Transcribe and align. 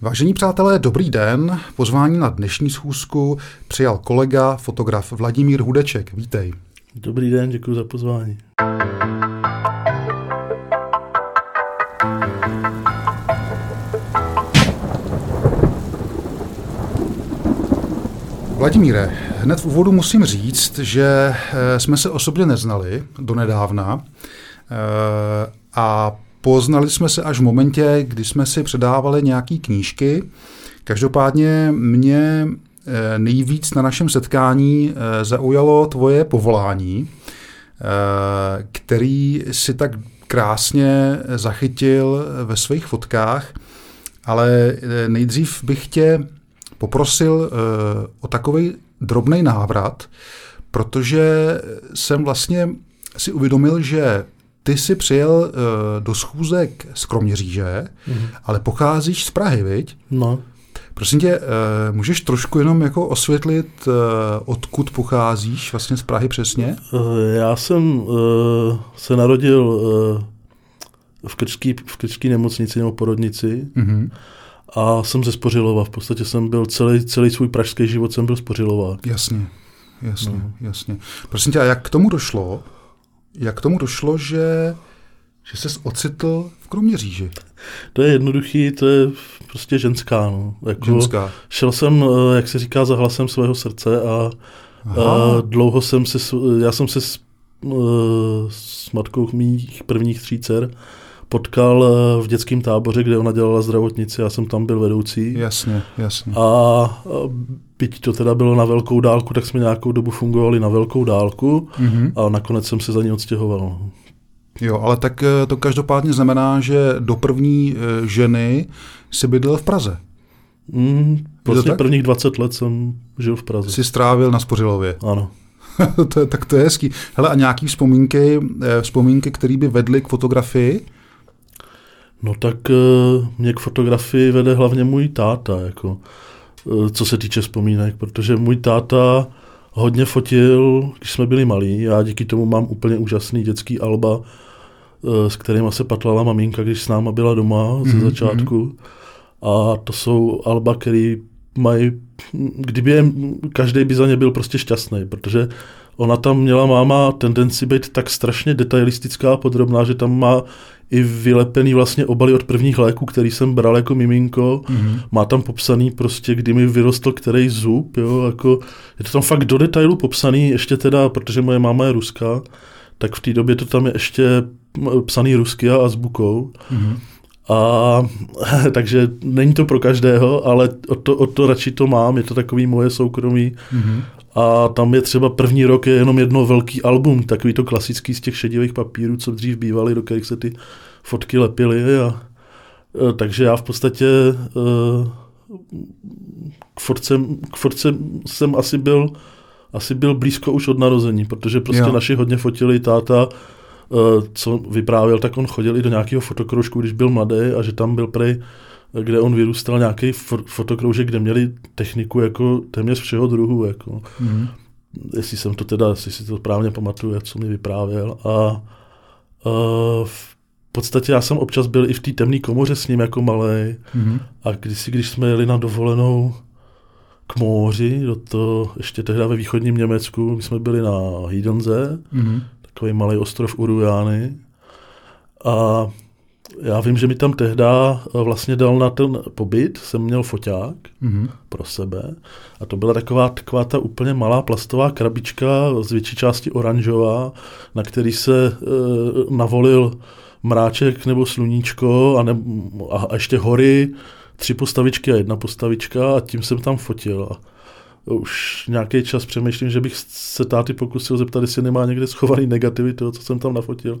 Vážení 0.00 0.34
přátelé, 0.34 0.78
dobrý 0.78 1.10
den. 1.10 1.60
Pozvání 1.76 2.18
na 2.18 2.28
dnešní 2.28 2.70
schůzku 2.70 3.38
přijal 3.68 3.98
kolega, 3.98 4.56
fotograf 4.56 5.12
Vladimír 5.12 5.62
Hudeček. 5.62 6.12
Vítej. 6.14 6.52
Dobrý 6.94 7.30
den, 7.30 7.50
děkuji 7.50 7.74
za 7.74 7.84
pozvání. 7.84 8.38
Vladimíre, 18.56 19.10
hned 19.38 19.60
v 19.60 19.66
úvodu 19.66 19.92
musím 19.92 20.24
říct, 20.24 20.78
že 20.78 21.34
eh, 21.52 21.80
jsme 21.80 21.96
se 21.96 22.10
osobně 22.10 22.46
neznali 22.46 23.04
do 23.18 23.34
nedávna 23.34 24.04
eh, 24.70 25.52
a 25.74 26.16
poznali 26.40 26.90
jsme 26.90 27.08
se 27.08 27.22
až 27.22 27.38
v 27.38 27.42
momentě, 27.42 28.04
kdy 28.08 28.24
jsme 28.24 28.46
si 28.46 28.62
předávali 28.62 29.22
nějaké 29.22 29.58
knížky. 29.58 30.22
Každopádně 30.84 31.68
mě 31.72 32.48
eh, 32.86 33.18
nejvíc 33.18 33.74
na 33.74 33.82
našem 33.82 34.08
setkání 34.08 34.94
zaujalo 35.22 35.86
tvoje 35.86 36.24
povolání, 36.24 37.08
který 38.72 39.44
si 39.52 39.74
tak 39.74 39.90
krásně 40.26 41.18
zachytil 41.34 42.26
ve 42.44 42.56
svých 42.56 42.86
fotkách, 42.86 43.52
ale 44.24 44.76
nejdřív 45.08 45.64
bych 45.64 45.88
tě 45.88 46.18
poprosil 46.78 47.50
o 48.20 48.28
takový 48.28 48.74
drobný 49.00 49.42
návrat, 49.42 50.08
protože 50.70 51.24
jsem 51.94 52.24
vlastně 52.24 52.68
si 53.16 53.32
uvědomil, 53.32 53.80
že 53.80 54.24
ty 54.68 54.76
jsi 54.76 54.94
přijel 54.94 55.30
uh, 55.30 56.04
do 56.04 56.14
schůzek 56.14 56.86
z 56.94 57.06
Kroměříže, 57.06 57.84
mm-hmm. 58.08 58.28
ale 58.44 58.60
pocházíš 58.60 59.24
z 59.24 59.30
Prahy, 59.30 59.62
viď? 59.62 59.96
No. 60.10 60.38
Prosím 60.94 61.20
tě, 61.20 61.38
uh, 61.38 61.44
můžeš 61.96 62.20
trošku 62.20 62.58
jenom 62.58 62.82
jako 62.82 63.06
osvětlit, 63.06 63.66
uh, 63.86 63.92
odkud 64.44 64.90
pocházíš 64.90 65.72
vlastně 65.72 65.96
z 65.96 66.02
Prahy 66.02 66.28
přesně? 66.28 66.76
Uh, 66.92 67.00
já 67.34 67.56
jsem 67.56 68.00
uh, 68.00 68.16
se 68.96 69.16
narodil 69.16 69.62
uh, 69.62 71.28
v 71.28 71.34
krčské 71.34 71.72
v 71.86 71.96
krčký 71.96 72.28
nemocnici 72.28 72.78
nebo 72.78 72.92
porodnici. 72.92 73.66
Mm-hmm 73.76 74.10
a 74.74 75.02
jsem 75.02 75.24
ze 75.24 75.32
Spořilova. 75.32 75.84
V 75.84 75.90
podstatě 75.90 76.24
jsem 76.24 76.48
byl 76.48 76.66
celý, 76.66 77.04
celý 77.04 77.30
svůj 77.30 77.48
pražský 77.48 77.88
život 77.88 78.12
jsem 78.12 78.26
byl 78.26 78.36
Spořilova. 78.36 78.96
Jasně, 79.06 79.46
jasně, 80.02 80.32
no. 80.32 80.52
jasně. 80.60 80.96
Prosím 81.28 81.52
tě, 81.52 81.60
a 81.60 81.64
jak 81.64 81.86
k 81.86 81.90
tomu 81.90 82.08
došlo? 82.08 82.62
Jak 83.38 83.58
k 83.58 83.60
tomu 83.60 83.78
došlo, 83.78 84.18
že, 84.18 84.76
že 85.44 85.56
ses 85.56 85.80
ocitl 85.82 86.50
v 86.60 86.68
Kroměříži? 86.68 87.30
To 87.92 88.02
je 88.02 88.12
jednoduchý, 88.12 88.72
to 88.72 88.86
je 88.86 89.10
prostě 89.46 89.78
ženská. 89.78 90.30
No. 90.30 90.54
Jako 90.66 90.84
ženská. 90.84 91.30
Šel 91.48 91.72
jsem, 91.72 92.04
eh, 92.04 92.36
jak 92.36 92.48
se 92.48 92.58
říká, 92.58 92.84
za 92.84 92.96
hlasem 92.96 93.28
svého 93.28 93.54
srdce 93.54 94.02
a, 94.02 94.30
a 95.00 95.40
dlouho 95.40 95.80
jsem 95.80 96.06
se, 96.06 96.18
já 96.60 96.72
jsem 96.72 96.88
se 96.88 97.00
s, 97.00 97.18
eh, 97.66 97.68
s 98.48 98.92
matkou 98.92 99.28
mých 99.32 99.82
prvních 99.84 100.22
tří 100.22 100.38
dcer 100.38 100.70
potkal 101.28 101.84
eh, 101.84 102.22
v 102.22 102.26
dětském 102.26 102.60
táboře, 102.60 103.02
kde 103.02 103.18
ona 103.18 103.32
dělala 103.32 103.62
zdravotnici, 103.62 104.20
já 104.20 104.30
jsem 104.30 104.46
tam 104.46 104.66
byl 104.66 104.80
vedoucí. 104.80 105.34
Jasně, 105.38 105.82
jasně. 105.98 106.32
A 106.36 107.04
byť 107.78 108.00
to 108.00 108.12
teda 108.12 108.34
bylo 108.34 108.54
na 108.54 108.64
velkou 108.64 109.00
dálku, 109.00 109.34
tak 109.34 109.46
jsme 109.46 109.60
nějakou 109.60 109.92
dobu 109.92 110.10
fungovali 110.10 110.60
na 110.60 110.68
velkou 110.68 111.04
dálku 111.04 111.68
mm-hmm. 111.80 112.12
a 112.16 112.28
nakonec 112.28 112.66
jsem 112.66 112.80
se 112.80 112.92
za 112.92 113.02
ní 113.02 113.12
odstěhoval. 113.12 113.78
Jo, 114.60 114.80
ale 114.82 114.96
tak 114.96 115.22
eh, 115.22 115.46
to 115.46 115.56
každopádně 115.56 116.12
znamená, 116.12 116.60
že 116.60 116.94
do 116.98 117.16
první 117.16 117.74
eh, 117.76 118.06
ženy 118.06 118.66
si 119.10 119.26
bydlel 119.26 119.56
v 119.56 119.62
Praze. 119.62 119.98
Mm, 120.72 121.24
vlastně 121.46 121.72
prvních 121.72 122.02
20 122.02 122.38
let 122.38 122.54
jsem 122.54 122.94
žil 123.18 123.36
v 123.36 123.42
Praze. 123.42 123.70
Jsi 123.70 123.84
strávil 123.84 124.30
na 124.30 124.38
Spořilově. 124.38 124.96
Ano. 125.06 125.30
to 126.08 126.20
je, 126.20 126.26
tak 126.26 126.44
to 126.44 126.56
je 126.56 126.64
hezký. 126.64 126.90
Hele, 127.14 127.28
a 127.28 127.34
nějaký 127.34 127.66
vzpomínky, 127.66 128.40
vzpomínky, 128.80 129.30
které 129.30 129.56
by 129.56 129.68
vedly 129.68 130.00
k 130.00 130.08
fotografii? 130.08 130.86
No 132.22 132.34
tak 132.38 132.56
mě 133.38 133.52
k 133.52 133.60
fotografii 133.60 134.32
vede 134.32 134.54
hlavně 134.54 134.84
můj 134.84 135.08
táta, 135.08 135.60
jako, 135.60 135.98
co 136.92 137.04
se 137.04 137.18
týče 137.18 137.40
vzpomínek, 137.40 137.96
protože 137.96 138.36
můj 138.36 138.56
táta 138.56 139.26
hodně 139.72 140.04
fotil, 140.04 140.90
když 140.98 141.12
jsme 141.12 141.26
byli 141.26 141.44
malí. 141.44 141.82
Já 141.82 142.02
díky 142.02 142.24
tomu 142.24 142.46
mám 142.46 142.66
úplně 142.68 142.96
úžasný 142.96 143.42
dětský 143.42 143.80
alba, 143.80 144.16
uh, 144.18 144.24
s 145.28 145.36
kterým 145.36 145.70
se 145.70 145.84
patlala 145.84 146.22
maminka, 146.22 146.62
když 146.62 146.82
s 146.82 146.88
náma 146.88 147.12
byla 147.12 147.34
doma 147.34 147.64
mm-hmm. 147.64 147.90
ze 147.90 147.96
mhm, 147.96 148.04
začátku. 148.04 148.58
Mhm. 148.58 148.76
A 149.42 149.76
to 149.84 149.92
jsou 149.92 150.42
alba, 150.44 150.74
které 150.74 151.14
mají, 151.58 151.92
kdyby 152.56 152.90
je, 152.90 153.04
každý 153.52 153.84
by 153.84 153.94
za 153.94 154.06
ně 154.06 154.16
byl 154.16 154.30
prostě 154.30 154.58
šťastný, 154.58 155.04
protože 155.08 155.48
ona 155.96 156.16
tam 156.16 156.40
měla 156.40 156.66
máma 156.66 157.12
tendenci 157.12 157.66
být 157.66 157.88
tak 157.88 158.10
strašně 158.10 158.54
detailistická 158.54 159.32
a 159.32 159.36
podrobná, 159.36 159.84
že 159.84 159.94
tam 159.94 160.18
má 160.18 160.42
i 160.90 161.02
vylepený 161.02 161.74
vlastně 161.74 162.06
obaly 162.06 162.32
od 162.34 162.44
prvních 162.44 162.78
léků, 162.78 163.06
který 163.06 163.30
jsem 163.30 163.54
bral 163.54 163.76
jako 163.76 163.94
miminko. 163.94 164.62
Mm-hmm. 164.64 165.00
Má 165.12 165.24
tam 165.24 165.42
popsaný 165.42 165.90
prostě, 165.90 166.34
kdy 166.34 166.52
mi 166.52 166.66
vyrostl 166.66 167.12
který 167.12 167.48
zub, 167.48 167.96
jo, 167.96 168.26
jako 168.26 168.58
je 168.98 169.04
to 169.04 169.10
tam 169.10 169.22
fakt 169.22 169.44
do 169.44 169.58
detailu 169.58 169.96
popsaný, 169.96 170.48
ještě 170.48 170.76
teda, 170.76 171.08
protože 171.08 171.42
moje 171.42 171.58
máma 171.58 171.84
je 171.84 171.92
ruská, 171.92 172.42
tak 172.98 173.14
v 173.14 173.20
té 173.20 173.32
době 173.32 173.56
to 173.56 173.64
tam 173.64 173.86
je 173.86 173.92
ještě 173.94 174.24
psaný 175.06 175.34
rusky 175.34 175.70
a 175.70 175.76
azbukou. 175.76 176.52
Mm-hmm. 176.72 176.98
A 177.48 178.02
takže 178.72 179.08
není 179.24 179.54
to 179.54 179.64
pro 179.64 179.80
každého, 179.80 180.46
ale 180.46 180.68
o 180.88 180.94
to, 180.94 181.16
o 181.16 181.26
to 181.26 181.46
radši 181.46 181.70
to 181.70 181.86
mám, 181.86 182.16
je 182.16 182.22
to 182.22 182.34
takový 182.34 182.66
moje 182.66 182.90
soukromí. 182.90 183.52
Mm-hmm. 183.72 184.02
A 184.38 184.68
tam 184.68 184.94
je 184.94 185.02
třeba 185.02 185.28
první 185.28 185.64
rok 185.64 185.86
je 185.86 185.94
jenom 185.94 186.18
jedno 186.18 186.46
velký 186.46 186.82
album, 186.82 187.22
takový 187.22 187.54
to 187.54 187.64
klasický 187.64 188.14
z 188.14 188.20
těch 188.20 188.36
šedivých 188.36 188.72
papírů, 188.72 189.16
co 189.16 189.30
dřív 189.30 189.56
bývaly, 189.56 189.94
do 189.94 190.02
kterých 190.02 190.26
se 190.26 190.36
ty 190.36 190.52
fotky 191.02 191.38
lepily. 191.38 191.98
A, 191.98 192.06
a, 192.06 192.20
takže 193.16 193.44
já 193.44 193.56
v 193.56 193.62
podstatě 193.62 194.06
e, 194.06 194.34
k, 196.74 196.80
fotce, 196.80 197.20
k 197.52 197.56
fotce 197.56 197.94
jsem 198.26 198.56
asi 198.56 198.78
byl 198.78 199.10
asi 199.72 199.94
byl 199.94 200.14
blízko 200.14 200.52
už 200.52 200.68
od 200.68 200.78
narození, 200.78 201.24
protože 201.24 201.60
prostě 201.60 201.82
jo. 201.82 201.92
naši 201.92 202.14
hodně 202.14 202.36
fotili 202.36 202.80
táta, 202.80 203.28
e, 203.28 203.96
co 204.32 204.58
vyprávěl, 204.58 205.18
tak 205.18 205.36
on 205.36 205.46
chodil 205.46 205.76
i 205.76 205.82
do 205.82 205.90
nějakého 205.90 206.20
fotokroužku, 206.20 206.80
když 206.80 206.92
byl 206.92 207.08
mladý 207.08 207.40
a 207.58 207.62
že 207.62 207.72
tam 207.72 207.94
byl 207.94 208.06
prej 208.06 208.42
kde 208.92 209.20
on 209.20 209.34
vyrůstal 209.34 209.78
nějaký 209.78 210.12
fotokroužek, 210.46 211.08
kde 211.08 211.18
měli 211.18 211.52
techniku 211.74 212.20
jako 212.20 212.60
téměř 212.70 213.00
všeho 213.00 213.26
druhu. 213.26 213.64
Jako. 213.64 214.02
Mm. 214.20 214.48
Jestli 215.16 215.36
jsem 215.36 215.54
to 215.54 215.64
teda, 215.64 215.88
jestli 215.88 216.12
si 216.12 216.24
to 216.24 216.36
správně 216.36 216.70
pamatuju, 216.70 217.20
co 217.20 217.38
mi 217.38 217.48
vyprávěl. 217.48 218.18
A, 218.24 218.28
a 218.28 218.62
v 220.04 220.36
podstatě 220.72 221.12
já 221.12 221.20
jsem 221.20 221.38
občas 221.38 221.66
byl 221.66 221.90
i 221.90 221.92
v 221.92 222.00
té 222.00 222.12
temné 222.12 222.38
komoře 222.38 222.76
s 222.76 222.88
ním 222.88 223.00
jako 223.00 223.22
malý. 223.22 223.76
Mm. 223.94 224.20
A 224.42 224.52
když, 224.52 224.88
když 224.88 225.10
jsme 225.10 225.28
jeli 225.28 225.46
na 225.46 225.56
dovolenou 225.56 226.34
k 227.26 227.36
moři, 227.36 228.00
do 228.00 228.16
to 228.16 228.72
ještě 228.76 229.02
tehdy 229.02 229.26
ve 229.26 229.36
východním 229.36 229.76
Německu, 229.76 230.36
my 230.36 230.42
jsme 230.42 230.58
byli 230.58 230.82
na 230.82 230.98
Hýdenze, 231.28 231.98
mm. 232.12 232.40
takový 232.62 232.92
malý 232.92 233.16
ostrov 233.16 233.58
Urujány. 233.58 234.38
A 235.44 235.86
já 236.62 236.80
vím, 236.80 236.96
že 236.96 237.06
mi 237.06 237.14
tam 237.14 237.32
tehda 237.32 238.00
eh, 238.06 238.22
vlastně 238.22 238.56
dal 238.56 238.78
na 238.78 238.90
ten 238.90 239.18
pobyt, 239.34 239.78
jsem 239.78 240.02
měl 240.02 240.22
foťák 240.22 240.76
mm-hmm. 241.02 241.28
pro 241.48 241.64
sebe 241.64 242.14
a 242.60 242.66
to 242.66 242.76
byla 242.76 242.94
taková, 242.94 243.28
taková 243.28 243.64
ta 243.64 243.78
úplně 243.78 244.14
malá 244.14 244.42
plastová 244.42 244.90
krabička 244.90 245.46
z 245.82 245.92
větší 245.92 246.16
části 246.16 246.50
oranžová, 246.50 247.32
na 247.74 247.82
který 247.82 248.12
se 248.12 248.46
e, 248.46 248.54
navolil 249.34 249.92
mráček 250.42 251.06
nebo 251.06 251.26
sluníčko 251.26 252.16
a, 252.18 252.22
ne, 252.22 252.36
a 252.90 253.14
ještě 253.14 253.38
hory, 253.38 253.94
tři 254.36 254.54
postavičky 254.54 255.12
a 255.12 255.16
jedna 255.16 255.36
postavička 255.36 256.16
a 256.16 256.20
tím 256.20 256.42
jsem 256.42 256.58
tam 256.58 256.76
fotil. 256.76 257.28
A 257.30 257.40
už 258.04 258.64
nějaký 258.68 259.02
čas 259.02 259.26
přemýšlím, 259.26 259.70
že 259.70 259.80
bych 259.80 259.96
se 260.08 260.44
táty 260.44 260.72
pokusil 260.72 261.16
zeptat, 261.16 261.40
jestli 261.40 261.62
nemá 261.62 261.84
někde 261.84 262.06
schovaný 262.06 262.46
negativy 262.46 262.92
toho, 262.92 263.12
co 263.12 263.22
jsem 263.22 263.38
tam 263.38 263.54
nafotil 263.54 264.00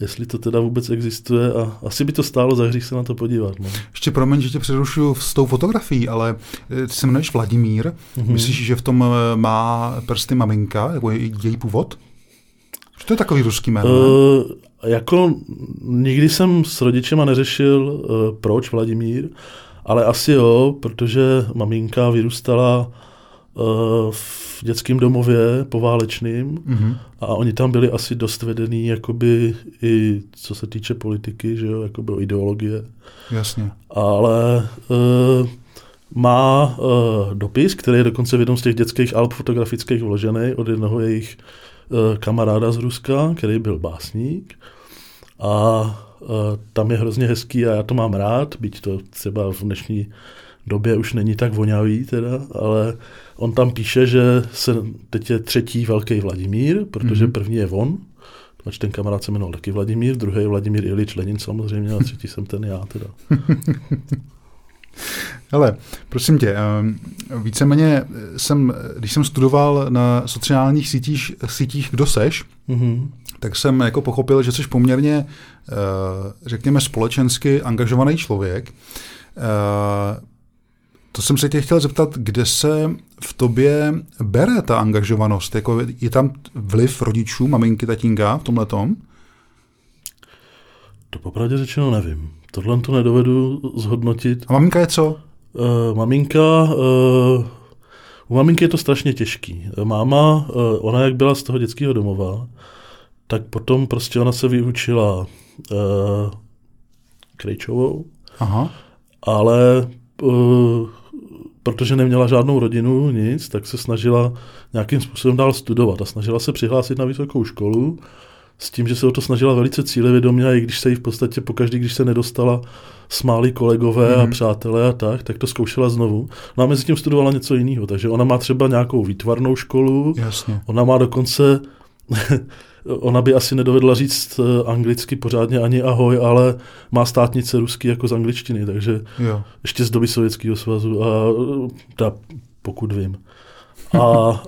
jestli 0.00 0.26
to 0.26 0.38
teda 0.38 0.60
vůbec 0.60 0.90
existuje 0.90 1.52
a 1.52 1.78
asi 1.86 2.04
by 2.04 2.12
to 2.12 2.22
stálo 2.22 2.56
za 2.56 2.64
hřích 2.64 2.84
se 2.84 2.94
na 2.94 3.02
to 3.02 3.14
podívat. 3.14 3.58
No. 3.58 3.68
Ještě 3.90 4.10
promiň, 4.10 4.40
že 4.40 4.50
tě 4.50 4.58
přerušuju 4.58 5.14
s 5.14 5.34
tou 5.34 5.46
fotografií, 5.46 6.08
ale 6.08 6.36
eh, 6.70 6.86
ty 6.86 6.92
se 6.92 7.06
jmenuješ 7.06 7.32
Vladimír. 7.32 7.86
Mm-hmm. 7.86 8.32
Myslíš, 8.32 8.64
že 8.64 8.76
v 8.76 8.82
tom 8.82 9.04
eh, 9.04 9.36
má 9.36 9.94
prsty 10.06 10.34
maminka, 10.34 10.92
nebo 10.92 11.10
její 11.10 11.56
původ? 11.58 11.98
Že 13.00 13.06
to 13.06 13.12
je 13.12 13.16
takový 13.16 13.42
ruský 13.42 13.70
jméno? 13.70 13.90
Uh, 13.90 14.44
jako 14.86 15.34
nikdy 15.82 16.28
jsem 16.28 16.64
s 16.64 16.80
rodičema 16.80 17.24
neřešil, 17.24 17.82
uh, 17.82 18.38
proč 18.40 18.72
Vladimír, 18.72 19.28
ale 19.84 20.04
asi 20.04 20.32
jo, 20.32 20.74
protože 20.82 21.22
maminka 21.54 22.10
vyrůstala 22.10 22.90
v 24.10 24.62
dětském 24.62 24.98
domově 24.98 25.64
poválečným 25.68 26.58
mm-hmm. 26.58 26.96
a 27.20 27.26
oni 27.26 27.52
tam 27.52 27.72
byli 27.72 27.90
asi 27.90 28.14
dost 28.14 28.42
vedený 28.42 28.86
jakoby 28.86 29.54
i 29.82 30.22
co 30.32 30.54
se 30.54 30.66
týče 30.66 30.94
politiky, 30.94 31.56
že 31.56 31.66
jo, 31.66 31.82
jakoby 31.82 32.12
o 32.12 32.20
ideologie. 32.20 32.84
Jasně. 33.30 33.70
Ale 33.90 34.68
uh, 34.88 35.48
má 36.14 36.78
uh, 36.78 37.34
dopis, 37.34 37.74
který 37.74 37.98
je 37.98 38.04
dokonce 38.04 38.36
v 38.36 38.40
jednom 38.40 38.56
z 38.56 38.62
těch 38.62 38.74
dětských 38.74 39.16
alb 39.16 39.32
fotografických 39.32 40.02
vložený 40.02 40.54
od 40.56 40.68
jednoho 40.68 41.00
jejich 41.00 41.38
uh, 41.88 42.18
kamaráda 42.18 42.72
z 42.72 42.76
Ruska, 42.76 43.34
který 43.36 43.58
byl 43.58 43.78
básník. 43.78 44.54
A 45.40 45.80
uh, 46.20 46.28
tam 46.72 46.90
je 46.90 46.96
hrozně 46.96 47.26
hezký 47.26 47.66
a 47.66 47.74
já 47.74 47.82
to 47.82 47.94
mám 47.94 48.14
rád, 48.14 48.54
byť 48.60 48.80
to 48.80 48.98
třeba 49.10 49.52
v 49.52 49.60
dnešní 49.60 50.06
době 50.66 50.96
už 50.96 51.12
není 51.12 51.34
tak 51.34 51.54
vonavý 51.54 52.04
teda, 52.04 52.40
ale 52.52 52.96
on 53.36 53.52
tam 53.52 53.70
píše, 53.70 54.06
že 54.06 54.22
se 54.52 54.76
teď 55.10 55.30
je 55.30 55.38
třetí 55.38 55.86
velký 55.86 56.20
Vladimír, 56.20 56.84
protože 56.90 57.26
mm-hmm. 57.26 57.32
první 57.32 57.56
je 57.56 57.66
on, 57.66 57.98
Pač 58.66 58.78
ten 58.78 58.90
kamarád 58.90 59.24
se 59.24 59.32
jmenoval 59.32 59.52
taky 59.52 59.70
Vladimír, 59.70 60.16
druhý 60.16 60.40
je 60.40 60.48
Vladimír 60.48 60.84
Ilič 60.84 61.16
Lenin 61.16 61.38
samozřejmě 61.38 61.92
a 61.92 61.98
třetí 61.98 62.28
jsem 62.28 62.46
ten 62.46 62.64
já 62.64 62.84
teda. 62.88 63.06
Ale 65.52 65.76
prosím 66.08 66.38
tě, 66.38 66.54
ehm, 66.54 66.98
víceméně 67.42 68.04
jsem, 68.36 68.74
když 68.98 69.12
jsem 69.12 69.24
studoval 69.24 69.86
na 69.88 70.22
sociálních 70.26 70.88
sítích, 70.88 71.32
sítích 71.46 71.88
kdo 71.90 72.06
seš, 72.06 72.44
mm-hmm. 72.68 73.08
tak 73.40 73.56
jsem 73.56 73.80
jako 73.80 74.02
pochopil, 74.02 74.42
že 74.42 74.52
jsi 74.52 74.62
poměrně, 74.62 75.26
eh, 75.26 75.72
řekněme, 76.46 76.80
společensky 76.80 77.62
angažovaný 77.62 78.16
člověk. 78.16 78.72
Eh, 81.16 81.18
to 81.18 81.22
jsem 81.22 81.38
se 81.38 81.48
tě 81.48 81.60
chtěl 81.60 81.80
zeptat, 81.80 82.14
kde 82.14 82.46
se 82.46 82.90
v 83.24 83.32
tobě 83.32 83.94
bere 84.22 84.62
ta 84.62 84.78
angažovanost? 84.78 85.54
Jako 85.54 85.80
je 86.00 86.10
tam 86.10 86.32
vliv 86.54 87.02
rodičů, 87.02 87.48
maminky, 87.48 87.86
tatínka 87.86 88.36
v 88.36 88.42
tomhle 88.42 88.66
tom? 88.66 88.96
To 91.10 91.18
popravdě 91.18 91.58
řečeno 91.58 91.90
nevím. 91.90 92.30
Tohle 92.52 92.80
to 92.80 92.92
nedovedu 92.92 93.60
zhodnotit. 93.76 94.44
A 94.48 94.52
maminka 94.52 94.80
je 94.80 94.86
co? 94.86 95.16
Uh, 95.52 95.96
maminka, 95.96 96.62
uh, 96.62 97.46
u 98.28 98.34
maminky 98.34 98.64
je 98.64 98.68
to 98.68 98.76
strašně 98.76 99.12
těžký. 99.12 99.70
Máma, 99.84 100.34
uh, 100.36 100.62
ona 100.80 101.00
jak 101.00 101.16
byla 101.16 101.34
z 101.34 101.42
toho 101.42 101.58
dětského 101.58 101.92
domova, 101.92 102.46
tak 103.26 103.42
potom 103.42 103.86
prostě 103.86 104.20
ona 104.20 104.32
se 104.32 104.48
vyučila 104.48 105.26
uh, 105.70 106.30
Krejčovou, 107.36 108.04
Aha. 108.38 108.70
ale 109.22 109.88
uh, 110.22 110.88
protože 111.72 111.96
neměla 111.96 112.26
žádnou 112.26 112.58
rodinu, 112.58 113.10
nic, 113.10 113.48
tak 113.48 113.66
se 113.66 113.78
snažila 113.78 114.32
nějakým 114.72 115.00
způsobem 115.00 115.36
dál 115.36 115.52
studovat 115.52 116.02
a 116.02 116.04
snažila 116.04 116.38
se 116.38 116.52
přihlásit 116.52 116.98
na 116.98 117.04
vysokou 117.04 117.44
školu 117.44 117.98
s 118.58 118.70
tím, 118.70 118.88
že 118.88 118.96
se 118.96 119.06
o 119.06 119.10
to 119.10 119.20
snažila 119.20 119.54
velice 119.54 119.82
cílevědomě 119.82 120.46
a 120.46 120.52
i 120.52 120.60
když 120.60 120.80
se 120.80 120.90
jí 120.90 120.96
v 120.96 121.00
podstatě 121.00 121.40
pokaždý, 121.40 121.78
když 121.78 121.94
se 121.94 122.04
nedostala, 122.04 122.60
smáli 123.08 123.52
kolegové 123.52 124.08
mm-hmm. 124.08 124.20
a 124.20 124.22
mhm. 124.22 124.30
přátelé 124.30 124.88
a 124.88 124.92
tak, 124.92 125.22
tak 125.22 125.38
to 125.38 125.46
zkoušela 125.46 125.88
znovu. 125.88 126.28
No 126.56 126.64
a 126.64 126.66
mezi 126.66 126.84
tím 126.84 126.96
studovala 126.96 127.32
něco 127.32 127.54
jiného, 127.54 127.86
takže 127.86 128.08
ona 128.08 128.24
má 128.24 128.38
třeba 128.38 128.68
nějakou 128.68 129.04
výtvarnou 129.04 129.56
školu, 129.56 130.14
Jasně. 130.16 130.60
ona 130.66 130.84
má 130.84 130.98
dokonce 130.98 131.60
ona 132.88 133.22
by 133.22 133.34
asi 133.34 133.54
nedovedla 133.54 133.94
říct 133.94 134.40
eh, 134.40 134.70
anglicky 134.70 135.16
pořádně 135.16 135.58
ani 135.58 135.82
ahoj, 135.82 136.18
ale 136.22 136.54
má 136.90 137.04
státnice 137.04 137.58
rusky 137.58 137.88
jako 137.88 138.08
z 138.08 138.12
angličtiny, 138.12 138.66
takže 138.66 139.00
jo. 139.18 139.42
ještě 139.62 139.84
z 139.84 139.90
doby 139.90 140.08
Sovětského 140.08 140.56
svazu, 140.56 141.04
a, 141.04 141.08
ta, 141.96 142.12
pokud 142.62 142.92
vím. 142.92 143.16
A, 143.92 143.98
a 143.98 144.40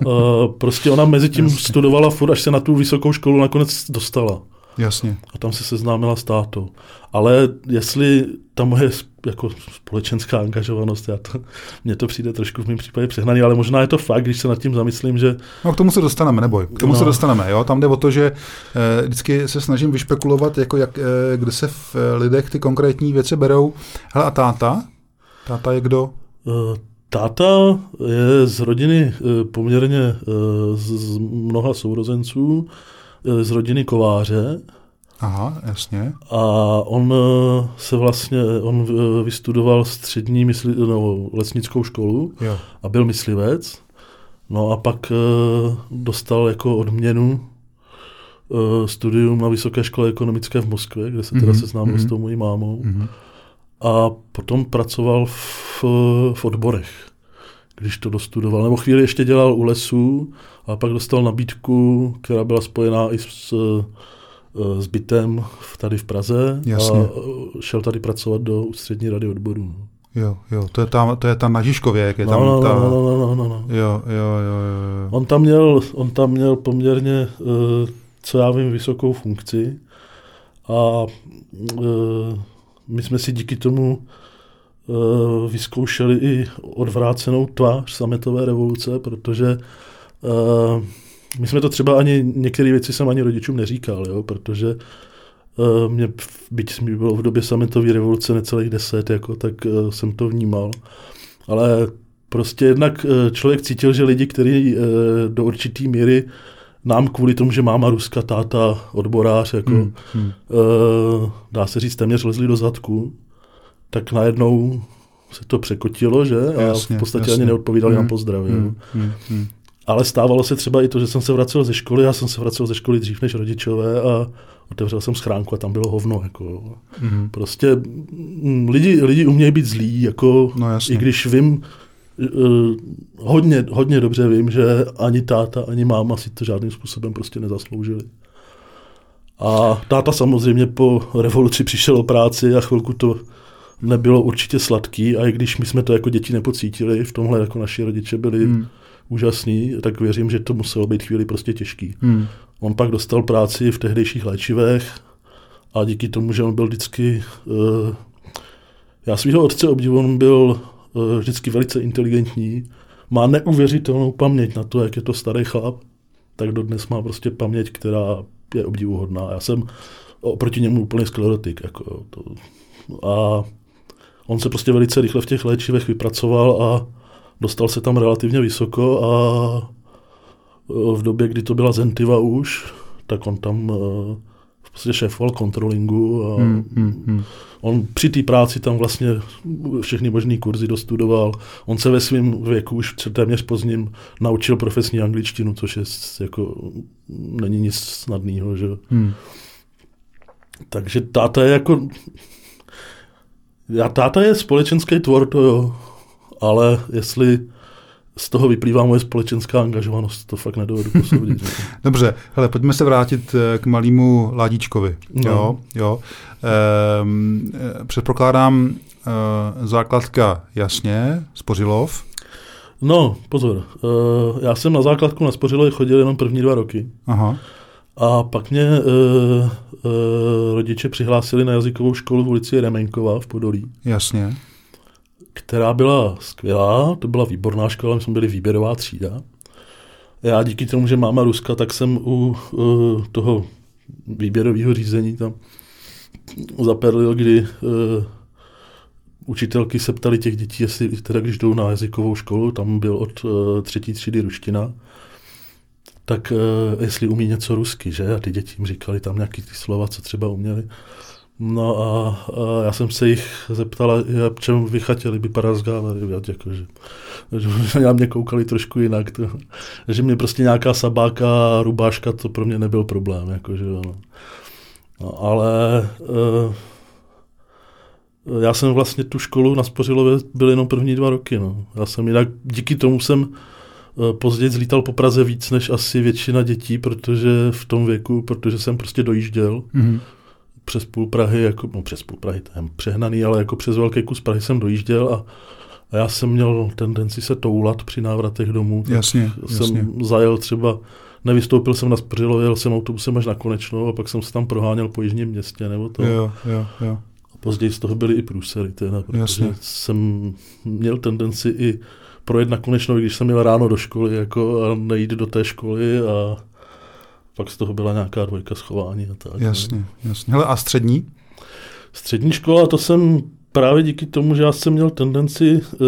prostě 0.57 0.91
ona 0.91 1.05
mezi 1.05 1.29
tím 1.29 1.45
Jasně. 1.45 1.59
studovala 1.59 2.09
furt, 2.09 2.31
až 2.31 2.41
se 2.41 2.51
na 2.51 2.59
tu 2.59 2.75
vysokou 2.75 3.13
školu 3.13 3.39
nakonec 3.39 3.85
dostala. 3.89 4.41
Jasně. 4.79 5.17
A 5.33 5.37
tam 5.37 5.51
se 5.51 5.63
seznámila 5.63 6.15
s 6.15 6.23
tátou. 6.23 6.69
Ale 7.13 7.49
jestli 7.67 8.25
ta 8.53 8.63
moje 8.65 8.89
jako 9.25 9.49
společenská 9.71 10.39
angažovanost, 10.39 11.09
já 11.09 11.17
to, 11.17 11.39
mně 11.83 11.95
to 11.95 12.07
přijde 12.07 12.33
trošku 12.33 12.63
v 12.63 12.67
mém 12.67 12.77
případě 12.77 13.07
přehnaný, 13.07 13.41
ale 13.41 13.55
možná 13.55 13.81
je 13.81 13.87
to 13.87 13.97
fakt, 13.97 14.23
když 14.23 14.39
se 14.39 14.47
nad 14.47 14.59
tím 14.59 14.73
zamyslím, 14.73 15.17
že... 15.17 15.37
No 15.65 15.73
k 15.73 15.75
tomu 15.75 15.91
se 15.91 16.01
dostaneme, 16.01 16.41
neboj, 16.41 16.67
k 16.75 16.79
tomu 16.79 16.93
no. 16.93 16.99
se 16.99 17.05
dostaneme, 17.05 17.51
jo, 17.51 17.63
tam 17.63 17.79
jde 17.79 17.87
o 17.87 17.97
to, 17.97 18.11
že 18.11 18.31
eh, 18.31 19.01
vždycky 19.01 19.47
se 19.47 19.61
snažím 19.61 19.91
vyšpekulovat, 19.91 20.57
jako 20.57 20.77
jak, 20.77 20.97
eh, 20.97 21.37
kde 21.37 21.51
se 21.51 21.67
v 21.67 21.95
eh, 21.95 22.17
lidech 22.17 22.49
ty 22.49 22.59
konkrétní 22.59 23.13
věci 23.13 23.35
berou. 23.35 23.73
Hele, 24.13 24.25
a 24.25 24.31
táta? 24.31 24.83
Táta 25.47 25.73
je 25.73 25.81
kdo? 25.81 26.09
Uh, 26.43 26.77
táta 27.09 27.79
je 28.07 28.47
z 28.47 28.59
rodiny 28.59 29.13
poměrně 29.51 30.15
z, 30.75 30.91
z 30.91 31.17
mnoha 31.17 31.73
sourozenců, 31.73 32.67
z 33.41 33.51
rodiny 33.51 33.85
kováře, 33.85 34.61
Aha, 35.21 35.61
jasně. 35.65 36.13
A 36.29 36.41
on 36.85 37.13
eh, 37.13 37.69
se 37.77 37.97
vlastně, 37.97 38.43
on 38.61 38.87
eh, 38.89 39.23
vystudoval 39.23 39.85
střední 39.85 40.45
mysli, 40.45 40.75
no, 40.75 41.29
lesnickou 41.33 41.83
školu 41.83 42.33
jo. 42.41 42.57
a 42.83 42.89
byl 42.89 43.05
myslivec. 43.05 43.81
No 44.49 44.71
a 44.71 44.77
pak 44.77 45.11
dostal 45.91 46.47
jako 46.47 46.77
odměnu 46.77 47.45
studium 48.85 49.41
na 49.41 49.47
Vysoké 49.47 49.83
škole 49.83 50.09
ekonomické 50.09 50.61
v 50.61 50.69
Moskvě, 50.69 51.11
kde 51.11 51.23
se 51.23 51.35
teda 51.35 51.51
mm-hmm. 51.51 51.59
seznámil 51.59 51.95
mm-hmm. 51.95 52.05
s 52.05 52.05
tou 52.05 52.17
mojí 52.17 52.35
mámou. 52.35 52.81
Mm-hmm. 52.81 53.07
A 53.81 54.09
potom 54.31 54.65
pracoval 54.65 55.25
v, 55.25 55.83
v 56.33 56.45
odborech, 56.45 57.08
když 57.79 57.97
to 57.97 58.09
dostudoval. 58.09 58.63
Nebo 58.63 58.75
chvíli 58.75 59.01
ještě 59.01 59.25
dělal 59.25 59.53
u 59.53 59.63
lesů 59.63 60.33
a 60.67 60.75
pak 60.75 60.91
dostal 60.91 61.23
nabídku, 61.23 62.15
která 62.21 62.43
byla 62.43 62.61
spojená 62.61 63.13
i 63.13 63.17
s 63.17 63.53
s 64.79 64.87
bytem 64.87 65.43
tady 65.77 65.97
v 65.97 66.03
Praze 66.03 66.61
Jasně. 66.65 66.99
a 66.99 67.09
šel 67.59 67.81
tady 67.81 67.99
pracovat 67.99 68.41
do 68.41 68.63
ústřední 68.63 69.09
rady 69.09 69.27
odborů. 69.27 69.75
Jo, 70.15 70.37
jo, 70.51 70.67
to 70.71 70.81
je 70.81 70.87
ta, 70.87 71.15
to 71.15 71.27
je 71.27 71.35
ta 71.35 71.49
na 71.49 71.61
Žižkově, 71.61 72.03
jak 72.03 72.19
je 72.19 72.25
no, 72.25 72.31
tam 72.31 72.45
no, 72.45 72.61
ta... 72.61 72.73
No, 72.73 72.89
no, 72.89 73.17
no, 73.17 73.35
no, 73.35 73.47
no. 73.47 73.65
Jo, 73.69 74.01
jo, 74.05 74.29
jo, 74.45 74.59
jo. 75.03 75.07
On 75.11 75.25
tam 75.25 75.41
měl, 75.41 75.79
on 75.93 76.09
tam 76.09 76.31
měl 76.31 76.55
poměrně, 76.55 77.27
co 78.21 78.37
já 78.37 78.51
vím, 78.51 78.71
vysokou 78.71 79.13
funkci 79.13 79.79
a 80.67 81.05
my 82.87 83.03
jsme 83.03 83.19
si 83.19 83.31
díky 83.31 83.55
tomu 83.55 84.01
vyzkoušeli 85.51 86.15
i 86.15 86.45
odvrácenou 86.61 87.45
tvář 87.45 87.91
sametové 87.91 88.45
revoluce, 88.45 88.99
protože 88.99 89.57
my 91.39 91.47
jsme 91.47 91.61
to 91.61 91.69
třeba 91.69 91.99
ani, 91.99 92.33
některé 92.35 92.71
věci 92.71 92.93
jsem 92.93 93.09
ani 93.09 93.21
rodičům 93.21 93.57
neříkal, 93.57 94.03
jo, 94.07 94.23
protože 94.23 94.75
uh, 95.55 95.91
mě, 95.91 96.09
byť 96.51 96.81
mi 96.81 96.95
bylo 96.95 97.15
v 97.15 97.21
době 97.21 97.41
sametové 97.41 97.93
revoluce 97.93 98.33
necelých 98.33 98.69
deset, 98.69 99.09
jako, 99.09 99.35
tak 99.35 99.53
jsem 99.89 100.11
to 100.11 100.29
vnímal. 100.29 100.71
Ale 101.47 101.87
prostě 102.29 102.65
jednak 102.65 103.05
člověk 103.31 103.61
cítil, 103.61 103.93
že 103.93 104.03
lidi, 104.03 104.27
kteří 104.27 104.75
do 105.27 105.43
určité 105.43 105.87
míry 105.87 106.23
nám 106.85 107.07
kvůli 107.07 107.33
tomu, 107.33 107.51
že 107.51 107.61
máma 107.61 107.89
ruská 107.89 108.21
táta, 108.21 108.89
odborář, 108.93 109.53
jako, 109.53 109.71
hmm, 109.71 109.93
hmm. 110.13 110.31
Dá 111.51 111.67
se 111.67 111.79
říct, 111.79 111.95
téměř 111.95 112.23
lezli 112.23 112.47
do 112.47 112.55
zadku, 112.55 113.13
tak 113.89 114.11
najednou 114.11 114.81
se 115.31 115.45
to 115.47 115.59
překotilo, 115.59 116.25
že? 116.25 116.39
A 116.57 116.61
jasně, 116.61 116.95
v 116.95 116.99
podstatě 116.99 117.31
jasně. 117.31 117.43
ani 117.43 117.45
neodpovídali 117.45 117.95
hmm, 117.95 118.03
na 118.03 118.09
pozdrav. 118.09 118.45
Hmm, 118.45 118.75
hmm, 118.93 119.11
hmm. 119.29 119.47
Ale 119.87 120.05
stávalo 120.05 120.43
se 120.43 120.55
třeba 120.55 120.81
i 120.81 120.87
to, 120.87 120.99
že 120.99 121.07
jsem 121.07 121.21
se 121.21 121.33
vracel 121.33 121.63
ze 121.63 121.73
školy, 121.73 122.03
já 122.03 122.13
jsem 122.13 122.27
se 122.27 122.41
vracel 122.41 122.67
ze 122.67 122.75
školy 122.75 122.99
dřív 122.99 123.21
než 123.21 123.35
rodičové 123.35 124.01
a 124.01 124.27
otevřel 124.71 125.01
jsem 125.01 125.15
schránku 125.15 125.55
a 125.55 125.57
tam 125.57 125.73
bylo 125.73 125.89
hovno. 125.89 126.19
Jako. 126.23 126.43
Mm-hmm. 127.01 127.29
Prostě 127.31 127.75
mm, 128.41 128.69
lidi, 128.69 129.03
lidi 129.03 129.25
umějí 129.25 129.51
být 129.51 129.65
zlí, 129.65 130.01
jako, 130.01 130.51
no, 130.55 130.67
i 130.89 130.97
když 130.97 131.25
vím, 131.25 131.61
uh, 132.33 132.75
hodně, 133.17 133.65
hodně 133.71 133.99
dobře 133.99 134.27
vím, 134.27 134.51
že 134.51 134.63
ani 134.99 135.21
táta, 135.21 135.65
ani 135.67 135.85
máma 135.85 136.17
si 136.17 136.29
to 136.29 136.45
žádným 136.45 136.71
způsobem 136.71 137.13
prostě 137.13 137.39
nezasloužili. 137.39 138.03
A 139.39 139.81
táta 139.87 140.11
samozřejmě 140.11 140.67
po 140.67 141.01
revoluci 141.21 141.63
přišel 141.63 141.97
o 141.97 142.03
práci 142.03 142.55
a 142.55 142.61
chvilku 142.61 142.93
to 142.93 143.15
nebylo 143.81 144.21
určitě 144.21 144.59
sladký 144.59 145.17
a 145.17 145.27
i 145.27 145.31
když 145.31 145.57
my 145.57 145.65
jsme 145.65 145.83
to 145.83 145.93
jako 145.93 146.09
děti 146.09 146.33
nepocítili, 146.33 147.03
v 147.03 147.11
tomhle 147.11 147.39
jako 147.39 147.59
naši 147.59 147.83
rodiče 147.83 148.17
byli 148.17 148.45
mm 148.45 148.65
úžasný, 149.09 149.75
tak 149.81 150.01
věřím, 150.01 150.29
že 150.29 150.39
to 150.39 150.53
muselo 150.53 150.87
být 150.87 151.03
chvíli 151.03 151.25
prostě 151.25 151.53
těžký. 151.53 151.95
Hmm. 151.99 152.25
On 152.59 152.73
pak 152.73 152.91
dostal 152.91 153.23
práci 153.23 153.71
v 153.71 153.79
tehdejších 153.79 154.25
léčivech 154.25 154.99
a 155.73 155.83
díky 155.83 156.09
tomu, 156.09 156.33
že 156.33 156.43
on 156.43 156.55
byl 156.55 156.67
vždycky... 156.67 157.23
Uh, 157.45 157.95
já 159.05 159.17
svého 159.17 159.43
otce 159.43 159.67
obdivu, 159.67 159.99
on 159.99 160.17
byl 160.17 160.61
uh, 160.93 161.19
vždycky 161.19 161.49
velice 161.49 161.81
inteligentní, 161.81 162.69
má 163.09 163.27
neuvěřitelnou 163.27 164.11
paměť 164.11 164.55
na 164.55 164.63
to, 164.63 164.83
jak 164.83 164.95
je 164.95 165.01
to 165.01 165.13
starý 165.13 165.43
chlap, 165.43 165.75
tak 166.35 166.51
dodnes 166.51 166.87
má 166.87 167.01
prostě 167.01 167.31
paměť, 167.31 167.71
která 167.71 168.23
je 168.55 168.65
obdivuhodná. 168.65 169.31
Já 169.31 169.39
jsem 169.39 169.63
oproti 170.21 170.61
němu 170.61 170.81
úplně 170.81 171.05
sklerotik. 171.05 171.61
Jako, 171.63 172.03
to, 172.09 172.23
a 173.07 173.43
on 174.29 174.39
se 174.39 174.49
prostě 174.49 174.71
velice 174.71 175.01
rychle 175.01 175.21
v 175.21 175.25
těch 175.25 175.45
léčivech 175.45 175.87
vypracoval 175.87 176.63
a 176.63 176.87
dostal 177.41 177.67
se 177.67 177.81
tam 177.81 177.97
relativně 177.97 178.41
vysoko 178.41 179.03
a 179.03 179.71
v 180.93 181.01
době, 181.01 181.27
kdy 181.27 181.43
to 181.43 181.55
byla 181.55 181.71
Zentiva 181.71 182.19
už, 182.19 182.73
tak 183.07 183.27
on 183.27 183.37
tam 183.37 183.67
v 184.61 184.71
podstatě 184.71 184.93
šéfoval 184.93 185.31
kontrolingu 185.31 186.25
a 186.25 186.35
hmm, 186.35 186.69
hmm, 186.75 187.03
hmm. 187.07 187.23
on 187.61 187.87
při 187.93 188.09
té 188.09 188.23
práci 188.23 188.59
tam 188.59 188.77
vlastně 188.77 189.07
všechny 189.81 190.09
možné 190.09 190.37
kurzy 190.37 190.67
dostudoval. 190.67 191.31
On 191.65 191.77
se 191.77 191.89
ve 191.89 191.99
svém 191.99 192.43
věku 192.43 192.75
už 192.75 192.95
téměř 193.13 193.41
pozdním 193.41 193.91
naučil 194.21 194.57
profesní 194.57 194.99
angličtinu, 194.99 195.53
což 195.53 195.77
je 195.77 195.83
jako, 196.19 196.71
není 197.41 197.59
nic 197.59 197.75
snadného, 197.75 198.55
že 198.55 198.67
hmm. 198.89 199.13
Takže 200.69 201.01
táta 201.01 201.43
je 201.43 201.51
jako, 201.51 201.87
já 203.69 203.89
táta 203.89 204.21
je 204.21 204.35
společenský 204.35 204.99
tvor, 204.99 205.25
to 205.25 205.41
jo, 205.41 205.75
ale 206.41 206.79
jestli 206.93 207.39
z 208.17 208.29
toho 208.29 208.47
vyplývá 208.47 208.85
moje 208.85 208.99
společenská 208.99 209.61
angažovanost, 209.61 210.27
to 210.27 210.35
fakt 210.35 210.57
nedovedu 210.57 210.91
posoudit. 210.91 211.43
Dobře, 211.83 212.13
hele, 212.35 212.49
pojďme 212.49 212.73
se 212.73 212.83
vrátit 212.83 213.35
eh, 213.35 213.57
k 213.57 213.65
malému 213.65 214.31
Ládičkovi. 214.33 214.97
No. 215.13 215.31
Jo, 215.31 215.57
jo. 215.75 215.99
Ehm, 216.43 217.51
eh, 217.53 217.85
předpokládám 217.85 218.75
e, 219.07 219.67
základka 219.67 220.43
jasně, 220.55 221.23
Spořilov. 221.33 222.03
No, 222.81 223.15
pozor, 223.29 223.57
e, 223.57 224.45
já 224.45 224.55
jsem 224.55 224.73
na 224.73 224.81
základku 224.81 225.23
na 225.23 225.31
Spořilově 225.31 225.71
chodil 225.71 225.97
jenom 225.99 226.15
první 226.15 226.41
dva 226.41 226.55
roky. 226.55 226.87
Aha. 227.07 227.37
A 227.97 228.23
pak 228.23 228.51
mě 228.51 228.61
e, 228.61 228.77
e, 228.77 229.49
rodiče 230.53 230.89
přihlásili 230.89 231.45
na 231.45 231.53
jazykovou 231.53 231.93
školu 231.93 232.23
v 232.23 232.27
ulici 232.27 232.59
Remenkova 232.61 233.19
v 233.19 233.27
Podolí. 233.27 233.71
Jasně 233.85 234.35
která 235.33 235.73
byla 235.73 236.17
skvělá, 236.19 236.95
to 236.95 237.07
byla 237.07 237.25
výborná 237.25 237.69
škola, 237.69 237.95
my 237.95 238.01
jsme 238.01 238.13
byli 238.13 238.27
výběrová 238.27 238.75
třída. 238.75 239.21
Já 240.23 240.43
díky 240.43 240.65
tomu, 240.65 240.87
že 240.87 240.97
máma 240.97 241.23
Ruska, 241.23 241.55
tak 241.55 241.73
jsem 241.73 241.97
u 241.97 242.35
uh, 242.51 243.05
toho 243.11 243.45
výběrového 244.07 244.73
řízení 244.73 245.17
tam 245.17 245.33
zaperlil, 246.65 247.15
kdy 247.15 247.41
uh, 247.41 247.47
učitelky 249.25 249.79
se 249.79 249.93
ptali 249.93 250.17
těch 250.17 250.37
dětí, 250.37 250.63
jestli 250.63 250.89
teda 250.89 251.19
když 251.19 251.37
jdou 251.37 251.53
na 251.53 251.69
jazykovou 251.69 252.15
školu, 252.15 252.51
tam 252.51 252.79
byl 252.79 252.97
od 252.97 253.23
uh, 253.23 253.61
třetí 253.61 253.93
třídy 253.93 254.21
ruština, 254.21 254.73
tak 256.09 256.33
uh, 256.35 256.83
jestli 256.83 257.07
umí 257.07 257.27
něco 257.27 257.55
rusky, 257.55 257.91
že? 257.91 258.15
A 258.15 258.19
ty 258.19 258.31
děti 258.31 258.55
jim 258.57 258.65
říkali 258.65 258.99
tam 258.99 259.15
nějaký 259.15 259.41
ty 259.41 259.53
slova, 259.53 259.87
co 259.87 260.01
třeba 260.01 260.27
uměli. 260.27 260.67
No 261.39 261.81
a, 261.81 262.09
a 262.09 262.63
já 262.65 262.71
jsem 262.71 262.91
se 262.91 263.09
jich 263.09 263.45
zeptala, 263.49 264.03
čem 264.39 264.65
vy 264.65 264.79
chtěli 264.79 265.19
by 265.19 265.29
porazgávali, 265.29 265.99
jakože, 266.27 266.65
že 267.31 267.79
na 267.79 267.93
mě 267.93 268.07
koukali 268.07 268.45
trošku 268.45 268.79
jinak, 268.79 269.11
to, 269.11 269.29
že 269.87 270.03
mě 270.03 270.15
prostě 270.15 270.41
nějaká 270.41 270.73
sabáka, 270.73 271.25
rubáška, 271.63 272.11
to 272.11 272.29
pro 272.29 272.45
mě 272.45 272.59
nebyl 272.59 272.83
problém, 272.83 273.29
jakože, 273.29 273.63
no. 273.63 273.81
no 275.01 275.23
ale 275.23 275.89
uh, 275.99 276.53
já 278.41 278.53
jsem 278.53 278.73
vlastně 278.73 279.03
tu 279.03 279.19
školu 279.19 279.55
na 279.55 279.63
Spořilově 279.63 280.17
byl 280.33 280.49
jenom 280.49 280.67
první 280.67 280.95
dva 280.95 281.09
roky, 281.09 281.39
no. 281.39 281.65
Já 281.75 281.85
jsem 281.85 282.07
jinak, 282.07 282.27
díky 282.43 282.75
tomu 282.75 282.99
jsem 282.99 283.33
později 284.11 284.49
zlítal 284.49 284.81
po 284.81 284.93
Praze 284.93 285.23
víc 285.23 285.51
než 285.51 285.69
asi 285.69 286.01
většina 286.01 286.41
dětí, 286.41 286.77
protože 286.77 287.29
v 287.51 287.65
tom 287.65 287.85
věku, 287.85 288.21
protože 288.21 288.59
jsem 288.59 288.77
prostě 288.77 289.03
dojížděl, 289.03 289.63
mm-hmm 289.75 289.99
přes 290.69 290.85
půl 290.85 291.07
Prahy, 291.07 291.41
jako, 291.41 291.69
no 291.73 291.81
přes 291.81 292.03
půl 292.03 292.17
Prahy, 292.19 292.41
to 292.41 292.51
je 292.55 292.65
přehnaný, 292.75 293.23
ale 293.23 293.37
jako 293.37 293.55
přes 293.55 293.77
velký 293.77 294.03
kus 294.03 294.19
Prahy 294.21 294.41
jsem 294.41 294.59
dojížděl 294.59 295.13
a, 295.13 295.25
a 295.91 295.97
já 295.97 296.07
jsem 296.07 296.29
měl 296.29 296.69
tendenci 296.75 297.21
se 297.21 297.35
toulat 297.35 297.83
při 297.83 298.01
návratech 298.01 298.49
domů. 298.49 298.83
Tak 298.83 298.93
jasně, 298.93 299.31
jsem 299.45 299.75
jasně. 299.75 299.87
zajel 300.01 300.37
třeba, 300.37 300.79
nevystoupil 301.25 301.73
jsem 301.73 301.89
na 301.89 301.97
Spořilo, 301.97 302.41
jel 302.41 302.55
jsem 302.55 302.73
autobusem 302.73 303.17
až 303.17 303.25
na 303.25 303.35
Konečnou 303.35 303.87
a 303.87 303.93
pak 303.93 304.09
jsem 304.09 304.21
se 304.21 304.33
tam 304.33 304.47
proháněl 304.47 304.87
po 304.87 305.01
jižním 305.01 305.29
městě. 305.29 305.69
Nebo 305.69 305.89
to. 305.89 306.03
Jo, 306.03 306.31
jo, 306.45 306.67
jo. 306.81 306.97
A 307.33 307.37
později 307.39 307.71
z 307.71 307.79
toho 307.79 307.95
byly 307.95 308.13
i 308.13 308.21
průsery, 308.21 308.71
teda, 308.71 309.01
protože 309.01 309.19
jasně. 309.19 309.55
jsem 309.61 310.33
měl 310.65 310.97
tendenci 310.97 311.49
i 311.49 311.79
projet 312.29 312.49
na 312.49 312.57
Konečnou, 312.57 312.97
když 312.97 313.15
jsem 313.15 313.27
měl 313.27 313.43
ráno 313.43 313.67
do 313.67 313.77
školy 313.77 314.15
jako 314.15 314.63
a 314.63 314.75
nejít 314.75 315.09
do 315.09 315.25
té 315.25 315.43
školy 315.43 315.99
a 315.99 316.37
pak 317.37 317.49
z 317.49 317.57
toho 317.57 317.73
byla 317.73 317.93
nějaká 317.93 318.25
dvojka 318.25 318.55
schování 318.55 319.07
a 319.11 319.15
tak. 319.17 319.41
Jasně, 319.41 319.85
jasně. 320.03 320.33
Hele, 320.33 320.45
a 320.45 320.55
střední? 320.55 321.05
Střední 321.93 322.31
škola, 322.31 322.67
to 322.67 322.77
jsem 322.77 323.21
právě 323.51 323.83
díky 323.83 324.05
tomu, 324.05 324.35
že 324.35 324.43
já 324.43 324.51
jsem 324.51 324.73
měl 324.73 324.89
tendenci 324.89 325.61
uh, 325.61 325.87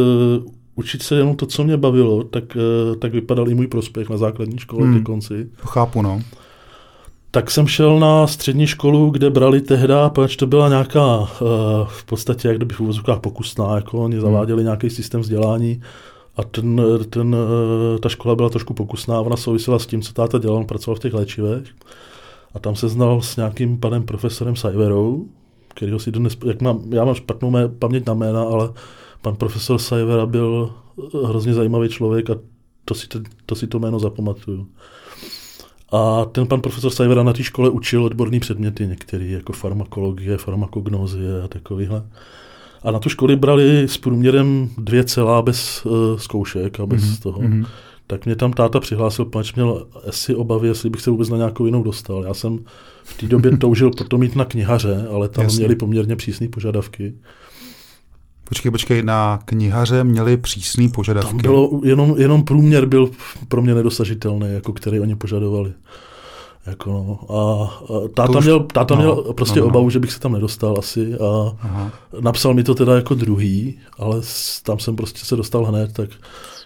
učit 0.76 1.04
se 1.04 1.16
jenom 1.16 1.36
to, 1.36 1.46
co 1.46 1.64
mě 1.64 1.78
bavilo, 1.78 2.24
tak, 2.24 2.44
uh, 2.56 2.96
tak 2.96 3.14
vypadal 3.14 3.50
i 3.50 3.54
můj 3.54 3.68
prospěch 3.68 4.10
na 4.10 4.18
základní 4.18 4.58
škole 4.58 4.84
hmm. 4.84 4.98
ke 4.98 5.04
konci. 5.04 5.50
Chápu, 5.58 6.02
no. 6.02 6.22
Tak 7.32 7.52
jsem 7.52 7.68
šel 7.68 8.00
na 8.00 8.28
střední 8.28 8.68
školu, 8.68 9.10
kde 9.10 9.30
brali 9.30 9.62
tehda, 9.62 10.10
protože 10.10 10.38
to 10.38 10.48
byla 10.48 10.70
nějaká 10.70 11.18
uh, 11.18 11.28
v 11.88 12.04
podstatě, 12.06 12.48
jak 12.48 12.58
kdyby 12.58 12.74
v 12.74 12.80
úvozovkách 12.80 13.20
pokusná, 13.20 13.76
jako 13.76 13.98
oni 13.98 14.16
hmm. 14.16 14.22
zaváděli 14.22 14.64
nějaký 14.64 14.90
systém 14.90 15.22
vzdělání 15.22 15.82
a 16.36 16.44
ten, 16.44 16.82
ten, 17.10 17.36
ta 18.00 18.10
škola 18.10 18.36
byla 18.36 18.50
trošku 18.50 18.74
pokusná, 18.74 19.22
ona 19.22 19.38
souvisela 19.38 19.80
s 19.80 19.86
tím, 19.86 20.02
co 20.02 20.14
táta 20.14 20.38
dělal, 20.38 20.58
on 20.58 20.66
pracoval 20.66 20.96
v 20.96 21.00
těch 21.00 21.14
léčivech. 21.14 21.68
A 22.54 22.60
tam 22.60 22.76
se 22.76 22.90
znal 22.90 23.22
s 23.22 23.36
nějakým 23.36 23.78
panem 23.78 24.04
profesorem 24.04 24.56
Sajverou, 24.56 25.26
kterýho 25.68 26.00
si 26.00 26.12
dnes, 26.12 26.38
jak 26.46 26.62
mám, 26.62 26.94
já 26.94 27.06
mám 27.06 27.16
špatnou 27.16 27.52
mé, 27.52 27.68
paměť 27.68 28.06
na 28.08 28.14
jména, 28.14 28.44
ale 28.44 28.70
pan 29.22 29.36
profesor 29.36 29.78
Sajvera 29.78 30.26
byl 30.26 30.74
hrozně 31.26 31.54
zajímavý 31.54 31.90
člověk 31.90 32.30
a 32.30 32.36
to 32.86 32.94
si, 32.94 33.08
to, 33.08 33.20
to, 33.46 33.56
si 33.56 33.68
to 33.68 33.80
jméno 33.80 34.00
zapamatuju. 34.00 34.68
A 35.92 36.26
ten 36.26 36.48
pan 36.48 36.62
profesor 36.62 36.92
Sajvera 36.92 37.24
na 37.24 37.34
té 37.34 37.44
škole 37.44 37.70
učil 37.70 38.06
odborné 38.06 38.40
předměty 38.40 38.88
některé, 38.88 39.26
jako 39.26 39.54
farmakologie, 39.54 40.38
farmakognozie 40.38 41.42
a 41.44 41.48
takovýhle. 41.48 42.04
A 42.84 42.92
na 42.92 43.00
tu 43.00 43.10
školy 43.10 43.36
brali 43.36 43.84
s 43.84 43.98
průměrem 43.98 44.70
dvě 44.78 45.04
celá 45.04 45.42
bez 45.42 45.86
uh, 45.86 46.18
zkoušek 46.18 46.80
a 46.80 46.86
bez 46.86 47.04
mm-hmm. 47.04 47.22
toho. 47.22 47.40
Mm-hmm. 47.40 47.66
Tak 48.08 48.26
mě 48.26 48.36
tam 48.36 48.54
táta 48.54 48.80
přihlásil, 48.80 49.26
pač 49.26 49.54
měl 49.54 49.88
asi 50.08 50.36
obavy, 50.36 50.68
jestli 50.68 50.90
bych 50.90 51.02
se 51.02 51.12
vůbec 51.12 51.30
na 51.30 51.38
nějakou 51.38 51.66
jinou 51.66 51.84
dostal. 51.84 52.24
Já 52.24 52.34
jsem 52.34 52.60
v 53.04 53.18
té 53.18 53.28
době 53.28 53.58
toužil 53.58 53.92
potom 53.92 54.20
mít 54.20 54.36
na 54.36 54.46
knihaře, 54.46 55.08
ale 55.12 55.30
tam 55.30 55.44
Jasně. 55.44 55.60
měli 55.60 55.76
poměrně 55.76 56.16
přísné 56.16 56.48
požadavky. 56.48 57.14
Počkej, 58.44 58.72
počkej, 58.72 59.04
na 59.04 59.40
knihaře 59.46 60.04
měli 60.04 60.38
přísné 60.38 60.90
požadavky. 60.90 61.32
Tam 61.32 61.38
bylo 61.38 61.82
jenom, 61.84 62.16
jenom 62.18 62.44
průměr 62.44 62.86
byl 62.86 63.12
pro 63.48 63.62
mě 63.62 63.76
nedosažitelný, 63.76 64.48
jako 64.54 64.74
který 64.74 65.00
oni 65.00 65.16
požadovali. 65.16 65.74
Jako 66.66 66.90
no. 66.90 67.36
A, 67.36 67.64
a 67.94 68.08
táta, 68.08 68.40
už, 68.40 68.46
měl, 68.46 68.60
táta 68.60 68.96
no, 68.96 69.02
měl 69.02 69.16
prostě 69.16 69.60
no, 69.60 69.66
no. 69.66 69.70
obavu, 69.70 69.90
že 69.90 70.00
bych 70.00 70.12
se 70.12 70.20
tam 70.20 70.34
nedostal 70.34 70.76
asi 70.80 71.16
a 71.16 71.56
Aha. 71.62 71.92
napsal 72.20 72.54
mi 72.54 72.64
to 72.64 72.76
teda 72.76 72.96
jako 72.96 73.16
druhý, 73.16 73.80
ale 73.98 74.22
tam 74.64 74.80
jsem 74.80 74.96
prostě 74.96 75.26
se 75.26 75.36
dostal 75.36 75.66
hned, 75.66 75.94
tak 75.94 76.10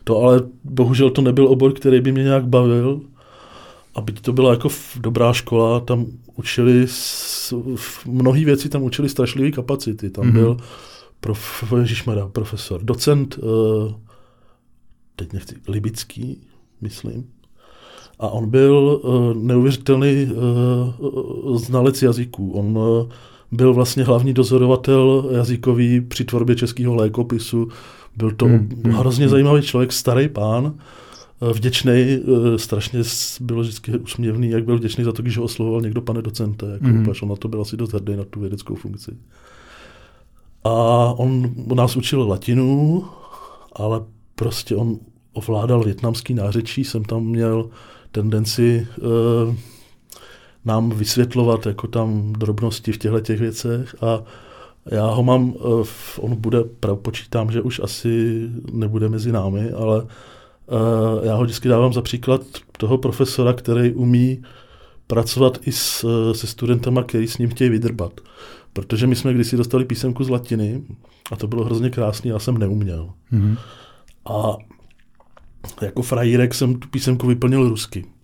to 0.04 0.22
ale 0.22 0.42
bohužel 0.64 1.10
to 1.10 1.22
nebyl 1.22 1.48
obor, 1.48 1.74
který 1.74 2.02
by 2.02 2.12
mě 2.12 2.24
nějak 2.24 2.48
bavil. 2.48 3.02
A 3.96 4.02
byť 4.02 4.22
to 4.22 4.34
byla 4.34 4.52
jako 4.52 4.70
dobrá 5.00 5.34
škola, 5.34 5.80
tam 5.80 6.06
učili, 6.36 6.88
mnohé 8.06 8.46
věci 8.46 8.70
tam 8.70 8.84
učili 8.84 9.10
strašlivé 9.10 9.52
kapacity. 9.52 10.10
Tam 10.10 10.26
mm-hmm. 10.26 10.34
byl 10.34 10.58
prof, 11.20 11.64
Ježišmara, 11.80 12.28
profesor, 12.28 12.84
docent, 12.84 13.38
uh, 13.38 13.94
teď 15.16 15.34
nechci, 15.34 15.56
Libický, 15.68 16.48
myslím, 16.82 17.28
a 18.20 18.30
on 18.30 18.50
byl 18.50 19.02
uh, 19.04 19.34
neuvěřitelný 19.34 20.28
uh, 21.46 21.58
znalec 21.58 22.02
jazyků. 22.02 22.52
On 22.52 22.80
byl 23.52 23.74
vlastně 23.74 24.04
hlavní 24.04 24.34
dozorovatel 24.34 25.30
jazykový 25.32 26.02
při 26.02 26.26
tvorbě 26.26 26.56
českého 26.56 26.96
lékopisu. 26.96 27.68
Byl 28.18 28.32
to 28.32 28.46
hmm, 28.46 28.70
hmm, 28.84 28.94
hrozně 28.94 29.26
hmm. 29.26 29.32
zajímavý 29.32 29.62
člověk, 29.62 29.94
starý 29.94 30.30
pán, 30.30 30.74
vděčný, 31.54 32.20
strašně 32.58 33.00
byl 33.42 33.62
vždycky 33.62 33.92
usměvný, 33.98 34.50
jak 34.50 34.66
byl 34.66 34.78
vděčný 34.78 35.04
za 35.04 35.12
to, 35.12 35.22
když 35.22 35.38
ho 35.38 35.44
oslovoval 35.44 35.82
někdo 35.82 36.02
pane 36.02 36.22
docente. 36.22 36.66
Jako, 36.66 36.86
mm. 36.86 37.08
on 37.22 37.30
na 37.30 37.36
to 37.36 37.48
byl 37.48 37.62
asi 37.62 37.78
dost 37.78 37.94
hrdý, 37.94 38.16
na 38.16 38.24
tu 38.24 38.40
vědeckou 38.40 38.76
funkci. 38.76 39.12
A 40.64 40.70
on 41.18 41.54
nás 41.76 41.96
učil 41.96 42.28
latinu, 42.28 43.04
ale 43.76 44.02
prostě 44.36 44.76
on 44.76 45.00
ovládal 45.34 45.84
větnamský 45.84 46.34
nářečí, 46.34 46.84
jsem 46.84 47.04
tam 47.04 47.24
měl 47.24 47.70
tendenci 48.16 48.88
uh, 48.98 49.56
nám 50.66 50.90
vysvětlovat 50.90 51.66
jako 51.66 51.88
tam 51.88 52.34
drobnosti 52.34 52.92
v 52.92 52.98
těchto 52.98 53.20
těch 53.20 53.40
věcech 53.40 53.96
a 54.04 54.24
já 54.92 55.06
ho 55.06 55.24
mám, 55.24 55.50
uh, 55.50 55.88
on 56.20 56.36
bude, 56.36 56.64
počítám, 56.96 57.52
že 57.52 57.62
už 57.62 57.82
asi 57.84 58.48
nebude 58.72 59.10
mezi 59.10 59.32
námi, 59.32 59.72
ale 59.72 60.02
uh, 60.04 60.08
já 61.24 61.36
ho 61.36 61.44
vždycky 61.44 61.68
dávám 61.68 61.94
za 61.94 62.02
příklad 62.02 62.42
toho 62.78 62.98
profesora, 62.98 63.54
který 63.54 63.94
umí 63.94 64.42
pracovat 65.08 65.60
i 65.62 65.72
s, 65.72 66.06
se 66.34 66.48
studentama, 66.48 67.04
který 67.04 67.28
s 67.28 67.38
ním 67.38 67.50
chtějí 67.50 67.70
vydrbat. 67.70 68.22
Protože 68.74 69.08
my 69.08 69.16
jsme 69.16 69.34
kdysi 69.34 69.58
dostali 69.58 69.86
písemku 69.86 70.24
z 70.24 70.30
latiny 70.30 70.84
a 71.32 71.36
to 71.36 71.48
bylo 71.48 71.66
hrozně 71.66 71.90
krásné, 71.90 72.30
já 72.30 72.40
jsem 72.40 72.58
neuměl. 72.58 73.10
Mm-hmm. 73.34 73.58
A 74.26 74.58
jako 75.82 76.02
frajírek 76.02 76.54
jsem 76.54 76.80
tu 76.80 76.88
písemku 76.88 77.28
vyplnil 77.28 77.70
rusky. 77.70 78.06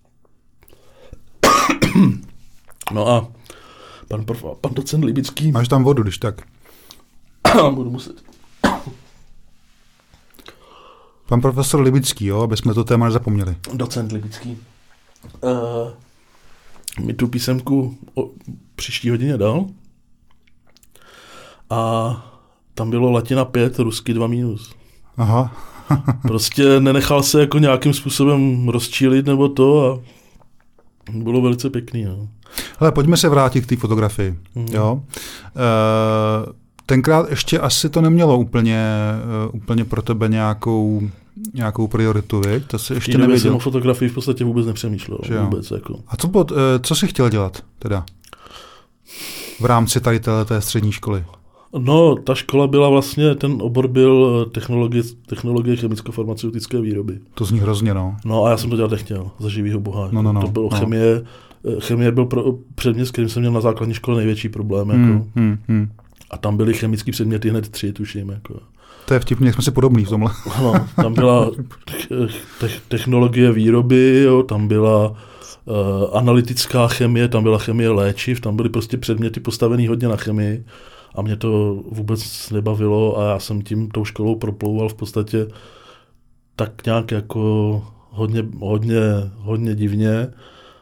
No 2.93 3.07
a 3.07 3.27
pan, 4.07 4.25
prof, 4.25 4.45
pan 4.61 4.73
docent 4.73 5.05
Libický... 5.05 5.51
Máš 5.51 5.67
tam 5.67 5.83
vodu, 5.83 6.03
když 6.03 6.17
tak. 6.17 6.41
budu 7.71 7.89
muset. 7.89 8.23
Pan 11.27 11.41
profesor 11.41 11.81
Libický, 11.81 12.25
jo, 12.25 12.41
aby 12.41 12.57
jsme 12.57 12.73
to 12.73 12.83
téma 12.83 13.05
nezapomněli. 13.05 13.55
Docent 13.73 14.11
Libický. 14.11 14.57
Uh, 15.41 15.49
mi 17.05 17.13
tu 17.13 17.27
písemku 17.27 17.97
o 18.15 18.29
příští 18.75 19.09
hodině 19.09 19.37
dal 19.37 19.65
a 21.69 22.11
tam 22.73 22.89
bylo 22.89 23.11
latina 23.11 23.45
5, 23.45 23.79
rusky 23.79 24.13
2 24.13 24.27
minus. 24.27 24.75
Aha. 25.17 25.70
prostě 26.21 26.79
nenechal 26.79 27.23
se 27.23 27.39
jako 27.39 27.59
nějakým 27.59 27.93
způsobem 27.93 28.69
rozčílit 28.69 29.25
nebo 29.25 29.49
to 29.49 29.91
a 29.91 29.99
bylo 31.13 31.41
velice 31.41 31.69
pěkný. 31.69 32.03
No. 32.03 32.27
Hele, 32.79 32.91
pojďme 32.91 33.17
se 33.17 33.29
vrátit 33.29 33.61
k 33.61 33.69
té 33.69 33.75
fotografii. 33.75 34.35
Mm. 34.55 34.67
Jo? 34.71 35.03
E, 35.55 36.61
tenkrát 36.85 37.29
ještě 37.29 37.59
asi 37.59 37.89
to 37.89 38.01
nemělo 38.01 38.37
úplně, 38.37 38.85
uh, 39.47 39.55
úplně 39.55 39.85
pro 39.85 40.01
tebe 40.01 40.27
nějakou, 40.27 41.01
nějakou 41.53 41.87
prioritu, 41.87 42.41
viď? 42.41 42.67
To 42.67 42.79
se 42.79 42.93
ještě 42.93 43.17
nevěděl. 43.17 43.43
jsem 43.43 43.55
o 43.55 43.59
fotografii 43.59 44.09
v 44.09 44.13
podstatě 44.13 44.43
vůbec 44.43 44.65
nepřemýšlel. 44.65 45.19
Vůbec, 45.43 45.71
jako. 45.71 45.99
A 46.07 46.17
co, 46.17 46.27
uh, 46.27 46.43
co 46.83 46.95
jsi 46.95 47.07
chtěl 47.07 47.29
dělat 47.29 47.63
teda? 47.79 48.05
V 49.59 49.65
rámci 49.65 50.01
tady 50.01 50.19
té 50.19 50.61
střední 50.61 50.91
školy? 50.91 51.25
No, 51.79 52.15
ta 52.15 52.35
škola 52.35 52.67
byla 52.67 52.89
vlastně, 52.89 53.35
ten 53.35 53.57
obor 53.61 53.87
byl 53.87 54.45
technologie, 54.51 55.03
technologie 55.25 55.77
chemicko-farmaceutické 55.77 56.81
výroby. 56.81 57.19
To 57.33 57.45
zní 57.45 57.59
hrozně, 57.59 57.93
no. 57.93 58.15
No 58.25 58.45
a 58.45 58.49
já 58.49 58.57
jsem 58.57 58.69
to 58.69 58.75
dělat 58.75 58.91
nechtěl, 58.91 59.31
za 59.39 59.49
živýho 59.49 59.79
boha. 59.79 60.09
No, 60.11 60.21
no, 60.21 60.33
no, 60.33 60.41
to 60.41 60.47
bylo 60.47 60.69
no. 60.71 60.77
chemie, 60.79 61.23
chemie 61.79 62.11
byl 62.11 62.25
pro, 62.25 62.43
předmět, 62.75 63.05
s 63.05 63.11
kterým 63.11 63.29
jsem 63.29 63.41
měl 63.41 63.51
na 63.51 63.61
základní 63.61 63.93
škole 63.93 64.17
největší 64.17 64.49
problém. 64.49 64.89
Jako. 64.89 65.01
Hmm, 65.01 65.31
hmm, 65.35 65.57
hmm. 65.67 65.89
A 66.31 66.37
tam 66.37 66.57
byly 66.57 66.73
chemické 66.73 67.11
předměty 67.11 67.49
hned 67.49 67.69
tři, 67.69 67.93
tuším. 67.93 68.29
Jako. 68.29 68.59
To 69.05 69.13
je 69.13 69.19
vtipně, 69.19 69.53
jsme 69.53 69.63
si 69.63 69.71
podobní 69.71 70.05
v 70.05 70.09
tomhle. 70.09 70.31
No, 70.61 70.73
tam 70.95 71.13
byla 71.13 71.51
te- 72.59 72.69
technologie 72.87 73.51
výroby, 73.51 74.21
jo, 74.25 74.43
tam 74.43 74.67
byla 74.67 75.09
uh, 75.09 75.15
analytická 76.13 76.87
chemie, 76.87 77.27
tam 77.27 77.43
byla 77.43 77.57
chemie 77.57 77.89
léčiv, 77.89 78.39
tam 78.39 78.55
byly 78.55 78.69
prostě 78.69 78.97
předměty 78.97 79.39
postavené 79.39 79.89
hodně 79.89 80.07
na 80.07 80.15
chemii 80.15 80.63
a 81.15 81.21
mě 81.21 81.35
to 81.35 81.79
vůbec 81.91 82.49
nebavilo 82.49 83.19
a 83.19 83.29
já 83.29 83.39
jsem 83.39 83.61
tím 83.61 83.89
tou 83.89 84.05
školou 84.05 84.35
proplouval 84.35 84.89
v 84.89 84.93
podstatě 84.93 85.47
tak 86.55 86.85
nějak 86.85 87.11
jako 87.11 87.83
hodně, 88.09 88.43
hodně, 88.59 89.01
hodně 89.37 89.75
divně 89.75 90.27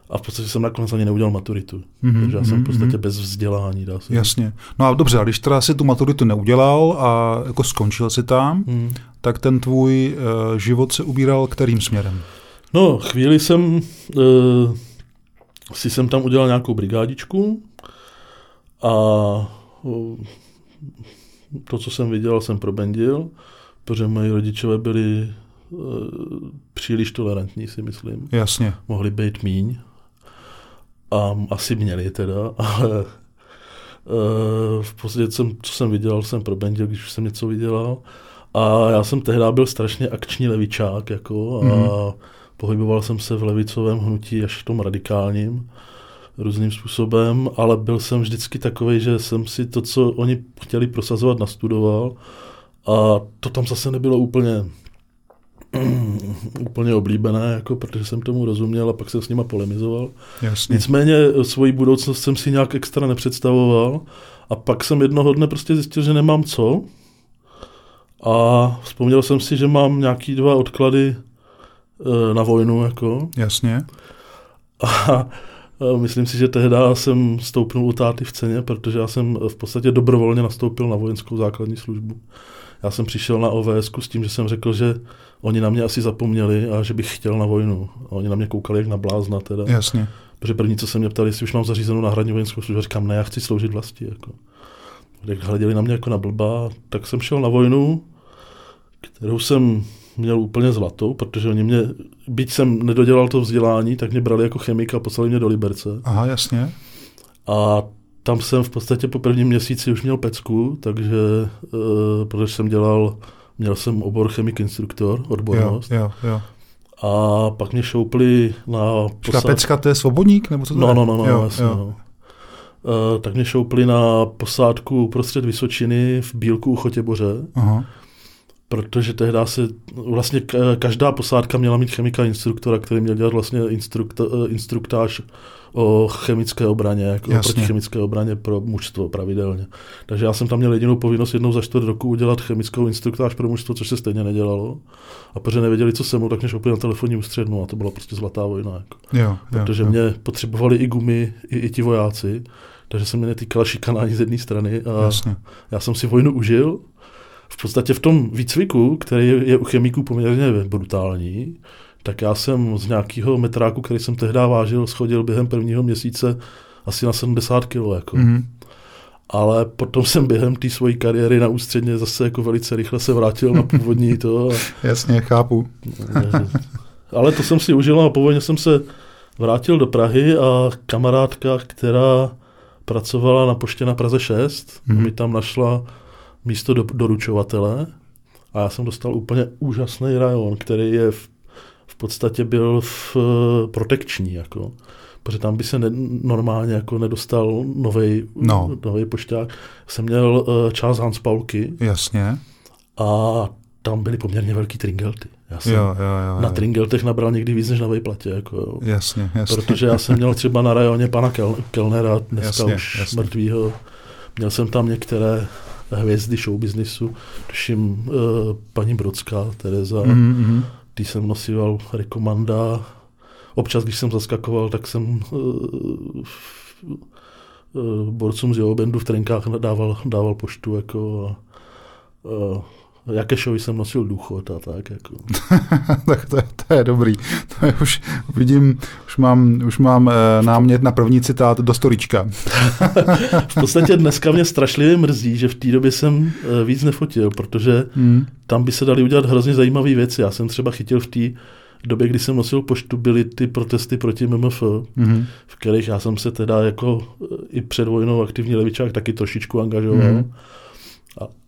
a 0.10 0.18
v 0.18 0.22
podstatě 0.22 0.50
jsem 0.50 0.62
nakonec 0.62 0.94
ani 0.94 1.06
neudělal 1.06 1.32
maturitu. 1.32 1.78
Mm-hmm, 2.04 2.22
takže 2.22 2.38
já 2.38 2.44
jsem 2.44 2.54
v 2.54 2.56
mhm, 2.56 2.64
podstatě 2.64 2.98
mm-hmm. 2.98 3.02
bez 3.02 3.20
vzdělání. 3.20 3.86
Dá 3.86 4.00
se 4.00 4.16
Jasně. 4.16 4.54
No 4.80 4.86
a 4.86 4.94
dobře, 4.94 5.20
a 5.20 5.24
když 5.24 5.40
teda 5.40 5.62
si 5.62 5.76
tu 5.76 5.84
maturitu 5.84 6.26
neudělal 6.26 6.98
a 7.00 7.42
jako 7.48 7.64
skončil 7.64 8.10
si 8.10 8.24
tam, 8.24 8.64
mm. 8.68 8.94
tak 9.22 9.40
ten 9.40 9.60
tvůj 9.60 10.18
uh, 10.18 10.58
život 10.58 10.92
se 10.92 11.04
ubíral 11.04 11.48
kterým 11.48 11.82
směrem? 11.82 12.22
No, 12.74 12.98
chvíli 12.98 13.40
jsem 13.40 13.82
uh, 14.16 14.76
si 15.74 15.90
jsem 15.90 16.08
tam 16.08 16.22
udělal 16.22 16.48
nějakou 16.48 16.74
brigádičku 16.74 17.64
a 18.82 18.90
to, 21.64 21.78
co 21.78 21.92
jsem 21.92 22.10
viděl, 22.10 22.42
jsem 22.42 22.60
probendil, 22.60 23.30
protože 23.84 24.08
moji 24.08 24.32
rodičové 24.32 24.78
byli 24.78 25.34
uh, 25.70 25.82
příliš 26.74 27.12
tolerantní, 27.12 27.68
si 27.68 27.82
myslím. 27.82 28.30
Jasně. 28.32 28.74
Mohli 28.88 29.12
být 29.12 29.44
míň. 29.44 29.78
A 31.12 31.36
asi 31.50 31.76
měli 31.76 32.12
teda, 32.12 32.54
ale 32.58 33.00
uh, 33.00 34.84
v 34.84 34.94
podstatě, 35.02 35.32
jsem, 35.32 35.58
co 35.62 35.74
jsem 35.74 35.92
viděl, 35.92 36.24
jsem 36.24 36.42
probendil, 36.42 36.88
když 36.88 37.12
jsem 37.12 37.24
něco 37.24 37.48
vydělal. 37.48 37.98
A 38.54 38.90
já 38.90 39.04
jsem 39.04 39.22
tehdy 39.22 39.44
byl 39.52 39.66
strašně 39.66 40.08
akční 40.08 40.48
levičák, 40.48 41.10
jako, 41.10 41.62
a 41.62 41.64
mm. 41.64 42.20
pohyboval 42.58 43.02
jsem 43.02 43.20
se 43.20 43.36
v 43.36 43.44
levicovém 43.44 44.00
hnutí 44.00 44.44
až 44.44 44.62
v 44.62 44.66
tom 44.66 44.80
radikálním 44.80 45.70
různým 46.40 46.72
způsobem, 46.72 47.50
ale 47.58 47.78
byl 47.78 48.00
jsem 48.00 48.22
vždycky 48.22 48.60
takový, 48.60 49.00
že 49.00 49.20
jsem 49.20 49.48
si 49.48 49.66
to, 49.66 49.82
co 49.82 50.10
oni 50.10 50.44
chtěli 50.62 50.88
prosazovat, 50.88 51.40
nastudoval 51.40 52.16
a 52.88 53.20
to 53.40 53.50
tam 53.50 53.68
zase 53.68 53.92
nebylo 53.92 54.18
úplně 54.18 54.66
úplně 56.60 56.96
oblíbené, 56.96 57.54
jako, 57.54 57.76
protože 57.76 58.06
jsem 58.06 58.22
tomu 58.22 58.46
rozuměl 58.46 58.90
a 58.90 58.94
pak 58.94 59.10
jsem 59.10 59.22
s 59.22 59.30
nima 59.30 59.44
polemizoval. 59.44 60.10
Jasně. 60.42 60.76
Nicméně 60.76 61.16
svoji 61.44 61.72
budoucnost 61.72 62.22
jsem 62.22 62.36
si 62.36 62.52
nějak 62.52 62.76
extra 62.76 63.08
nepředstavoval 63.08 64.02
a 64.50 64.56
pak 64.56 64.84
jsem 64.84 65.02
jednoho 65.02 65.34
dne 65.34 65.48
prostě 65.48 65.76
zjistil, 65.76 66.04
že 66.04 66.14
nemám 66.14 66.44
co 66.44 66.84
a 68.24 68.80
vzpomněl 68.84 69.22
jsem 69.22 69.40
si, 69.40 69.58
že 69.58 69.68
mám 69.68 70.00
nějaký 70.00 70.36
dva 70.36 70.56
odklady 70.56 71.16
e, 71.16 72.34
na 72.34 72.44
vojnu. 72.44 72.84
Jako. 72.84 73.30
Jasně. 73.38 73.82
A 74.84 75.28
myslím 75.98 76.26
si, 76.26 76.38
že 76.38 76.48
tehdy 76.48 76.76
jsem 76.94 77.40
stoupnul 77.40 77.86
u 77.86 77.94
táty 77.94 78.26
v 78.26 78.32
ceně, 78.32 78.62
protože 78.62 79.00
já 79.00 79.08
jsem 79.08 79.38
v 79.48 79.56
podstatě 79.56 79.92
dobrovolně 79.92 80.42
nastoupil 80.42 80.88
na 80.88 80.96
vojenskou 80.96 81.38
základní 81.38 81.78
službu. 81.78 82.16
Já 82.84 82.92
jsem 82.92 83.06
přišel 83.06 83.40
na 83.40 83.50
OVS 83.50 83.92
s 84.00 84.08
tím, 84.08 84.24
že 84.24 84.30
jsem 84.30 84.48
řekl, 84.48 84.74
že 84.74 84.96
oni 85.42 85.62
na 85.62 85.70
mě 85.70 85.84
asi 85.84 86.02
zapomněli 86.02 86.70
a 86.70 86.84
že 86.84 86.94
bych 86.94 87.16
chtěl 87.16 87.38
na 87.38 87.46
vojnu. 87.46 87.90
A 88.06 88.12
oni 88.12 88.30
na 88.30 88.36
mě 88.36 88.48
koukali 88.48 88.80
jak 88.80 88.88
na 88.88 88.98
blázna 88.98 89.40
teda. 89.40 89.64
Jasně. 89.68 90.08
Protože 90.40 90.54
první, 90.54 90.78
co 90.78 90.88
se 90.88 91.00
mě 91.00 91.10
ptali, 91.10 91.30
jestli 91.30 91.44
už 91.44 91.54
mám 91.54 91.66
zařízenou 91.66 92.02
náhradní 92.02 92.32
vojenskou 92.32 92.62
službu, 92.62 92.82
říkám, 92.82 93.08
ne, 93.08 93.16
já 93.16 93.24
chci 93.24 93.42
sloužit 93.42 93.72
vlasti. 93.72 94.06
Jako. 94.06 94.32
Tak 95.26 95.44
hleděli 95.44 95.74
na 95.74 95.82
mě 95.82 95.92
jako 95.92 96.10
na 96.10 96.18
blba, 96.18 96.70
tak 96.90 97.08
jsem 97.08 97.22
šel 97.22 97.42
na 97.42 97.50
vojnu, 97.50 98.04
kterou 99.02 99.40
jsem 99.40 99.84
měl 100.20 100.40
úplně 100.40 100.72
zlatou, 100.72 101.14
protože 101.14 101.50
oni 101.50 101.64
mě, 101.64 101.82
byť 102.28 102.52
jsem 102.52 102.84
nedodělal 102.84 103.28
to 103.28 103.42
vzdělání, 103.42 103.96
tak 103.96 104.12
mě 104.12 104.22
brali 104.22 104.44
jako 104.44 104.60
chemika 104.60 104.98
a 104.98 105.00
poslali 105.00 105.30
mě 105.30 105.40
do 105.40 105.48
Liberce. 105.48 105.90
Aha, 106.04 106.26
jasně. 106.26 106.74
A 107.48 107.84
tam 108.24 108.42
jsem 108.42 108.64
v 108.64 108.70
podstatě 108.70 109.08
po 109.08 109.20
prvním 109.20 109.48
měsíci 109.48 109.92
už 109.92 110.02
měl 110.02 110.18
pecku, 110.18 110.78
takže 110.80 111.16
uh, 111.74 111.80
protože 112.28 112.54
jsem 112.54 112.68
dělal, 112.68 113.18
měl 113.58 113.76
jsem 113.76 114.04
obor 114.04 114.30
chemik 114.30 114.60
instruktor, 114.60 115.24
odbornost. 115.28 115.92
Jo, 115.92 116.12
jo, 116.24 116.30
jo. 116.30 116.42
A 117.04 117.50
pak 117.52 117.74
mě 117.74 117.84
šoupli 117.84 118.54
na 118.68 119.08
posádku. 119.26 119.48
pecka 119.48 119.78
to 119.78 119.90
je 119.90 119.96
svobodník? 119.96 120.50
Nebo 120.50 120.66
co 120.66 120.74
to 120.74 120.80
no, 120.80 120.88
je? 120.88 120.94
no, 120.94 121.06
no, 121.06 121.18
no, 121.18 121.26
jo, 121.26 121.44
jasně, 121.44 121.64
jo. 121.64 121.76
No. 121.76 121.96
Uh, 122.84 123.22
tak 123.22 123.34
mě 123.34 123.46
šoupli 123.46 123.86
na 123.86 124.26
posádku 124.26 125.08
prostřed 125.08 125.46
Vysočiny 125.46 126.22
v 126.22 126.36
Bílku 126.36 126.72
u 126.72 126.76
Chotěboře. 126.76 127.48
Aha 127.56 127.86
protože 128.70 129.14
tehdy 129.14 129.38
se 129.46 129.68
vlastně 129.96 130.42
každá 130.80 131.12
posádka 131.12 131.58
měla 131.58 131.78
mít 131.78 131.92
chemika 131.92 132.26
instruktora, 132.26 132.80
který 132.80 133.02
měl 133.02 133.16
dělat 133.16 133.34
vlastně 133.34 133.60
instrukta, 133.70 134.24
instruktáž 134.48 135.22
o 135.74 136.08
chemické 136.08 136.68
obraně, 136.68 137.06
jako 137.06 137.32
proti 137.32 137.62
chemické 137.62 138.00
obraně 138.00 138.36
pro 138.36 138.62
mužstvo 138.62 139.10
pravidelně. 139.10 139.68
Takže 140.06 140.26
já 140.26 140.34
jsem 140.34 140.48
tam 140.48 140.60
měl 140.60 140.74
jedinou 140.74 140.96
povinnost 140.96 141.34
jednou 141.34 141.52
za 141.52 141.62
čtvrt 141.62 141.84
roku 141.84 142.08
udělat 142.08 142.42
chemickou 142.42 142.88
instruktáž 142.88 143.34
pro 143.34 143.48
mužstvo, 143.48 143.76
což 143.76 143.88
se 143.88 143.98
stejně 143.98 144.24
nedělalo. 144.24 144.78
A 145.34 145.40
protože 145.40 145.62
nevěděli, 145.62 145.94
co 145.94 146.04
jsem, 146.04 146.30
tak 146.30 146.40
mě 146.40 146.50
šoupli 146.50 146.72
na 146.72 146.78
telefonní 146.78 147.16
ústřednu 147.16 147.64
a 147.64 147.66
to 147.66 147.76
byla 147.76 147.92
prostě 147.92 148.16
zlatá 148.16 148.46
vojna. 148.46 148.72
Jako. 148.72 148.98
Jo, 149.14 149.22
jo, 149.22 149.38
protože 149.52 149.84
jo. 149.84 149.90
mě 149.90 150.14
potřebovali 150.24 150.76
i 150.76 150.88
gumy, 150.88 151.34
i, 151.50 151.58
i 151.58 151.70
ti 151.70 151.82
vojáci, 151.82 152.44
takže 152.88 153.06
se 153.06 153.18
mě 153.18 153.28
netýkala 153.28 153.66
šikanání 153.66 154.16
z 154.16 154.20
jedné 154.20 154.38
strany. 154.38 154.82
A 154.82 155.04
Jasně. 155.04 155.36
já 155.72 155.80
jsem 155.80 155.96
si 155.96 156.08
vojnu 156.08 156.34
užil, 156.34 156.80
v 157.50 157.62
podstatě 157.62 157.94
v 157.94 158.00
tom 158.00 158.30
výcviku, 158.30 158.98
který 158.98 159.28
je 159.46 159.58
u 159.58 159.64
chemiků 159.64 160.04
poměrně 160.04 160.52
brutální, 160.68 161.58
tak 162.04 162.22
já 162.22 162.36
jsem 162.36 162.78
z 162.78 162.88
nějakého 162.88 163.38
metráku, 163.38 163.82
který 163.82 164.00
jsem 164.00 164.16
tehdy 164.16 164.40
vážil, 164.40 164.88
schodil 164.88 165.24
během 165.24 165.48
prvního 165.48 165.84
měsíce 165.84 166.38
asi 166.86 167.06
na 167.06 167.14
70 167.14 167.66
kg. 167.66 167.76
Jako. 167.96 168.18
Mm-hmm. 168.18 168.44
Ale 169.30 169.66
potom 169.66 170.06
jsem 170.06 170.28
během 170.28 170.56
té 170.56 170.70
své 170.70 170.94
kariéry 170.94 171.40
na 171.40 171.48
ústředně 171.48 171.98
zase 171.98 172.24
jako 172.24 172.44
velice 172.44 172.76
rychle 172.76 173.00
se 173.00 173.14
vrátil 173.14 173.54
na 173.54 173.64
původní 173.64 174.18
to. 174.18 174.50
A... 174.50 174.54
Jasně, 174.88 175.22
chápu. 175.22 175.68
Ale 177.12 177.32
to 177.32 177.44
jsem 177.44 177.60
si 177.60 177.74
užil 177.74 178.02
a 178.02 178.10
původně 178.10 178.42
jsem 178.42 178.58
se 178.58 178.82
vrátil 179.40 179.78
do 179.78 179.88
Prahy 179.88 180.38
a 180.38 180.70
kamarádka, 180.86 181.58
která 181.68 182.32
pracovala 182.86 183.46
na 183.46 183.56
poště 183.56 183.86
na 183.86 183.96
Praze 183.96 184.20
6, 184.20 184.82
mm-hmm. 184.88 185.00
mi 185.00 185.12
tam 185.12 185.34
našla 185.34 185.84
místo 186.46 186.74
do, 186.74 186.84
doručovatele 186.94 187.88
a 188.54 188.60
já 188.60 188.70
jsem 188.70 188.86
dostal 188.86 189.16
úplně 189.16 189.48
úžasný 189.60 190.18
rajon, 190.18 190.58
který 190.58 190.92
je 190.92 191.12
v, 191.12 191.30
v 191.88 191.96
podstatě 191.96 192.44
byl 192.44 192.82
v 192.82 193.18
protekční, 193.72 194.34
jako, 194.34 194.72
protože 195.24 195.40
tam 195.40 195.58
by 195.58 195.64
se 195.64 195.80
ne, 195.80 195.88
normálně 196.24 196.74
jako 196.74 196.98
nedostal 196.98 197.64
nový 197.76 198.30
no. 198.36 198.78
pošťák. 199.10 199.50
Jsem 199.88 200.06
měl 200.06 200.46
uh, 200.48 200.72
část 200.72 201.00
Hans 201.00 201.20
Paulky. 201.20 201.74
Jasně. 201.80 202.38
A 202.98 203.50
tam 203.82 204.04
byly 204.04 204.18
poměrně 204.18 204.54
velký 204.54 204.78
tringelty. 204.78 205.30
Já 205.50 205.60
jsem 205.60 205.74
Jo, 205.74 205.80
jo, 205.80 206.36
jo. 206.36 206.42
na 206.42 206.48
jo. 206.48 206.54
Tringeltech 206.54 207.04
nabral 207.04 207.32
někdy 207.32 207.54
víc 207.54 207.70
než 207.70 207.80
na 207.80 207.88
Vejplatě. 207.88 208.30
Jako, 208.30 208.56
jo. 208.58 208.80
Jasně, 208.82 209.32
jasně. 209.36 209.56
Protože 209.56 209.86
já 209.86 209.98
jsem 209.98 210.16
měl 210.16 210.34
třeba 210.34 210.62
na 210.62 210.74
rajoně 210.74 211.08
pana 211.08 211.32
Kel, 211.32 211.56
Kelnera, 211.72 212.20
dneska 212.30 212.48
Jasně, 212.48 212.76
už 212.76 213.00
jasně. 213.00 213.22
mrtvýho. 213.22 213.74
Měl 214.38 214.52
jsem 214.52 214.68
tam 214.68 214.90
některé 214.90 215.48
hvězdy 215.92 216.38
showbiznisu, 216.38 217.16
tuším 217.48 217.92
uh, 218.08 218.16
paní 218.74 218.96
Brodská, 218.96 219.52
Tereza, 219.58 220.04
mm. 220.04 220.10
Mhm, 220.10 220.42
mhm. 220.42 220.64
ty 220.94 221.06
jsem 221.06 221.28
nosil 221.28 221.78
rekomanda. 221.94 222.86
Občas, 223.56 223.84
když 223.84 223.98
jsem 223.98 224.12
zaskakoval, 224.12 224.70
tak 224.70 224.88
jsem 224.88 225.20
uh, 225.32 225.40
uh, 227.74 228.10
borcům 228.10 228.54
z 228.54 228.58
jeho 228.58 228.76
bandu 228.76 229.00
v 229.00 229.04
trenkách 229.04 229.48
dával, 229.48 229.98
dával 230.06 230.36
poštu. 230.36 230.76
Jako, 230.76 231.28
a, 231.28 231.40
uh, 232.30 232.62
Jakešovi 233.12 233.60
jsem 233.60 233.78
nosil 233.78 234.04
důchod 234.04 234.52
a 234.52 234.60
tak. 234.60 234.90
Jako. 234.90 235.16
tak 236.06 236.26
to 236.30 236.38
je, 236.38 236.44
to 236.68 236.74
je 236.74 236.84
dobrý. 236.84 237.14
To 237.60 237.66
je 237.66 237.74
už, 237.82 238.02
vidím, 238.36 238.78
už 239.08 239.18
mám, 239.18 239.62
už 239.68 239.78
mám 239.78 240.10
eh, 240.10 240.14
námět 240.46 240.84
na 240.84 240.92
první 240.92 241.22
citát 241.22 241.60
do 241.62 241.74
storička. 241.74 242.28
V 243.48 243.54
podstatě 243.60 243.98
dneska 243.98 244.32
mě 244.32 244.46
strašlivě 244.46 244.98
mrzí, 244.98 245.38
že 245.38 245.48
v 245.48 245.56
té 245.56 245.72
době 245.72 245.92
jsem 245.92 246.32
eh, 246.62 246.64
víc 246.66 246.84
nefotil, 246.84 247.30
protože 247.30 247.84
Hmm. 247.96 248.26
tam 248.48 248.64
by 248.64 248.72
se 248.72 248.86
daly 248.86 249.04
udělat 249.04 249.26
hrozně 249.26 249.54
zajímavé 249.54 249.96
věci. 249.96 250.22
Já 250.22 250.32
jsem 250.32 250.48
třeba 250.48 250.72
chytil 250.72 251.00
v 251.00 251.08
té 251.08 251.20
době, 251.88 252.08
kdy 252.08 252.20
jsem 252.20 252.36
nosil 252.36 252.62
poštu, 252.62 252.98
byly 252.98 253.24
ty 253.26 253.48
protesty 253.48 253.98
proti 253.98 254.28
MMF, 254.28 254.64
Mhm. 254.96 255.26
v 255.48 255.56
kterých 255.56 255.88
já 255.88 256.00
jsem 256.00 256.18
se 256.18 256.32
teda 256.32 256.64
jako 256.64 257.02
eh, 257.24 257.26
i 257.50 257.62
před 257.62 257.88
vojnou 257.88 258.22
aktivní 258.22 258.56
levičák 258.56 258.92
taky 258.92 259.14
trošičku 259.14 259.62
angažoval. 259.62 259.98
Mhm. 260.14 260.32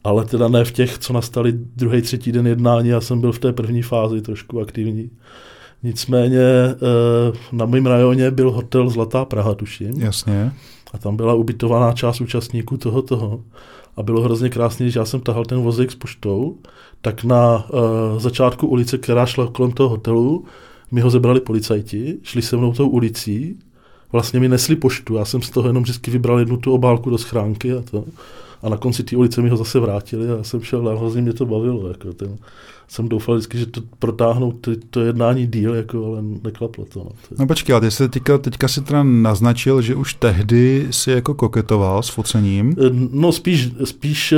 Ale 0.04 0.26
teda 0.26 0.48
ne 0.48 0.66
v 0.66 0.72
těch, 0.72 0.98
co 0.98 1.14
nastali 1.14 1.52
druhý, 1.52 2.02
třetí 2.02 2.32
den 2.32 2.48
jednání, 2.48 2.90
já 2.90 3.02
jsem 3.02 3.22
byl 3.22 3.32
v 3.32 3.40
té 3.40 3.54
první 3.54 3.82
fázi 3.82 4.22
trošku 4.22 4.62
aktivní. 4.62 5.10
Nicméně 5.84 6.40
eh, 6.40 6.76
na 7.52 7.66
mém 7.66 7.86
rajoně 7.86 8.32
byl 8.32 8.52
hotel 8.52 8.90
Zlatá 8.90 9.26
Praha, 9.26 9.56
tuším. 9.56 10.02
Jasně. 10.02 10.54
A 10.94 10.98
tam 10.98 11.18
byla 11.18 11.34
ubytovaná 11.34 11.94
část 11.94 12.22
účastníků 12.22 12.78
toho 12.78 13.02
toho. 13.02 13.42
A 13.96 14.04
bylo 14.04 14.22
hrozně 14.22 14.50
krásné, 14.50 14.86
když 14.86 14.96
já 14.96 15.06
jsem 15.06 15.22
tahal 15.22 15.46
ten 15.46 15.62
vozík 15.62 15.92
s 15.92 15.96
poštou, 15.96 16.58
tak 17.02 17.24
na 17.24 17.70
uh, 17.70 18.20
začátku 18.20 18.68
ulice, 18.68 18.98
která 18.98 19.26
šla 19.26 19.48
kolem 19.48 19.72
toho 19.72 19.90
hotelu, 19.90 20.46
mi 20.92 21.02
ho 21.02 21.10
zebrali 21.10 21.40
policajti, 21.40 22.18
šli 22.24 22.42
se 22.42 22.58
mnou 22.58 22.74
tou 22.74 22.90
ulicí, 22.90 23.60
vlastně 24.12 24.40
mi 24.40 24.50
nesli 24.50 24.76
poštu, 24.76 25.16
já 25.16 25.26
jsem 25.26 25.42
z 25.42 25.50
toho 25.50 25.68
jenom 25.68 25.84
vždycky 25.84 26.12
vybral 26.12 26.40
jednu 26.40 26.58
tu 26.58 26.74
obálku 26.74 27.10
do 27.10 27.18
schránky 27.18 27.74
a 27.74 27.82
to. 27.92 28.04
A 28.64 28.70
na 28.70 28.78
konci 28.78 29.04
té 29.04 29.16
ulice 29.18 29.42
mi 29.42 29.50
ho 29.50 29.58
zase 29.58 29.80
vrátili 29.80 30.32
a 30.32 30.38
já 30.38 30.44
jsem 30.44 30.62
šel 30.62 30.90
a 30.90 30.96
hrozně 30.96 31.22
mě 31.22 31.34
to 31.34 31.46
bavilo. 31.46 31.88
Jako 31.88 32.14
ten, 32.14 32.38
jsem 32.88 33.10
doufal 33.10 33.36
vždycky, 33.36 33.58
že 33.58 33.66
to 33.66 33.82
protáhnou 34.00 34.52
to, 34.52 34.72
to 34.90 35.00
jednání 35.02 35.48
díl, 35.48 35.76
jako, 35.76 36.06
ale 36.06 36.22
neklaplo 36.44 36.86
to. 36.94 37.00
No. 37.00 37.06
To- 37.06 37.36
No 37.40 37.48
počkej, 37.48 37.74
ale 37.74 37.82
ty 37.82 37.92
jsi 37.92 38.10
teďka, 38.10 38.38
teďka 38.38 38.68
si 38.68 38.82
teda 38.82 39.04
naznačil, 39.04 39.82
že 39.82 39.96
už 39.96 40.14
tehdy 40.14 40.88
si 40.92 41.12
jako 41.12 41.34
koketoval 41.34 42.04
s 42.04 42.10
focením. 42.10 42.76
No 43.12 43.32
spíš, 43.32 43.70
spíš 43.84 44.32
eh, 44.32 44.38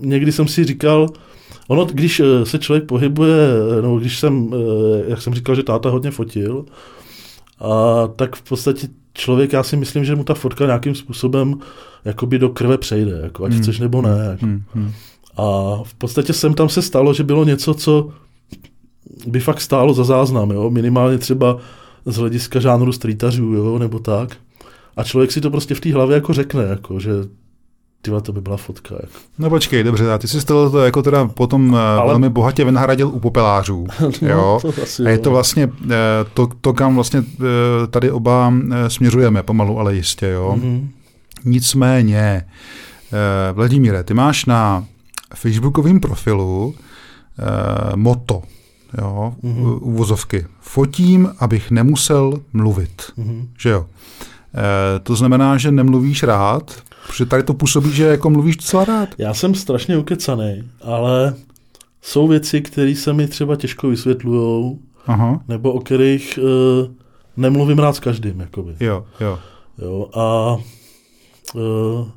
někdy 0.00 0.32
jsem 0.32 0.48
si 0.48 0.64
říkal, 0.64 1.08
ono, 1.68 1.84
když 1.84 2.20
eh, 2.20 2.46
se 2.46 2.58
člověk 2.58 2.84
pohybuje, 2.84 3.36
eh, 3.78 3.82
no 3.82 3.98
když 3.98 4.18
jsem, 4.18 4.50
eh, 4.54 5.10
jak 5.10 5.22
jsem 5.22 5.34
říkal, 5.34 5.54
že 5.54 5.62
táta 5.62 5.90
hodně 5.90 6.10
fotil, 6.10 6.64
a 7.60 8.06
tak 8.16 8.36
v 8.36 8.42
podstatě 8.42 8.88
člověk, 9.14 9.52
já 9.52 9.62
si 9.62 9.76
myslím, 9.76 10.04
že 10.04 10.16
mu 10.16 10.24
ta 10.24 10.34
fotka 10.34 10.66
nějakým 10.66 10.94
způsobem 10.94 11.54
jakoby 12.04 12.38
do 12.38 12.48
krve 12.48 12.78
přejde, 12.78 13.20
jako, 13.22 13.44
ať 13.44 13.52
Hmm. 13.52 13.62
chceš 13.62 13.78
nebo 13.78 14.02
ne. 14.02 14.26
Jako. 14.30 14.46
Hmm, 14.46 14.62
hmm. 14.74 14.92
A 15.36 15.42
v 15.84 15.94
podstatě 15.94 16.32
sem 16.32 16.54
tam 16.54 16.68
se 16.68 16.82
stalo, 16.82 17.14
že 17.14 17.24
bylo 17.24 17.44
něco, 17.44 17.74
co 17.74 18.08
by 19.26 19.40
fakt 19.40 19.60
stálo 19.60 19.94
za 19.94 20.04
záznam, 20.04 20.50
jo? 20.50 20.70
minimálně 20.70 21.18
třeba 21.18 21.56
z 22.04 22.16
hlediska 22.16 22.60
žánru 22.60 22.92
streetařů, 22.92 23.52
jo? 23.52 23.78
nebo 23.78 23.98
tak. 23.98 24.36
A 24.96 25.04
člověk 25.04 25.32
si 25.32 25.40
to 25.40 25.50
prostě 25.50 25.74
v 25.74 25.80
té 25.80 25.94
hlavě 25.94 26.14
jako 26.14 26.32
řekne, 26.32 26.62
jako, 26.62 27.00
že 27.00 27.10
tyhle 28.02 28.20
to 28.22 28.32
by 28.32 28.40
byla 28.40 28.56
fotka. 28.56 28.94
Jako. 28.94 29.12
No 29.38 29.50
počkej, 29.50 29.82
dobře, 29.82 30.12
a 30.12 30.18
ty 30.18 30.28
jsi 30.28 30.46
to 30.46 30.78
jako 30.84 31.02
teda 31.02 31.26
potom 31.28 31.74
Ale... 31.74 31.82
Ale- 31.98 32.06
velmi 32.08 32.28
bohatě 32.28 32.64
vynahradil 32.64 33.08
u 33.08 33.20
popelářů. 33.20 33.86
jo. 34.22 34.60
No, 34.64 34.72
to 34.72 34.82
asi, 34.82 35.04
A 35.04 35.08
je 35.08 35.16
jo. 35.16 35.22
to 35.22 35.30
vlastně 35.30 35.70
eh, 35.84 35.90
to, 36.34 36.48
to 36.60 36.72
kam 36.72 36.94
vlastně 36.94 37.22
eh, 37.40 37.42
tady 37.90 38.10
oba 38.10 38.52
eh, 38.72 38.90
směřujeme, 38.90 39.42
pomalu, 39.42 39.78
ale 39.80 39.94
jistě. 39.94 40.26
Jo. 40.26 40.54
Mhm. 40.56 40.88
Nicméně, 41.44 42.44
eh, 43.12 43.52
Vladimíre, 43.52 44.04
ty 44.04 44.14
máš 44.14 44.46
na 44.46 44.84
facebookovém 45.34 46.00
profilu 46.00 46.74
eh, 47.38 47.96
moto, 47.96 48.42
jo, 48.98 49.34
Mhm. 49.42 49.54
mm-hmm. 49.64 49.78
uvozovky. 49.82 50.46
Fotím, 50.60 51.30
abych 51.38 51.70
nemusel 51.70 52.40
mluvit, 52.52 53.02
Mhm. 53.16 53.48
že 53.58 53.68
jo. 53.70 53.86
Eh, 54.20 54.24
to 55.02 55.16
znamená, 55.16 55.58
že 55.58 55.70
nemluvíš 55.70 56.22
rád, 56.22 56.82
protože 57.06 57.26
tady 57.26 57.42
to 57.42 57.54
působí, 57.54 57.92
že 57.92 58.04
jako 58.04 58.30
mluvíš 58.30 58.56
docela 58.56 58.84
rád. 58.84 59.08
Já 59.18 59.34
jsem 59.34 59.54
strašně 59.54 59.98
ukecaný, 59.98 60.70
ale 60.82 61.34
jsou 62.02 62.28
věci, 62.28 62.60
které 62.60 62.94
se 62.94 63.12
mi 63.12 63.26
třeba 63.28 63.56
těžko 63.56 63.88
vysvětlují, 63.88 64.78
Aha, 65.06 65.40
nebo 65.48 65.72
o 65.72 65.80
kterých 65.80 66.38
uh, 66.42 66.90
nemluvím 67.36 67.78
rád 67.78 67.96
s 67.96 68.00
každým. 68.00 68.40
Jakoby. 68.40 68.76
jo, 68.80 69.06
jo. 69.20 69.38
Jo, 69.82 70.08
a 70.14 70.56
uh, 71.54 72.08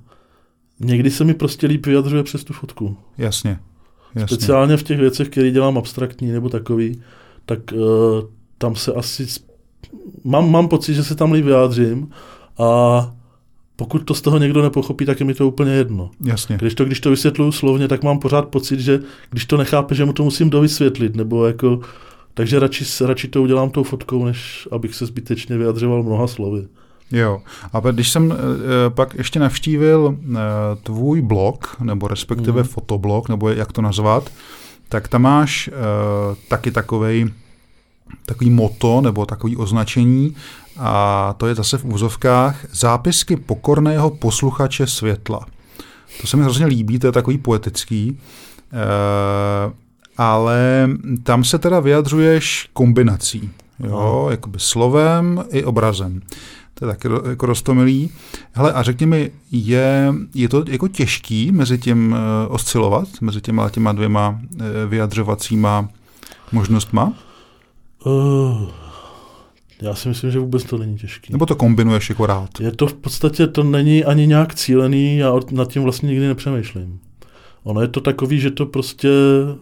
někdy 0.80 1.12
se 1.12 1.24
mi 1.24 1.34
prostě 1.34 1.67
líp 1.67 1.86
vyjadřuje 1.86 2.24
přes 2.24 2.44
tu 2.44 2.54
fotku. 2.54 2.98
Jasně. 3.17 3.60
jasně. 4.15 4.38
Speciálně 4.38 4.78
v 4.78 4.84
těch 4.84 5.00
věcech, 5.00 5.30
které 5.30 5.52
dělám 5.52 5.78
abstraktní 5.78 6.32
nebo 6.32 6.50
takový, 6.50 7.02
tak 7.46 7.60
uh, 7.74 7.82
tam 8.58 8.76
se 8.76 8.94
asi... 8.94 9.28
Mám, 10.23 10.51
mám 10.51 10.67
pocit, 10.67 10.93
že 10.93 11.04
se 11.04 11.15
tam 11.15 11.32
líp 11.32 11.45
vyjádřím 11.45 12.10
a 12.58 13.12
pokud 13.75 13.99
to 13.99 14.13
z 14.13 14.21
toho 14.21 14.38
někdo 14.38 14.62
nepochopí, 14.62 15.06
tak 15.06 15.19
je 15.19 15.25
mi 15.25 15.34
to 15.34 15.47
úplně 15.47 15.71
jedno. 15.71 16.10
Jasně. 16.25 16.58
Když 16.58 16.75
to, 16.75 16.86
když 16.86 16.99
to 16.99 17.10
vysvětluju 17.10 17.51
slovně, 17.51 17.88
tak 17.88 18.04
mám 18.04 18.19
pořád 18.19 18.47
pocit, 18.47 18.80
že 18.80 18.99
když 19.30 19.45
to 19.45 19.58
nechápe, 19.58 19.95
že 19.95 20.06
mu 20.06 20.13
to 20.13 20.23
musím 20.23 20.49
dovysvětlit, 20.49 21.15
nebo 21.15 21.45
jako... 21.45 21.80
Takže 22.34 22.60
radši, 22.60 22.86
radši 23.06 23.27
to 23.27 23.41
udělám 23.41 23.69
tou 23.69 23.84
fotkou, 23.84 24.25
než 24.25 24.67
abych 24.71 24.95
se 24.95 25.06
zbytečně 25.06 25.58
vyjadřoval 25.58 26.04
mnoha 26.04 26.27
slovy. 26.27 26.67
Jo. 27.12 27.41
A 27.73 27.80
když 27.91 28.10
jsem 28.10 28.32
eh, 28.32 28.36
pak 28.89 29.13
ještě 29.17 29.39
navštívil 29.39 30.17
eh, 30.21 30.38
tvůj 30.84 31.21
blog, 31.21 31.75
nebo 31.82 32.08
respektive 32.08 32.62
Mhm. 32.62 32.69
fotoblog, 32.69 33.30
nebo 33.30 33.49
jak 33.49 33.71
to 33.71 33.82
nazvat, 33.82 34.30
tak 34.89 35.08
tam 35.08 35.21
máš 35.21 35.67
eh, 35.67 35.73
taky 36.47 36.71
takovej, 36.71 37.25
takový 38.26 38.50
moto 38.50 39.02
nebo 39.02 39.26
takový 39.26 39.58
označení 39.58 40.36
a 40.78 41.34
to 41.38 41.47
je 41.47 41.56
zase 41.56 41.78
v 41.78 41.86
úzovkách 41.86 42.65
zápisky 42.71 43.36
pokorného 43.36 44.10
posluchače 44.10 44.88
světla. 44.88 45.45
To 46.21 46.28
se 46.28 46.38
mi 46.38 46.43
hrozně 46.43 46.65
líbí, 46.65 47.00
to 47.00 47.08
je 47.08 47.12
takový 47.12 47.38
poetický, 47.38 48.19
eh, 48.74 49.74
ale 50.17 50.89
tam 51.24 51.43
se 51.43 51.60
teda 51.60 51.80
vyjadřuješ 51.80 52.69
kombinací, 52.74 53.50
jo, 53.80 54.28
jakoby 54.32 54.60
slovem 54.60 55.43
i 55.50 55.63
obrazem. 55.63 56.21
To 56.74 56.86
je 56.86 56.91
taky 56.91 57.08
jako 57.30 57.45
rostomilý. 57.45 58.12
Hele, 58.52 58.74
a 58.74 58.84
řekni 58.84 59.06
mi, 59.06 59.32
je, 59.52 60.13
je 60.34 60.50
to 60.50 60.63
jako 60.67 60.88
těžký 60.88 61.52
mezi 61.52 61.78
tím 61.78 62.12
uh, 62.12 62.17
oscilovat, 62.54 63.08
mezi 63.21 63.41
těma, 63.41 63.69
těma 63.69 63.91
dvěma 63.91 64.30
uh, 64.30 64.65
vyjadřovacíma 64.88 65.89
možnostma? 66.52 67.13
Uh, 68.06 68.68
já 69.82 69.96
si 69.96 70.10
myslím, 70.10 70.32
že 70.32 70.40
vůbec 70.40 70.64
to 70.64 70.78
není 70.78 70.98
těžké. 70.98 71.34
Nebo 71.34 71.46
to 71.46 71.56
kombinuješ 71.56 72.10
jako 72.10 72.26
rád? 72.26 72.50
Je 72.60 72.72
to 72.72 72.88
v 72.88 72.94
podstatě, 72.94 73.48
to 73.48 73.64
není 73.64 74.06
ani 74.06 74.28
nějak 74.28 74.56
cílený, 74.56 75.18
já 75.18 75.34
nad 75.52 75.72
tím 75.72 75.84
vlastně 75.84 76.10
nikdy 76.10 76.28
nepřemýšlím. 76.28 77.00
Ono 77.64 77.82
je 77.82 77.88
to 77.88 78.02
takový, 78.02 78.40
že 78.40 78.52
to 78.52 78.66
prostě 78.66 79.10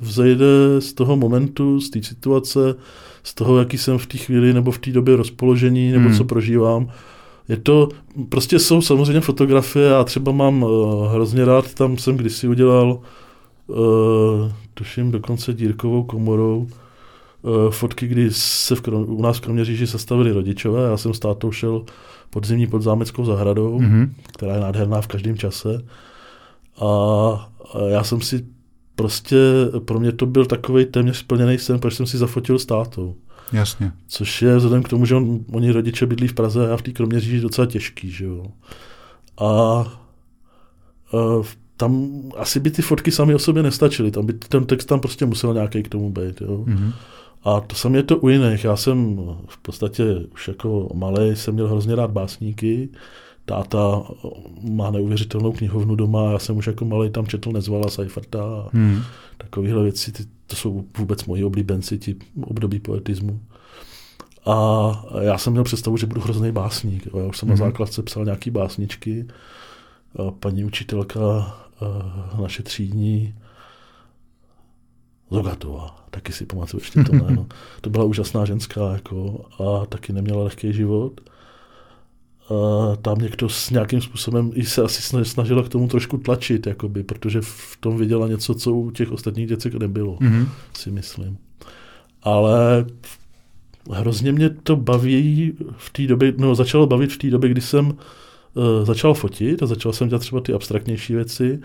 vzejde 0.01 0.45
z 0.79 0.93
toho 0.93 1.15
momentu, 1.17 1.81
z 1.81 1.89
té 1.89 2.03
situace, 2.03 2.75
z 3.23 3.33
toho, 3.33 3.59
jaký 3.59 3.77
jsem 3.77 3.97
v 3.97 4.05
té 4.05 4.17
chvíli 4.17 4.53
nebo 4.53 4.71
v 4.71 4.77
té 4.79 4.91
době 4.91 5.15
rozpoložení, 5.15 5.91
nebo 5.91 6.09
Hmm. 6.09 6.17
co 6.17 6.23
prožívám. 6.23 6.89
Je 7.49 7.57
to, 7.57 7.89
prostě 8.29 8.59
jsou 8.59 8.81
samozřejmě 8.81 9.21
fotografie 9.21 9.95
a 9.95 10.03
třeba 10.03 10.31
mám 10.31 10.63
uh, 10.63 11.13
hrozně 11.13 11.45
rád, 11.45 11.73
tam 11.73 11.97
jsem 11.97 12.17
kdysi 12.17 12.47
udělal, 12.47 12.99
uh, 13.67 13.77
tuším 14.73 15.11
dokonce 15.11 15.53
dírkovou 15.53 16.03
komorou, 16.03 16.67
fotky, 17.69 18.07
kdy 18.07 18.29
se 18.33 18.75
v 18.75 18.81
Krom, 18.81 19.05
u 19.09 19.21
nás 19.21 19.37
v 19.37 19.41
Kroměříži 19.41 19.87
sestavili 19.87 20.31
rodičové, 20.31 20.89
já 20.89 20.97
jsem 20.97 21.13
s 21.13 21.19
tátou 21.19 21.51
šel 21.51 21.83
podzimní 22.29 22.67
pod 22.67 22.81
zámeckou 22.81 23.25
zahradou, 23.25 23.79
Mhm. 23.79 24.13
která 24.33 24.53
je 24.55 24.59
nádherná 24.61 25.01
v 25.01 25.07
každém 25.07 25.37
čase. 25.37 25.81
A, 26.81 26.85
a 27.73 27.79
já 27.89 28.03
jsem 28.03 28.21
si 28.21 28.45
prostě, 28.95 29.37
pro 29.85 29.99
mě 29.99 30.11
to 30.11 30.25
byl 30.25 30.45
takový 30.45 30.85
téměř 30.85 31.17
splněný 31.17 31.57
sen, 31.57 31.79
protože 31.79 31.97
jsem 31.97 32.05
si 32.05 32.17
zafotil 32.17 32.59
s 32.59 32.65
tátou. 32.65 33.15
Jasně. 33.53 33.91
Což 34.07 34.41
je 34.41 34.55
vzhledem 34.57 34.83
k 34.83 34.89
tomu, 34.89 35.05
že 35.05 35.15
on, 35.15 35.39
oni 35.51 35.71
rodiče 35.71 36.05
bydlí 36.05 36.27
v 36.27 36.33
Praze 36.33 36.65
a 36.65 36.69
já 36.69 36.77
v 36.77 36.81
té 36.81 36.91
Kroměříži 36.91 37.39
docela 37.41 37.67
těžký, 37.67 38.11
že 38.11 38.25
jo. 38.25 38.45
A, 39.37 39.45
a 39.45 39.87
v 41.41 41.57
tam 41.77 42.07
asi 42.37 42.59
by 42.59 42.71
ty 42.71 42.81
fotky 42.81 43.11
sami 43.11 43.35
o 43.35 43.39
sobě 43.39 43.63
nestačily, 43.63 44.11
tam 44.11 44.25
by 44.25 44.33
ten 44.33 44.65
text 44.65 44.85
tam 44.85 44.99
prostě 44.99 45.25
musel 45.25 45.53
nějaký 45.53 45.83
k 45.83 45.89
tomu 45.89 46.09
být. 46.11 46.41
Jo. 46.41 46.57
Mm-hmm. 46.67 46.91
A 47.43 47.59
to 47.59 47.75
samé 47.75 47.97
je 47.97 48.03
to 48.03 48.17
u 48.17 48.29
jiných. 48.29 48.63
Já 48.63 48.75
jsem 48.75 49.17
v 49.47 49.57
podstatě 49.57 50.03
už 50.33 50.47
jako 50.47 50.89
malý 50.93 51.35
jsem 51.35 51.53
měl 51.53 51.67
hrozně 51.67 51.95
rád 51.95 52.11
básníky. 52.11 52.89
Táta 53.45 54.03
má 54.69 54.91
neuvěřitelnou 54.91 55.51
knihovnu 55.51 55.95
doma, 55.95 56.31
já 56.31 56.39
jsem 56.39 56.57
už 56.57 56.67
jako 56.67 56.85
malý 56.85 57.09
tam 57.09 57.27
četl 57.27 57.51
Nezvala 57.51 57.89
Seiferta 57.89 58.43
a 58.43 58.69
hmm. 58.73 59.01
takovéhle 59.37 59.83
věci, 59.83 60.11
ty, 60.11 60.23
to 60.47 60.55
jsou 60.55 60.85
vůbec 60.97 61.25
moji 61.25 61.43
oblíbenci, 61.43 61.97
ti 61.97 62.15
období 62.41 62.79
poetismu. 62.79 63.39
A 64.45 64.91
já 65.21 65.37
jsem 65.37 65.53
měl 65.53 65.63
představu, 65.63 65.97
že 65.97 66.05
budu 66.05 66.21
hrozný 66.21 66.51
básník. 66.51 67.07
Já 67.17 67.25
už 67.25 67.37
jsem 67.37 67.49
hmm. 67.49 67.59
na 67.59 67.65
základce 67.65 68.03
psal 68.03 68.25
nějaký 68.25 68.51
básničky. 68.51 69.27
A 70.15 70.31
paní 70.31 70.63
učitelka 70.63 71.55
naše 72.41 72.63
třídní 72.63 73.35
Zogatová, 75.31 75.98
taky 76.09 76.33
si 76.33 76.45
pamatuju 76.45 76.81
ještě 76.81 77.03
to 77.03 77.13
jméno. 77.13 77.45
To 77.81 77.89
byla 77.89 78.03
úžasná 78.03 78.45
ženská 78.45 78.93
jako, 78.93 79.45
a 79.59 79.85
taky 79.85 80.13
neměla 80.13 80.43
lehký 80.43 80.73
život. 80.73 81.21
A 82.49 82.95
tam 82.95 83.17
někdo 83.17 83.49
s 83.49 83.69
nějakým 83.69 84.01
způsobem 84.01 84.51
i 84.53 84.65
se 84.65 84.81
asi 84.81 85.25
snažila 85.25 85.63
k 85.63 85.69
tomu 85.69 85.87
trošku 85.87 86.17
tlačit, 86.17 86.67
jakoby, 86.67 87.03
protože 87.03 87.41
v 87.41 87.77
tom 87.79 87.97
viděla 87.97 88.27
něco, 88.27 88.55
co 88.55 88.73
u 88.73 88.91
těch 88.91 89.11
ostatních 89.11 89.47
děcek 89.47 89.73
nebylo, 89.73 90.15
mm-hmm. 90.15 90.47
si 90.73 90.91
myslím. 90.91 91.37
Ale 92.23 92.85
hrozně 93.91 94.31
mě 94.31 94.49
to 94.49 94.75
baví 94.75 95.53
v 95.77 95.89
té 95.89 96.07
době, 96.07 96.33
no 96.37 96.55
začalo 96.55 96.87
bavit 96.87 97.13
v 97.13 97.17
té 97.17 97.29
době, 97.29 97.49
kdy 97.49 97.61
jsem 97.61 97.87
uh, 97.87 97.93
začal 98.83 99.13
fotit 99.13 99.63
a 99.63 99.65
začal 99.65 99.93
jsem 99.93 100.09
dělat 100.09 100.19
třeba 100.19 100.41
ty 100.41 100.53
abstraktnější 100.53 101.13
věci, 101.15 101.59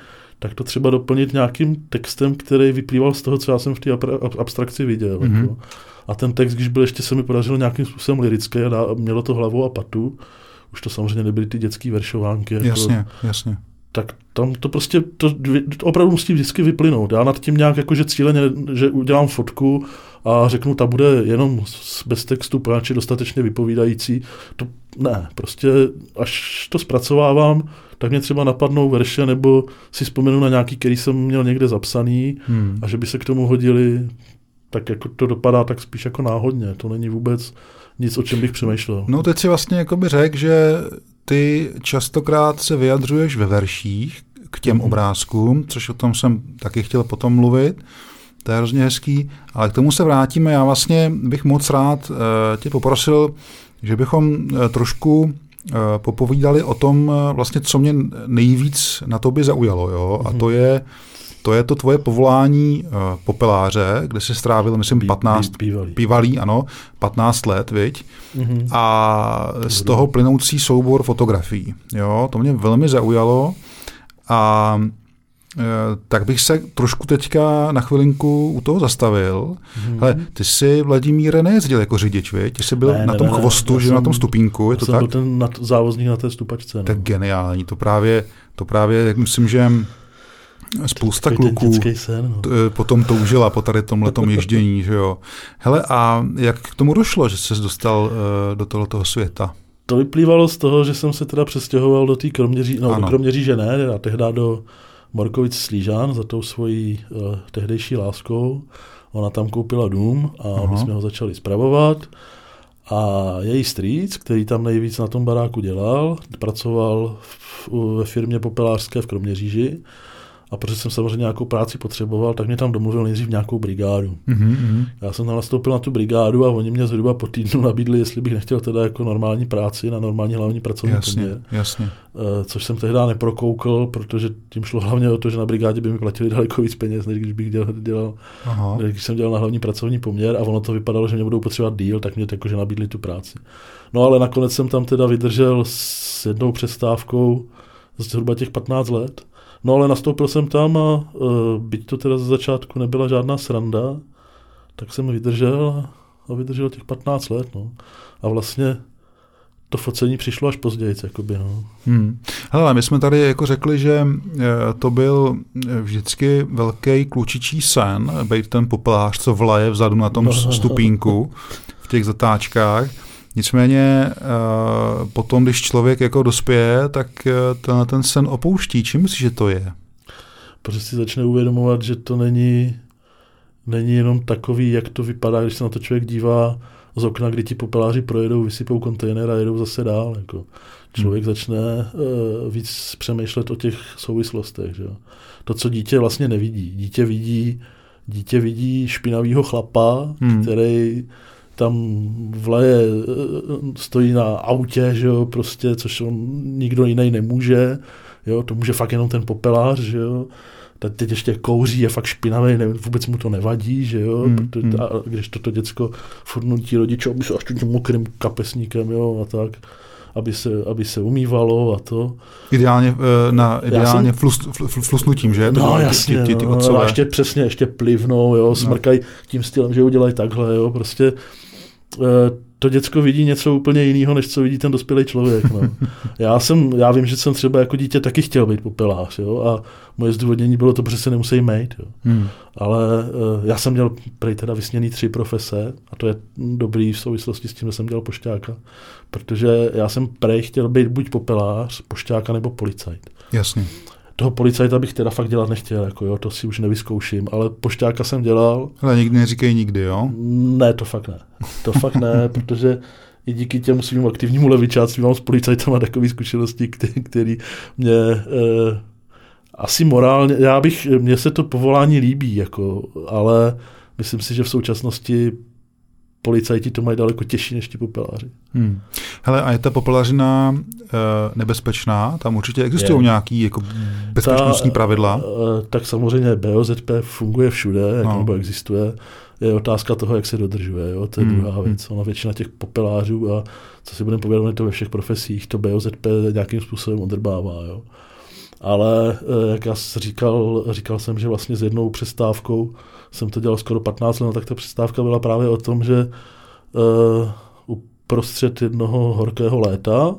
tak 0.44 0.54
to 0.54 0.64
třeba 0.64 0.90
doplnit 0.90 1.33
nějakým 1.33 1.76
textem, 1.88 2.35
který 2.35 2.72
vyplýval 2.72 3.14
z 3.14 3.22
toho, 3.22 3.38
co 3.38 3.52
já 3.52 3.59
jsem 3.59 3.74
v 3.74 3.80
té 3.80 3.90
abstrakci 4.38 4.85
viděl. 4.85 5.18
Mm-hmm. 5.18 5.40
Jako. 5.40 5.59
A 6.09 6.14
ten 6.14 6.33
text, 6.33 6.54
když 6.54 6.68
byl 6.68 6.83
ještě 6.83 7.02
se 7.02 7.14
mi 7.14 7.22
podařilo 7.22 7.57
nějakým 7.57 7.87
způsobem 7.87 8.20
lirický 8.20 8.59
a 8.59 8.87
mělo 8.94 9.22
to 9.22 9.35
hlavu 9.35 9.64
a 9.64 9.68
patu, 9.68 10.18
už 10.72 10.80
to 10.80 10.90
samozřejmě 10.90 11.24
nebyly 11.24 11.46
ty 11.46 11.59
dětské 11.59 11.90
veršovánky. 11.90 12.54
Jako, 12.54 12.66
jasně, 12.66 13.04
jasně. 13.22 13.57
Tak 13.92 14.14
tam 14.33 14.52
to 14.52 14.68
prostě, 14.68 15.00
to, 15.00 15.35
to 15.76 15.87
opravdu 15.87 16.11
musí 16.11 16.33
vždycky 16.33 16.62
vyplynout. 16.62 17.12
Já 17.12 17.24
nad 17.24 17.40
tím 17.40 17.57
nějak 17.57 17.76
jakože 17.76 18.04
cíleně, 18.04 18.40
že 18.72 18.90
udělám 18.90 19.28
fotku 19.28 19.85
a 20.24 20.48
řeknu, 20.48 20.74
ta 20.74 20.87
bude 20.87 21.22
jenom 21.24 21.64
bez 22.07 22.24
textu, 22.24 22.59
proč 22.59 22.90
je 22.90 22.94
dostatečně 22.94 23.42
vypovídající. 23.42 24.22
To 24.57 24.66
ne, 24.98 25.28
prostě 25.35 25.68
až 26.16 26.68
to 26.70 26.78
zpracovávám, 26.78 27.68
tak 27.98 28.11
mě 28.11 28.20
třeba 28.20 28.44
napadnou 28.44 28.90
verše, 28.90 29.26
nebo 29.26 29.64
si 29.92 30.04
vzpomenu 30.04 30.40
na 30.40 30.48
nějaký, 30.48 30.76
který 30.76 30.96
jsem 30.96 31.16
měl 31.16 31.44
někde 31.44 31.68
zapsaný 31.68 32.38
hmm. 32.46 32.78
a 32.83 32.88
že 32.88 32.96
by 32.96 33.07
se 33.07 33.18
k 33.18 33.24
tomu 33.24 33.46
hodili, 33.46 34.09
tak 34.70 34.88
jako 34.88 35.09
to 35.09 35.26
dopadá 35.26 35.64
tak 35.64 35.80
spíš 35.80 36.04
jako 36.04 36.22
náhodně. 36.22 36.74
To 36.76 36.88
není 36.88 37.09
vůbec 37.09 37.54
nic, 37.98 38.18
o 38.18 38.22
čem 38.22 38.40
bych 38.40 38.52
přemýšlel. 38.52 39.04
No 39.09 39.22
teď 39.22 39.38
si 39.38 39.48
vlastně 39.48 39.78
jako 39.78 39.96
by 39.96 40.09
řekl, 40.09 40.37
že 40.37 40.74
ty 41.24 41.70
častokrát 41.83 42.61
se 42.61 42.76
vyjadřuješ 42.76 43.37
ve 43.37 43.46
verších 43.46 44.22
k 44.50 44.61
těm 44.61 44.76
hmm. 44.76 44.87
obrázkům, 44.87 45.64
což 45.68 45.88
o 45.88 45.94
tom 45.94 46.14
jsem 46.14 46.42
taky 46.59 46.83
chtěl 46.83 47.04
potom 47.04 47.35
mluvit. 47.35 47.85
To 48.42 48.52
je 48.52 48.59
hrozně 48.59 48.83
hezký, 48.83 49.30
ale 49.54 49.68
k 49.68 49.72
tomu 49.72 49.92
se 49.92 50.04
vrátíme. 50.04 50.52
Já 50.52 50.64
vlastně 50.64 51.12
bych 51.14 51.44
moc 51.44 51.70
rád 51.70 52.11
uh, 52.11 52.16
tě 52.57 52.70
poprosil, 52.70 53.35
že 53.83 53.96
bychom 53.96 54.35
uh, 54.35 54.68
trošku 54.68 55.35
popovídali 55.98 56.62
o 56.62 56.74
tom, 56.74 57.12
eh, 57.14 57.33
vlastně, 57.33 57.61
co 57.61 57.79
mě 57.79 57.94
nejvíc 58.27 59.03
na 59.07 59.18
tobě 59.18 59.44
zaujalo. 59.44 59.90
Jo? 59.90 60.22
A 60.24 60.31
mhm. 60.31 60.38
to 60.38 60.50
je, 60.50 60.81
to 61.42 61.53
je 61.53 61.64
to 61.64 61.74
tvoje 61.74 61.98
povolání 61.98 62.85
uh, 62.85 62.90
popeláře, 63.24 64.03
kde 64.07 64.20
jsi 64.20 64.35
strávil, 64.35 64.77
myslím, 64.77 65.00
15, 65.07 65.48
bývalý. 65.59 65.92
bývalý, 65.92 66.38
ano, 66.38 66.64
15 66.98 67.46
let, 67.46 67.70
viď? 67.70 68.05
Mm-hmm. 68.37 68.68
A 68.72 69.53
z 69.68 69.83
toho 69.83 70.07
plynoucí 70.07 70.59
soubor 70.59 71.03
fotografií. 71.03 71.74
Jo? 71.94 72.29
To 72.33 72.38
mě 72.38 72.53
velmi 72.53 72.88
zaujalo. 72.88 73.55
A 74.29 74.81
Eh, 74.81 74.90
tak 76.09 76.25
bych 76.25 76.40
se 76.40 76.62
trošku 76.75 77.07
teďka 77.07 77.73
na 77.73 77.81
chvilinku 77.81 78.53
u 78.53 78.61
toho 78.61 78.81
zastavil. 78.81 79.57
Hmm. 79.75 79.99
Hele, 80.01 80.17
ty 80.33 80.45
jsi, 80.45 80.83
Vladimíre, 80.83 81.43
nejezdil 81.43 81.81
jako 81.81 81.99
řidič, 81.99 82.33
vě? 82.33 82.51
Ty 82.51 82.62
jsi 82.62 82.77
byl 82.77 82.93
ne, 82.93 83.07
na 83.07 83.14
tom 83.14 83.27
ne, 83.27 83.33
chvostu, 83.33 83.81
že 83.81 83.87
jsem, 83.87 83.95
na 83.95 84.01
tom 84.01 84.14
stupínku, 84.14 84.71
je 84.71 84.77
to 84.77 84.87
tak? 84.87 84.99
Byl 84.99 85.09
ten 85.09 85.38
nad, 85.38 85.51
závozník 85.61 86.09
na 86.09 86.17
té 86.17 86.31
stupačce. 86.31 86.79
No. 86.79 86.85
Tak 86.85 86.99
geniální, 86.99 87.64
to 87.64 87.77
právě, 87.77 88.25
to 88.55 88.64
právě, 88.64 89.14
myslím, 89.17 89.49
že 89.49 89.73
spousta 90.87 91.31
Takový 91.31 91.55
kluků 91.55 91.81
sen, 91.95 92.35
no. 92.37 92.53
Eh, 92.67 92.71
potom 92.71 93.05
toužila 93.05 93.51
po 93.51 93.62
tady 93.62 93.83
tomhletom 93.83 94.31
ježdění, 94.31 94.83
že 94.83 94.95
jo. 94.95 95.19
Hele, 95.59 95.85
a 95.88 96.27
jak 96.37 96.61
k 96.61 96.75
tomu 96.75 96.95
došlo, 96.95 97.29
že 97.29 97.37
jsi 97.37 97.55
dostal 97.62 98.05
uh, 98.05 98.57
do 98.59 98.67
tohoto 98.67 99.05
světa? 99.05 99.55
To 99.87 99.97
vyplývalo 99.97 100.49
z 100.49 100.57
toho, 100.57 100.85
že 100.85 100.95
jsem 100.95 101.12
se 101.12 101.25
teda 101.25 101.45
přestěhoval 101.45 102.07
do 102.07 102.17
té 102.17 102.31
Kroměří, 102.31 102.79
no 102.81 102.90
ano. 102.90 103.01
do 103.01 103.07
Kroměříže 103.07 103.57
ne, 103.57 103.87
a 103.95 103.99
tehdy 103.99 104.25
do 104.33 104.62
Morkovic 105.14 105.55
Slížán 105.57 106.14
za 106.14 106.22
tou 106.24 106.42
svojí 106.42 107.05
uh, 107.11 107.38
tehdejší 107.50 107.96
láskou. 107.96 108.62
Ona 109.12 109.31
tam 109.31 109.48
koupila 109.48 109.88
dům 109.88 110.31
a 110.38 110.48
Aha. 110.48 110.66
my 110.66 110.79
jsme 110.79 110.94
ho 110.94 111.00
začali 111.00 111.35
spravovat. 111.35 111.98
A 112.90 113.33
její 113.40 113.64
strýc, 113.64 114.16
který 114.16 114.44
tam 114.44 114.64
nejvíc 114.64 114.98
na 114.98 115.07
tom 115.07 115.24
baráku 115.24 115.61
dělal, 115.61 116.16
pracoval 116.38 117.16
v, 117.20 117.68
ve 117.96 118.05
firmě 118.05 118.38
popelářské 118.38 119.03
v 119.03 119.07
Kroměříži 119.07 119.83
a 120.55 120.57
protože 120.57 120.77
jsem 120.77 120.90
samozřejmě 120.90 121.19
nějakou 121.19 121.45
práci 121.45 121.79
potřeboval, 121.79 122.35
tak 122.35 122.47
mě 122.47 122.57
tam 122.57 122.73
domluvil 122.73 123.05
nejdřív 123.05 123.29
nějakou 123.29 123.59
brigádu. 123.59 124.17
Mm-hmm. 124.29 124.87
Já 125.01 125.12
jsem 125.12 125.27
tam 125.27 125.37
nastoupil 125.37 125.73
na 125.73 125.79
tu 125.79 125.90
brigádu 125.90 126.45
a 126.45 126.51
oni 126.51 126.71
mě 126.71 126.87
zhruba 126.87 127.14
po 127.14 127.27
týdnu 127.27 127.61
nabídli, 127.61 127.99
jestli 127.99 128.21
bych 128.21 128.35
nechtěl 128.35 128.61
teda 128.61 128.83
jako 128.83 129.05
normální 129.05 129.47
práci 129.47 129.90
na 129.90 130.01
normální 130.01 130.35
hlavní 130.35 130.61
pracovní 130.61 130.95
jasně, 130.95 131.23
poměr. 131.23 131.43
Jasně. 131.53 131.90
Uh, 132.12 132.23
což 132.45 132.64
jsem 132.64 132.77
tehdy 132.77 132.99
neprokoukl, 133.07 133.87
protože 133.87 134.29
tím 134.49 134.64
šlo 134.64 134.81
hlavně 134.81 135.11
o 135.11 135.19
to, 135.19 135.31
že 135.31 135.38
na 135.38 135.47
brigádě 135.47 135.81
by 135.81 135.93
mi 135.93 135.99
platili 135.99 136.31
daleko 136.31 136.62
víc 136.62 136.75
peněz, 136.75 137.07
než 137.07 137.19
když 137.19 137.33
bych 137.33 137.51
dělal, 137.51 137.73
dělal 137.73 138.14
Aha. 138.45 138.77
když 138.81 139.03
jsem 139.03 139.17
dělal 139.17 139.33
na 139.33 139.38
hlavní 139.38 139.59
pracovní 139.59 139.99
poměr 139.99 140.37
a 140.37 140.40
ono 140.40 140.61
to 140.61 140.73
vypadalo, 140.73 141.09
že 141.09 141.14
mě 141.14 141.25
budou 141.25 141.40
potřebovat 141.40 141.79
díl, 141.79 142.01
tak 142.01 142.17
mě 142.17 142.27
jakože 142.33 142.57
nabídli 142.57 142.88
tu 142.88 142.99
práci. 142.99 143.38
No 143.93 144.03
ale 144.03 144.19
nakonec 144.19 144.53
jsem 144.53 144.69
tam 144.69 144.85
teda 144.85 145.07
vydržel 145.07 145.64
s 145.67 146.27
jednou 146.27 146.53
přestávkou 146.53 147.47
zhruba 147.99 148.35
těch 148.35 148.51
15 148.51 148.88
let. 148.88 149.27
No 149.64 149.74
ale 149.74 149.88
nastoupil 149.88 150.29
jsem 150.29 150.46
tam 150.46 150.77
a 150.77 150.94
uh, 151.12 151.59
byť 151.59 151.87
to 151.87 151.96
teda 151.96 152.18
ze 152.18 152.24
začátku 152.24 152.79
nebyla 152.79 153.09
žádná 153.09 153.38
sranda, 153.38 153.96
tak 154.77 154.92
jsem 154.92 155.09
vydržel 155.09 155.85
a, 156.29 156.35
vydržel 156.35 156.70
těch 156.70 156.85
15 156.85 157.29
let. 157.29 157.48
No. 157.55 157.70
A 158.22 158.29
vlastně 158.29 158.77
to 159.68 159.79
focení 159.79 160.16
přišlo 160.16 160.48
až 160.48 160.57
později. 160.57 160.94
Jakoby, 161.03 161.38
no. 161.38 161.64
hmm. 161.87 162.18
Hele, 162.50 162.74
my 162.74 162.83
jsme 162.83 162.98
tady 162.98 163.20
jako 163.20 163.46
řekli, 163.46 163.79
že 163.79 164.07
eh, 164.38 164.44
to 164.79 164.90
byl 164.90 165.37
eh, 165.68 165.81
vždycky 165.81 166.46
velký 166.50 167.05
klučičí 167.05 167.61
sen, 167.61 168.12
být 168.24 168.48
ten 168.48 168.68
popelář, 168.68 169.18
co 169.18 169.35
vlaje 169.35 169.70
vzadu 169.70 169.96
na 169.96 170.11
tom 170.11 170.33
stupínku 170.33 171.33
v 171.81 171.88
těch 171.88 172.05
zatáčkách. 172.05 172.90
Nicméně 173.37 174.07
eh, 174.11 174.14
potom, 175.12 175.44
když 175.44 175.62
člověk 175.62 176.01
jako 176.01 176.23
dospěje, 176.23 176.88
tak 176.88 177.27
eh, 177.27 177.33
ten, 177.61 177.87
ten 177.87 178.03
sen 178.03 178.27
opouští. 178.29 178.85
Čím 178.85 179.03
myslíš, 179.03 179.20
že 179.20 179.31
to 179.31 179.49
je? 179.49 179.73
Protože 180.62 180.81
si 180.81 180.97
začne 180.97 181.25
uvědomovat, 181.25 181.83
že 181.83 181.97
to 181.97 182.16
není, 182.16 182.77
není 183.66 183.94
jenom 183.94 184.20
takový, 184.20 184.73
jak 184.73 184.88
to 184.88 185.03
vypadá, 185.03 185.42
když 185.42 185.55
se 185.55 185.64
na 185.64 185.70
to 185.70 185.79
člověk 185.79 186.05
dívá 186.05 186.59
z 186.97 187.05
okna, 187.05 187.31
kdy 187.31 187.42
ti 187.42 187.55
popeláři 187.55 188.03
projedou, 188.03 188.42
vysypou 188.42 188.79
kontejner 188.79 189.31
a 189.31 189.35
jedou 189.35 189.59
zase 189.59 189.85
dál. 189.85 190.14
Jako. 190.18 190.44
Člověk 190.92 191.25
hmm. 191.25 191.35
začne 191.35 191.57
uh, 191.57 192.53
víc 192.53 192.97
přemýšlet 192.99 193.51
o 193.51 193.57
těch 193.57 193.75
souvislostech. 193.97 194.77
Že? 194.77 194.85
To, 195.44 195.55
co 195.55 195.68
dítě 195.68 195.99
vlastně 195.99 196.29
nevidí. 196.29 196.70
Dítě 196.77 197.05
vidí, 197.05 197.62
dítě 198.07 198.40
vidí 198.40 198.88
špinavého 198.88 199.42
chlapa, 199.42 200.14
hmm. 200.20 200.42
který 200.42 201.05
tam 201.55 201.99
vlaje, 202.31 202.83
stojí 203.77 204.12
na 204.12 204.25
autě, 204.25 204.90
že 204.95 205.07
jo, 205.07 205.27
prostě, 205.27 205.77
což 205.77 206.01
on 206.01 206.14
nikdo 206.45 206.85
jiný 206.85 207.11
nemůže, 207.11 207.79
jo, 208.27 208.43
to 208.43 208.55
může 208.55 208.73
fakt 208.73 208.93
jenom 208.93 209.09
ten 209.09 209.23
popelář, 209.27 209.81
že 209.81 209.99
jo, 209.99 210.27
teď 210.90 211.11
ještě 211.11 211.35
kouří, 211.35 211.81
je 211.81 211.88
fakt 211.88 212.07
špinavý, 212.07 212.59
ne, 212.59 212.67
vůbec 212.67 213.07
mu 213.07 213.19
to 213.19 213.29
nevadí, 213.29 213.85
že 213.85 214.01
jo, 214.01 214.19
hmm, 214.19 214.37
protože, 214.37 214.67
hmm. 214.67 214.81
a 214.81 214.88
když 215.07 215.29
toto 215.29 215.51
děcko 215.51 215.90
furt 216.25 216.45
nutí 216.45 216.77
rodiče, 216.77 217.11
aby 217.11 217.25
se 217.25 217.35
až 217.35 217.45
tím 217.45 217.69
mokrým 217.69 218.07
kapesníkem, 218.19 218.90
jo, 218.90 219.23
a 219.23 219.37
tak, 219.37 219.51
aby 220.14 220.33
se, 220.33 220.51
aby 220.71 220.85
se 220.85 221.01
umývalo 221.01 221.75
a 221.75 221.79
to. 221.79 222.14
Ideálně, 222.51 222.95
eh, 222.99 223.33
na, 223.33 223.61
ideálně 223.67 224.12
jsem, 224.12 224.19
flus, 224.19 224.38
flusnutím, 224.88 225.35
že? 225.35 225.53
To 225.53 225.61
no 225.61 225.79
jasně, 225.79 226.23
ty, 226.23 226.27
ty, 226.27 226.37
ty 226.37 226.47
no, 226.47 226.81
a 226.81 226.83
ještě 226.83 227.05
přesně, 227.05 227.43
ještě 227.43 227.67
plivnou, 227.67 228.37
jo, 228.37 228.47
no. 228.49 228.57
smrkají 228.57 229.01
no. 229.01 229.07
tím 229.27 229.43
stylem, 229.43 229.75
že 229.75 229.83
udělají 229.83 230.14
takhle, 230.14 230.55
jo, 230.55 230.71
prostě 230.71 231.12
Eh, 231.14 231.43
to 232.59 232.68
děcko 232.68 233.02
vidí 233.02 233.24
něco 233.24 233.54
úplně 233.54 233.85
jiného, 233.85 234.14
než 234.14 234.28
co 234.28 234.42
vidí 234.42 234.59
ten 234.59 234.72
dospělý 234.72 235.04
člověk. 235.04 235.44
No. 235.50 235.61
Já, 236.18 236.38
jsem, 236.38 236.72
já 236.72 236.90
vím, 236.90 237.07
že 237.07 237.16
jsem 237.16 237.35
třeba 237.35 237.61
jako 237.61 237.76
dítě 237.76 238.00
taky 238.00 238.22
chtěl 238.22 238.46
být 238.46 238.61
popelář, 238.61 239.18
jo, 239.18 239.38
a 239.38 239.62
moje 239.98 240.12
zdůvodnění 240.12 240.57
bylo 240.57 240.72
to, 240.72 240.83
protože 240.83 240.98
se 240.98 241.11
nemusí 241.11 241.40
mít. 241.40 241.74
Jo. 241.78 241.85
Hmm. 242.04 242.28
Ale 242.57 243.04
uh, 243.04 243.11
já 243.44 243.57
jsem 243.57 243.72
měl 243.72 243.90
prej 244.18 244.35
teda 244.35 244.54
vysněný 244.54 244.90
tři 244.90 245.09
profese 245.09 245.72
a 245.90 245.96
to 245.96 246.07
je 246.07 246.14
dobrý 246.37 246.92
v 246.92 246.98
souvislosti 246.98 247.48
s 247.48 247.54
tím, 247.54 247.68
že 247.68 247.72
jsem 247.72 247.87
dělal 247.87 248.02
pošťáka, 248.02 248.57
protože 249.11 249.70
já 249.74 249.88
jsem 249.88 250.07
prej 250.07 250.42
chtěl 250.42 250.68
být 250.68 250.88
buď 250.88 251.11
popelář, 251.11 251.80
pošťáka 251.88 252.33
nebo 252.33 252.50
policajt. 252.50 253.11
Jasně. 253.33 253.66
Toho 254.16 254.31
policajta 254.31 254.79
bych 254.79 254.92
teda 254.92 255.11
fakt 255.11 255.29
dělat 255.29 255.48
nechtěl, 255.48 255.85
jako 255.85 256.07
jo, 256.07 256.18
to 256.18 256.31
si 256.31 256.46
už 256.46 256.59
nevyzkouším, 256.59 257.29
ale 257.33 257.50
pošťáka 257.50 258.05
jsem 258.05 258.22
dělal. 258.22 258.70
Ale 258.81 258.96
nikdy 258.96 259.18
neříkej 259.18 259.55
nikdy, 259.55 259.81
jo? 259.81 260.11
Ne, 260.57 260.74
to 260.74 260.85
fakt 260.85 261.09
ne. 261.09 261.18
To 261.64 261.72
fakt 261.72 261.96
ne, 261.96 262.29
protože 262.33 262.79
i 263.27 263.33
díky 263.33 263.61
těm 263.61 263.83
svým 263.83 264.07
aktivnímu 264.07 264.48
levičáctví 264.48 265.03
mám 265.03 265.14
s 265.14 265.20
policajtama 265.20 265.81
takové 265.81 266.09
zkušenosti, 266.09 266.68
které 267.05 267.37
mě 267.79 267.92
eh, 267.92 268.81
asi 269.55 269.85
morálně, 269.85 270.37
já 270.38 270.61
bych, 270.61 270.87
mně 270.87 271.16
se 271.16 271.31
to 271.31 271.44
povolání 271.44 271.98
líbí, 271.98 272.37
jako, 272.37 272.83
ale 273.09 273.59
myslím 273.98 274.20
si, 274.20 274.35
že 274.35 274.42
v 274.42 274.48
současnosti 274.48 275.33
policajti 276.25 276.71
to 276.71 276.83
mají 276.83 276.97
daleko 276.97 277.25
těžší 277.25 277.55
než 277.55 277.69
ti 277.69 277.79
popeláři. 277.79 278.27
Hmm. 278.55 278.81
Hele, 279.23 279.43
a 279.43 279.53
je 279.53 279.59
ta 279.59 279.71
popelařina 279.71 280.57
e, 280.57 280.89
nebezpečná? 281.35 282.19
Tam 282.19 282.37
určitě 282.37 282.65
existují 282.65 283.03
nějaké 283.03 283.35
jako 283.35 283.63
bezpečnostní 284.13 284.71
ta, 284.71 284.75
pravidla? 284.75 285.21
E, 285.21 285.67
tak 285.71 285.87
samozřejmě 285.87 286.37
BOZP 286.37 286.91
funguje 287.01 287.51
všude, 287.51 287.81
jak 287.81 288.05
no. 288.05 288.19
nebo 288.19 288.35
existuje. 288.35 288.95
Je 289.41 289.55
otázka 289.55 289.95
toho, 289.95 290.17
jak 290.17 290.27
se 290.27 290.37
dodržuje. 290.37 290.91
Jo? 290.91 291.07
To 291.07 291.21
je 291.21 291.27
hmm. 291.27 291.41
druhá 291.41 291.61
věc. 291.61 291.91
Ona 291.91 292.03
většina 292.03 292.33
těch 292.33 292.49
popelářů 292.49 293.35
a 293.35 293.45
co 293.85 293.95
si 293.95 294.05
budeme 294.05 294.21
povědomit, 294.21 294.55
to 294.55 294.65
ve 294.65 294.71
všech 294.71 294.89
profesích, 294.89 295.47
to 295.47 295.59
BOZP 295.59 296.07
nějakým 296.33 296.61
způsobem 296.61 297.01
odrbává. 297.01 297.65
Jo? 297.67 297.83
Ale 298.61 299.19
eh, 299.21 299.53
jak 299.53 299.67
já 299.67 299.75
říkal, 299.97 300.65
říkal 300.71 300.99
jsem, 300.99 301.19
že 301.19 301.29
vlastně 301.29 301.57
s 301.57 301.63
jednou 301.63 301.91
přestávkou 301.91 302.75
jsem 303.14 303.31
to 303.31 303.40
dělal 303.40 303.57
skoro 303.57 303.81
15 303.81 304.20
let, 304.20 304.33
tak 304.33 304.44
ta 304.44 304.55
přestávka 304.55 305.03
byla 305.03 305.18
právě 305.18 305.48
o 305.48 305.57
tom, 305.57 305.85
že 305.85 306.11
uh, 306.72 307.31
uprostřed 307.66 308.62
jednoho 308.62 309.14
horkého 309.14 309.61
léta, 309.61 310.09
uh, 310.09 310.14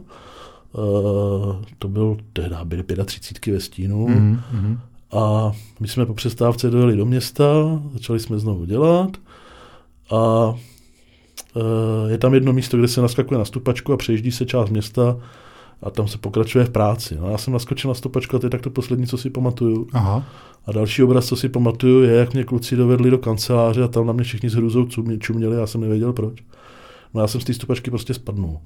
to 1.80 1.88
byl 1.88 2.18
tehdy 2.34 2.56
byly 2.64 2.84
35 3.06 3.54
ve 3.54 3.60
stínu, 3.60 4.08
mm-hmm. 4.08 4.80
a 5.12 5.52
my 5.80 5.88
jsme 5.88 6.06
po 6.06 6.14
přestávce 6.14 6.70
dojeli 6.70 6.98
do 6.98 7.06
města, 7.06 7.44
začali 7.94 8.20
jsme 8.20 8.40
znovu 8.40 8.66
dělat 8.66 9.10
a 10.12 10.50
uh, 10.50 10.56
je 12.08 12.18
tam 12.18 12.34
jedno 12.34 12.54
místo, 12.54 12.78
kde 12.78 12.88
se 12.88 13.02
naskakuje 13.02 13.38
na 13.38 13.46
stupačku 13.46 13.94
a 13.94 13.98
přejíždí 13.98 14.32
se 14.32 14.46
část 14.46 14.70
města 14.70 15.18
a 15.82 15.90
tam 15.90 16.08
se 16.08 16.18
pokračuje 16.18 16.66
v 16.66 16.70
práci. 16.70 17.18
No, 17.22 17.30
já 17.30 17.38
jsem 17.38 17.54
naskočil 17.54 17.88
na 17.88 17.94
stopačku 17.94 18.36
a 18.36 18.40
to 18.40 18.46
je 18.46 18.50
tak 18.50 18.62
to 18.62 18.70
poslední, 18.70 19.08
co 19.08 19.18
si 19.18 19.30
pamatuju. 19.30 19.88
Aha. 19.94 20.24
A 20.66 20.72
další 20.72 21.04
obraz, 21.04 21.26
co 21.26 21.36
si 21.36 21.50
pamatuju, 21.50 22.04
je, 22.04 22.12
jak 22.16 22.34
mě 22.34 22.44
kluci 22.44 22.76
dovedli 22.76 23.12
do 23.12 23.18
kanceláře 23.18 23.84
a 23.84 23.88
tam 23.88 24.08
na 24.08 24.14
mě 24.14 24.24
všichni 24.24 24.50
s 24.50 24.54
hrůzou 24.54 24.88
čuměli, 25.20 25.56
já 25.56 25.68
jsem 25.68 25.82
nevěděl 25.82 26.14
proč. 26.14 26.44
No 27.14 27.22
já 27.22 27.28
jsem 27.28 27.42
z 27.42 27.44
té 27.44 27.54
stopačky 27.54 27.92
prostě 27.92 28.14
spadnul. 28.14 28.58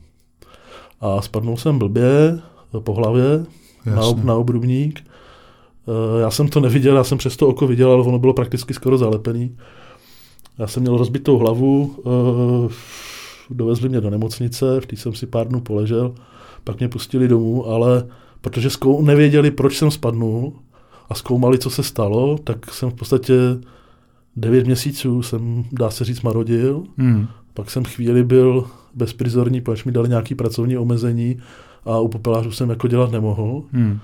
A 1.02 1.22
spadnul 1.22 1.58
jsem 1.58 1.80
blbě 1.80 2.40
po 2.80 2.94
hlavě 2.94 3.46
na, 3.86 4.02
na 4.24 4.36
obrubník. 4.36 5.00
Eh, 5.88 6.22
já 6.22 6.32
jsem 6.32 6.48
to 6.48 6.60
neviděl, 6.60 6.96
já 6.96 7.04
jsem 7.04 7.18
přes 7.18 7.38
to 7.38 7.48
oko 7.48 7.68
viděl, 7.68 7.92
ale 7.92 8.04
ono 8.04 8.20
bylo 8.20 8.34
prakticky 8.34 8.74
skoro 8.74 8.98
zalepený. 8.98 9.58
Já 10.58 10.68
jsem 10.68 10.82
měl 10.82 10.98
rozbitou 10.98 11.38
hlavu, 11.38 11.96
eh, 12.00 12.74
dovezli 13.50 13.90
mě 13.90 14.02
do 14.02 14.10
nemocnice, 14.10 14.82
v 14.82 14.86
té 14.86 14.96
jsem 14.96 15.14
si 15.14 15.28
pár 15.28 15.48
dnů 15.48 15.62
poležel 15.62 16.14
pak 16.64 16.80
mě 16.80 16.88
pustili 16.88 17.28
domů, 17.28 17.68
ale 17.68 18.06
protože 18.42 18.70
zkou, 18.70 19.02
nevěděli, 19.02 19.52
proč 19.52 19.78
jsem 19.78 19.92
spadnul 19.92 20.54
a 21.10 21.16
zkoumali, 21.16 21.60
co 21.60 21.70
se 21.70 21.84
stalo, 21.84 22.38
tak 22.38 22.74
jsem 22.74 22.90
v 22.90 22.94
podstatě 22.94 23.34
devět 24.36 24.66
měsíců 24.66 25.22
jsem, 25.22 25.64
dá 25.72 25.90
se 25.90 26.06
říct, 26.06 26.22
marodil. 26.22 26.84
Hmm. 26.98 27.28
Pak 27.54 27.72
jsem 27.72 27.86
chvíli 27.86 28.24
byl 28.24 28.68
bezprizorní, 28.96 29.62
protože 29.62 29.84
mi 29.86 29.92
dali 29.92 30.10
nějaké 30.10 30.36
pracovní 30.36 30.78
omezení 30.78 31.38
a 31.86 32.00
u 32.00 32.08
popelářů 32.08 32.52
jsem 32.52 32.70
jako 32.70 32.88
dělat 32.88 33.12
nemohl. 33.12 33.64
Hmm. 33.72 34.00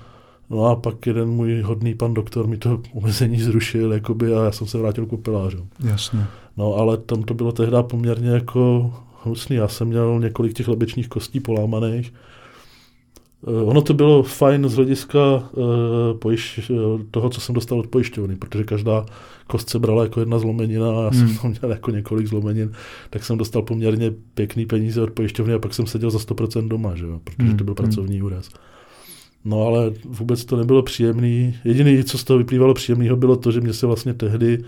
No 0.50 0.64
a 0.64 0.76
pak 0.76 1.06
jeden 1.06 1.28
můj 1.28 1.60
hodný 1.60 1.94
pan 1.94 2.14
doktor 2.14 2.46
mi 2.46 2.56
to 2.56 2.80
omezení 2.94 3.40
zrušil 3.40 3.92
jakoby, 3.92 4.34
a 4.34 4.44
já 4.44 4.52
jsem 4.52 4.66
se 4.66 4.78
vrátil 4.78 5.06
k 5.06 5.10
popelářům. 5.10 5.68
Jasně. 5.84 6.26
No 6.56 6.74
ale 6.74 6.96
tam 6.96 7.22
to 7.22 7.34
bylo 7.34 7.52
tehdy 7.52 7.76
poměrně 7.82 8.30
jako 8.30 8.92
hnusný. 9.24 9.56
Já 9.56 9.68
jsem 9.68 9.88
měl 9.88 10.20
několik 10.20 10.52
těch 10.52 10.68
lebečních 10.68 11.08
kostí 11.08 11.40
polámaných 11.40 12.12
ono 13.42 13.82
to 13.82 13.94
bylo 13.94 14.22
fajn 14.22 14.68
z 14.68 14.74
hlediska 14.74 15.18
uh, 15.36 16.18
pojiš, 16.18 16.70
uh, 16.70 17.00
toho, 17.10 17.30
co 17.30 17.40
jsem 17.40 17.54
dostal 17.54 17.78
od 17.78 17.86
pojišťovny, 17.86 18.36
protože 18.36 18.64
každá 18.64 19.06
kost 19.46 19.70
se 19.70 19.78
brala 19.78 20.02
jako 20.02 20.20
jedna 20.20 20.38
zlomenina 20.38 20.90
a 20.90 21.02
já 21.02 21.10
jsem 21.10 21.26
hmm. 21.26 21.36
tam 21.36 21.50
měl 21.50 21.70
jako 21.70 21.90
několik 21.90 22.26
zlomenin, 22.26 22.72
tak 23.10 23.24
jsem 23.24 23.38
dostal 23.38 23.62
poměrně 23.62 24.12
pěkný 24.34 24.66
peníze 24.66 25.02
od 25.02 25.10
pojišťovny 25.10 25.54
a 25.54 25.58
pak 25.58 25.74
jsem 25.74 25.86
seděl 25.86 26.10
za 26.10 26.18
100% 26.18 26.68
doma, 26.68 26.94
že 26.94 27.04
jo, 27.04 27.20
protože 27.24 27.48
hmm. 27.48 27.56
to 27.56 27.64
byl 27.64 27.74
hmm. 27.78 27.84
pracovní 27.84 28.22
úraz. 28.22 28.50
No 29.44 29.62
ale 29.62 29.92
vůbec 30.04 30.44
to 30.44 30.56
nebylo 30.56 30.82
příjemný. 30.82 31.54
Jediné, 31.64 32.04
co 32.04 32.18
z 32.18 32.24
toho 32.24 32.38
vyplývalo 32.38 32.74
příjemného, 32.74 33.16
bylo 33.16 33.36
to, 33.36 33.50
že 33.50 33.60
mě 33.60 33.72
se 33.72 33.86
vlastně 33.86 34.14
tehdy 34.14 34.64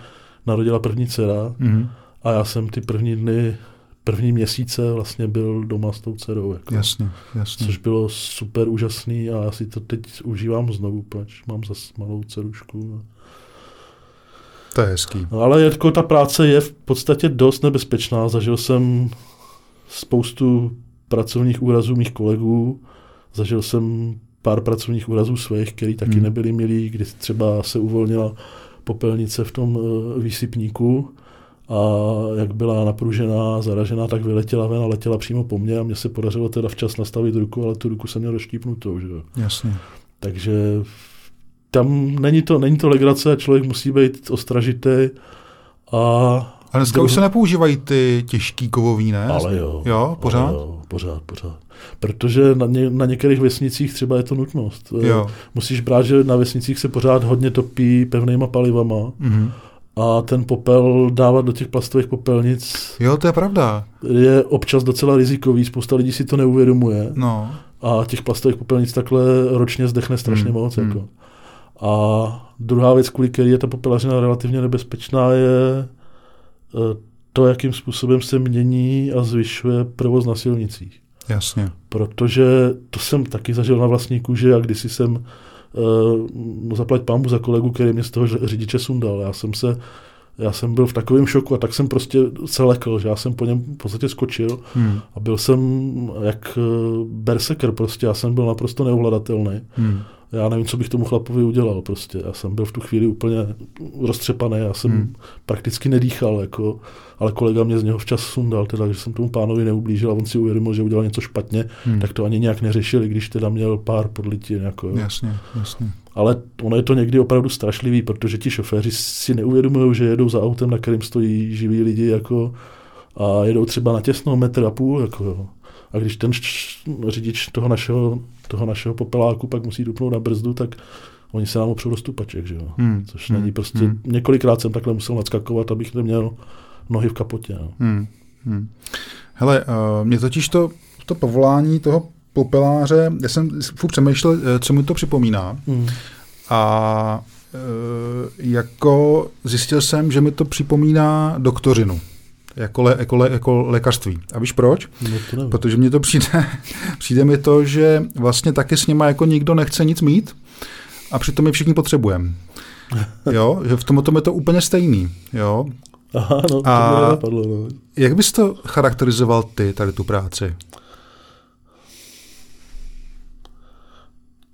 narodila 0.46 0.78
první 0.78 1.06
dcera 1.06 1.54
hmm. 1.58 1.88
a 2.22 2.32
já 2.32 2.44
jsem 2.44 2.68
ty 2.68 2.80
první 2.80 3.16
dny 3.16 3.56
první 4.10 4.32
měsíce 4.32 4.92
vlastně 4.92 5.28
byl 5.28 5.64
doma 5.64 5.92
s 5.92 6.00
tou 6.00 6.14
dcerou. 6.14 6.52
Jako. 6.52 6.74
Jasně, 6.74 7.10
jasně. 7.34 7.66
Což 7.66 7.76
bylo 7.76 8.08
super 8.08 8.68
úžasný 8.68 9.30
a 9.30 9.44
já 9.44 9.50
si 9.50 9.66
to 9.66 9.80
teď 9.80 10.00
užívám 10.24 10.72
znovu, 10.72 11.02
pač 11.02 11.42
mám 11.46 11.64
zase 11.64 11.92
malou 11.98 12.22
dcerušku. 12.22 13.02
To 14.74 14.80
je 14.80 14.86
hezký. 14.86 15.26
No, 15.32 15.40
ale 15.40 15.62
jako 15.62 15.90
ta 15.90 16.02
práce 16.02 16.46
je 16.46 16.60
v 16.60 16.72
podstatě 16.72 17.28
dost 17.28 17.62
nebezpečná. 17.62 18.28
Zažil 18.28 18.56
jsem 18.56 19.10
spoustu 19.88 20.76
pracovních 21.08 21.62
úrazů 21.62 21.96
mých 21.96 22.12
kolegů, 22.12 22.80
zažil 23.34 23.62
jsem 23.62 24.14
pár 24.42 24.60
pracovních 24.60 25.08
úrazů 25.08 25.36
svých, 25.36 25.72
který 25.72 25.94
taky 25.94 26.14
hmm. 26.14 26.22
nebyly 26.22 26.52
milí, 26.52 26.90
kdy 26.90 27.04
třeba 27.04 27.62
se 27.62 27.78
uvolnila 27.78 28.34
popelnice 28.84 29.44
v 29.44 29.52
tom 29.52 29.76
uh, 29.76 30.22
výsypníku 30.22 31.14
a 31.68 31.78
jak 32.36 32.54
byla 32.54 32.84
napružená, 32.84 33.62
zaražená, 33.62 34.06
tak 34.06 34.24
vyletěla 34.24 34.66
ven 34.66 34.82
a 34.82 34.86
letěla 34.86 35.18
přímo 35.18 35.44
po 35.44 35.58
mně 35.58 35.78
a 35.78 35.82
mně 35.82 35.94
se 35.94 36.08
podařilo 36.08 36.48
teda 36.48 36.68
včas 36.68 36.96
nastavit 36.96 37.34
ruku, 37.34 37.64
ale 37.64 37.74
tu 37.74 37.88
ruku 37.88 38.06
jsem 38.06 38.22
měl 38.22 38.32
doštípnutou. 38.32 39.00
Že? 39.00 39.06
Jasně. 39.36 39.74
Takže 40.20 40.52
tam 41.70 42.16
není 42.16 42.42
to, 42.42 42.58
není 42.58 42.76
to 42.76 42.88
legrace, 42.88 43.36
člověk 43.36 43.64
musí 43.64 43.92
být 43.92 44.30
ostražitý 44.30 45.08
a 45.92 46.54
a 46.72 46.78
dneska 46.78 47.02
už 47.02 47.12
se 47.12 47.20
nepoužívají 47.20 47.76
ty 47.76 48.24
těžký 48.28 48.68
kovový, 48.68 49.12
ne? 49.12 49.26
Ale 49.26 49.56
jo. 49.56 49.82
Jo, 49.86 50.16
pořád? 50.20 50.46
Ale 50.46 50.52
jo, 50.52 50.80
pořád, 50.88 51.22
pořád. 51.22 51.58
Protože 52.00 52.54
na, 52.54 52.66
ně, 52.66 52.90
na 52.90 53.06
některých 53.06 53.40
vesnicích 53.40 53.94
třeba 53.94 54.16
je 54.16 54.22
to 54.22 54.34
nutnost. 54.34 54.92
Jo. 55.00 55.26
Musíš 55.54 55.80
brát, 55.80 56.02
že 56.02 56.24
na 56.24 56.36
vesnicích 56.36 56.78
se 56.78 56.88
pořád 56.88 57.24
hodně 57.24 57.50
topí 57.50 58.04
pevnýma 58.04 58.46
palivama. 58.46 58.94
Mm-hmm 58.94 59.50
a 59.98 60.22
ten 60.22 60.44
popel 60.44 61.10
dávat 61.10 61.44
do 61.44 61.52
těch 61.52 61.68
plastových 61.68 62.06
popelnic. 62.06 62.94
Jo, 63.00 63.16
to 63.16 63.26
je 63.26 63.32
pravda. 63.32 63.84
Je 64.12 64.44
občas 64.44 64.84
docela 64.84 65.16
rizikový, 65.16 65.64
spousta 65.64 65.96
lidí 65.96 66.12
si 66.12 66.24
to 66.24 66.36
neuvědomuje. 66.36 67.10
No. 67.14 67.50
A 67.82 68.04
těch 68.06 68.22
plastových 68.22 68.56
popelnic 68.56 68.92
takhle 68.92 69.22
ročně 69.50 69.88
zdechne 69.88 70.18
strašně 70.18 70.50
hmm. 70.50 70.54
moc. 70.54 70.76
Hmm. 70.76 70.88
Jako. 70.88 71.08
A 71.80 72.54
druhá 72.58 72.94
věc, 72.94 73.10
kvůli 73.10 73.28
které 73.28 73.48
je 73.48 73.58
ta 73.58 73.66
popelařina 73.66 74.20
relativně 74.20 74.60
nebezpečná, 74.60 75.32
je 75.32 75.88
eh, 76.74 76.96
to, 77.32 77.46
jakým 77.46 77.72
způsobem 77.72 78.20
se 78.20 78.38
mění 78.38 79.12
a 79.12 79.22
zvyšuje 79.22 79.84
provoz 79.84 80.26
na 80.26 80.34
silnicích. 80.34 81.00
Jasně. 81.28 81.70
Protože 81.88 82.44
to 82.90 82.98
jsem 82.98 83.24
taky 83.24 83.54
zažil 83.54 83.78
na 83.78 83.86
vlastní 83.86 84.20
kůži 84.20 84.52
a 84.52 84.58
kdysi 84.58 84.88
jsem 84.88 85.24
uh, 85.78 86.76
zaplať 86.76 87.02
pámu 87.02 87.28
za 87.28 87.38
kolegu, 87.38 87.70
který 87.70 87.92
mě 87.92 88.04
z 88.04 88.10
toho 88.10 88.26
řidiče 88.26 88.78
sundal. 88.78 89.20
Já 89.20 89.32
jsem 89.32 89.54
se 89.54 89.78
já 90.38 90.52
jsem 90.52 90.74
byl 90.74 90.86
v 90.86 90.92
takovém 90.92 91.26
šoku 91.26 91.54
a 91.54 91.58
tak 91.58 91.74
jsem 91.74 91.88
prostě 91.88 92.18
se 92.46 92.62
lekl, 92.62 92.98
že 92.98 93.08
já 93.08 93.16
jsem 93.16 93.34
po 93.34 93.44
něm 93.44 93.58
v 93.58 93.76
podstatě 93.76 94.08
skočil 94.08 94.60
hmm. 94.74 95.00
a 95.14 95.20
byl 95.20 95.38
jsem 95.38 95.60
jak 96.22 96.58
eh, 96.58 96.60
berseker 97.04 97.72
prostě, 97.72 98.06
já 98.06 98.14
jsem 98.14 98.34
byl 98.34 98.46
naprosto 98.46 98.84
neovladatelný. 98.84 99.60
Hmm 99.76 100.00
já 100.32 100.48
nevím, 100.48 100.66
co 100.66 100.76
bych 100.76 100.88
tomu 100.88 101.04
chlapovi 101.04 101.42
udělal 101.42 101.82
prostě. 101.82 102.22
Já 102.26 102.32
jsem 102.32 102.54
byl 102.54 102.64
v 102.64 102.72
tu 102.72 102.80
chvíli 102.80 103.06
úplně 103.06 103.36
roztřepaný, 104.00 104.58
já 104.58 104.74
jsem 104.74 104.90
hmm. 104.90 105.14
prakticky 105.46 105.88
nedýchal, 105.88 106.40
jako, 106.40 106.80
ale 107.18 107.32
kolega 107.32 107.64
mě 107.64 107.78
z 107.78 107.82
něho 107.82 107.98
včas 107.98 108.20
sundal, 108.20 108.66
teda, 108.66 108.88
že 108.88 108.94
jsem 108.94 109.12
tomu 109.12 109.28
pánovi 109.28 109.64
neublížil 109.64 110.10
a 110.10 110.14
on 110.14 110.26
si 110.26 110.38
uvědomil, 110.38 110.74
že 110.74 110.82
udělal 110.82 111.04
něco 111.04 111.20
špatně, 111.20 111.64
hmm. 111.84 112.00
tak 112.00 112.12
to 112.12 112.24
ani 112.24 112.40
nějak 112.40 112.62
neřešili, 112.62 113.08
když 113.08 113.28
teda 113.28 113.48
měl 113.48 113.76
pár 113.76 114.08
podlitin. 114.08 114.62
Jako, 114.62 114.88
jasně, 114.88 115.36
jasně. 115.58 115.90
Ale 116.14 116.42
ono 116.62 116.76
je 116.76 116.82
to 116.82 116.94
někdy 116.94 117.18
opravdu 117.20 117.48
strašlivý, 117.48 118.02
protože 118.02 118.38
ti 118.38 118.50
šoféři 118.50 118.90
si 118.92 119.34
neuvědomují, 119.34 119.94
že 119.94 120.04
jedou 120.04 120.28
za 120.28 120.42
autem, 120.42 120.70
na 120.70 120.78
kterým 120.78 121.02
stojí 121.02 121.56
živí 121.56 121.82
lidi, 121.82 122.06
jako 122.06 122.54
a 123.16 123.44
jedou 123.44 123.64
třeba 123.64 123.92
na 123.92 124.00
těsnou 124.00 124.36
metr 124.36 124.64
a 124.64 124.70
půl. 124.70 125.00
Jako, 125.00 125.24
jo. 125.24 125.46
A 125.92 125.98
když 125.98 126.16
ten 126.16 126.30
řidič 127.08 127.46
toho 127.46 127.68
našeho, 127.68 128.18
toho 128.48 128.66
našeho 128.66 128.94
popeláku 128.94 129.46
pak 129.46 129.64
musí 129.64 129.84
dupnout 129.84 130.12
na 130.12 130.20
brzdu, 130.20 130.54
tak 130.54 130.74
oni 131.32 131.46
se 131.46 131.58
nám 131.58 131.68
opřou 131.68 131.90
do 131.90 131.96
stupaček, 131.96 132.46
že 132.46 132.54
jo. 132.54 132.68
Hmm. 132.78 133.04
Což 133.06 133.30
hmm. 133.30 133.40
není 133.40 133.52
prostě, 133.52 133.78
hmm. 133.78 134.00
několikrát 134.06 134.60
jsem 134.60 134.72
takhle 134.72 134.94
musel 134.94 135.16
nadskakovat, 135.16 135.70
abych 135.70 135.94
neměl 135.94 136.30
nohy 136.90 137.08
v 137.08 137.12
kapotě. 137.12 137.54
No. 137.60 137.72
Hmm. 137.78 138.06
Hmm. 138.46 138.68
Hele, 139.34 139.64
uh, 139.64 140.06
mě 140.06 140.18
totiž 140.18 140.48
to, 140.48 140.70
to 141.06 141.14
povolání 141.14 141.80
toho 141.80 142.08
popeláře, 142.32 143.12
já 143.22 143.28
jsem 143.28 143.60
furt 143.76 143.90
přemýšlel, 143.90 144.38
eh, 144.42 144.58
co 144.58 144.72
mi 144.72 144.82
to 144.82 144.94
připomíná. 144.94 145.58
Hmm. 145.66 145.86
A 146.48 147.24
uh, 147.54 148.30
jako 148.38 149.26
zjistil 149.44 149.80
jsem, 149.80 150.12
že 150.12 150.20
mi 150.20 150.30
to 150.30 150.44
připomíná 150.44 151.34
doktorinu 151.38 152.00
jako, 152.58 152.82
le, 152.82 152.96
jako, 152.98 153.16
le, 153.16 153.30
jako 153.32 153.62
lékařství. 153.62 154.18
A 154.32 154.38
víš 154.38 154.52
proč? 154.52 154.88
No 155.36 155.48
Protože 155.48 155.76
mně 155.76 155.90
to 155.90 156.00
přijde, 156.00 156.46
přijde 156.98 157.24
mi 157.24 157.38
to, 157.38 157.64
že 157.64 158.02
vlastně 158.16 158.52
taky 158.52 158.76
s 158.76 158.86
nima 158.86 159.06
jako 159.06 159.24
nikdo 159.24 159.54
nechce 159.54 159.84
nic 159.84 160.00
mít 160.00 160.36
a 161.12 161.18
přitom 161.18 161.46
je 161.46 161.52
všichni 161.52 161.74
potřebujeme. 161.74 162.34
Jo, 163.32 163.62
že 163.68 163.76
v 163.76 163.84
tomto 163.84 164.18
je 164.18 164.22
to 164.22 164.32
úplně 164.32 164.60
stejný. 164.60 165.10
Jo. 165.32 165.66
Aha, 166.14 166.42
no, 166.50 166.62
to 166.62 166.68
a 166.68 167.08
napadlo, 167.08 167.46
no. 167.46 167.68
Jak 167.96 168.16
bys 168.16 168.32
to 168.32 168.54
charakterizoval 168.66 169.42
ty, 169.42 169.72
tady 169.72 169.92
tu 169.92 170.04
práci? 170.04 170.56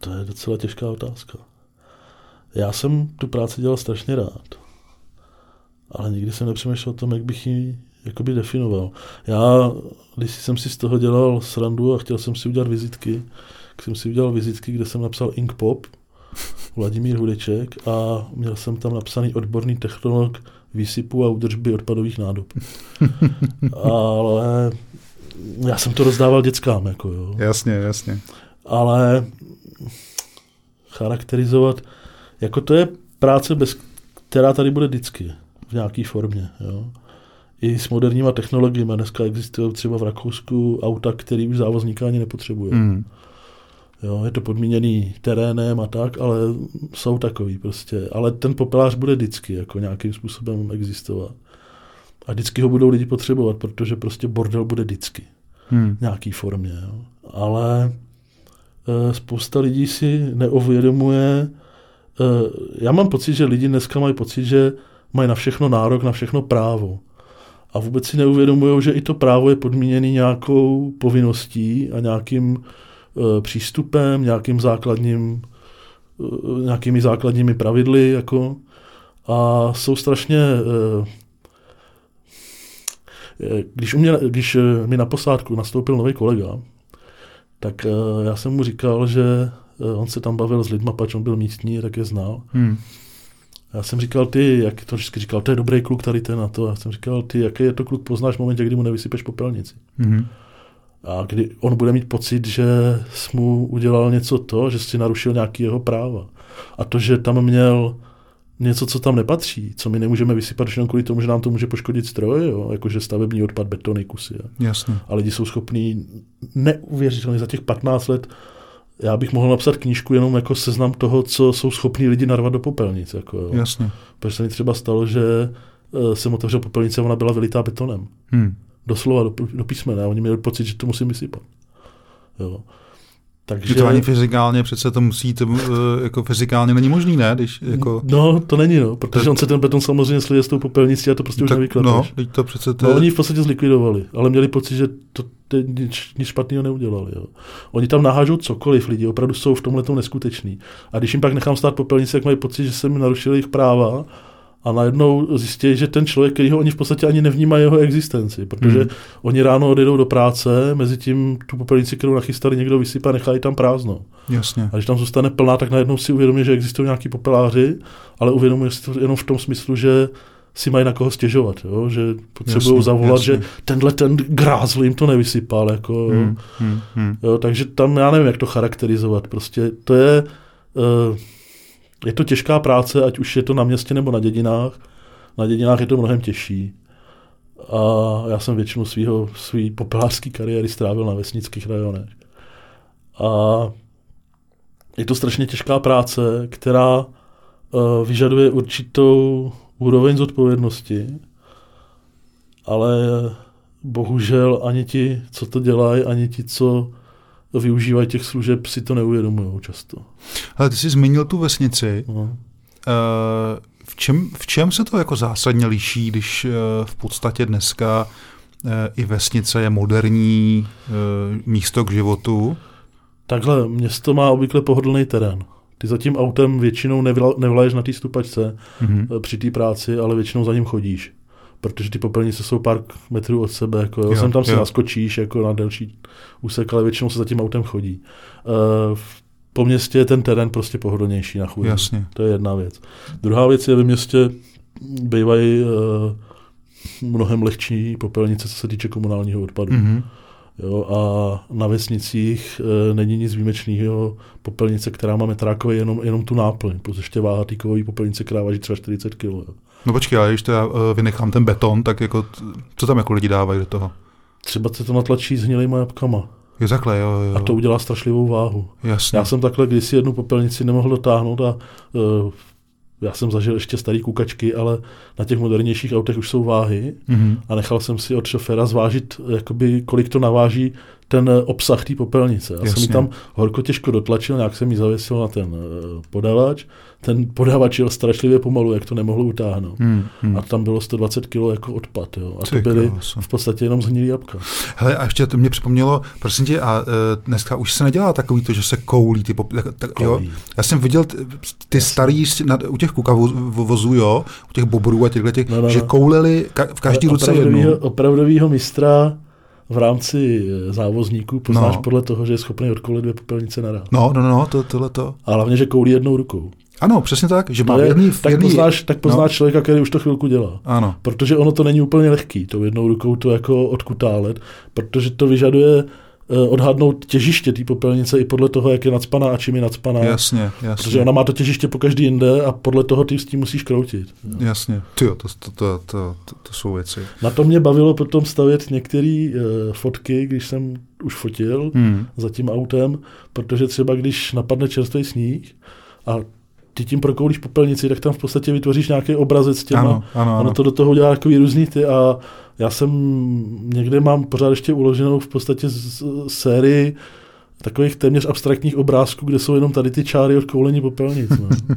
To 0.01 0.13
je 0.13 0.25
docela 0.25 0.57
těžká 0.57 0.89
otázka. 0.89 1.39
Já 2.55 2.73
jsem 2.73 3.09
tu 3.09 3.27
práci 3.27 3.61
dělal 3.61 3.77
strašně 3.77 4.17
rád, 4.17 4.55
ale 5.91 6.11
nikdy 6.11 6.33
jsem 6.33 6.47
nepřemýšlel 6.47 6.95
o 6.95 6.97
tom, 6.97 7.13
jak 7.13 7.25
bych 7.25 7.47
ji 7.47 7.79
jakoby 8.05 8.35
definoval. 8.35 8.91
Já, 9.27 9.73
když 10.17 10.31
jsem 10.31 10.57
si 10.57 10.69
z 10.69 10.77
toho 10.77 10.99
dělal 10.99 11.41
srandu 11.41 11.95
a 11.95 11.99
chtěl 11.99 12.19
jsem 12.19 12.35
si 12.35 12.49
udělat 12.49 12.69
vizitky, 12.69 13.23
tak 13.77 13.85
jsem 13.85 13.95
si 13.95 14.09
udělal 14.09 14.33
vizitky, 14.33 14.73
kde 14.73 14.85
jsem 14.85 15.03
napsal 15.03 15.33
Ink 15.35 15.53
Pop, 15.53 15.87
Vladimír 16.77 17.17
Hudeček 17.17 17.89
a 17.89 18.27
měl 18.37 18.57
jsem 18.57 18.77
tam 18.77 18.95
napsaný 18.95 19.35
odborný 19.35 19.77
technolog 19.77 20.39
výsypu 20.75 21.25
a 21.25 21.29
údržby 21.29 21.75
odpadových 21.75 22.19
nádob. 22.19 22.47
Ale 23.83 24.73
já 25.67 25.77
jsem 25.79 25.93
to 25.93 26.05
rozdával 26.05 26.43
dětskám. 26.43 26.87
Jako 26.87 27.09
jo. 27.13 27.35
Jasně, 27.39 27.73
jasně. 27.73 28.21
Ale 28.67 29.27
charakterizovat, 30.89 31.81
jako 32.41 32.61
to 32.61 32.75
je 32.75 32.89
práce, 33.19 33.55
bez, 33.55 33.77
která 34.29 34.53
tady 34.53 34.71
bude 34.71 34.87
vždycky 34.87 35.33
v 35.69 35.73
nějaké 35.73 36.05
formě. 36.05 36.49
Jo. 36.61 36.91
I 37.65 37.79
s 37.79 37.89
moderníma 37.89 38.33
technologiemi. 38.33 38.93
Dneska 38.97 39.25
existují 39.25 39.73
třeba 39.73 39.99
v 39.99 40.03
Rakousku 40.03 40.81
auta, 40.83 41.13
který 41.13 41.49
už 41.49 41.57
závozníka 41.57 42.07
ani 42.07 42.19
nepotřebuje. 42.19 42.75
Mm. 42.75 43.05
Jo, 44.03 44.23
je 44.25 44.31
to 44.31 44.41
podmíněný 44.41 45.15
terénem 45.21 45.81
a 45.81 45.87
tak, 45.87 46.21
ale 46.21 46.37
jsou 46.95 47.19
takový 47.19 47.59
prostě. 47.59 48.09
Ale 48.13 48.33
ten 48.33 48.55
popelář 48.55 48.95
bude 48.95 49.15
vždycky 49.15 49.55
jako 49.55 49.79
nějakým 49.79 50.13
způsobem 50.13 50.71
existovat. 50.73 51.33
A 52.27 52.33
vždycky 52.33 52.63
ho 52.63 52.69
budou 52.69 52.89
lidi 52.89 53.07
potřebovat, 53.07 53.57
protože 53.57 53.97
prostě 53.97 54.29
bordel 54.29 54.65
bude 54.65 54.85
vždycky. 54.85 55.23
Hmm. 55.69 55.97
V 55.97 56.01
nějaký 56.01 56.31
formě. 56.31 56.73
Jo. 56.83 57.05
Ale 57.31 57.93
e, 58.89 59.15
spousta 59.15 59.61
lidí 59.61 59.87
si 59.87 60.31
neuvědomuje, 60.35 61.27
e, 61.31 61.51
já 62.85 62.93
mám 62.93 63.09
pocit, 63.09 63.35
že 63.35 63.45
lidi 63.45 63.69
dneska 63.69 64.01
mají 64.01 64.15
pocit, 64.15 64.45
že 64.45 64.73
mají 65.13 65.29
na 65.29 65.35
všechno 65.35 65.69
nárok, 65.69 66.03
na 66.03 66.13
všechno 66.13 66.43
právo. 66.43 66.99
A 67.75 67.79
vůbec 67.79 68.07
si 68.07 68.17
neuvědomují, 68.17 68.83
že 68.83 68.93
i 68.93 69.01
to 69.01 69.15
právo 69.15 69.51
je 69.51 69.57
podmíněné 69.57 70.11
nějakou 70.11 70.93
povinností 70.99 71.91
a 71.93 72.01
nějakým 72.01 72.65
Eh, 73.17 73.41
přístupem, 73.41 74.23
nějakým 74.23 74.61
základním, 74.61 75.43
eh, 76.21 76.63
nějakými 76.65 77.01
základními 77.01 77.55
pravidly, 77.55 78.11
jako, 78.11 78.57
a 79.27 79.69
jsou 79.73 79.97
strašně 79.97 80.39
eh, 80.39 81.07
když, 83.75 83.95
u 83.95 83.99
mě, 83.99 84.13
když 84.29 84.57
mi 84.87 84.97
na 84.97 85.07
posádku 85.07 85.57
nastoupil 85.57 85.97
nový 85.97 86.13
kolega, 86.13 86.61
tak 87.61 87.87
já 88.25 88.37
jsem 88.37 88.53
mu 88.53 88.65
říkal, 88.65 89.07
že 89.07 89.51
on 89.95 90.07
se 90.07 90.21
tam 90.21 90.37
bavil 90.37 90.65
s 90.65 90.71
lidma, 90.71 90.93
pač 90.93 91.15
on 91.15 91.23
byl 91.23 91.37
místní, 91.37 91.83
tak 91.83 91.97
je 91.97 92.05
znal. 92.05 92.43
Hmm. 92.47 92.79
Já 93.75 93.83
jsem 93.83 94.01
říkal, 94.01 94.27
ty, 94.27 94.59
jak 94.59 94.85
to 94.85 94.97
vždycky 94.97 95.21
říkal, 95.21 95.41
to 95.41 95.53
je 95.53 95.57
dobrý 95.57 95.83
kluk 95.83 96.03
tady 96.03 96.21
ten 96.21 96.39
na 96.39 96.49
to. 96.49 96.67
Já 96.67 96.77
jsem 96.77 96.93
říkal, 96.93 97.23
ty, 97.23 97.41
jaký 97.41 97.63
je 97.63 97.73
to 97.73 97.85
kluk 97.85 98.03
poznáš 98.03 98.37
v 98.37 98.39
momentě, 98.39 98.65
kdy 98.65 98.77
mu 98.77 98.83
nevysypeš 98.83 99.23
popelnici. 99.23 99.75
Hmm 99.99 100.27
a 101.05 101.25
kdy 101.29 101.51
on 101.61 101.77
bude 101.77 101.93
mít 101.93 102.09
pocit, 102.09 102.47
že 102.47 102.65
jsi 103.15 103.37
mu 103.37 103.67
udělal 103.67 104.11
něco 104.11 104.39
to, 104.39 104.71
že 104.71 104.79
jsi 104.79 104.99
narušil 104.99 105.33
nějaký 105.33 105.63
jeho 105.63 105.81
práva. 105.81 106.27
A 106.79 106.85
to, 106.85 106.99
že 106.99 107.19
tam 107.19 107.45
měl 107.45 107.97
něco, 108.61 108.87
co 108.87 109.01
tam 109.01 109.17
nepatří, 109.17 109.75
co 109.77 109.91
my 109.91 109.99
nemůžeme 109.99 110.35
vysypat 110.35 110.69
jenom 110.77 110.89
kvůli 110.89 111.03
tomu, 111.03 111.21
že 111.21 111.27
nám 111.27 111.41
to 111.41 111.51
může 111.51 111.67
poškodit 111.67 112.07
stroj, 112.07 112.49
jo? 112.49 112.69
jakože 112.73 113.01
stavební 113.01 113.43
odpad, 113.43 113.67
betony, 113.67 114.05
kusy. 114.05 114.35
Jo? 114.35 114.49
Jasně. 114.61 114.95
A 115.09 115.15
lidi 115.15 115.31
jsou 115.31 115.45
schopní 115.45 116.07
neuvěřitelně 116.55 117.39
za 117.39 117.47
těch 117.47 117.61
15 117.61 118.09
let 118.09 118.27
já 119.03 119.17
bych 119.17 119.33
mohl 119.33 119.49
napsat 119.49 119.77
knížku 119.77 120.15
jenom 120.15 120.35
jako 120.35 120.55
seznam 120.55 120.93
toho, 120.93 121.23
co 121.23 121.53
jsou 121.53 121.71
schopní 121.71 122.09
lidi 122.09 122.27
narvat 122.27 122.53
do 122.53 122.59
popelnic. 122.59 123.15
Jako, 123.15 123.39
jo. 123.39 123.51
Jasně. 123.53 123.91
Protože 124.19 124.37
se 124.37 124.43
mi 124.43 124.49
třeba 124.49 124.75
stalo, 124.75 125.07
že 125.07 125.21
uh, 125.91 126.15
jsem 126.15 126.35
otevřel 126.35 126.61
popelnice 126.61 127.01
a 127.01 127.05
ona 127.05 127.17
byla 127.17 127.33
vylitá 127.33 127.63
betonem. 127.63 128.07
Hmm 128.33 128.55
doslova 128.87 129.23
do, 129.23 129.35
do 129.55 129.65
písmene. 129.65 130.07
Oni 130.07 130.21
měli 130.21 130.37
pocit, 130.37 130.65
že 130.65 130.75
to 130.75 130.87
musím 130.87 131.09
vysypat. 131.09 131.43
Jo. 132.41 132.61
Takže... 133.47 133.75
to 133.75 133.87
ani 133.87 134.01
fyzikálně 134.01 134.63
přece 134.63 134.91
to 134.91 135.01
musí, 135.01 135.35
to, 135.35 135.47
eh, 135.55 136.03
jako 136.03 136.23
fyzikálně 136.23 136.75
není 136.75 136.89
možný, 136.89 137.17
ne? 137.17 137.33
Když, 137.35 137.63
jako... 137.63 138.03
No, 138.05 138.41
to 138.41 138.57
není, 138.57 138.77
no, 138.77 138.97
protože 138.97 139.25
to... 139.25 139.31
on 139.31 139.37
se 139.37 139.47
ten 139.47 139.61
beton 139.61 139.81
samozřejmě 139.81 140.21
slije 140.21 140.43
s 140.43 140.49
tou 140.49 140.59
popelnicí 140.59 141.11
a 141.11 141.15
to 141.15 141.23
prostě 141.23 141.41
tak, 141.41 141.51
už 141.51 141.51
nevykladeš. 141.51 142.15
No, 142.17 142.25
to 142.27 142.45
přece 142.45 142.75
to... 142.75 142.87
no, 142.87 142.97
oni 142.97 143.11
v 143.11 143.15
podstatě 143.15 143.43
zlikvidovali, 143.43 144.05
ale 144.15 144.31
měli 144.31 144.49
pocit, 144.49 144.77
že 144.77 144.89
to 145.13 145.25
nic, 145.63 146.01
nic 146.19 146.29
špatného 146.29 146.63
neudělali. 146.63 147.13
Jo. 147.17 147.25
Oni 147.73 147.87
tam 147.87 148.03
nahážou 148.03 148.37
cokoliv, 148.37 148.89
lidi 148.89 149.07
opravdu 149.07 149.35
jsou 149.35 149.55
v 149.55 149.61
tomhle 149.61 149.83
neskuteční. 149.95 150.59
A 150.93 150.99
když 150.99 151.15
jim 151.15 151.21
pak 151.21 151.33
nechám 151.33 151.57
stát 151.57 151.75
popelnici, 151.75 152.13
tak 152.13 152.25
mají 152.25 152.37
pocit, 152.37 152.65
že 152.65 152.73
jsem 152.73 152.93
mi 152.93 152.99
narušil 152.99 153.33
jejich 153.33 153.49
práva 153.49 154.05
a 154.65 154.73
najednou 154.73 155.39
zjistí, 155.39 155.77
že 155.77 155.89
ten 155.89 156.07
člověk, 156.07 156.33
který 156.33 156.51
ho 156.51 156.59
oni 156.59 156.71
v 156.71 156.77
podstatě 156.77 157.07
ani 157.07 157.23
nevnímají 157.23 157.63
jeho 157.63 157.79
existenci, 157.79 158.47
protože 158.47 158.79
hmm. 158.79 158.89
oni 159.23 159.43
ráno 159.43 159.71
odjedou 159.71 159.97
do 159.97 160.05
práce, 160.05 160.75
mezi 160.75 160.97
tím 160.97 161.39
tu 161.47 161.57
popelnici, 161.57 161.97
kterou 161.97 162.15
nachystali, 162.15 162.57
někdo 162.57 162.79
vysypá, 162.79 163.13
nechají 163.13 163.41
tam 163.41 163.55
prázdno. 163.55 164.01
Jasně. 164.29 164.69
A 164.73 164.77
když 164.77 164.87
tam 164.87 164.99
zůstane 164.99 165.31
plná, 165.31 165.57
tak 165.57 165.71
najednou 165.71 165.97
si 165.97 166.13
uvědomí, 166.13 166.45
že 166.45 166.53
existují 166.53 166.87
nějaký 166.87 167.09
popeláři, 167.09 167.79
ale 168.19 168.33
uvědomuje 168.33 168.71
si 168.71 168.83
to 168.83 169.01
jenom 169.01 169.17
v 169.17 169.25
tom 169.25 169.39
smyslu, 169.39 169.77
že 169.77 170.09
si 170.55 170.71
mají 170.71 170.85
na 170.85 170.93
koho 170.93 171.11
stěžovat, 171.11 171.57
jo? 171.65 171.89
že 171.89 172.01
potřebují 172.33 172.83
zavolat, 172.83 173.21
jasně. 173.21 173.25
že 173.35 173.41
tenhle 173.65 173.93
ten 173.93 174.17
grázl 174.17 174.85
jim 174.85 174.95
to 174.95 175.07
nevysypal. 175.07 175.71
Jako, 175.71 176.09
hmm, 176.09 176.37
hmm, 176.59 176.81
hmm. 176.95 177.17
Jo? 177.23 177.39
Takže 177.39 177.65
tam 177.65 177.97
já 177.97 178.11
nevím, 178.11 178.27
jak 178.27 178.37
to 178.37 178.47
charakterizovat. 178.47 179.29
Prostě 179.29 179.71
to 179.85 179.95
je... 179.95 180.23
Uh, 180.75 181.17
je 182.07 182.13
to 182.13 182.25
těžká 182.25 182.59
práce, 182.59 183.05
ať 183.05 183.19
už 183.19 183.37
je 183.37 183.43
to 183.43 183.55
na 183.55 183.65
městě 183.65 183.95
nebo 183.95 184.11
na 184.11 184.21
dědinách. 184.21 184.79
Na 185.39 185.47
dědinách 185.47 185.81
je 185.81 185.87
to 185.87 185.97
mnohem 185.97 186.21
těžší. 186.21 186.75
A 187.69 187.79
já 188.29 188.39
jsem 188.39 188.57
většinu 188.57 188.85
svého, 188.85 189.29
svý 189.37 189.71
popelářské 189.71 190.31
kariéry 190.31 190.69
strávil 190.69 191.05
na 191.05 191.15
vesnických 191.15 191.67
rajonech. 191.67 192.09
A 193.19 193.29
je 194.97 195.05
to 195.05 195.15
strašně 195.15 195.47
těžká 195.47 195.79
práce, 195.79 196.21
která 196.51 196.99
uh, 196.99 197.07
vyžaduje 198.07 198.51
určitou 198.51 199.53
úroveň 199.79 200.17
zodpovědnosti, 200.17 201.07
ale 202.65 202.97
bohužel 203.83 204.61
ani 204.65 204.85
ti, 204.85 205.23
co 205.31 205.47
to 205.47 205.61
dělají, 205.61 206.05
ani 206.05 206.29
ti, 206.29 206.45
co 206.45 206.91
využívají 207.55 208.07
těch 208.07 208.25
služeb, 208.25 208.67
si 208.67 208.83
to 208.83 208.95
neuvědomují 208.95 209.61
často. 209.61 209.97
Ale 210.57 210.71
ty 210.71 210.77
jsi 210.77 210.91
zmínil 210.91 211.25
tu 211.25 211.39
vesnici. 211.39 212.05
No. 212.09 212.23
Uh, 212.23 212.29
v, 213.85 213.97
čem, 213.97 214.31
v 214.37 214.47
čem 214.47 214.73
se 214.73 214.85
to 214.85 214.99
jako 214.99 215.17
zásadně 215.17 215.67
liší, 215.67 216.11
když 216.11 216.45
uh, 216.45 216.51
v 216.85 216.97
podstatě 216.97 217.47
dneska 217.47 218.07
uh, 218.65 218.71
i 218.97 219.05
vesnice 219.05 219.63
je 219.63 219.71
moderní 219.71 220.67
místo 221.47 221.85
k 221.85 221.93
životu? 221.93 222.57
Takhle, 223.27 223.69
město 223.69 224.15
má 224.15 224.31
obvykle 224.31 224.63
pohodlný 224.63 225.05
terén. 225.05 225.45
Ty 225.79 225.87
za 225.87 225.99
tím 225.99 226.17
autem 226.17 226.61
většinou 226.61 227.03
nevlaješ 227.39 227.75
na 227.75 227.83
té 227.83 227.93
stupačce 227.93 228.57
mm-hmm. 228.83 229.21
při 229.21 229.39
té 229.39 229.51
práci, 229.51 229.99
ale 229.99 230.15
většinou 230.15 230.45
za 230.45 230.55
ním 230.55 230.65
chodíš 230.65 231.13
protože 231.65 231.91
ty 231.91 231.99
popelnice 231.99 232.43
jsou 232.43 232.59
pár 232.59 232.83
metrů 233.11 233.41
od 233.41 233.49
sebe, 233.49 233.79
jako, 233.81 234.03
jo, 234.03 234.17
sem 234.17 234.33
tam 234.33 234.45
si 234.45 234.57
naskočíš 234.57 235.19
jako 235.19 235.43
na 235.43 235.53
delší 235.53 235.99
úsek, 236.41 236.73
ale 236.75 236.83
většinou 236.83 237.11
se 237.11 237.19
za 237.19 237.25
tím 237.25 237.41
autem 237.41 237.63
chodí. 237.63 238.03
Uh, 238.93 238.99
po 239.53 239.65
městě 239.65 239.99
je 239.99 240.05
ten 240.05 240.23
terén 240.23 240.51
prostě 240.51 240.79
pohodlnější 240.79 241.39
na 241.39 241.47
chůzi. 241.47 241.69
Jasně. 241.69 242.07
To 242.15 242.23
je 242.23 242.33
jedna 242.33 242.55
věc. 242.55 242.81
Druhá 243.23 243.47
věc 243.47 243.69
je, 243.69 243.75
ve 243.75 243.85
městě 243.85 244.31
bývají 245.03 245.63
uh, 245.63 247.09
mnohem 247.11 247.43
lehčí 247.43 247.97
popelnice, 247.97 248.49
co 248.49 248.55
se 248.55 248.69
týče 248.69 248.89
komunálního 248.89 249.43
odpadu. 249.43 249.73
Mhm. 249.73 250.03
Jo, 250.59 250.85
a 250.85 251.45
na 251.51 251.67
vesnicích 251.67 252.61
e, 252.91 252.95
není 252.95 253.17
nic 253.17 253.35
výjimečného 253.35 254.17
popelnice, 254.43 254.91
která 254.91 255.17
má 255.17 255.27
metrákové 255.27 255.75
jenom, 255.75 256.01
jenom 256.03 256.25
tu 256.25 256.35
náplň, 256.35 256.79
plus 256.79 256.97
ještě 256.97 257.21
váha 257.21 257.45
té 257.45 257.57
kovové 257.57 257.85
popelnice, 257.85 258.25
která 258.25 258.43
váží 258.43 258.59
třeba 258.59 258.77
40 258.77 259.15
kg. 259.15 259.49
No 259.87 259.93
počkej, 259.93 260.19
ale 260.19 260.29
když 260.29 260.43
teda 260.43 260.69
vynechám 260.95 261.31
ten 261.31 261.45
beton, 261.45 261.83
tak 261.83 262.01
jako, 262.01 262.27
co 262.77 262.87
tam 262.87 262.99
jako 262.99 263.13
lidi 263.13 263.29
dávají 263.29 263.61
do 263.61 263.67
toho? 263.67 263.91
Třeba 264.45 264.71
se 264.73 264.85
to 264.85 264.93
natlačí 264.93 265.37
s 265.37 265.45
hnilýma 265.45 265.79
jabkama 265.79 266.29
Je 266.61 266.69
takhle, 266.69 266.99
jo, 266.99 267.11
jo. 267.11 267.37
a 267.37 267.41
to 267.41 267.55
udělá 267.55 267.79
strašlivou 267.79 268.29
váhu. 268.29 268.69
Jasně. 268.83 269.19
Já 269.19 269.25
jsem 269.25 269.41
takhle 269.41 269.67
kdysi 269.67 269.97
jednu 269.97 270.13
popelnici 270.13 270.65
nemohl 270.65 270.91
dotáhnout 270.91 271.41
a 271.41 271.57
uh, 271.93 272.33
já 273.01 273.13
jsem 273.13 273.31
zažil 273.31 273.55
ještě 273.55 273.77
starý 273.77 274.01
kukačky, 274.01 274.55
ale 274.55 274.79
na 275.19 275.25
těch 275.25 275.39
modernějších 275.39 275.93
autech 275.93 276.19
už 276.19 276.29
jsou 276.31 276.45
váhy 276.45 276.95
Mhm. 277.09 277.37
a 277.49 277.55
nechal 277.55 277.81
jsem 277.81 277.99
si 277.99 278.15
od 278.15 278.27
šoféra 278.27 278.67
zvážit, 278.67 279.21
jakoby, 279.35 279.83
kolik 279.83 280.09
to 280.09 280.19
naváží 280.19 280.73
ten 281.09 281.29
eh, 281.29 281.43
obsah 281.43 281.85
té 281.85 281.95
popelnice. 281.95 282.53
Já 282.53 282.59
jsem 282.59 282.67
Jasně. 282.69 282.83
ji 282.83 282.89
tam 282.89 283.09
horko 283.35 283.63
těžko 283.63 283.91
dotlačil, 283.91 284.37
nějak 284.37 284.57
jsem 284.57 284.71
ji 284.71 284.77
zavěsil 284.77 285.21
na 285.21 285.29
ten 285.29 285.45
eh, 285.55 286.03
podavač. 286.11 286.65
Ten 287.01 287.27
podavač 287.35 287.79
jel 287.79 287.91
strašlivě 287.91 288.39
pomalu, 288.39 288.73
jak 288.73 288.85
to 288.85 288.95
nemohlo 288.95 289.25
utáhnout. 289.25 289.79
Hmm, 289.81 290.05
hmm. 290.23 290.37
A 290.37 290.43
tam 290.43 290.65
bylo 290.65 290.81
120 290.81 291.27
kg 291.27 291.35
jako 291.51 291.73
odpad. 291.75 292.17
Jo. 292.17 292.37
A 292.41 292.45
Ty 292.45 292.63
to 292.63 292.71
byly 292.71 292.91
krása. 292.91 293.21
v 293.21 293.29
podstatě 293.29 293.65
jenom 293.65 293.83
zhnilý 293.83 294.07
jabka. 294.07 294.39
Hele, 294.77 294.97
a 294.97 295.05
ještě 295.05 295.27
to 295.27 295.37
mě 295.39 295.51
připomnělo, 295.51 296.01
prosím 296.21 296.47
tě, 296.47 296.61
a 296.61 296.83
e, 296.83 297.23
dneska 297.27 297.57
už 297.57 297.73
se 297.73 297.85
nedělá 297.85 298.13
takový 298.13 298.43
to, 298.43 298.53
že 298.53 298.63
se 298.63 298.77
koulí 298.77 299.23
ty 299.23 299.35
pop, 299.35 299.53
tak, 299.53 299.65
tak, 299.79 299.91
jo? 300.01 300.21
Já 300.57 300.63
jsem 300.63 300.79
viděl 300.79 301.05
t- 301.05 301.17
ty 301.69 301.81
starý 301.81 302.25
na, 302.47 302.59
u 302.69 302.77
těch 302.77 302.91
kukavozů, 302.91 303.95
jo, 303.95 304.25
u 304.51 304.53
těch 304.53 304.65
bobrů 304.65 305.05
a 305.05 305.09
těchto 305.09 305.31
těch, 305.31 305.49
No, 305.49 305.61
no, 305.61 305.69
že 305.71 305.79
no. 305.79 305.87
kouleli 305.87 306.47
ka, 306.53 306.67
v 306.75 306.81
každý 306.81 307.09
ruce 307.09 307.35
jednu. 307.35 307.77
opravdovýho 307.77 308.49
mistra 308.49 309.19
v 309.69 309.79
rámci 309.79 310.49
eh, 310.69 310.73
závozníků 310.73 311.41
poznáš 311.41 311.77
No. 311.77 311.83
podle 311.83 312.03
toho, 312.03 312.27
že 312.27 312.33
je 312.33 312.39
schopný 312.39 312.71
odkoulit 312.71 313.03
dvě 313.03 313.15
popelnice 313.15 313.63
naraz. 313.63 313.83
No, 313.93 314.13
no, 314.15 314.23
no, 314.23 314.47
to, 314.47 314.63
tohle 314.63 314.91
to. 314.91 315.15
A 315.25 315.33
hlavně, 315.35 315.57
že 315.57 315.67
koulí 315.67 315.91
jednou 315.91 316.17
rukou. 316.17 316.51
Ano, 316.81 317.01
přesně 317.01 317.29
tak, 317.29 317.51
že 317.51 317.65
má 317.65 317.79
je, 317.79 317.87
jedný, 317.87 318.11
tak 318.23 318.31
jedný, 318.33 318.49
poznáš, 318.49 318.83
tak 318.83 318.99
poznáš 318.99 319.31
no. 319.31 319.35
člověka, 319.35 319.61
který 319.61 319.81
už 319.81 319.91
to 319.91 319.99
chvilku 319.99 320.27
dělá. 320.27 320.61
Ano, 320.65 320.95
Protože 321.03 321.37
ono 321.37 321.53
to 321.53 321.65
není 321.65 321.81
úplně 321.81 322.11
lehký, 322.11 322.47
tou 322.47 322.65
jednou 322.65 322.89
rukou 322.89 323.17
to 323.17 323.31
jako 323.31 323.65
odkutálet, 323.69 324.41
protože 324.75 325.11
to 325.11 325.27
vyžaduje 325.27 325.85
odhadnout 326.29 327.05
těžiště 327.05 327.53
té 327.53 327.65
popelnice 327.65 328.19
i 328.21 328.25
podle 328.25 328.49
toho, 328.49 328.71
jak 328.71 328.85
je 328.85 328.91
nadspaná 328.91 329.27
a 329.29 329.37
čím 329.37 329.57
je 329.57 329.63
nadspaná. 329.63 330.01
jasně, 330.01 330.51
jasně. 330.63 330.85
Protože 330.85 331.01
ona 331.01 331.13
má 331.13 331.25
to 331.25 331.33
těžiště 331.33 331.69
po 331.69 331.79
každý 331.79 332.05
jinde 332.05 332.43
a 332.45 332.53
podle 332.53 332.85
toho 332.85 333.05
ty 333.05 333.19
s 333.19 333.25
tím 333.25 333.41
musíš 333.41 333.63
kroutit. 333.63 334.09
Jasně, 334.39 334.83
Tyjo, 334.95 335.15
to, 335.15 335.29
to, 335.39 335.51
to, 335.51 335.81
to, 335.87 336.17
to, 336.25 336.35
to 336.43 336.53
jsou 336.53 336.73
věci. 336.73 337.01
Na 337.23 337.31
to 337.31 337.45
mě 337.45 337.61
bavilo 337.61 337.95
potom 337.95 338.25
stavět 338.25 338.71
některé 338.71 339.29
uh, 339.35 339.73
fotky, 339.73 340.27
když 340.27 340.47
jsem 340.47 340.75
už 341.05 341.15
fotil 341.15 341.71
Hmm. 341.75 342.07
za 342.17 342.31
tím 342.31 342.49
autem, 342.49 342.99
protože 343.33 343.67
třeba 343.67 343.95
když 343.95 344.33
napadne 344.33 344.69
čerstvý 344.69 345.05
sníh 345.05 345.55
a 346.07 346.17
ty 346.75 346.85
tím 346.85 347.01
prokoulíš 347.01 347.39
popelnici, 347.39 347.89
tak 347.89 348.01
tam 348.01 348.13
v 348.13 348.19
podstatě 348.19 348.53
vytvoříš 348.53 348.89
nějaký 348.89 349.17
obrazec 349.17 349.59
s 349.59 349.65
těma. 349.65 349.81
Ano, 349.81 350.03
ano, 350.15 350.31
ano. 350.33 350.41
Ono 350.41 350.53
to 350.53 350.63
do 350.63 350.71
toho 350.71 350.95
dělá 350.95 351.11
takový 351.11 351.37
různý 351.39 351.67
ty 351.67 351.85
a 351.85 352.19
já 352.59 352.71
jsem 352.71 352.91
někde 353.75 354.01
mám 354.01 354.25
pořád 354.25 354.51
ještě 354.51 354.73
uloženou 354.73 355.19
v 355.19 355.29
podstatě 355.29 355.69
z, 355.69 355.75
z, 355.75 356.03
sérii 356.29 356.97
takových 357.63 357.97
téměř 357.97 358.27
abstraktních 358.27 358.77
obrázků, 358.77 359.27
kde 359.27 359.39
jsou 359.39 359.55
jenom 359.55 359.73
tady 359.73 359.91
ty 359.91 360.05
čáry 360.05 360.37
od 360.37 360.45
koulení 360.45 360.81
popelnic. 360.81 361.31
No. 361.31 361.49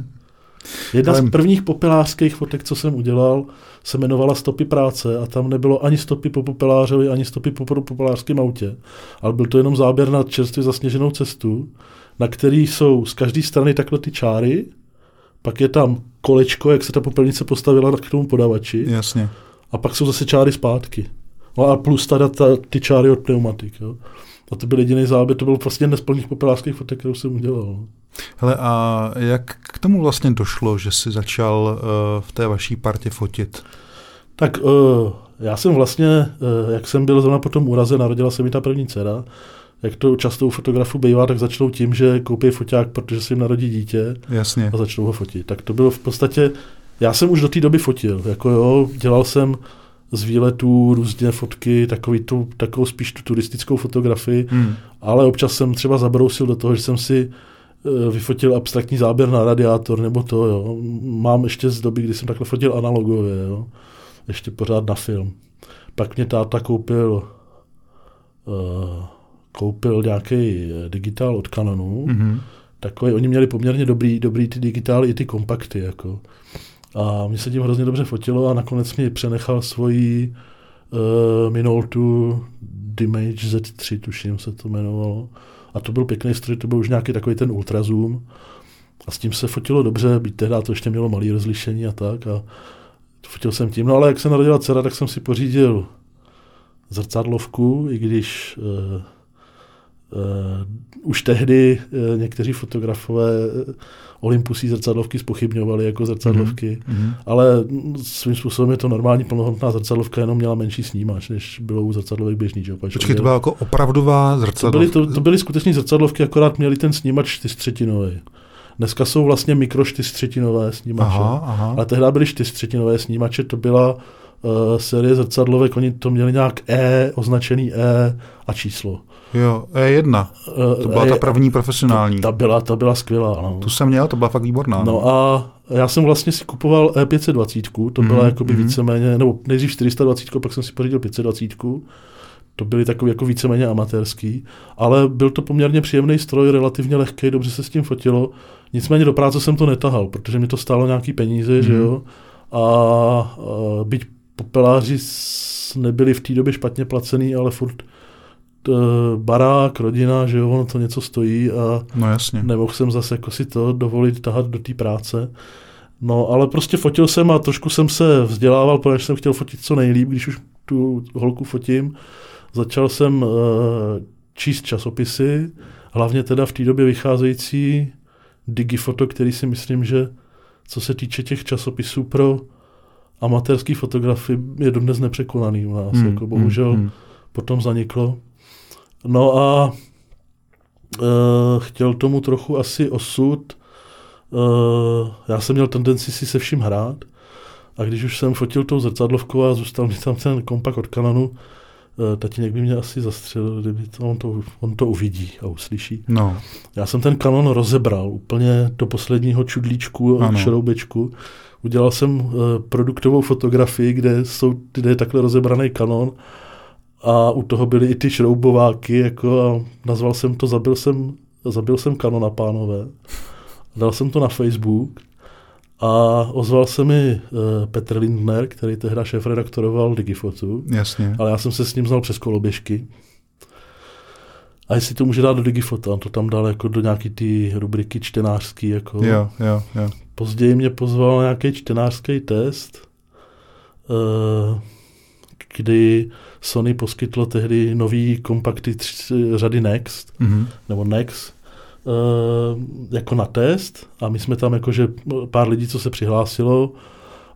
Jedna 0.94 1.12
Ale- 1.12 1.22
z 1.22 1.30
prvních 1.30 1.62
popelářských 1.62 2.34
fotek, 2.34 2.64
co 2.64 2.74
jsem 2.74 2.94
udělal, 2.94 3.44
se 3.84 3.98
jmenovala 3.98 4.34
Stopy 4.34 4.64
práce 4.64 5.18
a 5.18 5.26
tam 5.26 5.50
nebylo 5.50 5.84
ani 5.84 5.98
stopy 5.98 6.30
po 6.30 6.42
popelářovi, 6.42 7.08
ani 7.08 7.24
stopy 7.24 7.50
po 7.50 7.64
po 7.64 7.80
popelářském 7.80 8.40
autě, 8.40 8.76
ale 9.22 9.32
byl 9.32 9.46
to 9.46 9.58
jenom 9.58 9.76
záběr 9.76 10.10
na 10.10 10.22
čerstvě 10.22 10.62
zasněženou 10.62 11.10
cestu, 11.10 11.68
na 12.18 12.28
který 12.28 12.66
jsou 12.66 13.04
z 13.04 13.14
každé 13.14 13.42
strany 13.42 13.74
takhle 13.74 13.98
ty 13.98 14.10
čáry, 14.10 14.66
pak 15.42 15.60
je 15.60 15.68
tam 15.68 16.02
kolečko, 16.20 16.70
jak 16.70 16.84
se 16.84 16.92
ta 16.92 17.00
popelnice 17.00 17.44
postavila 17.44 17.96
k 17.96 18.10
tomu 18.10 18.26
podavači 18.26 18.84
Jasně. 18.88 19.28
A 19.72 19.78
pak 19.78 19.96
jsou 19.96 20.06
zase 20.06 20.26
čáry 20.26 20.52
zpátky. 20.52 21.10
No 21.58 21.64
a 21.64 21.76
plus 21.76 22.06
teda 22.06 22.28
ta, 22.28 22.44
ty 22.70 22.80
čáry 22.80 23.10
od 23.10 23.18
pneumatik. 23.18 23.80
Jo. 23.80 23.94
A 24.52 24.56
to 24.56 24.66
byl 24.66 24.78
jediný 24.78 25.06
záběr, 25.06 25.36
to 25.36 25.44
byl 25.44 25.56
vlastně 25.56 25.84
jeden 25.84 25.96
z 25.96 26.00
plných 26.00 26.28
popelářských 26.28 26.74
fotek, 26.74 26.98
kterou 26.98 27.14
jsem 27.14 27.34
udělal. 27.34 27.62
no. 27.62 27.86
Hele, 28.36 28.56
a 28.58 29.12
jak 29.16 29.56
k 29.62 29.78
tomu 29.78 30.02
vlastně 30.02 30.30
došlo, 30.30 30.78
že 30.78 30.90
jsi 30.90 31.10
začal 31.10 31.78
uh, 31.82 31.88
v 32.20 32.32
té 32.32 32.46
vaší 32.46 32.76
partě 32.76 33.10
fotit? 33.10 33.62
Tak 34.36 34.58
uh, 34.62 35.12
já 35.40 35.56
jsem 35.56 35.74
vlastně, 35.74 36.06
uh, 36.66 36.72
jak 36.72 36.88
jsem 36.88 37.06
byl 37.06 37.20
zrovna 37.20 37.38
po 37.38 37.48
tom 37.48 37.68
úraze, 37.68 37.98
narodila 37.98 38.30
se 38.30 38.42
mi 38.42 38.50
ta 38.50 38.60
první 38.60 38.86
dcera, 38.86 39.24
jak 39.82 39.96
to 39.96 40.16
často 40.16 40.46
u 40.46 40.50
fotografů 40.50 40.98
bývá, 40.98 41.26
tak 41.26 41.38
začnou 41.38 41.70
tím, 41.70 41.94
že 41.94 42.20
koupí 42.20 42.50
foťák, 42.50 42.88
protože 42.88 43.20
se 43.20 43.34
jim 43.34 43.40
narodí 43.40 43.70
dítě 43.70 44.16
Jasně. 44.28 44.70
a 44.74 44.76
začnou 44.76 45.04
ho 45.04 45.12
fotit. 45.12 45.46
Tak 45.46 45.62
to 45.62 45.72
bylo 45.72 45.90
v 45.90 45.98
podstatě, 45.98 46.50
já 47.00 47.12
jsem 47.12 47.30
už 47.30 47.40
do 47.40 47.48
té 47.48 47.60
doby 47.60 47.78
fotil, 47.78 48.22
jako 48.24 48.50
jo, 48.50 48.88
dělal 48.96 49.24
jsem 49.24 49.54
z 50.12 50.22
výletů 50.24 50.94
různě 50.94 51.30
fotky, 51.30 51.86
takový 51.86 52.20
tu, 52.20 52.48
takovou 52.56 52.86
spíš 52.86 53.12
tu 53.12 53.22
turistickou 53.22 53.76
fotografii, 53.76 54.46
Hmm. 54.50 54.74
ale 55.00 55.24
občas 55.24 55.52
jsem 55.52 55.74
třeba 55.74 55.98
zabrousil 55.98 56.46
do 56.46 56.56
toho, 56.56 56.74
že 56.76 56.82
jsem 56.82 56.98
si 56.98 57.30
eh, 57.86 58.10
vyfotil 58.10 58.56
abstraktní 58.56 58.98
záběr 58.98 59.28
na 59.28 59.44
radiátor 59.44 60.00
nebo 60.00 60.22
to, 60.22 60.46
jo. 60.46 60.76
Mám 61.02 61.44
ještě 61.44 61.70
z 61.70 61.80
doby, 61.80 62.02
kdy 62.02 62.14
jsem 62.14 62.28
takhle 62.28 62.44
fotil 62.46 62.74
analogově, 62.78 63.34
jo. 63.48 63.66
Ještě 64.28 64.50
pořád 64.50 64.86
na 64.86 64.94
film. 64.94 65.32
Pak 65.94 66.16
mě 66.16 66.26
táta 66.26 66.60
koupil 66.60 67.22
uh, 68.44 69.04
koupil 69.58 70.02
nějaký 70.02 70.68
digitál 70.88 71.36
od 71.36 71.48
Canonu, 71.48 72.06
Mhm. 72.06 72.40
takový, 72.80 73.12
oni 73.12 73.28
měli 73.28 73.46
poměrně 73.46 73.84
dobrý, 73.86 74.20
dobrý 74.20 74.48
ty 74.48 74.60
digitály 74.60 75.08
i 75.08 75.14
ty 75.14 75.24
kompakty, 75.26 75.78
jako. 75.78 76.20
A 76.94 77.28
mě 77.28 77.38
se 77.38 77.50
tím 77.50 77.62
hrozně 77.62 77.84
dobře 77.84 78.04
fotilo 78.04 78.48
a 78.48 78.54
nakonec 78.54 78.96
mi 78.96 79.10
přenechal 79.10 79.62
svoji 79.62 80.34
uh, 80.90 81.52
Minoltu 81.52 82.44
Dimage 82.62 83.58
Z3, 83.58 84.00
tuším 84.00 84.38
se 84.38 84.52
to 84.52 84.68
jmenovalo. 84.68 85.28
A 85.74 85.80
to 85.80 85.92
byl 85.92 86.04
pěkný 86.04 86.34
stroj, 86.34 86.56
to 86.56 86.66
byl 86.66 86.78
už 86.78 86.88
nějaký 86.88 87.12
takový 87.12 87.36
ten 87.36 87.52
ultrazoom. 87.52 88.22
A 89.06 89.10
s 89.10 89.18
tím 89.18 89.32
se 89.32 89.46
fotilo 89.46 89.82
dobře, 89.82 90.20
byť 90.20 90.36
tehdy 90.36 90.54
to 90.62 90.72
ještě 90.72 90.90
mělo 90.90 91.08
malé 91.08 91.32
rozlišení 91.32 91.86
a 91.86 91.92
tak. 91.92 92.26
A 92.26 92.42
fotil 93.26 93.52
jsem 93.52 93.70
tím. 93.70 93.86
No 93.86 93.94
ale 93.94 94.08
jak 94.08 94.20
se 94.20 94.30
narodila 94.30 94.58
dcera, 94.58 94.82
tak 94.82 94.94
jsem 94.94 95.08
si 95.08 95.20
pořídil 95.20 95.86
zrcadlovku, 96.90 97.88
i 97.90 97.98
když 97.98 98.58
Uh, 98.58 99.02
už 101.02 101.22
tehdy 101.22 101.78
uh, 102.12 102.20
někteří 102.20 102.52
fotografové 102.52 103.30
uh, 103.68 103.74
Olympusí 104.20 104.68
zrcadlovky 104.68 105.18
spochybňovali 105.18 105.84
jako 105.84 106.06
zrcadlovky, 106.06 106.78
Mhm. 106.88 107.14
ale 107.26 107.64
svým 108.02 108.36
způsobem 108.36 108.70
je 108.70 108.76
to 108.76 108.88
normální 108.88 109.24
plnohodnotná 109.24 109.70
zrcadlovka, 109.70 110.20
jenom 110.20 110.38
měla 110.38 110.54
menší 110.54 110.82
snímač, 110.82 111.28
než 111.28 111.58
bylo 111.64 111.82
u 111.82 111.92
zrcadlovek 111.92 112.36
běžný. 112.36 112.64
Že? 112.64 112.72
Opač 112.72 112.92
Počkej, 112.92 113.16
to 113.16 113.22
byla 113.22 113.34
jako 113.34 113.52
opravdová 113.52 114.34
to 114.34 114.40
zrcadlo. 114.40 114.80
byly, 114.80 114.90
to, 114.92 115.12
to 115.12 115.20
byly 115.20 115.38
skutečně 115.38 115.74
zrcadlovky, 115.74 116.22
akorát 116.22 116.58
měli 116.58 116.76
ten 116.76 116.92
snímač 116.92 117.28
čtyřtřetinový. 117.28 118.20
Dneska 118.78 119.04
jsou 119.04 119.24
vlastně 119.24 119.54
mikro 119.54 119.84
čtyřtřetinové 119.84 120.72
snímače. 120.72 121.08
Aha, 121.16 121.40
aha. 121.44 121.72
Ale 121.76 121.86
tehdy 121.86 122.04
byly 122.12 122.26
čtyřtřetinové 122.26 122.98
snímače, 122.98 123.44
to 123.44 123.56
byla 123.56 123.96
uh, 124.42 124.78
série 124.78 125.14
zrcadlovek, 125.14 125.76
oni 125.76 125.92
to 125.92 126.10
měli 126.10 126.32
nějak 126.32 126.60
E, 126.68 127.12
označený 127.14 127.72
E 127.74 128.18
a 128.46 128.52
číslo. 128.52 129.00
Jo, 129.34 129.64
E1. 129.72 130.26
Uh, 130.76 130.82
To 130.82 130.88
byla 130.88 131.06
ta 131.06 131.16
první 131.16 131.50
profesionální. 131.50 132.20
Ta 132.20 132.32
byla, 132.32 132.60
ta 132.60 132.76
byla 132.76 132.94
skvělá. 132.94 133.42
No. 133.42 133.58
Tu 133.60 133.70
jsem 133.70 133.88
měl, 133.88 134.08
to 134.08 134.16
byla 134.16 134.28
fakt 134.28 134.42
výborná. 134.42 134.84
no 134.84 135.08
a 135.08 135.50
já 135.70 135.88
jsem 135.88 136.04
vlastně 136.04 136.32
si 136.32 136.44
kupoval 136.44 136.88
E520, 136.88 137.90
to 137.92 138.02
byla 138.02 138.18
Mhm, 138.18 138.26
jakoby 138.28 138.52
mhm. 138.54 138.62
víceméně, 138.62 139.18
nebo 139.18 139.38
nejdřív 139.48 139.70
420, 139.70 140.40
pak 140.42 140.52
jsem 140.52 140.62
si 140.62 140.72
pořídil 140.72 140.98
520. 140.98 141.54
To 142.56 142.64
byly 142.64 142.84
takový 142.84 143.10
jako 143.10 143.24
víceméně 143.26 143.66
amatérský, 143.66 144.44
ale 144.76 145.08
byl 145.08 145.30
to 145.30 145.42
poměrně 145.42 145.80
příjemný 145.80 146.18
stroj, 146.18 146.50
relativně 146.50 146.96
lehký, 146.96 147.30
dobře 147.30 147.50
se 147.50 147.62
s 147.62 147.68
tím 147.68 147.82
fotilo. 147.82 148.30
Nicméně 148.72 149.04
do 149.04 149.12
práce 149.12 149.40
jsem 149.40 149.56
to 149.56 149.66
netahal, 149.66 150.06
protože 150.06 150.38
mi 150.38 150.46
to 150.46 150.56
stálo 150.56 150.86
nějaký 150.86 151.12
peníze, 151.12 151.52
mm. 151.56 151.62
že 151.62 151.72
Mhm. 151.72 151.82
jo. 151.82 152.02
A, 152.52 152.58
a 152.60 153.84
byť 153.84 154.04
popeláři 154.38 154.98
nebyli 155.76 156.14
v 156.14 156.20
té 156.20 156.34
době 156.34 156.52
špatně 156.52 156.84
placený, 156.84 157.34
ale 157.34 157.50
furt 157.50 157.82
barák, 159.16 159.80
rodina, 159.80 160.26
že 160.26 160.38
jo, 160.38 160.50
ono 160.50 160.64
to 160.64 160.78
něco 160.78 161.00
stojí 161.00 161.50
a 161.50 161.86
No 161.94 162.10
jasně. 162.10 162.42
nemohl 162.42 162.72
jsem 162.72 162.90
zase 162.90 163.14
jako 163.14 163.30
si 163.30 163.44
to 163.44 163.72
dovolit 163.72 164.20
tahat 164.20 164.46
do 164.46 164.58
té 164.58 164.74
práce. 164.74 165.32
No, 166.00 166.28
ale 166.28 166.46
prostě 166.46 166.76
fotil 166.76 167.08
jsem 167.08 167.30
a 167.30 167.38
trošku 167.38 167.70
jsem 167.70 167.88
se 167.88 168.22
vzdělával, 168.22 168.78
protože 168.78 169.04
jsem 169.04 169.16
chtěl 169.16 169.32
fotit 169.32 169.60
co 169.60 169.74
nejlíp, 169.74 170.08
když 170.08 170.28
už 170.28 170.38
tu 170.64 171.04
holku 171.14 171.44
fotím. 171.44 171.94
Začal 172.52 172.88
jsem 172.88 173.22
uh, 173.22 173.28
číst 174.34 174.66
časopisy, 174.66 175.50
hlavně 175.92 176.22
teda 176.22 176.46
v 176.46 176.52
té 176.52 176.64
době 176.64 176.84
vycházející 176.84 177.92
Digifoto, 178.48 179.06
který 179.06 179.32
si 179.32 179.46
myslím, 179.46 179.84
že 179.84 180.08
co 180.68 180.80
se 180.80 180.94
týče 180.94 181.22
těch 181.22 181.44
časopisů 181.44 182.04
pro 182.04 182.40
amatérský 183.20 183.74
fotografii 183.74 184.38
je 184.58 184.70
dodnes 184.70 184.98
nepřekonaný 184.98 185.66
u 185.66 185.74
nás, 185.74 185.92
Hmm, 185.92 186.06
jako 186.06 186.26
bohužel 186.26 186.72
hmm, 186.72 186.80
hmm. 186.80 186.90
potom 187.32 187.60
zaniklo. 187.60 188.18
No 189.04 189.38
a 189.38 189.72
e, 191.02 191.04
chtěl 191.58 191.94
tomu 191.94 192.20
trochu 192.20 192.58
asi 192.58 192.90
osud. 192.90 193.52
E, 193.52 195.32
já 195.32 195.40
jsem 195.40 195.54
měl 195.54 195.66
tendenci 195.66 196.12
si 196.12 196.26
se 196.26 196.38
vším 196.38 196.60
hrát 196.60 196.96
a 197.76 197.84
když 197.84 198.04
už 198.04 198.18
jsem 198.18 198.34
fotil 198.34 198.64
tou 198.64 198.80
zrcadlovkou 198.80 199.42
a 199.42 199.54
zůstal 199.54 199.86
mi 199.86 199.94
tam 199.94 200.16
ten 200.16 200.42
kompakt 200.42 200.78
od 200.78 200.86
Canonu, 200.86 201.30
e, 202.12 202.16
tatínek 202.16 202.52
by 202.52 202.60
mě 202.60 202.76
asi 202.76 203.00
zastřelil, 203.00 203.62
kdyby 203.62 203.86
to, 203.86 204.10
on, 204.10 204.16
to, 204.18 204.40
on 204.60 204.76
to 204.76 204.86
uvidí 204.86 205.32
a 205.42 205.46
uslyší. 205.46 206.04
No, 206.08 206.36
Já 206.76 206.86
jsem 206.86 207.00
ten 207.00 207.16
kanon 207.16 207.46
rozebral 207.46 208.08
úplně 208.08 208.70
do 208.78 208.86
posledního 208.86 209.44
čudlíčku 209.44 210.22
a 210.22 210.32
šroubečku. 210.34 211.12
Udělal 211.62 211.90
jsem 211.90 212.20
uh, 212.20 212.32
produktovou 212.68 213.20
fotografii, 213.20 213.92
kde, 213.92 214.24
jsou, 214.24 214.54
kde 214.72 214.90
je 214.90 214.96
takhle 214.96 215.20
rozebraný 215.20 215.70
kanon 215.70 216.12
a 217.02 217.30
u 217.30 217.42
toho 217.42 217.66
byly 217.66 217.86
i 217.86 217.94
ty 217.94 218.10
šroubováky 218.10 218.98
jako 218.98 219.40
a 219.42 219.64
nazval 219.86 220.14
jsem 220.14 220.34
to 220.34 220.46
Zabil 220.46 220.76
jsem, 220.76 221.14
zabil 221.44 221.78
jsem 221.78 221.96
kanona, 221.96 222.30
pánové. 222.30 222.88
Dal 223.76 223.92
jsem 223.92 224.10
to 224.10 224.20
na 224.20 224.28
Facebook 224.28 225.00
a 225.80 225.88
ozval 226.32 226.66
se 226.66 226.84
mi 226.84 227.20
uh, 227.30 227.38
Petr 227.66 227.98
Lindner, 227.98 228.46
který 228.46 228.76
tehda 228.76 229.04
šéf-redaktoroval 229.04 229.94
Digifotu, 229.94 230.64
jasně. 230.66 231.16
ale 231.18 231.30
já 231.30 231.38
jsem 231.38 231.52
se 231.52 231.64
s 231.64 231.74
ním 231.74 231.86
znal 231.86 232.00
přes 232.00 232.18
koloběžky. 232.18 232.86
A 234.68 234.74
jestli 234.74 234.94
to 234.94 235.04
může 235.04 235.22
dát 235.22 235.36
do 235.36 235.42
Digifota, 235.42 235.90
on 235.90 235.98
to 235.98 236.08
tam 236.08 236.30
dal 236.30 236.46
jako 236.46 236.68
do 236.68 236.80
nějaký 236.80 237.10
ty 237.10 237.52
rubriky 237.54 238.00
čtenářský. 238.00 238.68
Jako. 238.68 239.04
Jo, 239.04 239.30
jo, 239.40 239.62
jo. 239.74 239.90
Později 240.14 240.54
mě 240.54 240.70
pozval 240.70 241.16
na 241.16 241.22
nějaký 241.22 241.52
čtenářský 241.52 242.20
test, 242.20 242.88
eh, 243.90 244.60
kdy 245.56 246.10
Sony 246.40 246.74
poskytlo 246.74 247.26
tehdy 247.26 247.74
nový 247.74 248.18
kompakty 248.22 248.76
řady 249.34 249.60
Next, 249.60 250.12
Mhm. 250.18 250.48
nebo 250.68 250.84
Nex, 250.84 251.32
eh, 251.86 252.96
jako 252.96 253.14
na 253.14 253.24
test 253.24 253.90
a 254.00 254.08
my 254.08 254.18
jsme 254.18 254.36
tam 254.36 254.52
jakože 254.52 254.88
pár 255.30 255.48
lidí, 255.48 255.68
co 255.68 255.78
se 255.78 255.90
přihlásilo 255.90 256.72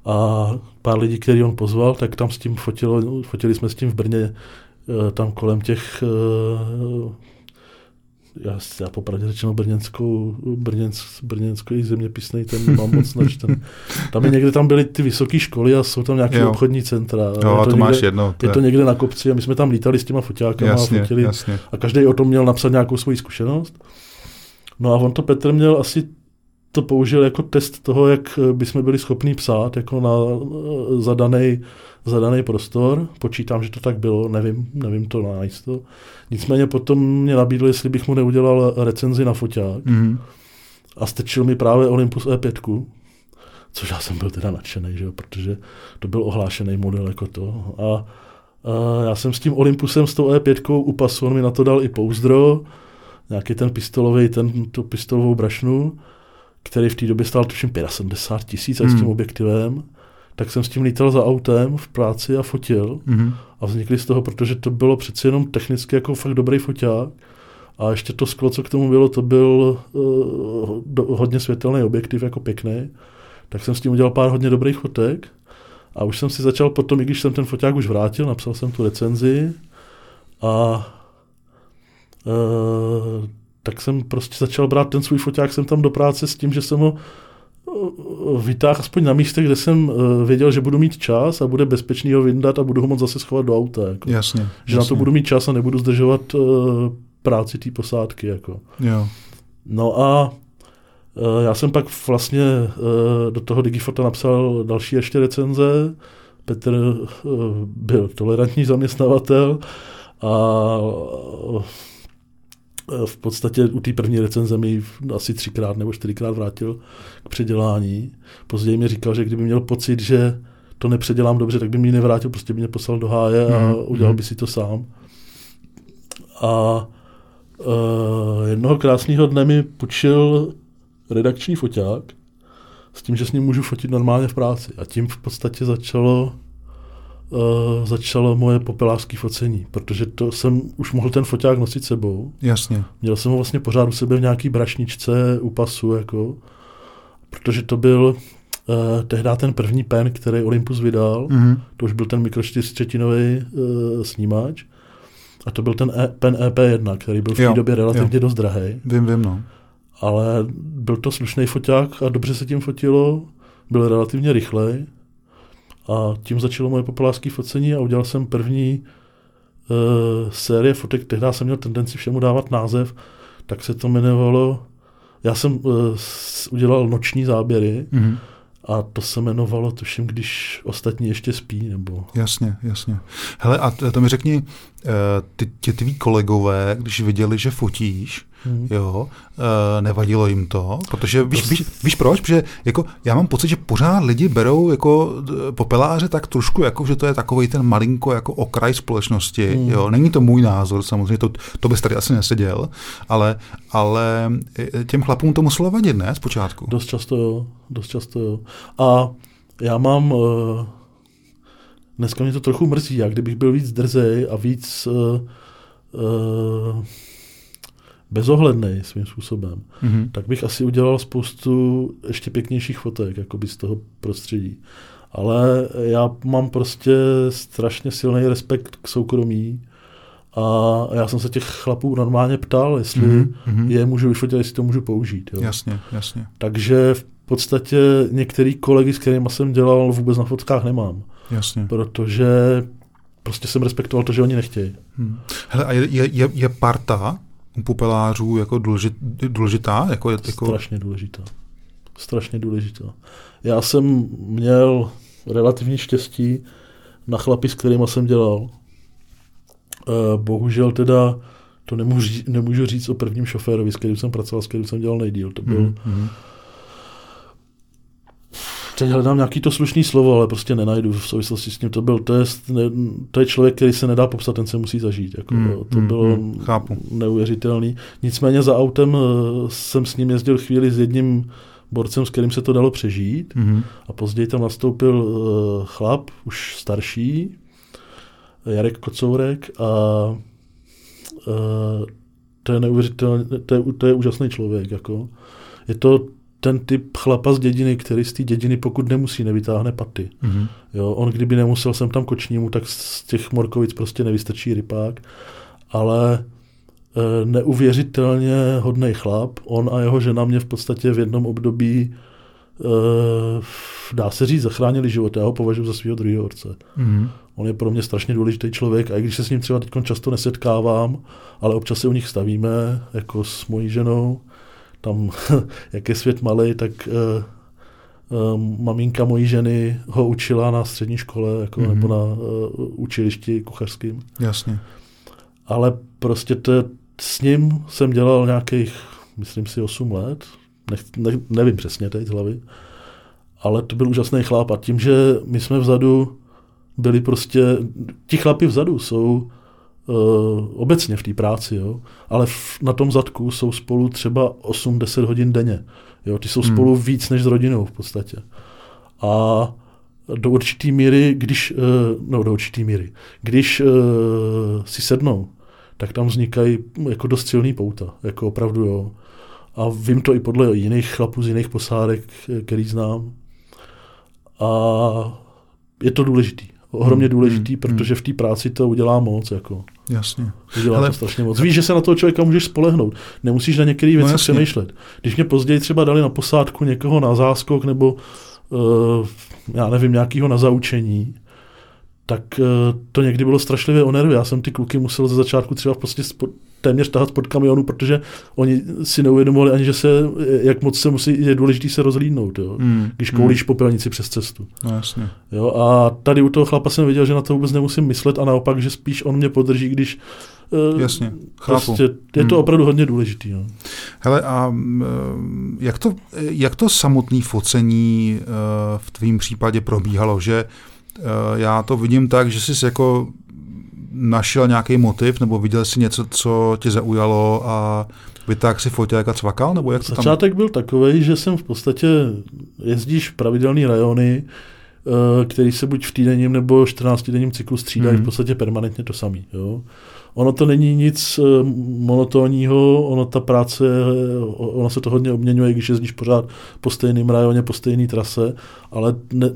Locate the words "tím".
2.38-2.54, 3.74-3.90, 49.40-49.52, 58.86-58.98, 60.68-60.82, 73.80-73.92, 86.34-86.52, 133.02-133.16, 134.84-135.08, 162.46-162.60, 166.22-166.40, 271.58-271.70, 344.56-344.78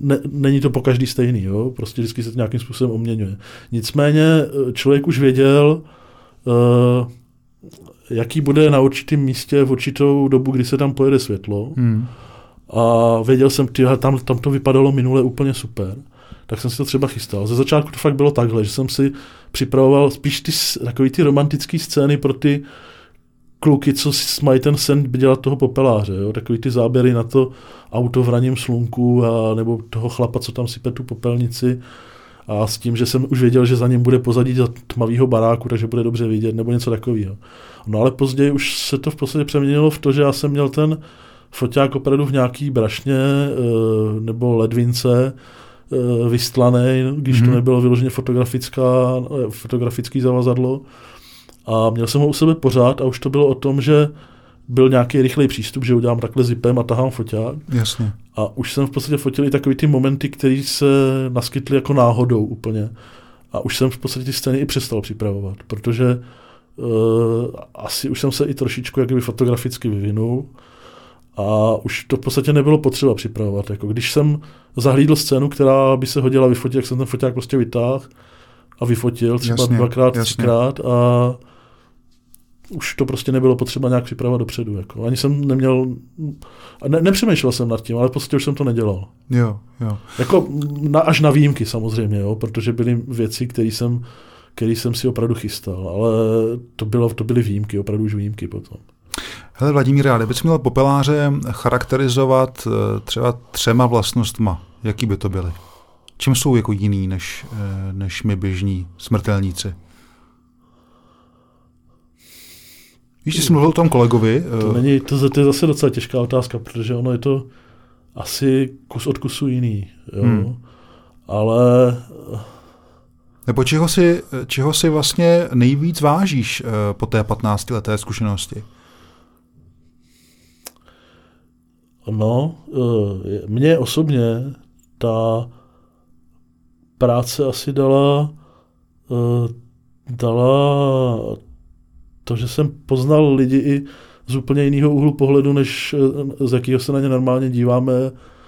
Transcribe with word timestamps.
ne, 0.00 0.18
není 0.32 0.60
to 0.60 0.70
po 0.70 0.82
každý 0.82 1.06
stejný, 1.06 1.42
jo? 1.42 1.72
prostě 1.76 2.02
vždycky 2.02 2.22
se 2.22 2.30
to 2.30 2.36
nějakým 2.36 2.60
způsobem 2.60 2.94
obměňuje. 2.94 3.36
Nicméně 3.72 4.24
eh, 4.24 4.72
člověk 4.72 5.06
už 5.06 5.18
věděl, 5.18 5.82
jaký 8.10 8.40
bude 8.40 8.70
na 8.70 8.80
určitém 8.80 9.20
místě 9.20 9.64
v 9.64 9.70
určitou 9.70 10.28
dobu, 10.28 10.50
kdy 10.50 10.64
se 10.64 10.76
tam 10.76 10.94
pojede 10.94 11.18
světlo. 11.18 11.72
Hmm. 11.76 12.06
A 12.70 13.22
věděl 13.22 13.50
jsem, 13.50 13.68
ty, 13.68 13.84
tam, 13.98 14.18
tam 14.18 14.38
to 14.38 14.50
vypadalo 14.50 14.92
minule 14.92 15.22
úplně 15.22 15.54
super 15.54 15.96
tak 16.52 16.60
jsem 16.60 16.70
si 16.70 16.76
to 16.76 16.84
třeba 16.84 17.08
chystal. 17.08 17.46
Ze 17.46 17.54
začátku 17.54 17.90
to 17.90 17.98
fakt 17.98 18.14
bylo 18.14 18.30
takhle, 18.30 18.64
že 18.64 18.70
jsem 18.70 18.88
si 18.88 19.12
připravoval 19.52 20.10
spíš 20.10 20.40
ty, 20.40 20.52
takový 20.84 21.10
ty 21.10 21.22
romantické 21.22 21.78
scény 21.78 22.16
pro 22.16 22.32
ty 22.32 22.62
kluky, 23.60 23.94
co 23.94 24.10
mají 24.42 24.60
ten 24.60 24.76
sen 24.76 25.12
dělat 25.12 25.40
toho 25.40 25.56
popeláře, 25.56 26.12
jo? 26.12 26.32
takový 26.32 26.58
ty 26.58 26.70
záběry 26.70 27.12
na 27.12 27.22
to 27.22 27.50
auto 27.92 28.22
v 28.22 28.28
raním 28.28 28.56
slunku 28.56 29.24
a, 29.24 29.54
nebo 29.54 29.80
toho 29.90 30.08
chlapa, 30.08 30.38
co 30.38 30.52
tam 30.52 30.68
sype 30.68 30.90
tu 30.90 31.02
popelnici 31.02 31.80
a 32.46 32.66
s 32.66 32.78
tím, 32.78 32.96
že 32.96 33.06
jsem 33.06 33.26
už 33.30 33.40
věděl, 33.40 33.66
že 33.66 33.76
za 33.76 33.88
ním 33.88 34.02
bude 34.02 34.18
pozadí 34.18 34.56
tmavého 34.86 35.26
baráku, 35.26 35.68
takže 35.68 35.86
bude 35.86 36.02
dobře 36.02 36.28
vidět, 36.28 36.54
nebo 36.54 36.72
něco 36.72 36.90
takového. 36.90 37.36
No 37.86 38.00
ale 38.00 38.10
později 38.10 38.50
už 38.50 38.78
se 38.78 38.98
to 38.98 39.10
v 39.10 39.16
podstatě 39.16 39.44
přeměnilo 39.44 39.90
v 39.90 39.98
to, 39.98 40.12
že 40.12 40.22
já 40.22 40.32
jsem 40.32 40.50
měl 40.50 40.68
ten 40.68 40.98
foťák 41.50 41.96
opravdu 41.96 42.26
v 42.26 42.32
nějaký 42.32 42.70
brašně 42.70 43.14
eh, 43.14 44.20
nebo 44.20 44.56
ledvince, 44.56 45.32
vystlaný, 46.28 47.14
když 47.16 47.36
mm-hmm. 47.36 47.40
to 47.40 47.46
mhm. 47.46 47.54
nebylo 47.54 47.80
vyloženě 47.80 48.10
fotografická, 48.10 48.82
eh, 49.46 49.50
fotografický 49.50 50.20
zavazadlo. 50.20 50.80
A 51.66 51.90
měl 51.90 52.06
jsem 52.06 52.20
ho 52.20 52.26
u 52.26 52.32
sebe 52.32 52.54
pořád 52.54 53.00
a 53.00 53.04
už 53.04 53.18
to 53.18 53.30
bylo 53.30 53.46
o 53.46 53.54
tom, 53.54 53.80
že 53.80 54.08
byl 54.68 54.88
nějaký 54.88 55.22
rychlej 55.22 55.48
přístup, 55.48 55.84
že 55.84 55.94
udělám 55.94 56.20
takhle 56.20 56.44
zipem 56.44 56.78
a 56.78 56.82
tahám 56.82 57.10
foťák. 57.10 57.56
Jasně. 57.68 58.12
A 58.36 58.56
už 58.56 58.72
jsem 58.72 58.86
v 58.86 58.90
podstatě 58.90 59.16
fotil 59.16 59.44
i 59.44 59.50
takový 59.50 59.74
ty 59.74 59.86
momenty, 59.86 60.28
které 60.28 60.62
se 60.64 60.86
naskytly 61.28 61.76
jako 61.76 61.92
náhodou 61.92 62.44
úplně. 62.44 62.90
A 63.52 63.60
už 63.60 63.76
jsem 63.76 63.90
v 63.90 63.98
podstatě 63.98 64.26
ty 64.26 64.32
scény 64.32 64.58
i 64.58 64.66
přestal 64.66 65.00
připravovat, 65.00 65.56
protože 65.66 66.22
asi 67.74 68.08
už 68.08 68.20
jsem 68.20 68.32
se 68.32 68.44
i 68.44 68.54
trošičku 68.54 69.00
jakoby 69.00 69.20
fotograficky 69.20 69.88
vyvinul 69.88 70.46
a 71.36 71.76
už 71.76 72.04
to 72.04 72.16
v 72.16 72.20
podstatě 72.20 72.52
nebylo 72.52 72.78
potřeba 72.78 73.14
připravovat. 73.14 73.70
Jako 73.70 73.86
když 73.86 74.12
jsem 74.12 74.40
zahlídl 74.76 75.16
scénu, 75.16 75.48
která 75.48 75.96
by 75.96 76.06
se 76.06 76.20
hodila 76.20 76.46
vyfotit, 76.46 76.76
jak 76.76 76.86
jsem 76.86 76.98
ten 76.98 77.06
foták 77.06 77.32
prostě 77.32 77.56
vytáhl 77.56 78.02
a 78.78 78.84
vyfotil 78.84 79.38
třeba 79.38 79.62
jasně, 79.62 79.76
dvakrát, 79.76 80.16
jasně. 80.16 80.24
třikrát 80.24 80.80
a 80.80 81.38
už 82.70 82.94
to 82.94 83.06
prostě 83.06 83.32
nebylo 83.32 83.56
potřeba 83.56 83.88
nějak 83.88 84.04
připravovat 84.04 84.38
dopředu. 84.38 84.76
Jako. 84.76 85.04
Ani 85.04 85.16
jsem 85.16 85.44
neměl, 85.44 85.86
ne, 86.88 87.00
nepřemýšlel 87.00 87.52
jsem 87.52 87.68
nad 87.68 87.82
tím, 87.82 87.98
ale 87.98 88.08
prostě 88.08 88.36
už 88.36 88.44
jsem 88.44 88.54
to 88.54 88.64
nedělal. 88.64 89.08
Jo, 89.30 89.58
jo. 89.80 89.98
Jako 90.18 90.48
na, 90.80 91.00
až 91.00 91.20
na 91.20 91.30
výjimky 91.30 91.66
samozřejmě, 91.66 92.18
jo, 92.18 92.34
protože 92.34 92.72
byly 92.72 93.02
věci, 93.08 93.46
které 93.46 93.68
jsem, 93.68 94.04
který 94.54 94.76
jsem 94.76 94.94
si 94.94 95.08
opravdu 95.08 95.34
chystal, 95.34 95.88
ale 95.88 96.10
to, 96.76 96.84
bylo, 96.84 97.08
to 97.08 97.24
byly 97.24 97.42
výjimky, 97.42 97.78
opravdu 97.78 98.04
už 98.04 98.14
výjimky 98.14 98.48
potom. 98.48 98.78
Hele 99.54 99.72
Vladimír, 99.72 100.08
kdybych 100.16 100.44
měl 100.44 100.58
popeláře 100.58 101.32
charakterizovat 101.50 102.66
eh, 102.66 103.00
třeba 103.00 103.32
třema 103.50 103.86
vlastnostma, 103.86 104.62
jaký 104.84 105.06
by 105.06 105.16
to 105.16 105.28
byly? 105.28 105.52
Čím 106.18 106.34
jsou 106.34 106.56
jako 106.56 106.72
jiný 106.72 107.08
než, 107.08 107.46
eh, 107.52 107.92
než 107.92 108.22
my 108.22 108.36
běžní 108.36 108.88
smrtelníci? 108.98 109.74
Víš, 113.26 113.44
jsi 113.44 113.52
mluvil 113.52 113.68
o 113.68 113.72
tom 113.72 113.88
kolegovi. 113.88 114.44
To, 114.60 114.66
uh... 114.66 114.74
není, 114.74 115.00
to, 115.00 115.30
to 115.30 115.40
je 115.40 115.46
zase 115.46 115.66
docela 115.66 115.90
těžká 115.90 116.20
otázka, 116.20 116.58
protože 116.58 116.94
ono 116.94 117.12
je 117.12 117.18
to 117.18 117.46
asi 118.14 118.70
kus 118.88 119.06
od 119.06 119.18
kusu 119.18 119.48
jiný. 119.48 119.90
Jo? 120.16 120.22
Hmm. 120.22 120.62
Ale... 121.28 121.96
Nebo 123.46 123.64
čeho 123.64 123.88
si, 123.88 124.22
čeho 124.46 124.72
si 124.72 124.88
vlastně 124.88 125.48
nejvíc 125.54 126.00
vážíš 126.00 126.62
po 126.92 127.06
té 127.06 127.24
15 127.24 127.70
leté 127.70 127.98
zkušenosti? 127.98 128.64
No, 132.10 132.54
uh, 132.66 132.80
mně 133.46 133.78
osobně 133.78 134.20
ta 134.98 135.48
práce 136.98 137.44
asi 137.44 137.72
dala, 137.72 138.34
uh, 139.08 139.48
dala 140.10 141.36
to, 142.24 142.36
že 142.36 142.48
jsem 142.48 142.70
poznal 142.86 143.34
lidi 143.34 143.56
i 143.56 143.84
z 144.26 144.36
úplně 144.36 144.64
jiného 144.64 144.90
úhlu 144.94 145.14
pohledu, 145.14 145.52
než 145.52 145.94
eh, 145.94 146.46
z 146.46 146.52
jakého 146.52 146.80
se 146.80 146.92
na 146.92 147.00
ně 147.00 147.08
normálně 147.08 147.50
díváme, 147.50 147.92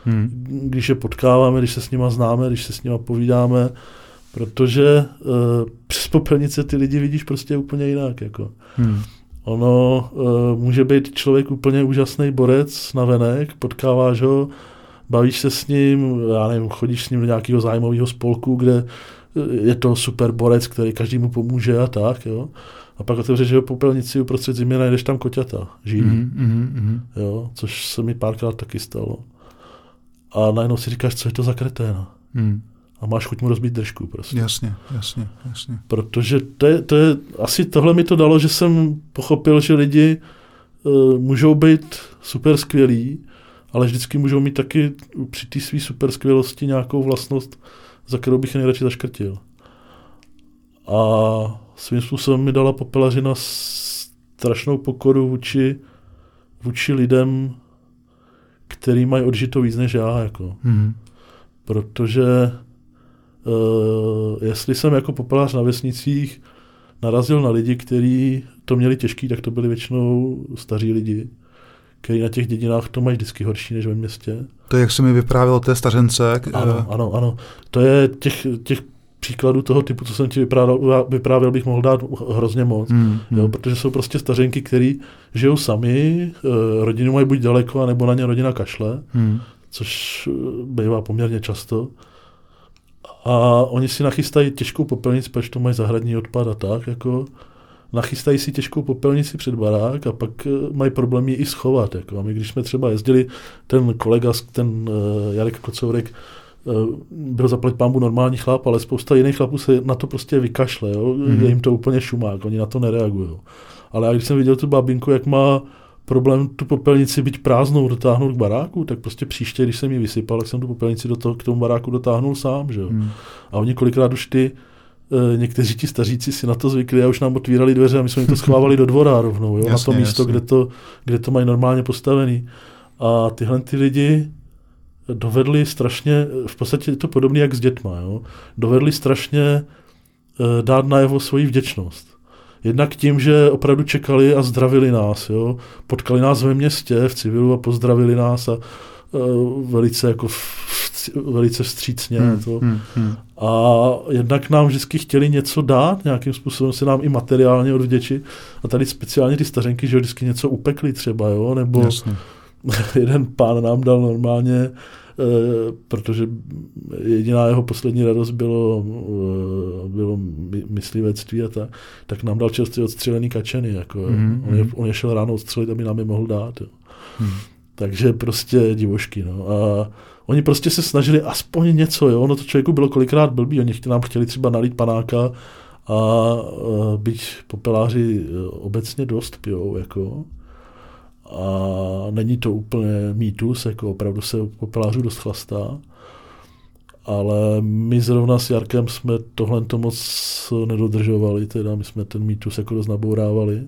hmm. 0.05 0.44
když 0.62 0.88
je 0.88 0.94
potkáváme, 0.94 1.59
když 1.59 1.72
se 1.72 1.80
s 1.80 1.90
nima 1.90 2.11
známe, 2.11 2.48
když 2.48 2.64
se 2.64 2.72
s 2.72 2.82
nima 2.82 2.98
povídáme, 2.98 3.70
protože 4.34 5.05
přes 5.86 6.09
popelnice 6.09 6.64
ty 6.64 6.76
lidi 6.76 6.98
vidíš 6.98 7.22
prostě 7.22 7.57
úplně 7.57 7.86
jinak. 7.86 8.20
Jako. 8.20 8.52
Hmm. 8.76 9.02
Ono 9.45 10.11
uh, 10.12 10.59
může 10.59 10.84
být 10.84 11.14
člověk 11.14 11.51
úplně 11.51 11.82
úžasný 11.82 12.30
borec 12.30 12.92
na 12.92 13.05
venek, 13.05 13.55
potkáváš 13.59 14.22
ho, 14.22 14.49
bavíš 15.11 15.40
se 15.40 15.51
s 15.51 15.66
ním, 15.66 16.20
já 16.34 16.49
nevím, 16.49 16.68
chodíš 16.68 17.05
s 17.05 17.11
ním 17.11 17.20
do 17.20 17.26
nějakého 17.26 17.61
zájmového 17.61 18.07
spolku, 18.07 18.55
kde 18.55 18.86
je 19.51 19.74
to 19.74 19.97
super 19.97 20.32
borec, 20.32 20.66
který 20.66 20.92
každému 20.92 21.30
pomůže 21.30 21.78
a 21.78 21.86
tak, 21.86 22.26
jo. 22.26 22.49
A 22.97 23.03
pak 23.05 23.18
otevřeš 23.18 23.51
jeho 23.51 23.62
popelnici 23.62 24.20
uprostřed 24.20 24.57
zimě, 24.57 24.78
najdeš 24.78 25.03
tam 25.03 25.18
koťata, 25.18 25.68
žijí. 25.84 26.03
Mm, 26.03 26.32
mm, 26.34 26.80
mm. 26.80 27.01
Jo, 27.16 27.51
což 27.55 27.88
se 27.88 28.03
mi 28.03 28.14
párkrát 28.14 28.57
taky 28.57 28.78
stalo. 28.78 29.18
A 30.32 30.51
najednou 30.51 30.76
si 30.76 30.90
říkáš, 30.90 31.14
co 31.14 31.28
je 31.28 31.32
to 31.32 31.42
za 31.42 31.55
kreténa. 31.55 32.14
Mm. 32.34 32.62
A 33.05 33.07
máš 33.07 33.26
chuť 33.26 33.42
mu 33.42 33.48
rozbít 33.48 33.72
držku 33.72 34.07
prostě. 34.07 34.38
Jasně, 34.38 34.74
jasně, 34.94 35.28
jasně. 35.44 35.78
Protože 35.88 36.40
to 36.40 36.66
je, 36.66 36.82
to 36.82 36.96
je, 36.96 37.16
asi 37.38 37.64
tohle 37.64 37.94
mi 37.94 38.05
to 38.05 38.16
dalo, 38.16 38.38
že 38.38 38.48
jsem 38.48 39.00
pochopil, 39.12 39.61
že 39.61 39.74
lidi 39.74 40.20
uh, 40.82 41.18
můžou 41.18 41.55
být 41.55 41.96
super 42.22 42.57
skvělí, 42.57 43.26
ale 43.72 43.86
vždycky 43.86 44.18
můžou 44.18 44.40
mít 44.40 44.55
taky 44.55 44.92
při 45.30 45.46
té 45.46 45.61
své 45.61 45.80
super 45.80 46.11
skvělosti 46.11 46.66
nějakou 46.66 47.02
vlastnost, 47.02 47.61
za 48.07 48.18
kterou 48.18 48.38
bych 48.38 48.55
je 48.55 48.59
nejradši 48.59 48.84
zaškrtil. 48.84 49.38
A 50.86 50.98
svým 51.76 52.00
způsobem 52.00 52.40
mi 52.40 52.52
dala 52.52 52.72
popelařina 52.72 53.30
strašnou 53.34 54.78
pokoru 54.78 55.28
vůči, 55.28 55.78
vůči 56.62 56.92
lidem, 56.92 57.55
který 58.68 59.07
mají 59.07 59.24
odžito 59.24 59.61
víc 59.61 59.76
než 59.76 59.94
já. 59.94 60.18
Jako. 60.18 60.57
Mm. 60.62 60.94
Protože 61.64 62.22
uh, 63.45 64.45
jestli 64.45 64.74
jsem 64.74 64.95
jako 64.95 65.12
popelář 65.12 65.55
na 65.55 65.62
vesnicích 65.62 66.40
narazil 67.03 67.42
na 67.42 67.51
lidi, 67.51 67.76
kteří 67.76 68.45
to 68.64 68.76
měli 68.76 68.97
těžký, 68.97 69.28
tak 69.28 69.40
to 69.40 69.51
byli 69.51 69.68
většinou 69.68 70.38
staří 70.55 70.92
lidi, 70.92 71.28
kteří 72.01 72.20
na 72.20 72.28
těch 72.28 72.47
dědinách 72.47 72.88
to 72.88 73.01
mají 73.01 73.16
vždycky 73.16 73.45
horší 73.45 73.74
než 73.74 73.86
ve 73.86 73.95
městě. 73.95 74.45
To 74.68 74.76
je, 74.76 74.80
jak 74.80 74.90
se 74.90 75.03
mi 75.03 75.12
vyprávěl 75.12 75.61
té 75.61 75.74
stařence. 75.74 76.40
Ano, 76.53 76.86
ano, 76.90 77.12
ano. 77.12 77.36
To 77.70 77.80
je 77.80 78.09
těch, 78.09 78.47
těch 78.62 78.82
příkladů 79.20 79.62
toho 79.62 79.82
typu, 79.82 80.05
co 80.05 80.14
jsem 80.14 80.28
ti 80.28 80.40
vyprávěl, 80.40 81.07
vyprávěl 81.09 81.51
bych 81.51 81.64
mohl 81.64 81.82
dát 81.82 82.01
hrozně 82.34 82.64
moc. 82.64 82.88
Mm, 82.88 83.18
mm. 83.30 83.38
Jo, 83.38 83.49
protože 83.49 83.76
jsou 83.76 83.90
prostě 83.90 84.18
stařenky, 84.18 84.62
které 84.62 84.92
žijou 85.34 85.57
sami, 85.57 86.30
eh, 86.34 86.84
rodinu 86.84 87.12
mají 87.12 87.26
buď 87.26 87.38
daleko, 87.38 87.86
nebo 87.86 88.07
na 88.07 88.14
ně 88.14 88.26
rodina 88.26 88.53
kašle, 88.53 89.03
mm. 89.14 89.40
což 89.70 89.88
eh, 90.28 90.30
bývá 90.64 91.03
poměrně 91.03 91.40
často. 91.40 91.88
A 93.24 93.64
oni 93.64 93.88
si 93.88 94.02
nachystají 94.02 94.50
těžkou 94.50 94.84
popelnici, 94.84 95.30
protože 95.30 95.50
to 95.50 95.61
mají 95.61 95.74
zahradní 95.74 96.16
odpad 96.16 96.48
a 96.48 96.55
tak, 96.55 96.86
jako 96.86 97.24
nachystají 97.92 98.38
si 98.38 98.52
těžkou 98.52 98.82
popelnici 98.82 99.38
před 99.38 99.55
barák 99.55 100.07
a 100.07 100.12
pak 100.12 100.46
eh, 100.46 100.50
mají 100.72 100.90
problémy 100.90 101.32
i 101.32 101.46
schovat. 101.46 101.94
Jako. 101.94 102.18
A 102.18 102.22
my, 102.22 102.34
když 102.34 102.48
jsme 102.48 102.62
třeba 102.62 102.90
jezdili, 102.90 103.26
ten 103.66 103.94
kolega, 103.94 104.32
ten 104.52 104.66
uh, 104.66 105.34
Jarek 105.34 105.59
Kocourek, 105.59 106.12
Eh, 106.66 106.96
byl 107.11 107.48
zaplať 107.48 107.74
pámbu 107.74 108.00
normální 108.00 108.36
chlap, 108.36 108.66
ale 108.66 108.80
spousta 108.80 109.16
jiných 109.16 109.36
chlapů 109.36 109.59
se 109.59 109.80
na 109.84 109.94
to 109.94 110.07
prostě 110.07 110.40
vykašle, 110.40 110.90
jo? 110.90 111.14
Mm-hmm. 111.14 111.42
je 111.42 111.48
jim 111.48 111.61
to 111.61 111.72
úplně 111.72 112.00
šumák, 112.00 112.44
oni 112.44 112.59
na 112.59 112.66
to 112.66 112.80
nereagují. 112.80 113.30
Ale 113.92 114.07
já 114.07 114.12
když 114.12 114.24
jsem 114.24 114.36
viděl 114.36 114.57
tu 114.57 114.66
babinku, 114.66 115.11
jak 115.11 115.26
má 115.26 115.62
problém 116.05 116.48
tu 116.48 116.64
popelnici 116.64 117.22
být 117.22 117.42
prázdnou 117.42 117.88
dotáhnout 117.88 118.32
k 118.32 118.36
baráku, 118.36 118.84
tak 118.84 118.98
prostě 118.98 119.26
příště, 119.26 119.62
když 119.62 119.78
jsem 119.78 119.92
ji 119.92 119.98
vysypal, 119.98 120.38
tak 120.38 120.48
jsem 120.48 120.61
tu 120.61 120.66
popelnici 120.66 121.09
do 121.09 121.16
toho, 121.16 121.34
k 121.34 121.42
tomu 121.42 121.61
baráku 121.61 121.90
dotáhnul 121.90 122.34
sám. 122.34 122.72
Že? 122.72 122.82
Mm. 122.82 123.09
A 123.52 123.59
oni 123.59 123.74
kolikrát 123.74 124.12
už 124.12 124.26
ty 124.26 124.50
e, 125.34 125.36
někteří 125.36 125.74
ti 125.74 125.86
staříci 125.86 126.32
si 126.32 126.46
na 126.46 126.55
to 126.55 126.68
zvykli 126.68 127.02
a 127.02 127.09
už 127.09 127.20
nám 127.20 127.36
otvírali 127.36 127.74
dveře 127.74 127.98
a 127.98 128.02
my 128.02 128.09
jsme 128.09 128.22
jim 128.22 128.28
to 128.28 128.36
schovávali 128.36 128.76
do 128.76 128.86
dvora 128.86 129.20
rovnou, 129.20 129.57
jo? 129.57 129.64
Jasně, 129.68 129.72
na 129.72 129.78
to 129.84 130.00
místo, 130.00 130.24
kde 130.24 130.40
to, 130.40 130.68
kde 131.05 131.18
to 131.18 131.30
mají 131.30 131.46
normálně 131.46 131.82
postavený. 131.82 132.48
A 132.98 133.30
tyhle 133.30 133.61
ty 133.61 133.76
lidi 133.76 134.30
dovedli 135.09 135.66
strašně, 135.66 136.26
v 136.46 136.57
podstatě 136.57 136.90
je 136.90 136.96
to 136.96 137.09
podobné 137.09 137.38
jak 137.38 137.55
s 137.55 137.61
dětma, 137.61 138.00
jo? 138.00 138.22
dovedli 138.59 138.92
strašně 138.92 139.40
eh, 139.40 140.62
dát 140.62 140.86
najevo 140.86 141.20
svoji 141.20 141.46
vděčnost. 141.46 142.14
Jednak 142.65 142.97
tím, 142.97 143.21
že 143.21 143.51
opravdu 143.51 143.83
čekali 143.83 144.35
a 144.35 144.43
zdravili 144.43 144.91
nás, 144.91 145.31
jo? 145.31 145.57
potkali 145.87 146.21
nás 146.21 146.43
ve 146.43 146.55
městě 146.55 147.09
v 147.09 147.15
civilu 147.15 147.53
a 147.53 147.59
pozdravili 147.59 148.17
nás 148.17 148.49
a 148.49 148.59
uh, 149.11 149.71
velice 149.71 150.09
jako 150.09 150.29
velice 151.33 151.62
vstřícně. 151.62 152.21
Hmm, 152.21 152.43
to. 152.43 152.59
Hmm, 152.59 152.81
hmm. 152.97 153.15
A 153.39 153.71
jednak 154.11 154.51
nám 154.51 154.67
vždycky 154.67 154.99
chtěli 154.99 155.29
něco 155.29 155.62
dát, 155.62 156.05
nějakým 156.05 156.33
způsobem 156.33 156.73
se 156.73 156.85
nám 156.85 157.01
i 157.03 157.09
materiálně 157.09 157.75
odvděčit. 157.75 158.25
A 158.62 158.69
tady 158.69 158.87
speciálně 158.87 159.37
ty 159.37 159.45
stařenky, 159.45 159.87
že 159.87 159.97
vždycky 159.97 160.25
něco 160.25 160.49
upekli 160.49 160.93
třeba, 160.93 161.29
jo? 161.29 161.55
nebo 161.55 161.83
Jasně 161.83 162.17
jeden 162.95 163.27
pán 163.27 163.62
nám 163.62 163.81
dal 163.81 164.01
normálně, 164.01 164.57
e, 164.57 164.71
protože 165.89 166.29
jediná 167.03 167.47
jeho 167.47 167.62
poslední 167.62 168.05
radost 168.05 168.31
bylo, 168.31 168.85
e, 169.85 169.89
bylo 169.89 170.19
myslivectví 170.69 171.43
a 171.43 171.49
tak, 171.49 171.77
tak 172.07 172.23
nám 172.23 172.39
dal 172.39 172.51
čerstvě 172.51 172.85
odstřelený 172.85 173.29
kačeny. 173.29 173.73
Jako, 173.73 173.99
mm-hmm. 173.99 174.49
on, 174.49 174.55
je, 174.55 174.65
mhm. 174.65 174.73
on 174.75 174.87
je 174.87 174.95
šel 174.95 175.15
ráno 175.15 175.35
odstřelit, 175.35 175.71
aby 175.71 175.85
nám 175.85 175.99
je 175.99 176.05
mohl 176.05 176.27
dát. 176.27 176.61
Jo. 176.61 176.67
Mm. 177.21 177.31
Takže 177.75 178.12
prostě 178.12 178.75
divošky. 178.75 179.25
No. 179.25 179.49
A 179.51 179.91
oni 180.27 180.43
prostě 180.43 180.71
se 180.71 180.83
snažili 180.83 181.23
aspoň 181.23 181.77
něco. 181.77 182.09
Jo. 182.09 182.21
Ono 182.21 182.37
to 182.37 182.43
člověku 182.43 182.73
bylo 182.73 182.89
kolikrát 182.89 183.33
blbý. 183.33 183.61
Oni 183.61 183.73
nám 183.87 184.01
chtěli 184.01 184.27
třeba 184.27 184.51
nalít 184.51 184.77
panáka 184.77 185.19
a, 185.25 185.31
a 185.87 186.43
byť 186.97 187.29
popeláři 187.47 188.27
obecně 188.51 189.07
dost 189.07 189.39
pijou. 189.41 189.77
Jako 189.77 190.25
a 191.35 192.07
není 192.11 192.37
to 192.37 192.53
úplně 192.53 192.89
mýtus, 193.12 193.66
jako 193.66 193.91
opravdu 193.91 194.20
se 194.20 194.37
popelářů 194.59 195.03
dost 195.03 195.16
chlastá, 195.16 195.78
ale 197.05 197.61
my 197.61 198.01
zrovna 198.01 198.39
s 198.39 198.51
Jarkem 198.51 198.89
jsme 198.89 199.12
tohle 199.35 199.61
to 199.61 199.78
moc 199.78 200.53
nedodržovali, 200.66 201.47
teda 201.47 201.74
my 201.74 201.85
jsme 201.85 202.05
ten 202.05 202.24
mýtus 202.24 202.59
jako 202.59 202.74
dost 202.74 202.87
nabourávali 202.87 203.66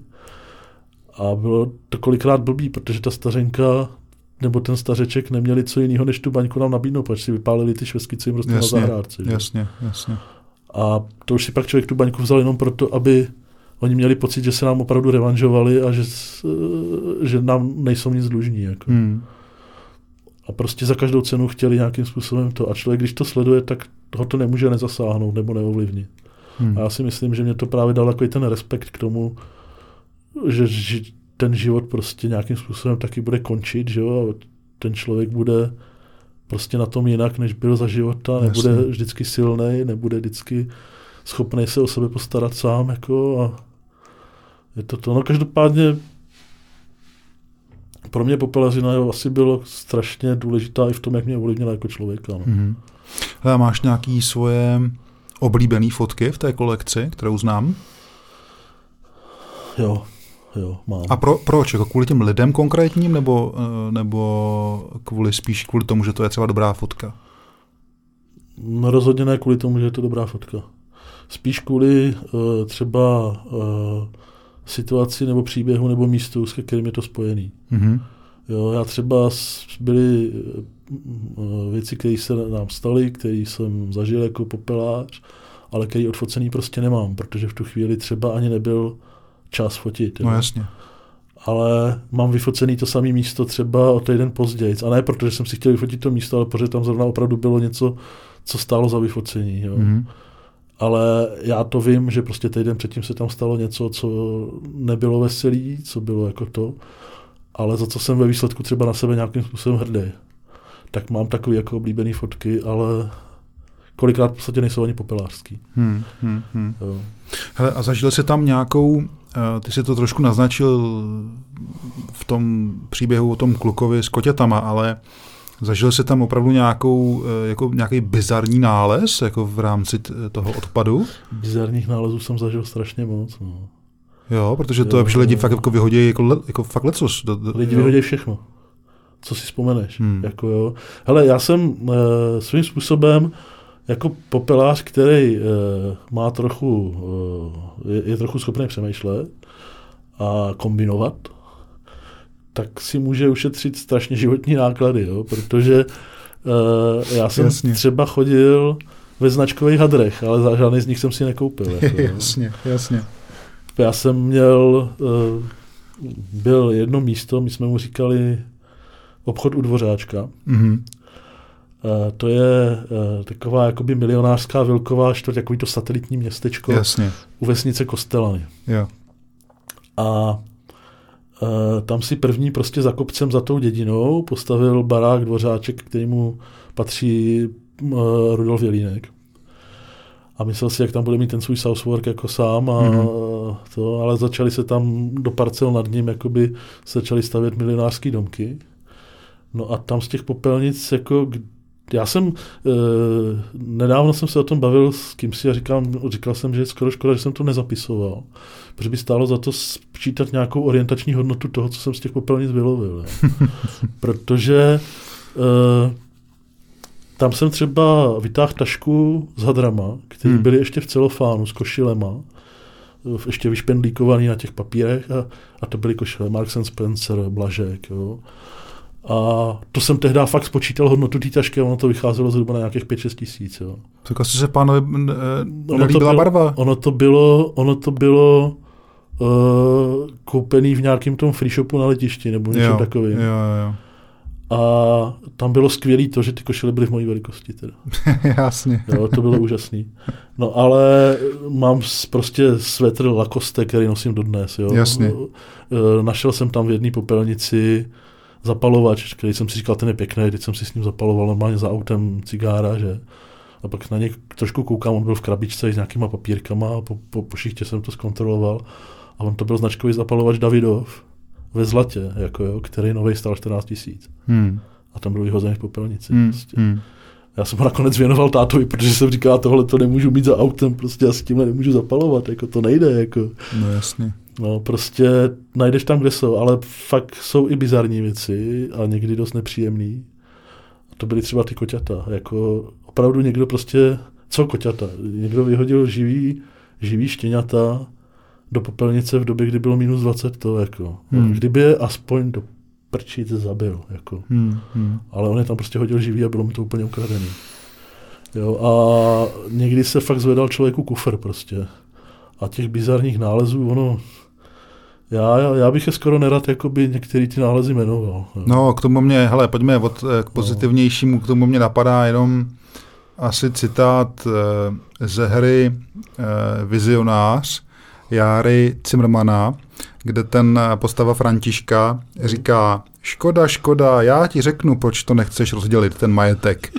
a 1.15 1.35
bylo 1.35 1.73
to 1.89 1.99
kolikrát 1.99 2.41
blbý, 2.41 2.69
protože 2.69 3.01
ta 3.01 3.11
stařenka 3.11 3.89
nebo 4.43 4.61
ten 4.61 4.77
stařeček 4.77 5.31
neměli 5.31 5.65
co 5.65 5.81
jiného, 5.81 6.05
než 6.05 6.21
tu 6.21 6.31
baňku 6.31 6.61
nám 6.61 6.71
nabídnout, 6.71 7.03
protože 7.03 7.25
si 7.25 7.33
vypálili 7.33 7.75
ty 7.75 7.87
švestky, 7.87 8.17
co 8.17 8.31
jim 8.31 8.37
rostly 8.37 8.55
na 8.55 8.63
zahrádce. 8.63 9.23
Jasně, 9.27 9.67
jasně. 9.83 10.17
A 10.75 11.05
to 11.25 11.35
už 11.35 11.45
si 11.45 11.53
pak 11.53 11.67
člověk 11.67 11.87
tu 11.87 11.95
baňku 11.95 12.23
vzal 12.23 12.39
jenom 12.39 12.57
proto, 12.57 12.95
aby 12.95 13.29
oni 13.81 13.95
měli 13.95 14.15
pocit, 14.15 14.45
že 14.45 14.53
se 14.53 14.67
nám 14.67 14.81
opravdu 14.81 15.11
revanžovali 15.11 15.83
a 15.83 15.93
že, 15.93 16.03
že 17.23 17.43
nám 17.43 17.85
nejsou 17.85 18.15
nic 18.15 18.29
dlužní. 18.29 18.63
Jako. 18.63 18.91
Hmm. 18.91 19.23
A 20.49 20.53
prostě 20.53 20.87
za 20.87 20.95
každou 20.95 21.21
cenu 21.21 21.49
chtěli 21.49 21.77
nějakým 21.77 22.07
způsobem 22.07 22.51
to. 22.53 22.71
A 22.71 22.75
člověk, 22.75 23.01
když 23.01 23.13
to 23.13 23.25
sleduje, 23.25 23.63
tak 23.63 23.85
ho 24.17 24.25
to 24.25 24.37
nemůže 24.37 24.71
nezasáhnout 24.71 25.35
nebo 25.35 25.55
neovlivnit. 25.55 26.09
Hmm. 26.59 26.79
A 26.79 26.81
já 26.81 26.91
si 26.91 27.03
myslím, 27.03 27.35
že 27.35 27.43
mě 27.43 27.55
to 27.55 27.67
právě 27.67 27.95
dal 27.95 28.07
takový 28.07 28.31
ten 28.31 28.43
respekt 28.43 28.91
k 28.91 28.99
tomu, 28.99 29.37
že, 30.47 30.67
ten 31.37 31.55
život 31.55 31.85
prostě 31.85 32.29
nějakým 32.29 32.57
způsobem 32.57 32.99
taky 32.99 33.21
bude 33.21 33.39
končit, 33.39 33.89
že 33.89 34.01
jo, 34.01 34.31
a 34.31 34.45
ten 34.79 34.95
člověk 34.95 35.29
bude 35.29 35.73
prostě 36.47 36.79
na 36.79 36.87
tom 36.87 37.07
jinak, 37.07 37.39
než 37.39 37.53
byl 37.53 37.77
za 37.77 37.87
života, 37.87 38.41
nebude 38.41 38.71
Jasně. 38.71 38.85
vždycky 38.85 39.25
silný, 39.25 39.85
nebude 39.85 40.17
vždycky 40.17 40.69
schopný 41.27 41.67
se 41.67 41.81
o 41.81 41.87
sebe 41.87 42.09
postarat 42.09 42.55
sám, 42.55 42.89
jako 42.89 43.43
a 43.43 43.65
je 44.77 44.83
to 44.83 44.97
to. 44.97 45.15
No 45.15 45.23
každopádně 45.23 45.97
pro 48.11 48.25
mě 48.25 48.37
popelařina 48.37 48.91
asi 49.11 49.31
bylo 49.31 49.61
strašně 49.65 50.37
důležitá 50.37 50.89
i 50.91 50.93
v 50.93 51.01
tom, 51.01 51.15
jak 51.15 51.25
mě 51.25 51.37
ovlivnila 51.37 51.73
jako 51.73 51.89
člověka. 51.89 52.33
No. 52.33 52.39
Mm-hmm. 52.39 52.75
Ale 53.43 53.59
máš 53.59 53.83
nějaký 53.83 54.23
svoje 54.23 54.81
oblíbené 55.41 55.91
fotky 55.91 56.33
v 56.33 56.39
té 56.39 56.53
kolekci, 56.53 57.09
kterou 57.13 57.39
znám? 57.39 57.75
Jo, 59.79 60.03
jo, 60.57 60.79
mám. 60.87 61.03
A 61.11 61.17
pro, 61.17 61.39
proč? 61.39 61.73
Jako 61.73 61.85
kvůli 61.85 62.07
těm 62.07 62.21
lidem 62.21 62.53
konkrétním, 62.53 63.13
nebo, 63.13 63.55
eh, 63.57 63.93
nebo 63.93 64.91
kvůli 65.05 65.33
spíš 65.33 65.65
kvůli 65.65 65.85
tomu, 65.85 66.05
že 66.05 66.13
to 66.13 66.23
je 66.23 66.29
třeba 66.29 66.47
dobrá 66.47 66.73
fotka? 66.73 67.15
No 68.63 68.91
rozhodně 68.91 69.25
ne 69.25 69.39
kvůli 69.39 69.57
tomu, 69.57 69.79
že 69.79 69.85
je 69.85 69.91
to 69.91 70.01
dobrá 70.01 70.27
fotka. 70.27 70.59
Spíš 71.29 71.59
kvůli 71.59 72.15
uh, 72.33 72.41
třeba 72.67 73.29
uh, 73.45 73.61
situaci 74.67 75.27
nebo 75.27 75.43
příběhu 75.43 75.89
nebo 75.89 76.07
místu, 76.07 76.47
s 76.47 76.53
kterým 76.53 76.87
je 76.87 76.93
to 76.93 77.03
spojený. 77.03 77.53
Mm-hmm. 77.73 78.01
Jo, 78.49 78.73
já 78.73 78.85
třeba 78.85 79.31
byly 79.81 80.33
uh, 81.35 81.73
věci, 81.73 81.97
které 81.97 82.17
se 82.19 82.35
nám 82.35 82.69
staly, 82.69 83.11
které 83.11 83.35
jsem 83.37 83.93
zažil 83.93 84.23
jako 84.23 84.45
popelář, 84.45 85.23
ale 85.73 85.87
který 85.87 86.09
odfocený 86.09 86.51
prostě 86.51 86.81
nemám, 86.81 87.15
protože 87.15 87.49
v 87.49 87.55
tu 87.55 87.65
chvíli 87.65 87.97
třeba 87.97 88.33
ani 88.33 88.49
nebyl 88.49 88.97
čas 89.51 89.77
fotit. 89.77 90.21
No 90.21 90.33
jasně. 90.33 90.65
Ale 91.47 92.01
mám 92.11 92.31
vyfocený 92.31 92.77
to 92.77 92.87
samé 92.87 93.13
místo 93.13 93.45
třeba 93.45 93.91
o 93.91 94.01
týden 94.01 94.31
později. 94.31 94.77
A 94.87 94.91
ne 94.91 95.03
protože 95.03 95.31
jsem 95.31 95.47
si 95.47 95.57
chtěl 95.57 95.73
vyfotit 95.73 96.01
to 96.01 96.11
místo, 96.11 96.37
ale 96.37 96.47
protože 96.47 96.69
tam 96.69 96.85
zrovna 96.85 97.05
opravdu 97.05 97.37
bylo 97.37 97.59
něco, 97.59 97.97
co 98.45 98.59
stálo 98.59 98.89
za 98.89 98.99
vyfocení. 98.99 99.61
Jo. 99.61 99.77
Mm-hmm. 99.77 100.05
Ale 100.79 101.29
já 101.43 101.65
to 101.65 101.81
vím, 101.81 102.11
že 102.11 102.23
prostě 102.23 102.49
týden 102.49 102.77
předtím 102.77 103.03
se 103.03 103.15
tam 103.15 103.29
stalo 103.29 103.57
něco, 103.57 103.89
co 103.89 104.09
nebylo 104.75 105.21
veselý, 105.21 105.83
co 105.83 106.01
bylo 106.01 106.27
jako 106.27 106.47
to, 106.47 106.75
ale 107.55 107.77
za 107.77 107.87
co 107.87 107.99
jsem 107.99 108.19
ve 108.19 108.27
výsledku 108.27 108.63
třeba 108.63 108.87
na 108.87 108.93
sebe 108.93 109.15
nějakým 109.15 109.43
způsobem 109.43 109.79
hrdý. 109.79 110.13
Tak 110.91 111.11
mám 111.11 111.27
takové 111.27 111.57
jako 111.57 111.77
oblíbené 111.77 112.13
fotky, 112.13 112.61
ale 112.63 113.11
kolikrát 113.97 114.33
v 114.33 114.35
podstatě 114.35 114.61
nejsou 114.61 114.85
ani 114.85 114.95
popelářský. 114.95 115.59
Hmm, 115.75 116.03
hmm, 116.23 116.43
hmm. 116.55 116.75
Hele, 117.55 117.73
a 117.73 117.83
zažil 117.83 118.11
jsi 118.11 118.23
tam 118.23 118.47
nějakou 118.47 119.03
Eh, 119.37 119.61
ty 119.61 119.73
si 119.73 119.83
to 119.83 119.97
trošku 119.97 120.23
naznačil 120.23 121.03
v 122.13 122.25
tom 122.25 122.73
příběhu 122.91 123.31
o 123.31 123.37
tom 123.37 123.55
klukovi 123.55 124.03
s 124.03 124.09
kotětama, 124.09 124.59
ale 124.59 124.97
zažil 125.61 125.93
jsi 125.93 126.05
tam 126.05 126.23
opravdu 126.23 126.51
nějakou, 126.51 127.25
eh, 127.25 127.49
jako 127.49 127.71
nějaký 127.75 128.01
bizarní 128.01 128.59
nález 128.59 129.23
jako 129.23 129.47
v 129.47 129.61
rámci 129.61 129.99
toho 130.33 130.51
odpadu? 130.51 131.07
Bizarních 131.33 131.89
nálezů 131.89 132.19
jsem 132.19 132.39
zažil 132.39 132.65
strašně 132.65 133.05
moc. 133.05 133.39
No. 133.41 133.69
Jo, 134.31 134.55
protože 134.57 134.85
to 134.85 134.99
jo, 134.99 135.09
že 135.09 135.19
lidi 135.19 135.37
fakt 135.37 135.51
jako 135.51 135.71
vyhodí 135.71 136.07
jako, 136.07 136.43
jako 136.47 136.63
fakt 136.63 136.85
lecos. 136.85 137.25
Do, 137.25 137.37
do, 137.37 137.53
lidi 137.55 137.75
jo. 137.75 137.79
vyhodí 137.79 138.01
všechno. 138.01 138.39
Co 139.23 139.35
si 139.35 139.47
vzpomeneš. 139.47 140.01
Hmm. 140.01 140.25
Jako 140.25 140.49
jo. 140.49 140.75
Hele, 141.07 141.27
já 141.27 141.39
jsem 141.39 141.77
e, 141.91 142.41
svým 142.41 142.65
způsobem 142.65 143.33
jako 143.89 144.11
popelář, 144.29 144.83
který 144.83 145.37
e, 145.37 145.41
má 146.11 146.31
trochu, 146.31 146.95
e, 147.89 147.93
je, 147.93 148.03
je 148.07 148.17
trochu 148.17 148.39
schopný 148.39 148.67
přemýšlet 148.67 149.29
a 150.19 150.51
kombinovat, 150.57 151.15
tak 152.57 152.81
si 152.81 152.99
může 152.99 153.29
ušetřit 153.29 153.77
strašně 153.77 154.17
životní 154.17 154.55
náklady, 154.55 155.07
jo? 155.07 155.25
protože 155.25 155.81
e, 155.81 157.17
já 157.17 157.29
jsem 157.29 157.45
jasně. 157.45 157.73
třeba 157.73 158.07
chodil 158.07 158.79
ve 159.21 159.31
značkových 159.31 159.81
hadrech, 159.81 160.23
ale 160.23 160.43
za 160.43 160.57
žádný 160.57 160.81
z 160.81 160.87
nich 160.87 160.99
jsem 160.99 161.13
si 161.13 161.25
nekoupil. 161.25 161.79
Jako, 161.81 162.01
jasně, 162.15 162.53
jasně. 162.65 163.05
Já 163.79 163.93
jsem 163.93 164.17
měl, 164.17 164.91
e, 165.01 165.43
byl 166.33 166.71
jedno 166.71 167.01
místo, 167.01 167.41
my 167.41 167.51
jsme 167.51 167.67
mu 167.67 167.79
říkali 167.79 168.39
obchod 169.25 169.55
u 169.55 169.61
Dvořáčka, 169.61 170.29
mm-hmm. 170.49 170.81
Eh, 171.87 172.13
to 172.17 172.29
je 172.29 172.77
uh, 172.77 173.25
taková 173.25 173.67
jakoby 173.67 173.95
milionářská 173.95 174.63
vilková 174.63 175.15
čtvrť, 175.15 175.35
takový 175.35 175.59
to 175.59 175.67
satelitní 175.67 176.17
městečko 176.17 176.73
Jasně. 176.73 177.13
u 177.39 177.47
vesnice 177.47 177.85
Kostelany. 177.85 178.47
Jo. 178.67 178.89
A 179.97 180.31
uh, 180.31 180.39
tam 181.85 182.03
si 182.03 182.17
první 182.17 182.51
prostě 182.51 182.83
za 182.83 182.93
kopcem 182.93 183.33
za 183.33 183.41
tou 183.41 183.59
dědinou 183.59 184.23
postavil 184.23 184.83
barák 184.83 185.25
dvořáček, 185.25 185.83
kterýmu 185.83 186.39
patří 186.75 187.47
uh, 187.83 188.01
Rudolf 188.35 188.63
Jelínek. 188.63 189.09
A 190.39 190.45
myslel 190.45 190.71
si, 190.71 190.83
jak 190.83 190.93
tam 190.93 191.05
bude 191.05 191.19
mít 191.19 191.31
ten 191.31 191.41
svůj 191.41 191.57
Southwork 191.57 192.07
jako 192.07 192.29
sám, 192.29 192.71
a 192.71 192.83
mm-hmm. 192.83 193.57
to, 193.75 194.01
ale 194.01 194.17
začali 194.17 194.51
se 194.51 194.65
tam 194.65 195.11
do 195.15 195.31
parcel 195.31 195.73
nad 195.73 195.91
ním, 195.91 196.09
jakoby 196.09 196.53
se 196.85 196.99
začaly 197.01 197.23
stavět 197.23 197.57
milionářské 197.57 198.11
domky. 198.11 198.59
No 199.55 199.73
a 199.73 199.77
tam 199.79 200.01
z 200.01 200.09
těch 200.09 200.23
popelnic, 200.23 200.93
jako 200.93 201.31
já 201.93 202.07
jsem, 202.07 202.29
e, 202.29 202.33
nedávno 203.55 204.13
jsem 204.13 204.29
se 204.29 204.39
o 204.39 204.45
tom 204.45 204.61
bavil 204.61 204.93
s 204.93 205.15
kým 205.15 205.33
si 205.33 205.51
a 205.51 205.53
říkám, 205.53 205.95
říkal 206.09 206.35
jsem, 206.35 206.55
že 206.55 206.61
je 206.61 206.67
skoro 206.67 206.91
škoda, 206.91 207.15
že 207.15 207.21
jsem 207.21 207.33
to 207.33 207.45
nezapisoval, 207.45 208.23
protože 208.75 208.91
by 208.91 208.97
stálo 208.97 209.27
za 209.27 209.39
to 209.39 209.53
spočítat 209.53 210.33
nějakou 210.33 210.63
orientační 210.63 211.15
hodnotu 211.15 211.49
toho, 211.49 211.69
co 211.69 211.81
jsem 211.81 211.95
z 211.95 212.01
těch 212.01 212.13
popelnic 212.13 212.51
vylovil. 212.51 213.05
protože 214.01 214.81
e, 215.37 215.95
tam 217.17 217.33
jsem 217.33 217.51
třeba 217.51 218.19
vytáhl 218.19 218.53
tašku 218.59 219.29
s 219.37 219.43
hadrama, 219.43 219.99
které 220.09 220.35
hmm. 220.35 220.43
byly 220.43 220.57
ještě 220.57 220.81
v 220.81 220.87
celofánu 220.87 221.47
s 221.47 221.53
košilema, 221.53 222.21
ještě 223.27 223.51
vyšpendlíkovaný 223.51 224.27
na 224.27 224.35
těch 224.35 224.53
papírech 224.53 225.11
a, 225.11 225.27
a 225.61 225.67
to 225.67 225.79
byly 225.79 225.95
košile 225.95 226.31
Marks 226.31 226.57
and 226.57 226.65
Spencer, 226.65 227.19
Blažek, 227.29 227.91
jo. 227.91 228.19
A 229.09 229.17
to 229.73 229.81
jsem 229.81 229.99
tehdy 229.99 230.21
fakt 230.27 230.45
spočítal 230.45 230.89
hodnotu 230.89 231.19
té 231.19 231.31
tašky 231.31 231.61
a 231.61 231.65
ono 231.65 231.77
to 231.77 231.89
vycházelo 231.89 232.31
zhruba 232.31 232.55
na 232.55 232.59
nějakých 232.59 232.87
5-6 232.87 233.15
tisíc. 233.15 233.61
Jo. 233.61 233.77
Tak 234.03 234.21
asi 234.21 234.39
se 234.39 234.49
pánovi 234.49 234.87
nelíbila 235.77 236.13
bylo, 236.13 236.17
barva. 236.17 236.53
Ono 236.57 236.77
to 236.77 236.91
bylo, 236.91 237.47
ono 237.47 237.77
to 237.77 237.91
bylo 237.91 238.57
uh, 239.19 239.29
koupený 240.25 240.75
v 240.75 240.83
nějakém 240.83 241.17
tom 241.17 241.33
free 241.33 241.51
shopu 241.51 241.79
na 241.79 241.87
letišti 241.87 242.31
nebo 242.31 242.53
něčem 242.53 242.77
takovým. 242.77 243.21
Jo, 243.21 243.35
jo. 243.65 243.75
A 244.51 245.19
tam 245.37 245.53
bylo 245.53 245.69
skvělé 245.69 246.09
to, 246.09 246.23
že 246.23 246.33
ty 246.33 246.43
košile 246.43 246.73
byly 246.73 246.87
v 246.87 246.91
mojí 246.91 247.07
velikosti. 247.07 247.53
Teda. 247.53 247.73
Jasně. 248.37 248.85
Jo, 248.89 249.09
to 249.09 249.23
bylo 249.23 249.39
úžasný. 249.39 249.93
No 250.39 250.57
ale 250.57 251.17
mám 251.49 251.81
prostě 252.11 252.59
svetr 252.59 253.07
Lacoste, 253.07 253.65
který 253.65 253.87
nosím 253.87 254.15
dodnes. 254.15 254.59
Jo. 254.59 254.75
Jasně. 254.75 255.13
Eh, 255.73 256.03
našel 256.03 256.33
jsem 256.33 256.51
tam 256.51 256.67
v 256.67 256.71
jedné 256.71 256.91
popelnici 256.91 257.87
zapalovač, 258.47 259.15
který 259.15 259.35
jsem 259.35 259.49
si 259.49 259.59
říkal, 259.59 259.77
ten 259.77 259.89
je 259.89 259.95
pěkný, 259.95 260.31
teď 260.31 260.43
jsem 260.43 260.55
si 260.55 260.65
s 260.65 260.75
ním 260.75 260.85
zapaloval 260.85 261.27
normálně 261.27 261.59
za 261.59 261.71
autem 261.71 262.21
cigára, 262.25 262.79
že 262.79 263.01
a 263.63 263.69
pak 263.69 263.91
na 263.91 263.99
něj 263.99 264.15
trošku 264.39 264.63
koukám, 264.63 264.95
on 264.95 265.03
byl 265.03 265.15
v 265.15 265.21
krabičce 265.21 265.73
s 265.73 265.75
nějakýma 265.75 266.09
papírkama 266.09 266.69
a 266.69 266.81
po, 266.81 266.99
po, 267.11 267.23
po 267.23 267.37
šichtě 267.37 267.65
jsem 267.65 267.83
to 267.83 267.93
zkontroloval 267.93 268.61
a 269.19 269.25
on 269.25 269.35
to 269.35 269.45
byl 269.45 269.59
značkový 269.59 269.93
zapalovač 269.93 270.39
Davidov 270.39 271.03
ve 271.55 271.65
zlatě, 271.65 272.13
jako 272.17 272.45
jo, 272.45 272.61
který 272.61 272.95
nový 272.95 273.17
stál 273.17 273.37
14 273.37 273.65
tisíc. 273.65 274.11
Hmm. 274.27 274.61
A 274.95 275.01
tam 275.01 275.13
byl 275.13 275.23
vyhozený 275.23 275.55
v 275.55 275.59
popelnici. 275.59 276.13
Hmm. 276.13 276.31
Prostě. 276.31 276.61
Hmm. 276.61 276.81
Já 277.37 277.45
jsem 277.45 277.59
ho 277.59 277.65
nakonec 277.65 277.99
věnoval 277.99 278.31
tátovi, 278.31 278.67
protože 278.67 278.95
jsem 278.95 279.11
říkal, 279.11 279.39
tohle 279.39 279.65
to 279.65 279.79
nemůžu 279.79 280.11
mít 280.11 280.25
za 280.25 280.37
autem, 280.37 280.75
prostě 280.75 281.05
já 281.05 281.13
s 281.13 281.23
tímhle 281.23 281.47
nemůžu 281.47 281.73
zapalovat, 281.73 282.29
jako 282.29 282.47
to 282.47 282.61
nejde. 282.61 282.91
Jako. 282.91 283.31
No 283.61 283.73
jasně. 283.73 284.13
No, 284.41 284.61
prostě 284.61 285.11
najdeš 285.55 285.85
tam, 285.85 285.99
kde 285.99 286.11
jsou, 286.11 286.37
ale 286.37 286.59
fakt 286.61 287.15
jsou 287.15 287.51
i 287.51 287.57
bizarní 287.57 288.01
věci 288.01 288.69
a 288.73 288.87
někdy 288.87 289.17
dost 289.17 289.35
nepříjemný. 289.35 290.05
A 290.93 290.95
to 290.97 291.07
byly 291.07 291.23
třeba 291.23 291.45
ty 291.45 291.55
koťata. 291.55 292.07
Jako 292.11 292.71
opravdu 292.87 293.21
někdo 293.21 293.47
prostě, 293.47 293.99
co 294.29 294.47
koťata? 294.47 294.87
Někdo 295.03 295.45
vyhodil 295.45 295.87
živý, 295.87 296.43
živý 296.81 297.09
štěňata 297.09 297.87
do 298.53 298.61
popelnice 298.61 299.19
v 299.19 299.25
době, 299.25 299.47
kdy 299.47 299.59
bylo 299.59 299.77
minus 299.77 300.01
20 300.01 300.37
to, 300.37 300.59
jako. 300.59 300.99
Hmm. 301.11 301.33
Kdyby 301.33 301.61
je 301.61 301.77
aspoň 301.77 302.33
do 302.33 302.43
prčit 302.91 303.29
zabil, 303.29 303.81
jako. 303.91 304.23
Hmm. 304.29 304.59
Hmm. 304.75 305.01
Ale 305.11 305.29
on 305.29 305.39
je 305.39 305.45
tam 305.45 305.57
prostě 305.57 305.79
hodil 305.79 305.99
živý 305.99 306.25
a 306.25 306.29
bylo 306.29 306.45
mu 306.45 306.51
to 306.51 306.63
úplně 306.63 306.85
ukradený. 306.85 307.27
Jo, 308.35 308.59
a 308.61 308.73
někdy 309.51 309.85
se 309.85 310.01
fakt 310.01 310.21
zvedal 310.21 310.49
člověku 310.49 310.83
kufr 310.83 311.17
prostě 311.17 311.67
A 312.41 312.49
těch 312.49 312.69
bizarních 312.69 313.19
nálezů, 313.19 313.69
ono, 313.69 314.01
já, 315.11 315.39
já 315.55 315.71
bych 315.71 315.87
je 315.87 315.93
skoro 315.93 316.19
nerad 316.19 316.49
jakoby 316.49 316.89
některý 316.89 317.29
ty 317.29 317.41
nálezy 317.41 317.75
jmenoval. 317.75 318.25
No, 318.47 318.75
k 318.75 318.81
tomu 318.81 319.01
mě, 319.01 319.27
hele, 319.27 319.49
pojďme 319.49 319.79
od, 319.79 320.05
eh, 320.05 320.23
k 320.23 320.31
pozitivnějšímu, 320.31 321.21
k 321.21 321.27
tomu 321.27 321.47
mě 321.47 321.59
napadá 321.59 322.07
jenom 322.07 322.47
asi 323.19 323.51
citát 323.51 324.27
eh, 324.27 325.07
ze 325.07 325.27
hry 325.27 325.73
eh, 326.19 326.25
Vizionář 326.65 327.63
Járy 328.11 328.77
Cimrmana, 328.83 329.55
kde 330.03 330.25
ten 330.25 330.61
postava 330.75 331.15
Františka 331.15 332.01
říká, 332.25 332.83
škoda, 333.03 333.49
škoda, 333.49 334.03
já 334.03 334.27
ti 334.27 334.43
řeknu, 334.43 334.77
proč 334.77 335.05
to 335.05 335.15
nechceš 335.15 335.53
rozdělit, 335.53 335.95
ten 335.95 336.13
majetek. 336.13 336.73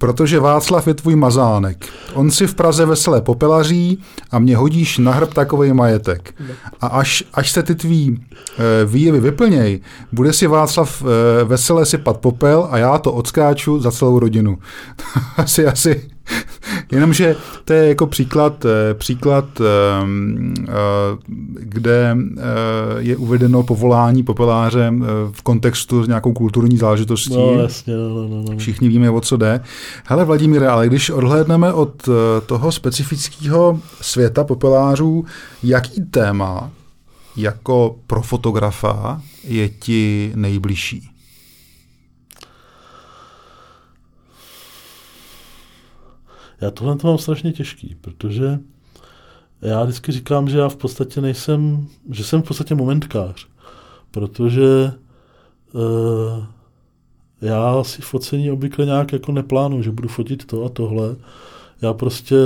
Protože 0.00 0.40
Václav 0.40 0.86
je 0.86 0.94
tvůj 0.94 1.16
mazánek. 1.16 1.86
On 2.14 2.30
si 2.30 2.46
v 2.46 2.54
Praze 2.54 2.86
veselé 2.86 3.20
popelaří 3.20 3.98
a 4.30 4.38
mě 4.38 4.56
hodíš 4.56 4.98
na 4.98 5.12
hrb 5.12 5.34
takový 5.34 5.72
majetek. 5.72 6.34
A 6.80 6.86
až, 6.86 7.24
až 7.34 7.50
se 7.50 7.62
ty 7.62 7.74
tvý 7.74 8.18
e, 8.58 8.84
výjevy 8.84 9.20
vyplněj, 9.20 9.80
bude 10.12 10.32
si 10.32 10.46
Václav 10.46 11.02
e, 11.02 11.44
veselé 11.44 11.86
sypat 11.86 12.16
popel 12.16 12.68
a 12.70 12.78
já 12.78 12.98
to 12.98 13.12
odskáču 13.12 13.80
za 13.80 13.90
celou 13.90 14.18
rodinu. 14.18 14.58
asi, 15.36 15.66
asi 15.66 16.10
Jenomže 16.92 17.36
to 17.64 17.72
je 17.72 17.88
jako 17.88 18.06
příklad, 18.06 18.64
eh, 18.64 18.94
příklad 18.94 19.44
ehm, 19.60 20.54
eh, 20.68 20.72
kde 21.58 22.16
eh, 22.16 22.42
je 22.98 23.16
uvedeno 23.16 23.62
povolání 23.62 24.22
popeláře 24.22 24.92
v 25.32 25.42
kontextu 25.42 26.04
s 26.04 26.08
nějakou 26.08 26.32
kulturní 26.32 26.76
záležitostí. 26.76 27.36
No, 27.36 27.54
jasně, 27.54 27.96
no, 27.96 28.28
no, 28.28 28.42
no. 28.50 28.58
Všichni 28.58 28.88
víme, 28.88 29.10
o 29.10 29.20
co 29.20 29.36
jde. 29.36 29.60
Hele, 30.04 30.24
Vladimíre, 30.24 30.68
ale 30.68 30.86
když 30.86 31.10
odhlédneme 31.10 31.72
od 31.72 32.08
toho 32.46 32.72
specifického 32.72 33.80
světa 34.00 34.44
popelářů, 34.44 35.24
jaký 35.62 36.02
téma 36.10 36.70
jako 37.36 37.96
pro 38.06 38.22
fotografa 38.22 39.20
je 39.44 39.68
ti 39.68 40.32
nejbližší? 40.34 41.10
Já 46.60 46.70
tohle 46.70 46.96
to 46.96 47.06
mám 47.06 47.18
strašně 47.18 47.52
těžký, 47.52 47.96
protože 48.00 48.58
já 49.62 49.84
vždycky 49.84 50.12
říkám, 50.12 50.48
že 50.48 50.58
já 50.58 50.68
v 50.68 50.76
podstatě 50.76 51.20
nejsem, 51.20 51.86
že 52.10 52.24
jsem 52.24 52.42
v 52.42 52.46
podstatě 52.46 52.74
momentkář, 52.74 53.46
protože 54.10 54.92
uh, 55.72 56.44
já 57.40 57.84
si 57.84 58.02
focení 58.02 58.50
obvykle 58.50 58.84
nějak 58.84 59.12
jako 59.12 59.32
neplánu, 59.32 59.82
že 59.82 59.90
budu 59.90 60.08
fotit 60.08 60.44
to 60.44 60.64
a 60.64 60.68
tohle. 60.68 61.16
Já 61.82 61.92
prostě, 61.92 62.36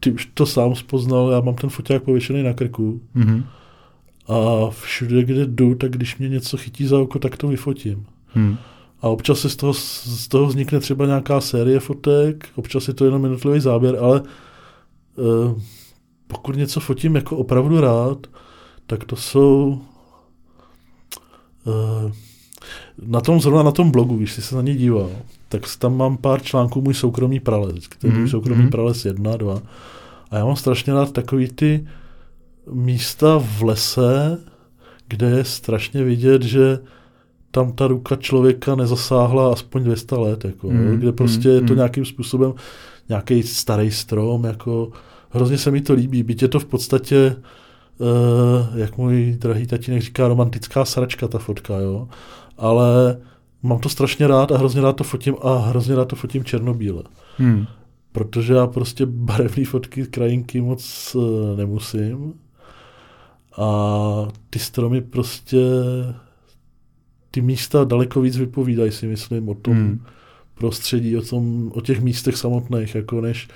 ty 0.00 0.12
už 0.12 0.30
to 0.34 0.46
sám 0.46 0.74
spoznal, 0.74 1.30
já 1.30 1.40
mám 1.40 1.54
ten 1.54 1.70
foťák 1.70 2.02
pověšený 2.02 2.42
na 2.42 2.52
krku 2.52 3.00
mm-hmm. 3.16 3.44
a 4.28 4.70
všude, 4.70 5.24
kde 5.24 5.46
jdu, 5.46 5.74
tak 5.74 5.90
když 5.90 6.18
mě 6.18 6.28
něco 6.28 6.56
chytí 6.56 6.86
za 6.86 6.98
oko, 6.98 7.18
tak 7.18 7.36
to 7.36 7.48
vyfotím. 7.48 8.06
Mm. 8.34 8.56
A 9.04 9.08
občas 9.08 9.38
se 9.40 9.48
z 9.48 9.56
toho, 9.56 9.74
z 9.74 10.28
toho 10.28 10.46
vznikne 10.46 10.80
třeba 10.80 11.06
nějaká 11.06 11.40
série 11.40 11.80
fotek, 11.80 12.48
občas 12.54 12.88
je 12.88 12.94
to 12.94 13.04
jenom 13.04 13.24
jednotlivý 13.24 13.60
záběr, 13.60 13.96
ale 14.00 14.20
uh, 14.20 15.60
pokud 16.26 16.56
něco 16.56 16.80
fotím 16.80 17.14
jako 17.14 17.36
opravdu 17.36 17.80
rád, 17.80 18.26
tak 18.86 19.04
to 19.04 19.16
jsou 19.16 19.80
uh, 21.64 22.12
na 23.06 23.20
tom, 23.20 23.40
zrovna 23.40 23.62
na 23.62 23.72
tom 23.72 23.90
blogu, 23.90 24.16
když 24.16 24.32
jsi 24.32 24.42
se 24.42 24.56
na 24.56 24.62
ně 24.62 24.74
díval, 24.74 25.10
tak 25.48 25.62
tam 25.78 25.96
mám 25.96 26.16
pár 26.16 26.42
článků 26.42 26.82
můj 26.82 26.94
soukromý 26.94 27.40
prales, 27.40 27.88
který 27.88 28.12
mm, 28.12 28.28
soukromý 28.28 28.62
mm. 28.62 28.70
prales 28.70 29.04
jedna, 29.04 29.36
dva. 29.36 29.62
A 30.30 30.36
já 30.36 30.44
mám 30.44 30.56
strašně 30.56 30.94
rád 30.94 31.12
takový 31.12 31.48
ty 31.48 31.86
místa 32.72 33.38
v 33.38 33.62
lese, 33.62 34.38
kde 35.08 35.30
je 35.30 35.44
strašně 35.44 36.04
vidět, 36.04 36.42
že 36.42 36.78
tam 37.54 37.72
ta 37.72 37.86
ruka 37.86 38.16
člověka 38.16 38.74
nezasáhla 38.74 39.52
aspoň 39.52 39.84
200 39.84 40.14
let, 40.14 40.44
jako, 40.44 40.70
mm, 40.70 40.96
kde 40.96 41.12
prostě 41.12 41.48
mm, 41.48 41.54
je 41.54 41.60
to 41.60 41.72
mm. 41.72 41.76
nějakým 41.76 42.04
způsobem 42.04 42.52
nějaký 43.08 43.42
starý 43.42 43.90
strom, 43.90 44.44
jako 44.44 44.90
hrozně 45.30 45.58
se 45.58 45.70
mi 45.70 45.80
to 45.80 45.92
líbí, 45.92 46.22
byť 46.22 46.42
je 46.42 46.48
to 46.48 46.60
v 46.60 46.64
podstatě, 46.64 47.36
uh, 47.98 48.78
jak 48.78 48.98
můj 48.98 49.36
drahý 49.40 49.66
tatínek 49.66 50.02
říká, 50.02 50.28
romantická 50.28 50.84
sračka 50.84 51.28
ta 51.28 51.38
fotka, 51.38 51.78
jo, 51.78 52.08
ale 52.58 53.16
mám 53.62 53.78
to 53.78 53.88
strašně 53.88 54.26
rád 54.26 54.52
a 54.52 54.58
hrozně 54.58 54.80
rád 54.80 54.92
to 54.92 55.04
fotím 55.04 55.36
a 55.42 55.58
hrozně 55.58 55.94
rád 55.94 56.08
to 56.08 56.16
fotím 56.16 56.44
černobíle. 56.44 57.02
Mm. 57.38 57.66
Protože 58.12 58.54
já 58.54 58.66
prostě 58.66 59.06
barevné 59.06 59.64
fotky, 59.64 60.06
krajinky 60.06 60.60
moc 60.60 61.14
uh, 61.14 61.56
nemusím 61.56 62.34
a 63.56 63.68
ty 64.50 64.58
stromy 64.58 65.00
prostě 65.00 65.58
ty 67.34 67.40
místa 67.40 67.84
daleko 67.84 68.20
víc 68.20 68.36
vypovídají, 68.36 68.92
si 68.92 69.06
myslím, 69.06 69.48
o 69.48 69.54
tom 69.54 69.74
hmm. 69.74 70.00
prostředí, 70.54 71.16
o, 71.16 71.22
tom, 71.22 71.72
o 71.74 71.80
těch 71.80 72.00
místech 72.00 72.36
samotných, 72.36 72.94
jako 72.94 73.20
než 73.20 73.48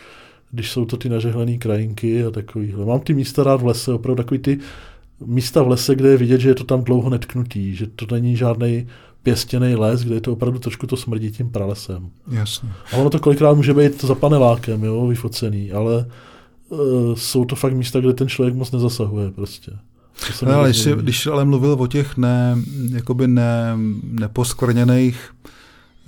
když 0.51 0.71
jsou 0.71 0.85
to 0.85 0.97
ty 0.97 1.09
nažehlené 1.09 1.59
krajinky 1.59 2.25
a 2.25 2.31
takovýhle. 2.31 2.87
Mám 2.87 3.01
ty 3.01 3.15
místa 3.15 3.45
rád 3.45 3.63
v 3.63 3.67
lese, 3.67 3.93
opravdu 3.93 4.23
takový 4.23 4.41
ty 4.41 4.59
místa 5.27 5.63
v 5.63 5.69
lese, 5.69 5.95
kde 5.95 6.09
je 6.09 6.17
vidět, 6.17 6.41
že 6.41 6.49
je 6.49 6.55
to 6.55 6.65
tam 6.65 6.85
dlouho 6.85 7.11
netknutý, 7.11 7.75
že 7.75 7.87
to 7.87 8.07
není 8.11 8.37
žádný 8.37 8.87
pěstěný 9.23 9.75
les, 9.75 10.05
kde 10.05 10.15
je 10.15 10.21
to 10.21 10.33
opravdu 10.33 10.59
trošku 10.59 10.87
to 10.87 10.97
smrdí 10.97 11.31
tím 11.31 11.51
pralesem. 11.51 12.11
Jasně. 12.31 12.69
A 12.93 12.97
ono 12.97 13.11
to 13.11 13.19
kolikrát 13.19 13.55
může 13.55 13.75
být 13.75 14.05
za 14.05 14.15
panelákem, 14.15 14.85
jo, 14.85 15.07
vyfocený, 15.07 15.73
ale 15.73 16.07
uh, 16.69 16.79
jsou 17.15 17.45
to 17.45 17.57
fakt 17.57 17.75
místa, 17.75 18.01
kde 18.01 18.13
ten 18.13 18.29
člověk 18.29 18.55
moc 18.55 18.73
nezasahuje 18.73 19.31
prostě. 19.31 19.73
No, 20.47 20.53
ale 20.53 20.69
když, 20.71 20.87
když 20.87 21.27
ale 21.27 21.45
mluvil 21.45 21.77
o 21.79 21.87
těch 21.87 22.17
ne, 22.17 22.57
jakoby 22.91 23.29
ne, 23.29 23.79
neposkvrněných 24.03 25.31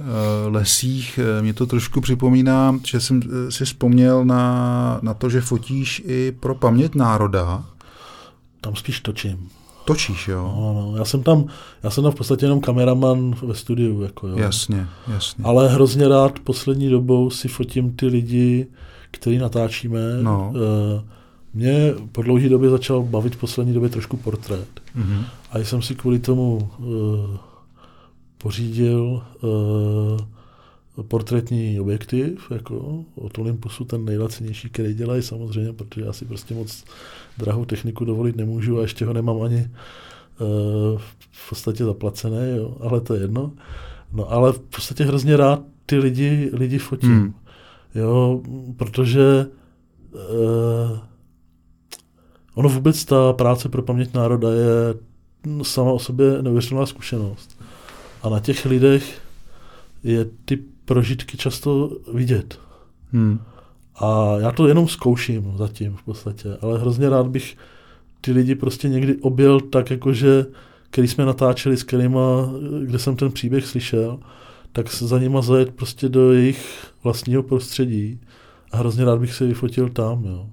uh, 0.01 0.55
lesích, 0.55 1.21
eh, 1.39 1.43
mě 1.43 1.55
to 1.55 1.67
trošku 1.67 2.01
připomíná, 2.01 2.79
že 2.87 3.01
jsem 3.01 3.21
eh, 3.25 3.51
si 3.51 3.65
vzpomněl 3.65 4.25
na, 4.25 4.99
na 5.03 5.15
to, 5.15 5.31
že 5.31 5.41
fotíš 5.41 6.03
i 6.07 6.33
pro 6.41 6.55
paměť 6.55 6.95
národa. 6.95 7.65
Tam 8.61 8.77
spíš 8.77 9.01
točím. 9.01 9.49
Točíš, 9.85 10.29
jo? 10.29 10.55
No, 10.57 10.75
no, 10.75 10.97
já 10.99 11.05
jsem 11.05 11.23
tam, 11.23 11.45
já 11.83 11.91
jsem 11.91 12.05
tam 12.05 12.13
v 12.13 12.15
podstatě 12.15 12.47
jenom 12.47 12.61
kameraman 12.61 13.35
ve 13.43 13.55
studiu, 13.55 14.03
jako 14.03 14.29
jo. 14.29 14.39
Jasně, 14.39 14.87
jasně. 15.09 15.45
Ale 15.45 15.69
hrozně 15.69 16.09
rád 16.09 16.39
poslední 16.39 16.91
dobou 16.91 17.31
si 17.31 17.49
fotím 17.49 17.93
ty 17.93 18.07
lidi, 18.07 18.67
který 19.11 19.39
natáčíme. 19.39 20.01
No. 20.23 20.53
Uh, 20.55 21.03
mě 21.55 21.95
po 22.13 22.23
dlouhé 22.23 22.49
době 22.49 22.71
začal 22.71 23.03
bavit 23.03 23.35
v 23.35 23.41
poslední 23.41 23.75
době 23.75 23.89
trošku 23.89 24.17
portrét. 24.17 24.69
Mm-hmm. 24.97 25.25
A 25.51 25.59
jsem 25.59 25.83
si 25.83 25.95
kvůli 25.95 26.19
tomu 26.19 26.71
uh, 26.79 26.87
pořídil 28.39 29.23
uh, 29.43 31.03
portrétní 31.03 31.81
objektiv, 31.81 32.51
jako 32.51 33.05
od 33.15 33.39
Olympusu 33.39 33.85
ten 33.85 34.05
nejlacenější, 34.05 34.69
který 34.69 34.95
dělají 34.95 35.23
samozřejmě, 35.23 35.73
protože 35.73 36.07
já 36.07 36.13
si 36.13 36.25
prostě 36.25 36.55
moc 36.55 36.85
drahou 37.39 37.65
techniku 37.65 38.05
dovolit 38.05 38.37
nemůžu 38.37 38.79
a 38.79 38.83
ještě 38.83 39.05
ho 39.05 39.13
nemám 39.13 39.43
ani 39.43 39.71
uh, 40.41 40.99
v 41.31 41.49
podstatě 41.49 41.85
zaplacené, 41.85 42.57
jo, 42.57 42.77
ale 42.81 43.01
to 43.01 43.15
je 43.15 43.21
jedno. 43.21 43.53
No 44.13 44.33
ale 44.33 44.53
v 44.53 44.59
podstatě 44.59 45.05
hrozně 45.05 45.37
rád 45.37 45.63
ty 45.87 45.99
lidi, 45.99 46.51
lidi 46.53 46.79
fotím, 46.79 47.11
mm. 47.11 47.35
jo, 47.95 48.43
protože 48.77 49.47
uh, 50.13 50.99
Ono 52.61 52.69
vůbec 52.69 53.05
ta 53.05 53.33
práce 53.33 53.69
pro 53.69 53.83
paměť 53.83 54.15
národa 54.15 54.49
je 54.53 54.95
sama 55.63 55.93
o 55.93 55.99
sobě 55.99 56.43
neuvěřitelná 56.43 56.87
zkušenost. 56.87 57.61
A 58.23 58.29
na 58.29 58.41
těch 58.41 58.65
lidech 58.65 59.21
je 60.05 60.27
ty 60.45 60.59
prožitky 60.85 61.37
často 61.37 61.91
vidět. 62.15 62.59
Hmm. 63.13 63.41
A 63.97 64.37
já 64.41 64.53
to 64.53 64.69
jenom 64.69 64.89
zkouším 64.89 65.55
zatím 65.57 65.97
v 65.97 66.03
podstatě, 66.03 66.49
ale 66.61 66.79
hrozně 66.79 67.09
rád 67.09 67.27
bych 67.27 67.57
ty 68.21 68.33
lidi 68.33 68.55
prostě 68.55 68.89
někdy 68.89 69.17
objel 69.17 69.61
tak, 69.61 69.91
jakože, 69.91 70.47
který 70.91 71.09
jsme 71.09 71.25
natáčeli, 71.25 71.77
s 71.77 71.83
kterýma, 71.83 72.51
kde 72.85 72.99
jsem 72.99 73.17
ten 73.17 73.33
příběh 73.33 73.67
slyšel, 73.67 74.19
tak 74.73 74.91
se 74.91 75.07
za 75.07 75.19
nima 75.19 75.43
zajet 75.43 75.75
prostě 75.75 76.09
do 76.09 76.33
jejich 76.33 76.87
vlastního 77.05 77.43
prostředí 77.43 78.21
a 78.73 78.77
hrozně 78.77 79.05
rád 79.05 79.21
bych 79.21 79.35
se 79.35 79.47
vyfotil 79.47 79.89
tam, 79.89 80.25
jo 80.25 80.47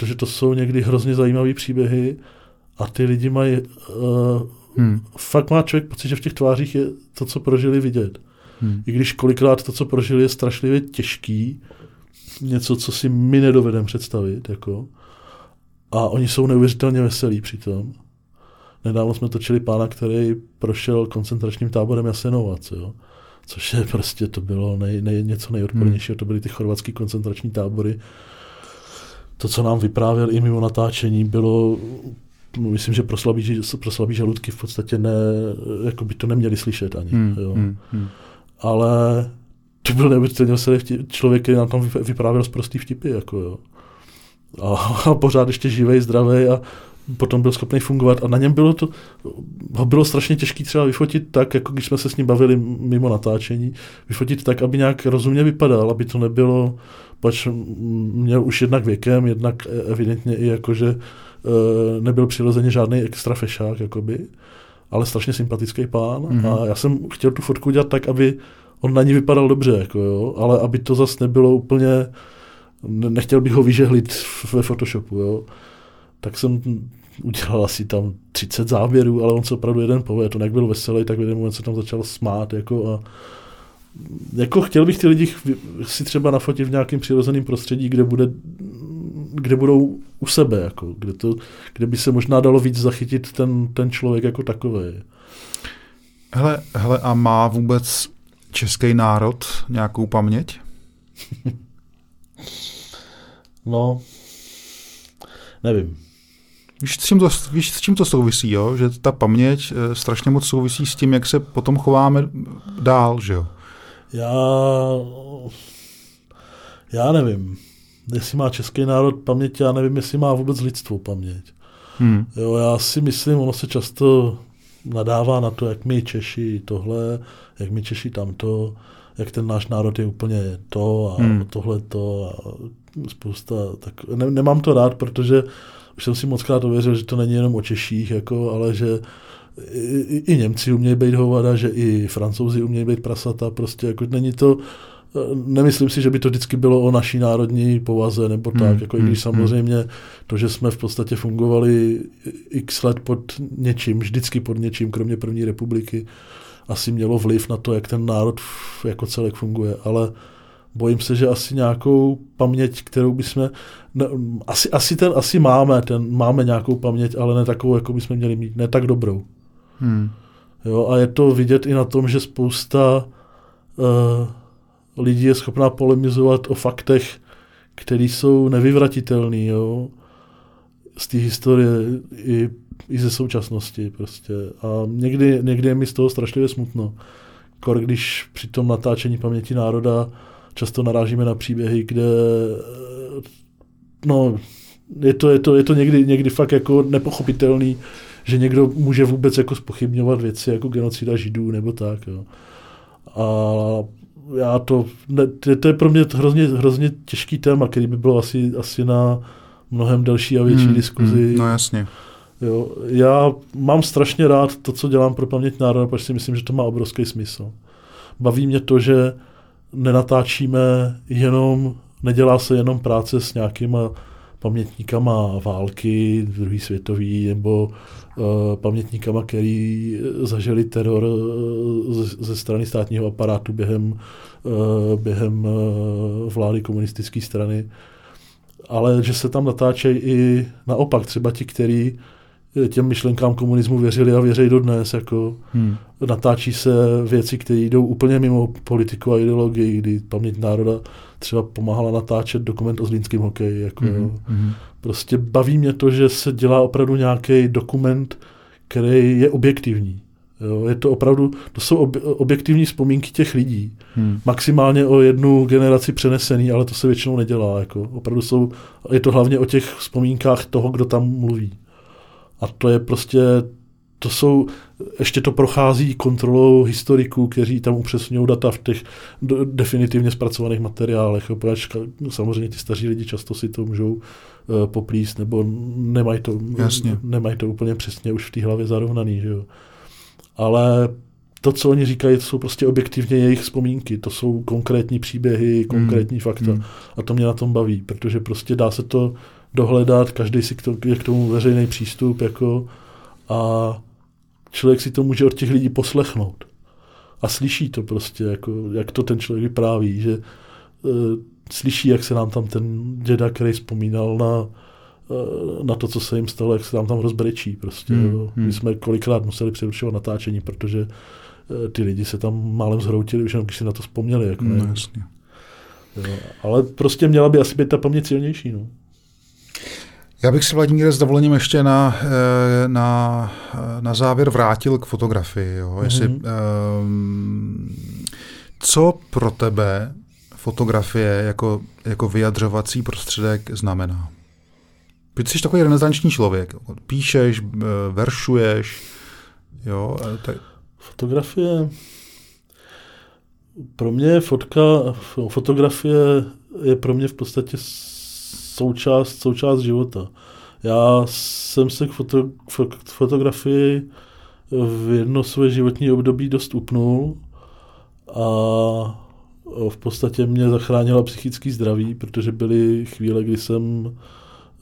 protože 0.00 0.14
to 0.14 0.26
jsou 0.26 0.54
někdy 0.54 0.82
hrozně 0.82 1.14
zajímavé 1.14 1.54
příběhy 1.54 2.16
a 2.78 2.86
ty 2.86 3.04
lidi 3.04 3.30
mají, 3.30 3.58
uh, 3.60 4.42
hmm. 4.76 5.00
fakt 5.18 5.50
má 5.50 5.62
člověk 5.62 5.88
pocit, 5.88 6.08
že 6.08 6.16
v 6.16 6.20
těch 6.20 6.34
tvářích 6.34 6.74
je 6.74 6.86
to, 7.14 7.24
co 7.24 7.40
prožili 7.40 7.80
vidět. 7.80 8.18
Hmm. 8.60 8.82
I 8.86 8.92
když 8.92 9.12
kolikrát 9.12 9.62
to, 9.62 9.72
co 9.72 9.84
prožili, 9.84 10.22
je 10.22 10.28
strašlivě 10.28 10.80
těžký, 10.80 11.60
něco, 12.40 12.76
co 12.76 12.92
si 12.92 13.08
my 13.08 13.40
nedovedeme 13.40 13.86
představit, 13.86 14.48
jako. 14.48 14.88
A 15.92 16.08
oni 16.08 16.28
jsou 16.28 16.46
neuvěřitelně 16.46 17.02
veselí 17.02 17.40
přitom. 17.40 17.92
Nedávno 18.84 19.14
jsme 19.14 19.28
točili 19.28 19.60
pána, 19.60 19.88
který 19.88 20.34
prošel 20.58 21.06
koncentračním 21.06 21.70
táborem 21.70 22.06
Jasenovac, 22.06 22.70
jo. 22.70 22.94
Což 23.46 23.72
je 23.72 23.84
prostě, 23.84 24.26
to 24.26 24.40
bylo 24.40 24.76
nej, 24.76 25.02
nej, 25.02 25.24
něco 25.24 25.52
nejodpornějšího, 25.52 26.14
hmm. 26.14 26.18
to 26.18 26.24
byly 26.24 26.40
ty 26.40 26.48
chorvatský 26.48 26.92
koncentrační 26.92 27.50
tábory, 27.50 27.98
to, 29.40 29.48
co 29.48 29.62
nám 29.62 29.78
vyprávěl 29.78 30.28
i 30.30 30.40
mimo 30.40 30.60
natáčení, 30.60 31.24
bylo 31.24 31.78
myslím, 32.58 32.94
že 32.94 33.02
pro 33.02 33.16
slabý, 33.16 33.60
pro 33.80 33.90
slabý 33.90 34.14
žaludky 34.14 34.50
v 34.50 34.60
podstatě 34.60 34.98
ne, 34.98 35.10
jako 35.84 36.04
by 36.04 36.14
to 36.14 36.26
neměli 36.26 36.56
slyšet 36.56 36.96
ani. 36.96 37.10
Hmm, 37.10 37.36
jo. 37.40 37.52
Hmm, 37.52 37.76
hmm. 37.92 38.08
Ale 38.60 38.90
to 39.82 39.92
byl 39.92 40.08
neuvěřitelně 40.08 40.54
člověk, 41.08 41.42
který 41.42 41.58
nám 41.58 41.68
tam 41.68 41.80
vyprávěl 41.80 42.44
z 42.44 42.48
prostý 42.48 42.78
vtipy. 42.78 43.10
Jako 43.10 43.38
jo. 43.38 43.58
A, 44.62 44.74
a 45.10 45.14
pořád 45.14 45.48
ještě 45.48 45.68
živej, 45.68 46.00
zdravý 46.00 46.48
a 46.48 46.60
potom 47.16 47.42
byl 47.42 47.52
schopný 47.52 47.80
fungovat 47.80 48.24
a 48.24 48.28
na 48.28 48.38
něm 48.38 48.52
bylo 48.52 48.72
to, 48.72 48.88
ho 49.74 49.84
bylo 49.84 50.04
strašně 50.04 50.36
těžké 50.36 50.64
třeba 50.64 50.84
vyfotit 50.84 51.28
tak, 51.30 51.54
jako 51.54 51.72
když 51.72 51.86
jsme 51.86 51.98
se 51.98 52.10
s 52.10 52.16
ním 52.16 52.26
bavili 52.26 52.56
mimo 52.80 53.08
natáčení, 53.08 53.72
vyfotit 54.08 54.44
tak, 54.44 54.62
aby 54.62 54.78
nějak 54.78 55.06
rozumně 55.06 55.44
vypadal, 55.44 55.90
aby 55.90 56.04
to 56.04 56.18
nebylo, 56.18 56.76
pač 57.20 57.48
měl 58.12 58.44
už 58.44 58.60
jednak 58.60 58.84
věkem, 58.84 59.26
jednak 59.26 59.66
evidentně 59.86 60.36
i 60.36 60.46
jako, 60.46 60.74
že 60.74 60.88
e, 60.88 60.96
nebyl 62.00 62.26
přirozeně 62.26 62.70
žádný 62.70 63.00
extra 63.00 63.34
fešák, 63.34 63.80
jakoby, 63.80 64.18
ale 64.90 65.06
strašně 65.06 65.32
sympatický 65.32 65.86
pán 65.86 66.22
mm-hmm. 66.22 66.62
a 66.62 66.66
já 66.66 66.74
jsem 66.74 66.98
chtěl 67.12 67.30
tu 67.30 67.42
fotku 67.42 67.68
udělat 67.68 67.88
tak, 67.88 68.08
aby 68.08 68.38
on 68.80 68.94
na 68.94 69.02
ní 69.02 69.12
vypadal 69.12 69.48
dobře, 69.48 69.70
jako 69.78 69.98
jo, 69.98 70.34
ale 70.36 70.60
aby 70.60 70.78
to 70.78 70.94
zase 70.94 71.16
nebylo 71.20 71.50
úplně, 71.50 71.88
nechtěl 72.88 73.40
bych 73.40 73.52
ho 73.52 73.62
vyžehlit 73.62 74.14
ve 74.52 74.62
Photoshopu, 74.62 75.18
jo 75.18 75.44
tak 76.20 76.38
jsem 76.38 76.60
udělal 77.22 77.64
asi 77.64 77.84
tam 77.84 78.14
30 78.32 78.68
záběrů, 78.68 79.24
ale 79.24 79.32
on 79.32 79.44
se 79.44 79.54
opravdu 79.54 79.80
jeden 79.80 80.02
povedl. 80.02 80.36
On 80.38 80.42
jak 80.42 80.52
byl 80.52 80.66
veselý, 80.66 81.04
tak 81.04 81.18
v 81.18 81.20
jeden 81.20 81.36
moment 81.36 81.52
se 81.52 81.62
tam 81.62 81.74
začal 81.74 82.02
smát. 82.02 82.52
Jako 82.52 82.94
a, 82.94 83.02
jako 84.36 84.62
chtěl 84.62 84.86
bych 84.86 84.98
ty 84.98 85.08
lidi 85.08 85.34
si 85.82 86.04
třeba 86.04 86.30
nafotit 86.30 86.68
v 86.68 86.70
nějakém 86.70 87.00
přirozeném 87.00 87.44
prostředí, 87.44 87.88
kde, 87.88 88.04
bude, 88.04 88.28
kde 89.34 89.56
budou 89.56 89.98
u 90.20 90.26
sebe, 90.26 90.60
jako, 90.60 90.94
kde, 90.98 91.12
to, 91.12 91.34
kde 91.74 91.86
by 91.86 91.96
se 91.96 92.12
možná 92.12 92.40
dalo 92.40 92.60
víc 92.60 92.76
zachytit 92.76 93.32
ten, 93.32 93.68
ten 93.74 93.90
člověk 93.90 94.24
jako 94.24 94.42
takový. 94.42 94.84
Hele, 96.34 96.62
hele, 96.76 96.98
a 96.98 97.14
má 97.14 97.48
vůbec 97.48 98.08
český 98.50 98.94
národ 98.94 99.44
nějakou 99.68 100.06
paměť? 100.06 100.60
no, 103.66 104.00
nevím. 105.64 105.96
Víš, 106.82 106.94
s 107.00 107.04
čím 107.04 107.18
to, 107.18 107.28
víš, 107.52 107.72
s 107.72 107.80
čím 107.80 107.94
to 107.94 108.04
souvisí, 108.04 108.50
jo? 108.50 108.76
že 108.76 108.90
ta 108.90 109.12
paměť 109.12 109.72
e, 109.72 109.94
strašně 109.94 110.30
moc 110.30 110.46
souvisí 110.46 110.86
s 110.86 110.94
tím, 110.94 111.12
jak 111.12 111.26
se 111.26 111.40
potom 111.40 111.76
chováme 111.76 112.28
dál, 112.80 113.20
že 113.20 113.32
jo? 113.32 113.46
Já, 114.12 114.32
já 116.92 117.12
nevím, 117.12 117.56
jestli 118.12 118.38
má 118.38 118.48
český 118.48 118.84
národ 118.84 119.12
paměť, 119.12 119.60
já 119.60 119.72
nevím, 119.72 119.96
jestli 119.96 120.18
má 120.18 120.34
vůbec 120.34 120.60
lidstvo 120.60 120.98
paměť. 120.98 121.44
Hmm. 121.98 122.26
Jo, 122.36 122.56
já 122.56 122.78
si 122.78 123.00
myslím, 123.00 123.38
ono 123.38 123.52
se 123.52 123.66
často 123.66 124.38
nadává 124.84 125.40
na 125.40 125.50
to, 125.50 125.68
jak 125.68 125.84
my 125.84 126.02
Češi 126.02 126.62
tohle, 126.64 127.18
jak 127.58 127.70
my 127.70 127.82
Češi 127.82 128.10
tamto, 128.10 128.74
jak 129.18 129.30
ten 129.30 129.46
náš 129.46 129.68
národ 129.68 129.98
je 129.98 130.06
úplně 130.06 130.58
to 130.68 131.16
a 131.18 131.22
hmm. 131.22 131.44
tohle 131.50 131.80
to 131.80 132.32
a 132.32 132.50
spousta, 133.08 133.54
tak 133.78 133.94
ne, 134.14 134.30
nemám 134.30 134.60
to 134.60 134.74
rád, 134.74 134.94
protože 134.94 135.42
už 136.00 136.04
jsem 136.04 136.14
si 136.14 136.26
moc 136.26 136.42
krát 136.42 136.64
ověřil, 136.64 136.94
že 136.94 137.04
to 137.04 137.16
není 137.16 137.34
jenom 137.34 137.54
o 137.54 137.62
Češích, 137.62 138.10
jako, 138.10 138.50
ale 138.52 138.74
že 138.74 139.00
i, 139.72 140.22
i 140.26 140.36
Němci 140.36 140.72
umějí 140.72 140.96
být 140.96 141.14
hovada, 141.14 141.56
že 141.56 141.68
i 141.68 142.06
Francouzi 142.06 142.62
umějí 142.62 142.84
být 142.84 143.02
prasata, 143.02 143.50
prostě 143.50 143.86
jako 143.86 144.06
není 144.10 144.32
to, 144.32 144.58
nemyslím 145.44 145.88
si, 145.88 146.02
že 146.02 146.10
by 146.10 146.18
to 146.18 146.28
vždycky 146.28 146.56
bylo 146.56 146.80
o 146.80 146.90
naší 146.90 147.18
národní 147.18 147.80
povaze 147.80 148.28
nebo 148.28 148.50
tak, 148.50 148.62
hmm, 148.62 148.78
jako 148.80 148.98
i 148.98 149.02
když 149.02 149.24
hmm, 149.24 149.34
hmm. 149.34 149.48
samozřejmě 149.48 149.84
to, 150.26 150.36
že 150.36 150.48
jsme 150.48 150.70
v 150.70 150.78
podstatě 150.78 151.16
fungovali 151.16 152.00
x 152.50 152.82
let 152.82 153.00
pod 153.00 153.32
něčím, 153.58 153.98
vždycky 153.98 154.40
pod 154.40 154.58
něčím, 154.58 154.90
kromě 154.90 155.16
první 155.16 155.44
republiky, 155.44 156.06
asi 156.68 156.92
mělo 156.92 157.18
vliv 157.18 157.48
na 157.48 157.56
to, 157.56 157.72
jak 157.72 157.88
ten 157.88 158.06
národ 158.06 158.40
jako 158.84 159.06
celek 159.06 159.34
funguje, 159.34 159.76
ale 159.84 160.12
bojím 160.74 161.00
se, 161.00 161.16
že 161.16 161.28
asi 161.28 161.54
nějakou 161.54 162.18
paměť, 162.36 162.82
kterou 162.82 163.12
bychom, 163.12 163.50
ne, 163.94 164.06
asi, 164.46 164.70
asi, 164.70 164.96
ten, 164.96 165.12
asi 165.16 165.38
máme, 165.38 165.82
ten, 165.82 166.16
máme 166.16 166.44
nějakou 166.44 166.76
paměť, 166.76 167.16
ale 167.18 167.34
ne 167.34 167.44
takovou, 167.44 167.74
jako 167.74 167.92
bychom 167.92 168.16
měli 168.16 168.36
mít, 168.36 168.56
ne 168.56 168.68
tak 168.68 168.86
dobrou. 168.86 169.24
Hmm. 169.78 170.10
Jo, 170.64 170.88
a 170.88 170.98
je 170.98 171.06
to 171.06 171.30
vidět 171.30 171.66
i 171.66 171.74
na 171.74 171.84
tom, 171.84 172.08
že 172.08 172.20
spousta 172.20 173.08
uh, 173.76 174.28
lidí 175.04 175.24
je 175.24 175.34
schopná 175.34 175.70
polemizovat 175.70 176.46
o 176.48 176.54
faktech, 176.54 177.18
které 177.74 178.04
jsou 178.04 178.48
nevyvratitelné, 178.48 179.44
jo, 179.44 179.88
z 180.98 181.08
té 181.08 181.18
historie 181.18 181.68
i, 182.16 182.50
i 182.88 182.98
ze 182.98 183.10
současnosti 183.10 183.90
prostě. 183.90 184.34
A 184.62 184.66
někdy, 184.86 185.38
někdy 185.42 185.68
je 185.68 185.74
mi 185.74 185.86
z 185.86 185.92
toho 185.92 186.10
strašlivě 186.10 186.48
smutno. 186.48 186.94
Kor, 187.60 187.80
když 187.80 188.28
při 188.32 188.48
tom 188.48 188.68
natáčení 188.68 189.18
paměti 189.18 189.54
národa 189.54 190.08
často 190.60 190.82
narážíme 190.82 191.24
na 191.24 191.34
příběhy, 191.34 191.84
kde 191.84 192.02
no, 194.06 194.36
je 195.00 195.14
to, 195.14 195.30
je 195.30 195.38
to, 195.38 195.56
je 195.56 195.64
to 195.64 195.74
někdy, 195.74 196.06
někdy 196.06 196.30
fakt 196.30 196.52
jako 196.52 196.82
nepochopitelný, 196.82 197.76
že 198.24 198.38
někdo 198.38 198.70
může 198.74 199.04
vůbec 199.04 199.38
jako 199.38 199.54
spochybňovat 199.54 200.20
věci 200.20 200.50
jako 200.50 200.68
genocida 200.68 201.16
židů 201.16 201.50
nebo 201.50 201.72
tak. 201.72 202.06
Jo. 202.06 202.24
A 203.16 203.24
já 204.36 204.58
to, 204.58 204.84
ne, 205.08 205.26
to 205.56 205.68
je 205.68 205.74
pro 205.74 205.90
mě 205.90 206.04
hrozně, 206.14 206.44
hrozně 206.44 206.90
těžký 207.04 207.38
téma, 207.38 207.68
který 207.68 207.86
by 207.86 207.96
bylo 207.96 208.18
asi, 208.18 208.52
asi 208.58 208.84
na 208.84 209.20
mnohem 209.70 210.04
delší 210.04 210.38
a 210.38 210.42
větší 210.42 210.64
hmm, 210.64 210.74
diskuzi. 210.74 211.28
Hmm, 211.28 211.38
no 211.38 211.48
jasně. 211.48 211.86
Jo, 212.40 212.76
já 212.86 213.32
mám 213.56 213.82
strašně 213.82 214.28
rád 214.28 214.56
to, 214.56 214.72
co 214.72 214.88
dělám 214.88 215.14
pro 215.14 215.26
paměť 215.26 215.60
národa, 215.60 215.86
protože 215.86 216.04
si 216.04 216.12
myslím, 216.12 216.36
že 216.36 216.44
to 216.44 216.52
má 216.52 216.62
obrovský 216.62 217.04
smysl. 217.04 217.52
Baví 218.20 218.46
mě 218.46 218.60
to, 218.60 218.78
že 218.78 219.12
nenatáčíme 219.72 220.58
jenom, 221.08 221.74
nedělá 222.02 222.38
se 222.38 222.56
jenom 222.56 222.78
práce 222.78 223.20
s 223.20 223.34
nějakýma 223.34 223.90
pamětníkama 224.38 225.38
války, 225.44 226.26
druhý 226.28 226.58
světový, 226.58 227.26
nebo 227.26 227.70
uh, 228.16 228.24
pamětníkama, 228.56 229.22
který 229.22 229.98
zažili 230.22 230.64
teror 230.64 231.04
eh, 231.04 231.94
ze, 231.94 232.16
ze 232.24 232.36
strany 232.36 232.66
státního 232.66 233.06
aparátu 233.06 233.52
během, 233.52 233.92
uh, 234.42 235.00
během 235.00 235.44
uh, 235.44 236.32
vlády 236.32 236.60
komunistické 236.60 237.20
strany, 237.20 237.70
ale 238.68 239.02
že 239.02 239.14
se 239.14 239.28
tam 239.28 239.44
natáčejí 239.44 239.98
i 239.98 240.48
naopak 240.66 241.06
třeba 241.06 241.30
ti, 241.30 241.44
kteří 241.44 241.98
těm 242.68 242.86
myšlenkám 242.86 243.34
komunismu 243.34 243.78
věřili 243.78 244.12
a 244.12 244.20
věří 244.20 244.48
dodnes. 244.48 244.94
Jako 244.94 245.36
hmm. 245.52 245.76
Natáčí 246.08 246.52
se 246.52 246.70
věci, 247.06 247.38
které 247.38 247.60
jdou 247.60 247.86
úplně 247.86 248.18
mimo 248.18 248.52
politiku 248.64 249.12
a 249.12 249.18
ideologii, 249.18 249.78
kdy 249.78 250.00
paměť 250.08 250.38
národa 250.38 250.72
třeba 251.18 251.42
pomáhala 251.42 251.90
natáčet 251.90 252.42
dokument 252.42 252.80
o 252.80 252.86
zlínském 252.86 253.20
hokeji. 253.20 253.60
Jako, 253.60 253.84
hmm. 253.84 254.18
Hmm. 254.24 254.52
Prostě 254.80 255.18
baví 255.18 255.58
mě 255.58 255.72
to, 255.72 255.90
že 255.90 256.08
se 256.08 256.32
dělá 256.32 256.60
opravdu 256.60 256.96
nějaký 256.96 257.48
dokument, 257.48 258.18
který 258.68 259.20
je 259.20 259.30
objektivní. 259.30 260.00
Jo, 260.40 260.68
je 260.68 260.74
to 260.74 260.90
opravdu, 260.90 261.30
to 261.52 261.60
jsou 261.60 261.76
ob, 261.76 261.96
objektivní 262.02 262.64
vzpomínky 262.64 263.10
těch 263.10 263.34
lidí. 263.34 263.72
Hmm. 263.94 264.20
Maximálně 264.26 264.86
o 264.86 265.00
jednu 265.00 265.44
generaci 265.44 265.92
přenesený, 265.92 266.50
ale 266.50 266.64
to 266.64 266.74
se 266.74 266.86
většinou 266.86 267.16
nedělá. 267.16 267.60
Jako. 267.60 267.82
Opravdu 267.92 268.22
jsou, 268.22 268.52
je 268.92 269.00
to 269.00 269.12
hlavně 269.12 269.38
o 269.38 269.44
těch 269.44 269.74
vzpomínkách 269.74 270.46
toho, 270.46 270.70
kdo 270.70 270.84
tam 270.84 271.08
mluví. 271.08 271.52
A 272.40 272.46
to 272.46 272.68
je 272.68 272.78
prostě, 272.78 273.20
to 273.98 274.10
jsou, 274.10 274.46
ještě 274.98 275.20
to 275.20 275.32
prochází 275.32 275.94
kontrolou 275.94 276.64
historiků, 276.64 277.28
kteří 277.28 277.60
tam 277.60 277.74
upřesňují 277.74 278.26
data 278.26 278.50
v 278.50 278.58
těch 278.58 278.84
definitivně 279.44 280.10
zpracovaných 280.10 280.60
materiálech. 280.60 281.30
Protože 281.38 281.68
samozřejmě 282.08 282.48
ti 282.48 282.58
staří 282.58 282.88
lidi 282.88 283.04
často 283.04 283.34
si 283.34 283.48
to 283.48 283.64
můžou 283.64 283.92
uh, 283.92 284.00
poplíst, 284.66 285.18
nebo 285.18 285.44
nemají 285.76 286.20
to, 286.20 286.38
Jasně. 286.58 286.98
nemají 287.02 287.36
to 287.36 287.48
úplně 287.48 287.74
přesně 287.74 288.12
už 288.12 288.26
v 288.26 288.30
té 288.30 288.44
hlavě 288.44 288.66
zarovnaný. 288.66 289.20
Že 289.20 289.28
jo. 289.28 289.44
Ale 290.36 290.88
to, 291.40 291.52
co 291.52 291.70
oni 291.70 291.84
říkají, 291.86 292.16
to 292.16 292.22
jsou 292.22 292.38
prostě 292.38 292.66
objektivně 292.66 293.16
jejich 293.16 293.40
vzpomínky, 293.40 293.98
to 293.98 294.10
jsou 294.10 294.42
konkrétní 294.42 294.98
příběhy, 294.98 295.64
konkrétní 295.64 296.16
mm. 296.16 296.20
fakta. 296.20 296.52
Mm. 296.52 296.62
A 296.96 297.02
to 297.02 297.14
mě 297.14 297.24
na 297.24 297.32
tom 297.32 297.52
baví, 297.52 297.82
protože 297.86 298.20
prostě 298.20 298.56
dá 298.56 298.70
se 298.70 298.82
to 298.82 299.14
dohledat, 299.54 300.10
každý 300.10 300.42
si 300.42 300.54
k 300.54 300.62
tomu, 300.62 300.78
je 300.84 300.96
k 300.96 301.04
tomu 301.04 301.28
veřejný 301.28 301.66
přístup 301.66 302.20
jako 302.20 302.68
a 303.28 303.82
člověk 304.50 304.80
si 304.80 304.90
to 304.90 305.02
může 305.02 305.26
od 305.26 305.34
těch 305.34 305.50
lidí 305.50 305.68
poslechnout. 305.68 306.44
A 307.22 307.28
slyší 307.28 307.68
to 307.68 307.82
prostě, 307.82 308.24
jako, 308.24 308.52
jak 308.72 308.92
to 308.92 309.02
ten 309.02 309.18
člověk 309.18 309.42
vypráví, 309.42 310.00
že 310.00 310.16
uh, 310.16 310.92
slyší, 311.52 311.88
jak 311.88 312.04
se 312.04 312.14
nám 312.14 312.30
tam 312.30 312.46
ten 312.46 312.94
děda, 313.02 313.30
který 313.30 313.52
vzpomínal 313.52 314.18
na, 314.18 314.40
uh, 314.40 315.64
na 315.64 315.74
to, 315.74 315.88
co 315.88 316.00
se 316.00 316.16
jim 316.16 316.28
stalo, 316.28 316.52
jak 316.52 316.64
se 316.64 316.76
nám 316.76 316.86
tam 316.86 316.98
rozbrečí. 316.98 317.56
Prostě, 317.56 317.94
hmm, 317.94 318.12
jo. 318.12 318.32
Hmm. 318.36 318.46
My 318.46 318.52
jsme 318.52 318.74
kolikrát 318.74 319.24
museli 319.24 319.50
přerušovat 319.50 319.94
natáčení, 319.94 320.40
protože 320.40 320.80
uh, 320.80 321.68
ty 321.68 321.82
lidi 321.82 322.04
se 322.04 322.18
tam 322.18 322.56
málem 322.56 322.80
zhroutili, 322.80 323.24
už 323.24 323.32
jenom 323.32 323.46
když 323.46 323.56
si 323.56 323.64
na 323.64 323.72
to 323.72 323.82
vzpomněli. 323.82 324.26
Jako, 324.28 324.44
no, 324.44 324.54
jasně. 324.54 325.02
Jo. 325.96 326.16
Ale 326.42 326.62
prostě 326.62 327.08
měla 327.08 327.28
by 327.28 327.38
asi 327.38 327.54
být 327.54 327.68
ta 327.68 327.78
paměť 327.78 328.06
silnější. 328.06 328.52
No. 328.52 328.66
Já 330.22 330.32
bych 330.32 330.44
si 330.44 330.54
Vladimír 330.54 330.92
s 330.92 330.98
dovolením 330.98 331.32
ještě 331.32 331.62
na, 331.62 331.96
eh, 332.00 332.68
na, 332.68 333.32
na 333.80 333.94
závěr 333.94 334.30
vrátil 334.30 334.78
k 334.78 334.86
fotografii. 334.86 335.56
Jo. 335.56 335.76
Mm-hmm. 335.76 335.84
Jestli, 335.84 336.08
um, 336.08 337.76
co 338.58 338.98
pro 339.10 339.30
tebe 339.30 339.94
fotografie 340.36 341.22
jako, 341.26 341.60
jako 341.84 342.08
vyjadřovací 342.08 342.82
prostředek 342.82 343.50
znamená? 343.56 344.08
Ty 345.14 345.24
jsi 345.26 345.42
takový 345.42 345.62
renesanční 345.62 346.10
člověk. 346.10 346.54
Píšeš, 346.86 347.40
eh, 347.40 347.66
veršuješ. 347.90 348.82
Jo, 349.66 349.96
tak... 350.24 350.36
Fotografie... 350.78 351.68
Pro 353.76 353.92
mě 353.92 354.20
fotka, 354.20 354.60
fotografie 355.28 355.96
je 356.62 356.76
pro 356.76 356.94
mě 356.94 357.08
v 357.08 357.14
podstatě 357.14 357.56
součást, 358.60 359.18
součást 359.18 359.60
života. 359.60 360.08
Já 360.62 361.02
jsem 361.06 361.70
se 361.70 361.86
k, 361.86 361.90
foto, 361.90 362.28
k 362.68 362.88
fotografii 362.88 363.88
v 364.50 364.92
jedno 364.98 365.22
své 365.22 365.50
životní 365.50 365.90
období 365.90 366.28
dost 366.28 366.54
upnul 366.54 367.16
a 368.14 368.20
v 369.68 369.76
podstatě 369.76 370.26
mě 370.26 370.50
zachránila 370.50 371.02
psychický 371.02 371.50
zdraví, 371.50 371.94
protože 371.94 372.32
byly 372.32 372.86
chvíle, 372.86 373.24
kdy 373.24 373.36
jsem 373.36 373.96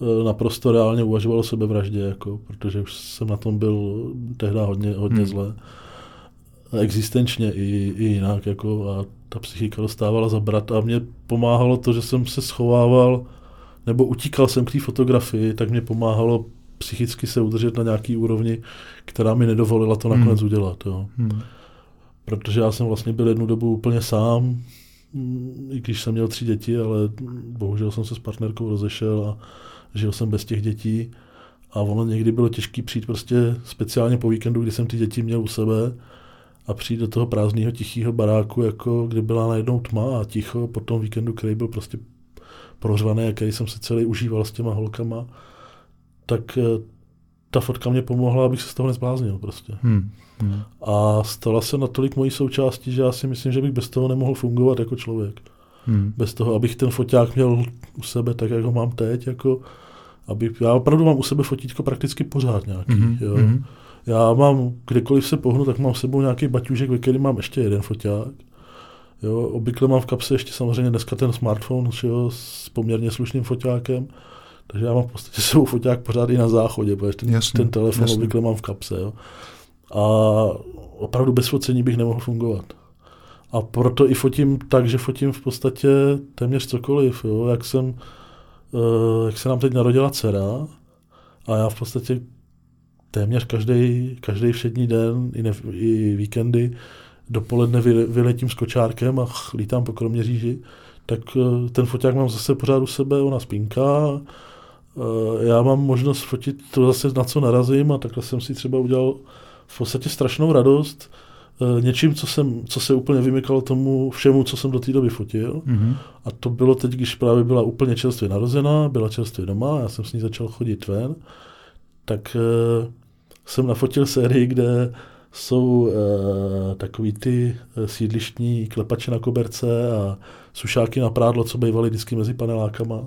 e, 0.01 0.25
naprosto 0.25 0.73
reálně 0.73 1.05
uvažoval 1.05 1.39
o 1.39 1.43
sebevraždě, 1.43 2.01
jako, 2.01 2.41
protože 2.47 2.81
už 2.81 2.95
jsem 2.95 3.29
na 3.29 3.37
tom 3.37 3.59
byl 3.59 4.05
tehdy 4.37 4.59
hodně, 4.59 4.93
hodně 4.93 5.16
hmm. 5.16 5.27
zle. 5.27 5.55
Existenčně 6.81 7.53
i, 7.53 7.95
i 7.97 8.05
jinak. 8.05 8.47
Jako, 8.47 8.91
a 8.91 9.05
ta 9.29 9.39
psychika 9.39 9.83
dostávala 9.83 10.29
zabrat 10.29 10.73
a 10.73 10.81
mě 10.81 11.01
pomáhalo 11.27 11.77
to, 11.77 11.93
že 11.93 12.03
jsem 12.03 12.27
se 12.27 12.43
schovával 12.43 13.27
nebo 13.89 14.05
utíkal 14.05 14.48
jsem 14.48 14.65
k 14.65 14.73
té 14.73 14.81
fotografii, 14.81 15.55
tak 15.55 15.70
mě 15.70 15.81
pomáhalo 15.81 16.44
psychicky 16.78 17.27
se 17.27 17.40
udržet 17.40 17.77
na 17.77 17.82
nějaký 17.82 18.16
úrovni, 18.16 18.59
která 19.05 19.35
mi 19.35 19.47
nedovolila 19.47 19.97
to 19.97 20.09
nakonec 20.09 20.40
hmm. 20.40 20.47
udělat. 20.47 20.86
Jo. 20.86 21.06
Hmm. 21.16 21.40
Protože 22.24 22.60
já 22.60 22.73
jsem 22.73 22.86
vlastně 22.86 23.12
byl 23.12 23.28
jednu 23.28 23.47
dobu 23.47 23.73
úplně 23.73 24.01
sám, 24.01 24.62
i 25.70 25.81
když 25.81 26.02
jsem 26.02 26.12
měl 26.12 26.28
tři 26.28 26.44
děti, 26.44 26.77
ale 26.77 26.98
bohužel 27.43 27.90
jsem 27.90 28.05
se 28.05 28.15
s 28.15 28.19
partnerkou 28.19 28.69
rozešel 28.69 29.24
a 29.24 29.39
žil 29.94 30.12
jsem 30.12 30.28
bez 30.28 30.44
těch 30.44 30.62
dětí. 30.62 31.10
A 31.70 31.81
ono 31.81 32.05
někdy 32.05 32.32
bylo 32.32 32.48
těžké 32.48 32.82
přijít 32.82 33.06
prostě 33.06 33.56
speciálně 33.65 34.19
po 34.19 34.28
víkendu, 34.28 34.62
kdy 34.62 34.70
jsem 34.70 34.86
ty 34.86 34.97
děti 34.97 35.23
měl 35.23 35.40
u 35.40 35.47
sebe 35.47 35.94
a 36.66 36.74
přijít 36.74 37.01
do 37.01 37.09
toho 37.09 37.27
prázdného 37.27 37.70
tichého 37.70 38.12
baráku, 38.12 38.62
jako 38.62 39.06
kde 39.06 39.23
byla 39.23 39.48
najednou 39.48 39.81
tma 39.81 40.20
a 40.20 40.24
ticho 40.24 40.66
po 40.66 40.81
tom 40.81 41.01
víkendu, 41.01 41.32
který 41.32 41.55
byl 41.55 41.69
prostě 41.69 41.98
prořvaný, 42.79 43.33
který 43.35 43.53
jsem 43.53 43.67
se 43.67 43.79
celý 43.79 44.07
užíval 44.07 44.45
s 44.45 44.53
těma 44.53 44.75
holkama, 44.75 45.27
tak 46.27 46.59
eh, 46.59 46.83
ta 47.51 47.61
fotka 47.61 47.91
mě 47.91 48.03
pomohla, 48.03 48.45
abych 48.45 48.63
se 48.63 48.69
z 48.69 48.75
toho 48.75 48.87
nezbláznil 48.87 49.39
prostě. 49.39 49.73
Hmm. 49.83 50.11
Hmm. 50.41 50.61
A 50.83 51.25
stala 51.25 51.61
se 51.61 51.79
natolik 51.79 52.17
mojí 52.17 52.31
součástí, 52.31 52.93
že 52.93 53.03
já 53.03 53.13
si 53.13 53.27
myslím, 53.27 53.53
že 53.53 53.63
bych 53.63 53.73
bez 53.73 53.89
toho 53.89 54.09
nemohl 54.09 54.35
fungovat 54.35 54.79
jako 54.79 54.97
člověk. 54.97 55.41
Hmm. 55.87 56.13
Bez 56.17 56.35
toho, 56.35 56.55
abych 56.55 56.77
ten 56.77 56.91
foťák 56.91 57.35
měl 57.35 57.65
u 57.99 58.03
sebe 58.03 58.35
tak, 58.35 58.51
jak 58.51 58.65
ho 58.65 58.73
mám 58.73 58.91
teď, 58.91 59.27
jako 59.27 59.61
abych, 60.27 60.61
já 60.61 60.73
opravdu 60.73 61.05
mám 61.05 61.19
u 61.19 61.23
sebe 61.23 61.43
fotíčko 61.43 61.83
prakticky 61.83 62.25
pořád 62.25 62.67
nějaký. 62.67 62.93
Hmm. 62.93 63.19
Jo. 63.21 63.35
Hmm. 63.35 63.65
Já 64.07 64.35
mám, 64.35 64.73
kdekoliv 64.87 65.27
se 65.27 65.37
pohnu, 65.37 65.65
tak 65.65 65.79
mám 65.79 65.95
s 65.95 66.01
sebou 66.01 66.21
nějaký 66.21 66.49
baťužek, 66.49 66.91
ve 66.91 66.99
kterém 66.99 67.23
mám 67.23 67.37
ještě 67.37 67.61
jeden 67.61 67.83
foťák. 67.83 68.29
Jo, 69.23 69.40
obvykle 69.40 69.89
mám 69.89 70.01
v 70.01 70.07
kapse 70.07 70.35
ještě 70.35 70.53
samozřejmě 70.53 70.90
dneska 70.90 71.16
ten 71.16 71.32
smartphone 71.32 71.90
jo, 72.03 72.31
s 72.31 72.69
poměrně 72.69 73.11
slušným 73.11 73.45
foťákem, 73.45 74.09
takže 74.66 74.86
já 74.86 74.95
mám 74.95 75.03
v 75.03 75.12
podstatě 75.12 75.43
svou 75.43 75.65
foťák 75.65 76.01
pořád 76.01 76.31
i 76.31 76.39
na 76.39 76.49
záchodě, 76.49 76.97
protože 76.97 77.16
ten, 77.16 77.28
jasný, 77.28 77.59
ten 77.59 77.69
telefon 77.69 78.03
jasný. 78.03 78.16
obvykle 78.16 78.40
mám 78.40 78.55
v 78.55 78.62
kapse. 78.62 79.01
Jo. 79.01 79.12
A 79.95 80.03
opravdu 80.99 81.32
bez 81.32 81.49
focení 81.49 81.82
bych 81.82 81.97
nemohl 81.97 82.20
fungovat. 82.20 82.65
A 83.53 83.61
proto 83.61 84.11
i 84.11 84.15
fotím 84.15 84.59
tak, 84.59 84.89
že 84.89 84.99
fotím 84.99 85.32
v 85.32 85.40
podstatě 85.40 85.89
téměř 86.35 86.66
cokoliv. 86.66 87.24
Jo. 87.24 87.47
Jak, 87.47 87.65
jsem, 87.65 87.95
eh, 88.74 89.27
jak 89.27 89.39
se 89.39 89.49
nám 89.49 89.59
teď 89.59 89.73
narodila 89.73 90.11
dcera 90.11 90.66
a 91.47 91.57
já 91.57 91.69
v 91.69 91.78
podstatě 91.78 92.20
téměř 93.11 93.45
každý, 93.45 94.16
každý 94.20 94.53
všední 94.53 94.86
den, 94.86 95.31
i, 95.35 95.43
ne, 95.43 95.53
i 95.73 96.16
víkendy, 96.16 96.77
dopoledne 97.31 97.81
vyletím 98.07 98.49
s 98.49 98.55
kočárkem 98.55 99.19
a 99.19 99.27
lítám 99.55 99.85
po 99.85 99.93
Kroměříži, 99.93 100.59
tak 101.09 101.21
eh, 101.37 101.71
ten 101.71 101.87
foťák 101.87 102.15
mám 102.15 102.29
zase 102.29 102.55
pořád 102.55 102.83
u 102.83 102.87
sebe, 102.87 103.21
ona 103.21 103.41
spinká, 103.41 104.21
eh, 104.97 105.47
já 105.47 105.63
mám 105.63 105.81
možnost 105.81 106.23
fotit 106.23 106.57
to 106.71 106.87
zase, 106.87 107.09
na 107.17 107.25
co 107.25 107.41
narazím 107.41 107.93
a 107.93 107.99
takhle 107.99 108.23
jsem 108.23 108.41
si 108.41 108.55
třeba 108.55 108.79
udělal 108.79 109.15
v 109.67 109.79
podstatě 109.79 110.09
strašnou 110.09 110.53
radost 110.53 111.11
eh, 111.61 111.81
něčím, 111.81 112.15
co, 112.15 112.27
jsem, 112.27 112.65
co 112.67 112.81
se 112.81 112.95
úplně 112.95 113.21
vymykalo 113.21 113.61
tomu 113.61 114.11
všemu, 114.11 114.45
co 114.45 114.57
jsem 114.57 114.71
do 114.71 114.81
té 114.81 114.93
doby 114.93 115.09
fotil. 115.09 115.63
Mm-hmm. 115.67 115.97
A 116.25 116.31
to 116.31 116.51
bylo 116.51 116.75
teď, 116.75 116.91
když 116.91 117.15
právě 117.15 117.45
byla 117.45 117.63
úplně 117.63 117.97
čerstvě 117.97 118.29
narozená, 118.29 118.89
byla 118.89 119.09
čerstvě 119.09 119.47
doma, 119.47 119.81
já 119.81 119.89
jsem 119.89 120.05
s 120.05 120.13
ní 120.13 120.21
začal 120.21 120.49
chodit 120.49 120.87
ven, 120.87 121.15
tak 122.05 122.37
jsem 123.47 123.67
nafotil 123.67 124.07
sérii, 124.07 124.47
kde 124.47 124.93
jsou 125.33 125.89
e, 125.89 126.75
takový 126.75 127.13
ty 127.13 127.57
eh, 127.77 127.89
sídlištní 127.89 128.67
klepače 128.67 129.11
na 129.11 129.19
koberce 129.19 129.93
a 129.93 130.19
sušáky 130.53 131.01
na 131.01 131.11
prádlo, 131.11 131.45
co 131.45 131.59
bývaly 131.59 131.89
vždycky 131.89 132.17
mezi 132.17 132.35
panelákama. 132.35 133.05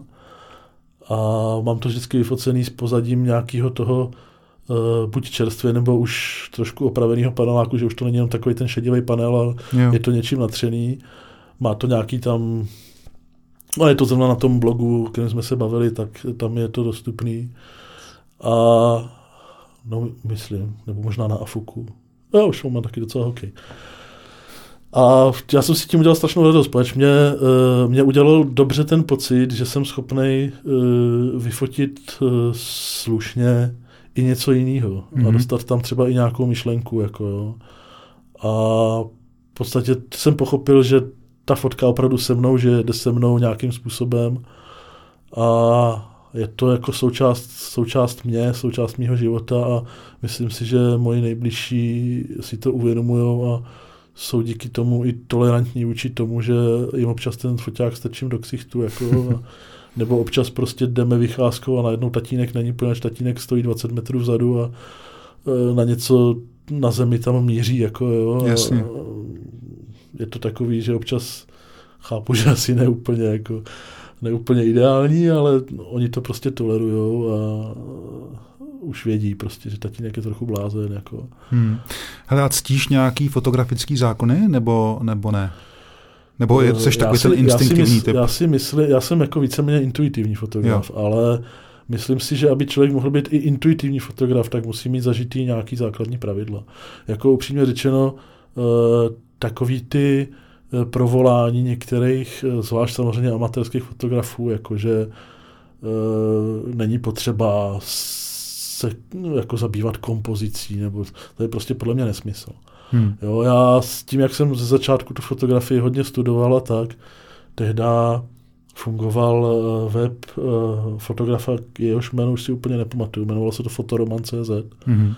A 1.10 1.16
mám 1.62 1.80
to 1.80 1.90
vždycky 1.90 2.18
vyfocený 2.18 2.64
s 2.64 2.70
pozadím 2.70 3.24
nějakého 3.24 3.70
toho 3.70 4.12
e, 4.70 5.08
buď 5.08 5.30
čerstvě, 5.30 5.74
nebo 5.74 5.98
už 5.98 6.50
trošku 6.56 6.88
opraveného 6.88 7.32
paneláku, 7.32 7.78
že 7.78 7.86
už 7.86 7.96
to 7.96 8.06
není 8.06 8.18
jenom 8.18 8.30
takový 8.30 8.56
ten 8.56 8.68
šedivý 8.68 9.02
panel, 9.02 9.36
ale 9.36 9.56
jo. 9.74 9.94
je 9.94 10.00
to 10.00 10.12
něčím 10.12 10.40
natřený. 10.40 11.00
Má 11.60 11.76
to 11.76 11.88
nějaký 11.88 12.20
tam 12.20 12.68
No 13.78 13.88
je 13.88 13.96
to 13.96 14.06
zrovna 14.06 14.28
na 14.28 14.36
tom 14.36 14.60
blogu, 14.60 15.06
kterém 15.06 15.30
jsme 15.30 15.44
se 15.44 15.56
bavili, 15.56 15.92
tak 15.92 16.26
tam 16.38 16.58
je 16.58 16.68
to 16.68 16.84
dostupný. 16.84 17.56
A 18.42 18.52
no, 19.86 20.10
myslím, 20.24 20.78
nebo 20.88 21.02
možná 21.02 21.28
na 21.28 21.36
Afuku. 21.36 21.88
Já 22.34 22.44
už 22.44 22.64
mám 22.64 22.84
taky 22.84 23.00
docela 23.00 23.26
hokej. 23.26 23.52
A 24.94 25.32
já 25.54 25.62
jsem 25.62 25.76
si 25.76 25.88
tím 25.88 26.00
udělal 26.00 26.16
strašnou 26.16 26.44
radost, 26.44 26.68
protože 26.68 26.96
mě, 26.96 27.08
uh, 27.86 27.92
mě 27.92 28.04
udělal 28.04 28.44
dobře 28.44 28.84
ten 28.84 29.04
pocit, 29.04 29.52
že 29.52 29.66
jsem 29.66 29.86
schopný 29.86 30.52
uh, 30.64 31.44
vyfotit 31.44 32.00
uh, 32.22 32.30
slušně 32.52 33.76
i 34.16 34.24
něco 34.24 34.52
jiného 34.52 34.90
mm-hmm. 34.90 35.20
a 35.20 35.30
mhm. 35.30 35.34
dostat 35.34 35.64
tam 35.64 35.80
třeba 35.80 36.10
i 36.10 36.14
nějakou 36.14 36.46
myšlenku. 36.46 37.02
Jako, 37.02 37.26
jo. 37.26 37.56
A 38.44 38.48
v 39.52 39.54
podstatě 39.54 39.96
jsem 40.14 40.36
pochopil, 40.36 40.84
že 40.84 41.02
ta 41.46 41.56
fotka 41.56 41.88
opravdu 41.88 42.18
se 42.18 42.36
mnou, 42.36 42.58
že 42.58 42.84
jde 42.84 42.94
se 42.94 43.12
mnou 43.12 43.38
nějakým 43.38 43.72
způsobem 43.72 44.38
a 45.38 46.11
je 46.34 46.48
to 46.48 46.72
jako 46.72 46.94
součást, 46.94 47.52
součást 47.52 48.24
mě, 48.24 48.54
součást 48.54 48.98
mého 48.98 49.16
života 49.16 49.66
a 49.66 49.84
myslím 50.22 50.50
si, 50.50 50.66
že 50.66 50.78
moji 50.98 51.22
nejbližší 51.22 52.24
si 52.42 52.58
to 52.58 52.74
uvědomují 52.74 53.52
a 53.52 53.64
jsou 54.16 54.42
díky 54.42 54.70
tomu 54.70 55.06
i 55.06 55.14
tolerantní 55.14 55.86
vůči 55.86 56.10
tomu, 56.10 56.42
že 56.42 56.54
jim 56.98 57.10
občas 57.10 57.38
ten 57.38 57.58
foťák 57.58 57.98
strčím 57.98 58.30
do 58.30 58.40
ksichtu, 58.40 58.82
jako, 58.82 59.06
a, 59.36 59.44
nebo 59.98 60.20
občas 60.20 60.50
prostě 60.50 60.88
jdeme 60.88 61.18
vycházkou 61.18 61.80
a 61.80 61.82
najednou 61.82 62.10
tatínek 62.10 62.54
není, 62.54 62.74
poněvadž 62.74 63.00
tatínek 63.00 63.40
stojí 63.40 63.64
20 63.64 63.92
metrů 63.92 64.20
vzadu 64.20 64.62
a 64.62 64.72
e, 65.48 65.76
na 65.76 65.84
něco 65.84 66.36
na 66.72 66.92
zemi 66.92 67.20
tam 67.20 67.46
míří, 67.46 67.78
jako 67.78 68.06
jo. 68.06 68.46
Jasně. 68.46 68.84
A, 68.84 68.88
je 70.20 70.26
to 70.26 70.40
takový, 70.40 70.82
že 70.82 70.96
občas 70.96 71.46
chápu, 72.00 72.34
že 72.34 72.50
asi 72.50 72.76
ne 72.76 72.88
úplně 72.88 73.24
jako 73.24 73.64
neúplně 74.22 74.66
ideální, 74.66 75.30
ale 75.30 75.62
oni 75.78 76.10
to 76.10 76.22
prostě 76.22 76.52
tolerujou 76.52 77.34
a 77.34 77.38
už 78.80 79.06
vědí 79.06 79.36
prostě, 79.36 79.70
že 79.70 79.80
tatínek 79.80 80.18
je 80.18 80.24
trochu 80.24 80.46
blázen. 80.46 80.94
Jako. 80.94 81.28
Hmm. 81.50 81.78
Hele, 82.28 82.42
a 82.42 82.50
ctíš 82.50 82.88
nějaký 82.88 83.28
fotografický 83.28 83.98
zákony, 83.98 84.48
nebo, 84.48 85.00
nebo 85.04 85.32
ne? 85.32 85.52
Nebo 86.40 86.62
je, 86.62 86.76
jsi 86.76 86.98
takový 86.98 87.20
si, 87.20 87.30
ten 87.30 87.40
instinktivní 87.40 87.82
já 87.82 87.88
si, 87.88 87.94
mysl, 87.94 88.06
typ? 88.06 88.16
Já 88.16 88.28
si 88.28 88.48
myslím, 88.48 88.90
já 88.90 89.02
jsem 89.02 89.22
jako 89.22 89.40
víceméně 89.40 89.82
intuitivní 89.82 90.36
fotograf, 90.36 90.90
jo. 90.90 90.96
ale 90.96 91.44
myslím 91.90 92.20
si, 92.20 92.36
že 92.36 92.50
aby 92.50 92.66
člověk 92.66 92.94
mohl 92.94 93.10
být 93.10 93.28
i 93.32 93.38
intuitivní 93.38 94.00
fotograf, 94.00 94.50
tak 94.50 94.66
musí 94.66 94.90
mít 94.90 95.02
zažitý 95.02 95.46
nějaký 95.46 95.76
základní 95.76 96.18
pravidla. 96.18 96.64
Jako 97.08 97.32
upřímně 97.32 97.66
řečeno, 97.66 98.16
uh, 98.56 98.64
takový 99.40 99.82
ty 99.82 100.28
Eh, 100.28 100.36
provolání 100.90 101.64
některých, 101.64 102.46
eh, 102.48 102.62
zvlášť 102.62 102.96
samozřejmě 102.96 103.32
amatérských 103.32 103.84
fotografů, 103.84 104.50
jakože 104.50 105.02
e, 105.02 106.76
není 106.76 107.00
potřeba 107.00 107.80
se 107.82 108.90
no, 109.14 109.36
jako 109.36 109.58
zabývat 109.58 109.98
kompozicí, 109.98 110.80
nebo 110.80 111.06
to 111.38 111.44
je 111.44 111.50
prostě 111.50 111.74
podle 111.74 111.94
mě 111.94 112.06
nesmysl. 112.06 112.50
Hmm. 112.92 113.16
Jo, 113.22 113.42
já 113.42 113.82
s 113.82 114.04
tím, 114.04 114.20
jak 114.20 114.36
jsem 114.36 114.56
ze 114.56 114.66
začátku 114.66 115.14
tu 115.14 115.22
fotografii 115.22 115.80
hodně 115.80 116.04
studovala, 116.04 116.60
tak 116.60 116.90
tehdy 117.56 117.84
fungoval 118.76 119.48
eh, 119.48 119.94
web 119.94 120.26
fotografa, 120.98 121.52
jehož 121.80 122.12
jméno 122.12 122.32
už 122.32 122.44
si 122.44 122.52
úplně 122.52 122.78
nepamatuju, 122.78 123.26
jmenovalo 123.26 123.52
se 123.52 123.64
to 123.64 123.70
Fotoroman.cz. 123.70 124.34
Mm-hmm. 124.34 125.16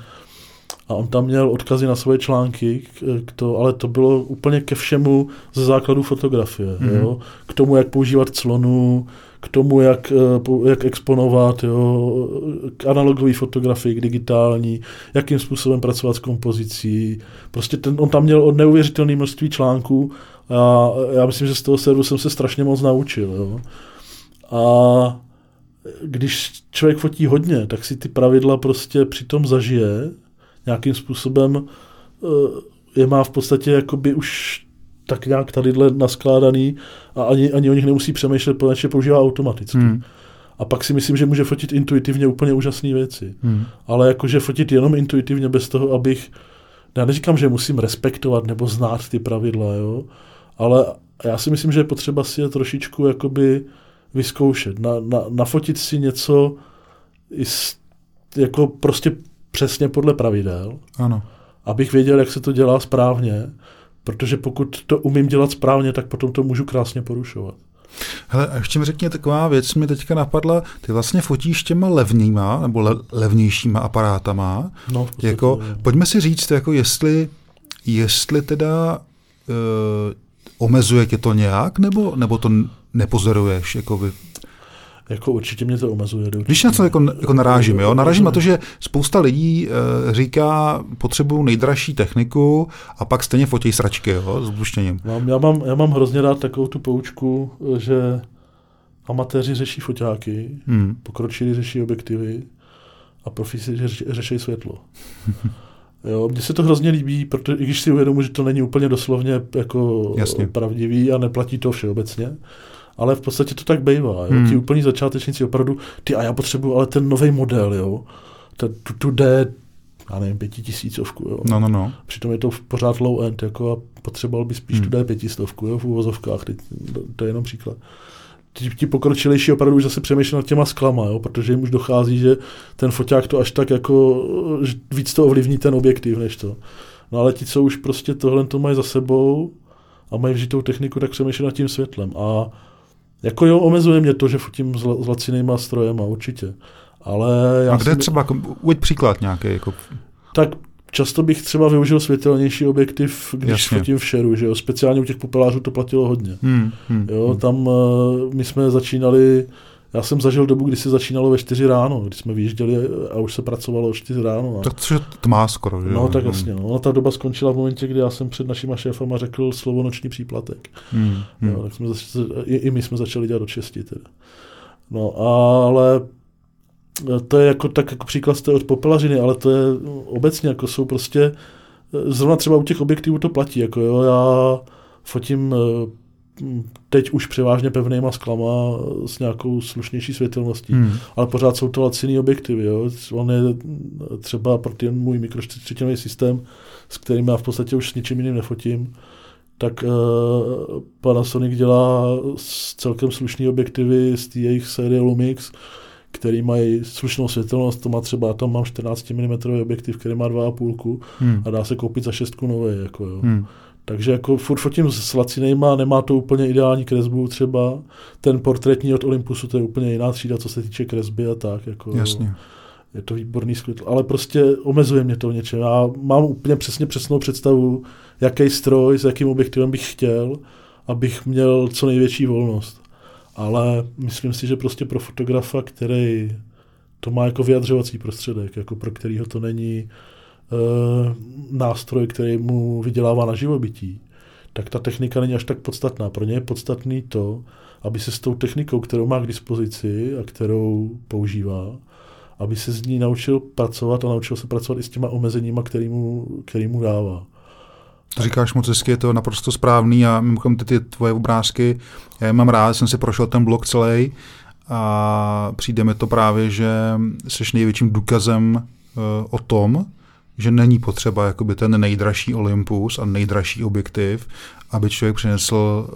A 0.94 0.96
on 0.96 1.08
tam 1.08 1.26
měl 1.26 1.50
odkazy 1.50 1.88
na 1.88 1.96
svoje 1.96 2.20
články, 2.20 2.82
k 3.26 3.32
to, 3.32 3.58
ale 3.58 3.74
to 3.74 3.88
bylo 3.88 4.22
úplně 4.24 4.62
ke 4.62 4.76
všemu 4.76 5.28
ze 5.54 5.66
základu 5.66 6.04
fotografie. 6.04 6.78
Mm-hmm. 6.78 7.02
Jo? 7.02 7.20
K 7.48 7.54
tomu, 7.54 7.76
jak 7.76 7.88
používat 7.88 8.30
clonu, 8.30 9.08
k 9.40 9.48
tomu, 9.48 9.82
jak, 9.82 10.12
eh, 10.12 10.70
jak 10.70 10.86
exponovat, 10.86 11.64
jo, 11.64 12.30
k 12.78 12.86
analogové 12.86 13.34
fotografii, 13.34 13.96
k 13.96 14.02
digitální, 14.02 14.82
jakým 15.14 15.40
způsobem 15.40 15.82
pracovat 15.82 16.16
s 16.16 16.20
kompozicí. 16.20 17.20
Prostě 17.52 17.78
ten, 17.78 17.96
on 18.00 18.10
tam 18.10 18.24
měl 18.24 18.42
od 18.42 18.58
neuvěřitelné 18.58 19.16
množství 19.16 19.50
článků 19.50 20.12
a 20.50 20.90
já 21.12 21.26
myslím, 21.26 21.48
že 21.48 21.56
z 21.56 21.62
toho 21.62 21.78
serveru 21.78 22.04
jsem 22.04 22.18
se 22.18 22.30
strašně 22.30 22.64
moc 22.64 22.82
naučil. 22.82 23.34
Jo. 23.36 23.60
A 24.58 25.20
když 26.04 26.52
člověk 26.72 26.98
fotí 26.98 27.26
hodně, 27.26 27.68
tak 27.68 27.86
si 27.86 27.98
ty 27.98 28.10
pravidla 28.10 28.58
prostě 28.58 29.06
přitom 29.06 29.46
zažije, 29.46 30.12
nějakým 30.66 30.94
způsobem 30.94 31.66
eh, 32.24 32.28
je 32.96 33.08
má 33.08 33.24
v 33.24 33.30
podstatě 33.30 33.72
jakoby 33.72 34.14
už 34.14 34.60
tak 35.08 35.26
nějak 35.26 35.52
tadyhle 35.52 35.92
naskládaný 35.92 36.76
a 37.16 37.24
ani, 37.24 37.52
ani 37.52 37.70
o 37.70 37.74
nich 37.74 37.86
nemusí 37.86 38.14
přemýšlet, 38.14 38.58
protože 38.58 38.86
je 38.86 38.90
používá 38.90 39.20
automaticky. 39.20 39.78
Hmm. 39.78 40.02
A 40.58 40.66
pak 40.66 40.84
si 40.84 40.94
myslím, 40.94 41.18
že 41.18 41.26
může 41.26 41.44
fotit 41.44 41.74
intuitivně 41.74 42.28
úplně 42.28 42.54
úžasné 42.54 42.94
věci. 42.94 43.36
Hmm. 43.42 43.66
Ale 43.88 44.08
jakože 44.08 44.40
fotit 44.40 44.72
jenom 44.72 44.96
intuitivně 44.96 45.50
bez 45.50 45.70
toho, 45.70 45.92
abych, 45.92 46.32
já 46.98 47.06
neříkám, 47.06 47.38
že 47.38 47.50
musím 47.50 47.80
respektovat 47.80 48.48
nebo 48.48 48.68
znát 48.68 49.10
ty 49.10 49.20
pravidla, 49.20 49.76
jo, 49.76 50.04
ale 50.58 50.86
já 51.24 51.38
si 51.38 51.50
myslím, 51.50 51.72
že 51.72 51.80
je 51.80 51.84
potřeba 51.84 52.24
si 52.24 52.42
je 52.42 52.50
trošičku 52.50 53.08
jakoby 53.08 53.66
vyzkoušet, 54.14 54.80
na, 54.80 54.92
na, 55.00 55.24
nafotit 55.30 55.78
si 55.78 56.00
něco 56.00 56.56
jako 58.38 58.68
prostě 58.68 59.12
přesně 59.54 59.90
podle 59.90 60.14
pravidel, 60.14 60.80
ano. 60.98 61.24
abych 61.66 61.94
věděl, 61.94 62.20
jak 62.20 62.32
se 62.32 62.40
to 62.40 62.52
dělá 62.52 62.80
správně 62.80 63.50
Protože 64.04 64.38
pokud 64.38 64.84
to 64.88 64.98
umím 64.98 65.28
dělat 65.28 65.52
správně, 65.52 65.94
tak 65.94 66.06
potom 66.06 66.32
to 66.32 66.44
můžu 66.44 66.66
krásně 66.66 67.02
porušovat. 67.02 67.56
Hele, 68.28 68.48
a 68.48 68.58
ještě 68.58 68.80
mi 68.80 68.86
řekni 68.86 69.10
taková 69.10 69.48
věc, 69.48 69.74
mi 69.74 69.88
teďka 69.88 70.16
napadla, 70.16 70.64
ty 70.82 70.92
vlastně 70.92 71.22
fotíš 71.22 71.64
těma 71.64 71.90
levnýma, 71.90 72.62
nebo 72.62 72.80
le, 72.80 72.96
levnějšíma 73.12 73.80
aparátama. 73.80 74.72
No, 74.92 75.08
jako, 75.22 75.60
pojďme 75.82 76.06
si 76.06 76.22
říct, 76.22 76.52
jako 76.52 76.74
jestli, 76.74 77.30
jestli 77.86 78.42
teda 78.42 79.02
e, 79.50 79.54
omezuje 80.58 81.06
tě 81.06 81.18
to 81.18 81.34
nějak, 81.34 81.80
nebo, 81.80 82.16
nebo 82.16 82.38
to 82.38 82.50
nepozoruješ? 82.94 83.76
Jako 83.76 83.98
vy, 83.98 84.12
jako 85.10 85.32
určitě 85.32 85.66
mě 85.66 85.78
to 85.78 85.92
omezuje. 85.92 86.32
Když 86.46 86.64
na 86.64 86.72
co 86.72 86.84
jako, 86.84 87.02
jako 87.22 87.34
narážím, 87.34 87.80
jo? 87.80 87.94
narážím 87.94 88.26
na 88.26 88.32
to, 88.32 88.40
že 88.40 88.60
spousta 88.80 89.20
lidí 89.20 89.68
e, 89.68 90.14
říká, 90.14 90.84
potřebuju 90.98 91.44
nejdražší 91.44 91.94
techniku 91.94 92.68
a 92.98 93.06
pak 93.06 93.24
stejně 93.24 93.46
fotí 93.46 93.72
sračky 93.72 94.10
jo, 94.10 94.42
s 94.46 94.50
bluštěním. 94.50 95.00
Mám, 95.06 95.28
já, 95.28 95.38
mám, 95.38 95.62
já 95.66 95.76
mám 95.76 95.92
hrozně 95.92 96.22
rád 96.22 96.40
takovou 96.40 96.68
tu 96.68 96.80
poučku, 96.80 97.52
že 97.78 98.22
amatéři 99.06 99.56
řeší 99.56 99.82
foťáky, 99.82 100.50
hmm. 100.68 100.96
pokročilí 101.04 101.54
řeší 101.54 101.82
objektivy 101.82 102.44
a 103.26 103.30
profíci 103.30 103.78
řeší, 103.78 104.06
řeší 104.08 104.40
světlo. 104.40 104.82
Jo, 106.12 106.30
mně 106.32 106.42
se 106.42 106.54
to 106.54 106.64
hrozně 106.64 106.90
líbí, 106.90 107.26
protože 107.26 107.58
i 107.58 107.64
když 107.64 107.82
si 107.82 107.92
uvědomuji, 107.92 108.22
že 108.22 108.30
to 108.30 108.44
není 108.44 108.62
úplně 108.62 108.90
doslovně 108.90 109.42
jako 109.56 110.14
Jasně. 110.18 110.48
pravdivý 110.48 111.12
a 111.12 111.18
neplatí 111.18 111.58
to 111.58 111.72
všeobecně, 111.72 112.38
ale 112.98 113.16
v 113.16 113.22
podstatě 113.22 113.56
to 113.56 113.64
tak 113.64 113.84
bývá. 113.84 114.14
Jo? 114.14 114.28
Hmm. 114.30 114.50
Ti 114.50 114.58
úplní 114.58 114.82
začátečníci 114.82 115.44
opravdu, 115.44 115.78
ty 116.04 116.16
a 116.16 116.24
já 116.24 116.34
potřebuju 116.34 116.76
ale 116.76 116.88
ten 116.88 117.10
nový 117.10 117.32
model, 117.32 117.74
jo. 117.74 118.04
Ten, 118.58 118.76
tu, 118.84 118.94
tu 118.94 119.12
D, 119.12 119.54
já 120.10 120.20
nevím, 120.20 120.38
pětitisícovku, 120.38 121.30
jo. 121.30 121.40
No, 121.50 121.60
no, 121.60 121.68
no. 121.68 121.94
Přitom 122.06 122.32
je 122.32 122.38
to 122.38 122.50
pořád 122.68 123.00
low 123.00 123.24
end, 123.24 123.44
jako 123.44 123.72
a 123.72 124.02
potřeboval 124.02 124.46
by 124.46 124.54
spíš 124.54 124.80
hmm. 124.80 124.90
tu 124.90 124.98
D 124.98 125.04
pětistovku, 125.04 125.68
jo, 125.68 125.78
v 125.78 125.86
úvozovkách, 125.86 126.44
teď, 126.44 126.58
to 127.16 127.26
je 127.26 127.30
jenom 127.30 127.44
příklad. 127.44 127.78
Ti, 128.54 128.70
ti 128.70 128.88
pokročilejší 128.88 129.52
opravdu 129.52 129.78
už 129.78 129.84
zase 129.84 130.02
přemýšlí 130.02 130.36
nad 130.36 130.46
těma 130.46 130.66
sklama, 130.66 131.06
jo, 131.06 131.20
protože 131.20 131.54
jim 131.54 131.64
už 131.64 131.70
dochází, 131.70 132.18
že 132.18 132.38
ten 132.76 132.92
foťák 132.92 133.28
to 133.28 133.40
až 133.40 133.52
tak 133.52 133.70
jako, 133.70 134.24
víc 134.92 135.14
to 135.14 135.26
ovlivní 135.26 135.58
ten 135.58 135.76
objektiv, 135.76 136.18
než 136.18 136.38
to. 136.38 136.56
No 137.12 137.20
ale 137.20 137.34
ti, 137.34 137.46
co 137.46 137.64
už 137.64 137.76
prostě 137.76 138.14
tohle 138.14 138.46
to 138.46 138.60
mají 138.60 138.76
za 138.76 138.84
sebou 138.84 139.52
a 140.12 140.18
mají 140.18 140.34
vžitou 140.34 140.62
techniku, 140.62 141.00
tak 141.00 141.12
přemýšlí 141.12 141.46
nad 141.46 141.54
tím 141.54 141.68
světlem. 141.68 142.12
A 142.18 142.50
jako 143.24 143.46
jo, 143.46 143.60
omezuje 143.60 144.02
mě 144.02 144.14
to, 144.14 144.28
že 144.28 144.38
fotím 144.38 144.76
s, 144.76 144.82
s 144.82 145.08
lacinýma 145.08 145.58
strojema, 145.58 146.04
určitě. 146.04 146.54
Ale 147.02 147.30
já 147.66 147.74
A 147.74 147.78
kde 147.78 147.92
si... 147.92 147.98
třeba, 147.98 148.28
uveď 148.62 148.80
příklad 148.80 149.22
nějaký, 149.22 149.48
jako... 149.48 149.74
Tak 150.36 150.50
často 150.92 151.24
bych 151.24 151.42
třeba 151.42 151.70
využil 151.70 152.00
světelnější 152.00 152.66
objektiv, 152.66 153.36
když 153.38 153.50
Jasně. 153.50 153.78
fotím 153.78 153.98
v 153.98 154.06
šeru, 154.06 154.36
že 154.36 154.46
jo, 154.46 154.56
speciálně 154.56 155.02
u 155.02 155.04
těch 155.04 155.18
popelářů 155.18 155.60
to 155.60 155.72
platilo 155.72 156.08
hodně. 156.08 156.38
Hmm, 156.42 156.72
hmm, 156.90 157.08
jo, 157.12 157.28
hmm. 157.28 157.38
tam 157.38 157.68
uh, 157.68 158.34
my 158.34 158.44
jsme 158.44 158.72
začínali 158.72 159.46
já 159.94 160.02
jsem 160.04 160.22
zažil 160.22 160.46
dobu, 160.46 160.66
kdy 160.66 160.76
se 160.76 160.90
začínalo 160.90 161.30
ve 161.30 161.38
4 161.38 161.66
ráno, 161.66 162.00
kdy 162.00 162.16
jsme 162.16 162.34
vyjížděli 162.34 162.90
a 163.12 163.20
už 163.20 163.34
se 163.34 163.42
pracovalo 163.42 163.90
o 163.90 163.94
4 163.94 164.22
ráno. 164.22 164.60
A... 164.60 164.64
Tak 164.64 164.74
to 164.88 164.94
je 164.94 165.00
tmá 165.22 165.48
skoro, 165.48 165.82
že? 165.82 165.90
No 165.90 166.08
tak 166.08 166.26
jasně. 166.26 166.54
No. 166.54 166.80
ta 166.80 166.92
doba 166.92 167.12
skončila 167.12 167.52
v 167.52 167.56
momentě, 167.56 167.88
kdy 167.88 168.00
já 168.00 168.10
jsem 168.10 168.30
před 168.30 168.48
našima 168.48 168.76
šéfama 168.76 169.18
řekl 169.18 169.52
slovo 169.52 169.84
noční 169.84 170.10
příplatek. 170.10 170.70
Hmm, 170.92 171.16
hmm. 171.42 171.52
Jo, 171.52 171.64
tak 171.64 171.74
jsme 171.74 171.88
začali, 171.88 172.26
i, 172.46 172.56
i, 172.56 172.72
my 172.72 172.82
jsme 172.82 172.98
začali 172.98 173.28
dělat 173.28 173.42
od 173.42 173.50
6 173.50 173.72
teda. 173.72 174.06
No 174.92 175.18
ale 175.18 176.02
to 177.28 177.40
je 177.40 177.48
jako 177.48 177.70
tak 177.70 177.92
jako 177.92 178.06
příklad 178.06 178.38
jste 178.38 178.52
od 178.52 178.64
popelařiny, 178.64 179.20
ale 179.20 179.36
to 179.36 179.50
je 179.50 179.64
obecně, 180.06 180.50
jako 180.50 180.68
jsou 180.68 180.86
prostě, 180.86 181.32
zrovna 182.06 182.36
třeba 182.36 182.58
u 182.58 182.64
těch 182.64 182.82
objektivů 182.82 183.20
to 183.20 183.30
platí, 183.30 183.60
jako 183.60 183.82
jo, 183.82 184.02
já 184.02 184.60
fotím 185.04 185.56
teď 186.90 187.10
už 187.10 187.28
převážně 187.28 187.70
pevnýma 187.70 188.12
sklama 188.12 188.78
s 189.06 189.20
nějakou 189.20 189.62
slušnější 189.62 190.14
světelností, 190.14 190.74
hmm. 190.74 190.92
ale 191.16 191.28
pořád 191.28 191.58
jsou 191.58 191.70
to 191.70 191.82
laciný 191.82 192.20
objektivy. 192.20 192.64
Jo. 192.64 192.90
On 193.12 193.32
je 193.32 193.42
třeba 194.20 194.58
pro 194.58 194.74
ten 194.74 194.98
můj 194.98 195.20
mikročtyřinový 195.20 195.98
systém, 195.98 196.42
s 196.90 196.98
kterým 196.98 197.28
já 197.28 197.38
v 197.38 197.44
podstatě 197.44 197.76
už 197.76 197.90
s 197.90 197.96
ničím 197.96 198.20
jiným 198.20 198.36
nefotím, 198.36 198.94
tak 199.58 199.84
uh, 199.84 200.84
Panasonic 201.02 201.58
dělá 201.58 202.06
celkem 202.78 203.12
slušný 203.12 203.48
objektivy 203.48 204.18
z 204.18 204.28
té 204.28 204.40
jejich 204.40 204.68
série 204.68 205.02
Lumix, 205.02 205.52
který 206.12 206.42
mají 206.42 206.84
slušnou 206.84 207.28
světelnost, 207.28 207.82
to 207.82 207.90
má 207.90 208.02
třeba, 208.02 208.34
tam 208.34 208.52
mám 208.52 208.66
14 208.66 209.10
mm 209.10 209.62
objektiv, 209.62 209.98
který 209.98 210.16
má 210.16 210.30
2,5 210.30 211.00
hmm. 211.20 211.44
a 211.46 211.50
dá 211.50 211.64
se 211.64 211.76
koupit 211.76 212.04
za 212.04 212.12
šestku 212.12 212.48
nové. 212.48 212.76
Jako, 212.76 213.06
jo. 213.06 213.20
Hmm. 213.24 213.46
Takže 213.86 214.12
jako 214.12 214.38
furt 214.38 214.60
fotím 214.60 214.92
s 214.92 215.14
lacinejma, 215.14 215.76
nemá 215.76 216.02
to 216.02 216.16
úplně 216.16 216.48
ideální 216.48 216.86
kresbu 216.86 217.28
třeba. 217.28 217.84
Ten 218.22 218.40
portrétní 218.40 218.94
od 218.94 219.04
Olympusu, 219.04 219.48
to 219.48 219.58
je 219.58 219.64
úplně 219.64 219.92
jiná 219.92 220.12
třída, 220.12 220.38
co 220.38 220.50
se 220.50 220.62
týče 220.62 220.86
kresby 220.86 221.26
a 221.28 221.36
tak. 221.36 221.68
Jako, 221.68 221.98
Jasně. 221.98 222.34
Je 222.94 223.02
to 223.02 223.16
výborný 223.16 223.56
světlo, 223.56 223.90
ale 223.90 224.04
prostě 224.04 224.44
omezuje 224.58 225.04
mě 225.04 225.16
to 225.16 225.30
v 225.30 225.34
něčem. 225.34 225.60
Já 225.60 225.90
mám 226.02 226.24
úplně 226.24 226.56
přesně 226.56 226.86
přesnou 226.86 227.20
představu, 227.20 227.84
jaký 228.22 228.50
stroj, 228.50 228.98
s 228.98 229.04
jakým 229.04 229.28
objektivem 229.28 229.72
bych 229.72 229.92
chtěl, 229.92 230.40
abych 230.88 231.26
měl 231.26 231.68
co 231.68 231.86
největší 231.86 232.26
volnost. 232.26 232.82
Ale 233.36 233.86
myslím 233.98 234.34
si, 234.34 234.48
že 234.48 234.56
prostě 234.56 234.86
pro 234.86 235.00
fotografa, 235.00 235.62
který 235.62 236.32
to 237.00 237.12
má 237.12 237.26
jako 237.26 237.44
vyjadřovací 237.44 237.98
prostředek, 237.98 238.58
jako 238.58 238.76
pro 238.76 238.92
kterýho 238.92 239.26
to 239.26 239.40
není 239.40 239.90
nástroj, 241.52 242.08
který 242.08 242.38
mu 242.38 242.82
vydělává 242.82 243.26
na 243.26 243.36
živobytí, 243.36 244.02
tak 244.54 244.70
ta 244.70 244.80
technika 244.80 245.22
není 245.22 245.36
až 245.36 245.44
tak 245.44 245.58
podstatná. 245.58 246.10
Pro 246.10 246.26
ně 246.26 246.34
je 246.34 246.42
podstatný 246.42 247.02
to, 247.02 247.44
aby 247.82 248.00
se 248.00 248.12
s 248.12 248.20
tou 248.20 248.36
technikou, 248.36 248.80
kterou 248.80 249.08
má 249.08 249.20
k 249.20 249.28
dispozici 249.28 250.18
a 250.18 250.24
kterou 250.24 250.92
používá, 251.08 251.76
aby 252.40 252.56
se 252.56 252.72
z 252.72 252.86
ní 252.86 253.00
naučil 253.00 253.40
pracovat 253.40 254.06
a 254.06 254.08
naučil 254.08 254.38
se 254.38 254.48
pracovat 254.48 254.80
i 254.80 254.84
s 254.84 254.90
těma 254.90 255.10
omezeníma, 255.10 255.64
který 255.64 255.90
mu, 255.90 256.28
který 256.46 256.68
mu 256.68 256.82
dává. 256.82 257.24
To 258.16 258.24
říkáš 258.24 258.54
moc 258.54 258.68
hezky, 258.68 258.92
je 258.92 258.98
to 258.98 259.14
naprosto 259.14 259.52
správný 259.52 260.06
a 260.06 260.22
mimochodem 260.22 260.58
ty, 260.58 260.66
ty 260.66 260.80
tvoje 260.80 261.14
obrázky, 261.14 261.80
já 262.22 262.28
je 262.28 262.34
mám 262.34 262.50
rád, 262.50 262.74
jsem 262.74 262.88
si 262.88 262.98
prošel 262.98 263.28
ten 263.28 263.46
blok 263.46 263.66
celý 263.66 264.12
a 264.68 265.52
přijde 265.56 265.84
mi 265.84 265.96
to 265.96 266.08
právě, 266.08 266.50
že 266.50 266.70
jsi 267.28 267.44
největším 267.54 267.90
důkazem 267.90 268.56
uh, 268.56 269.02
o 269.30 269.40
tom, 269.40 269.86
že 270.38 270.52
není 270.52 270.80
potřeba 270.80 271.28
jakoby 271.28 271.56
ten 271.56 271.82
nejdražší 271.82 272.34
Olympus 272.34 273.00
a 273.00 273.06
nejdražší 273.06 273.64
objektiv, 273.64 274.28
aby 274.72 274.90
člověk 274.90 275.16
přinesl 275.16 275.56
uh, 275.56 275.94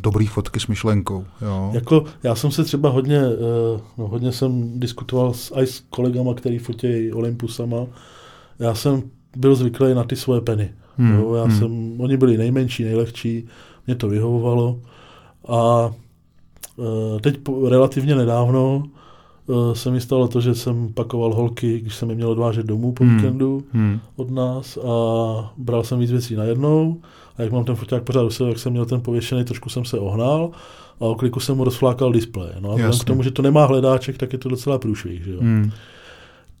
dobrý 0.00 0.26
fotky 0.26 0.60
s 0.60 0.66
myšlenkou. 0.66 1.24
Jo? 1.42 1.70
Jako, 1.74 2.04
já 2.22 2.34
jsem 2.34 2.50
se 2.50 2.64
třeba 2.64 2.88
hodně, 2.88 3.20
uh, 3.28 3.80
no, 3.98 4.08
hodně 4.08 4.32
jsem 4.32 4.80
diskutoval 4.80 5.34
s, 5.34 5.52
aj 5.54 5.66
s 5.66 5.80
kolegama, 5.90 6.34
který 6.34 6.58
fotí 6.58 7.12
Olympusama. 7.12 7.86
Já 8.58 8.74
jsem 8.74 9.02
byl 9.36 9.54
zvyklý 9.54 9.94
na 9.94 10.04
ty 10.04 10.16
svoje 10.16 10.40
peny. 10.40 10.70
Hmm. 10.96 11.14
Jo? 11.14 11.34
Já 11.34 11.44
hmm. 11.44 11.58
jsem, 11.58 12.00
oni 12.00 12.16
byli 12.16 12.36
nejmenší, 12.36 12.84
nejlehčí, 12.84 13.46
mě 13.86 13.94
to 13.94 14.08
vyhovovalo. 14.08 14.80
A 15.48 15.90
Uh, 16.78 17.20
teď 17.20 17.38
po, 17.38 17.68
relativně 17.68 18.14
nedávno 18.14 18.82
se 19.72 19.90
mi 19.90 20.00
stalo 20.00 20.28
to, 20.28 20.40
že 20.40 20.54
jsem 20.54 20.92
pakoval 20.92 21.34
holky, 21.34 21.80
když 21.80 21.94
jsem 21.94 22.10
je 22.10 22.16
měl 22.16 22.30
odvážet 22.30 22.66
domů 22.66 22.92
po 22.92 23.04
Hmm. 23.04 23.16
víkendu 23.16 23.62
Hmm. 23.72 24.00
od 24.16 24.30
nás 24.30 24.76
a 24.76 24.90
bral 25.56 25.84
jsem 25.84 25.98
víc 25.98 26.10
věcí 26.10 26.36
najednou 26.36 27.00
a 27.36 27.42
jak 27.42 27.52
mám 27.52 27.64
ten 27.64 27.74
foťák 27.74 28.02
pořád 28.02 28.22
u 28.22 28.30
sebe, 28.30 28.48
jak 28.48 28.58
jsem 28.58 28.72
měl 28.72 28.86
ten 28.86 29.00
pověšený, 29.00 29.44
trošku 29.44 29.68
jsem 29.68 29.84
se 29.84 29.98
ohnal 29.98 30.50
a 31.00 31.04
o 31.04 31.14
kliku 31.14 31.40
jsem 31.40 31.56
mu 31.56 31.64
rozflákal 31.64 32.12
displej. 32.12 32.50
No 32.60 32.72
a 32.72 32.76
k 33.00 33.04
tomu, 33.04 33.22
že 33.22 33.30
to 33.30 33.42
nemá 33.42 33.66
hledáček, 33.66 34.18
tak 34.18 34.32
je 34.32 34.38
to 34.38 34.48
docela 34.48 34.78
průšvih. 34.78 35.24
Že 35.24 35.30
jo? 35.32 35.40
Hmm. 35.40 35.70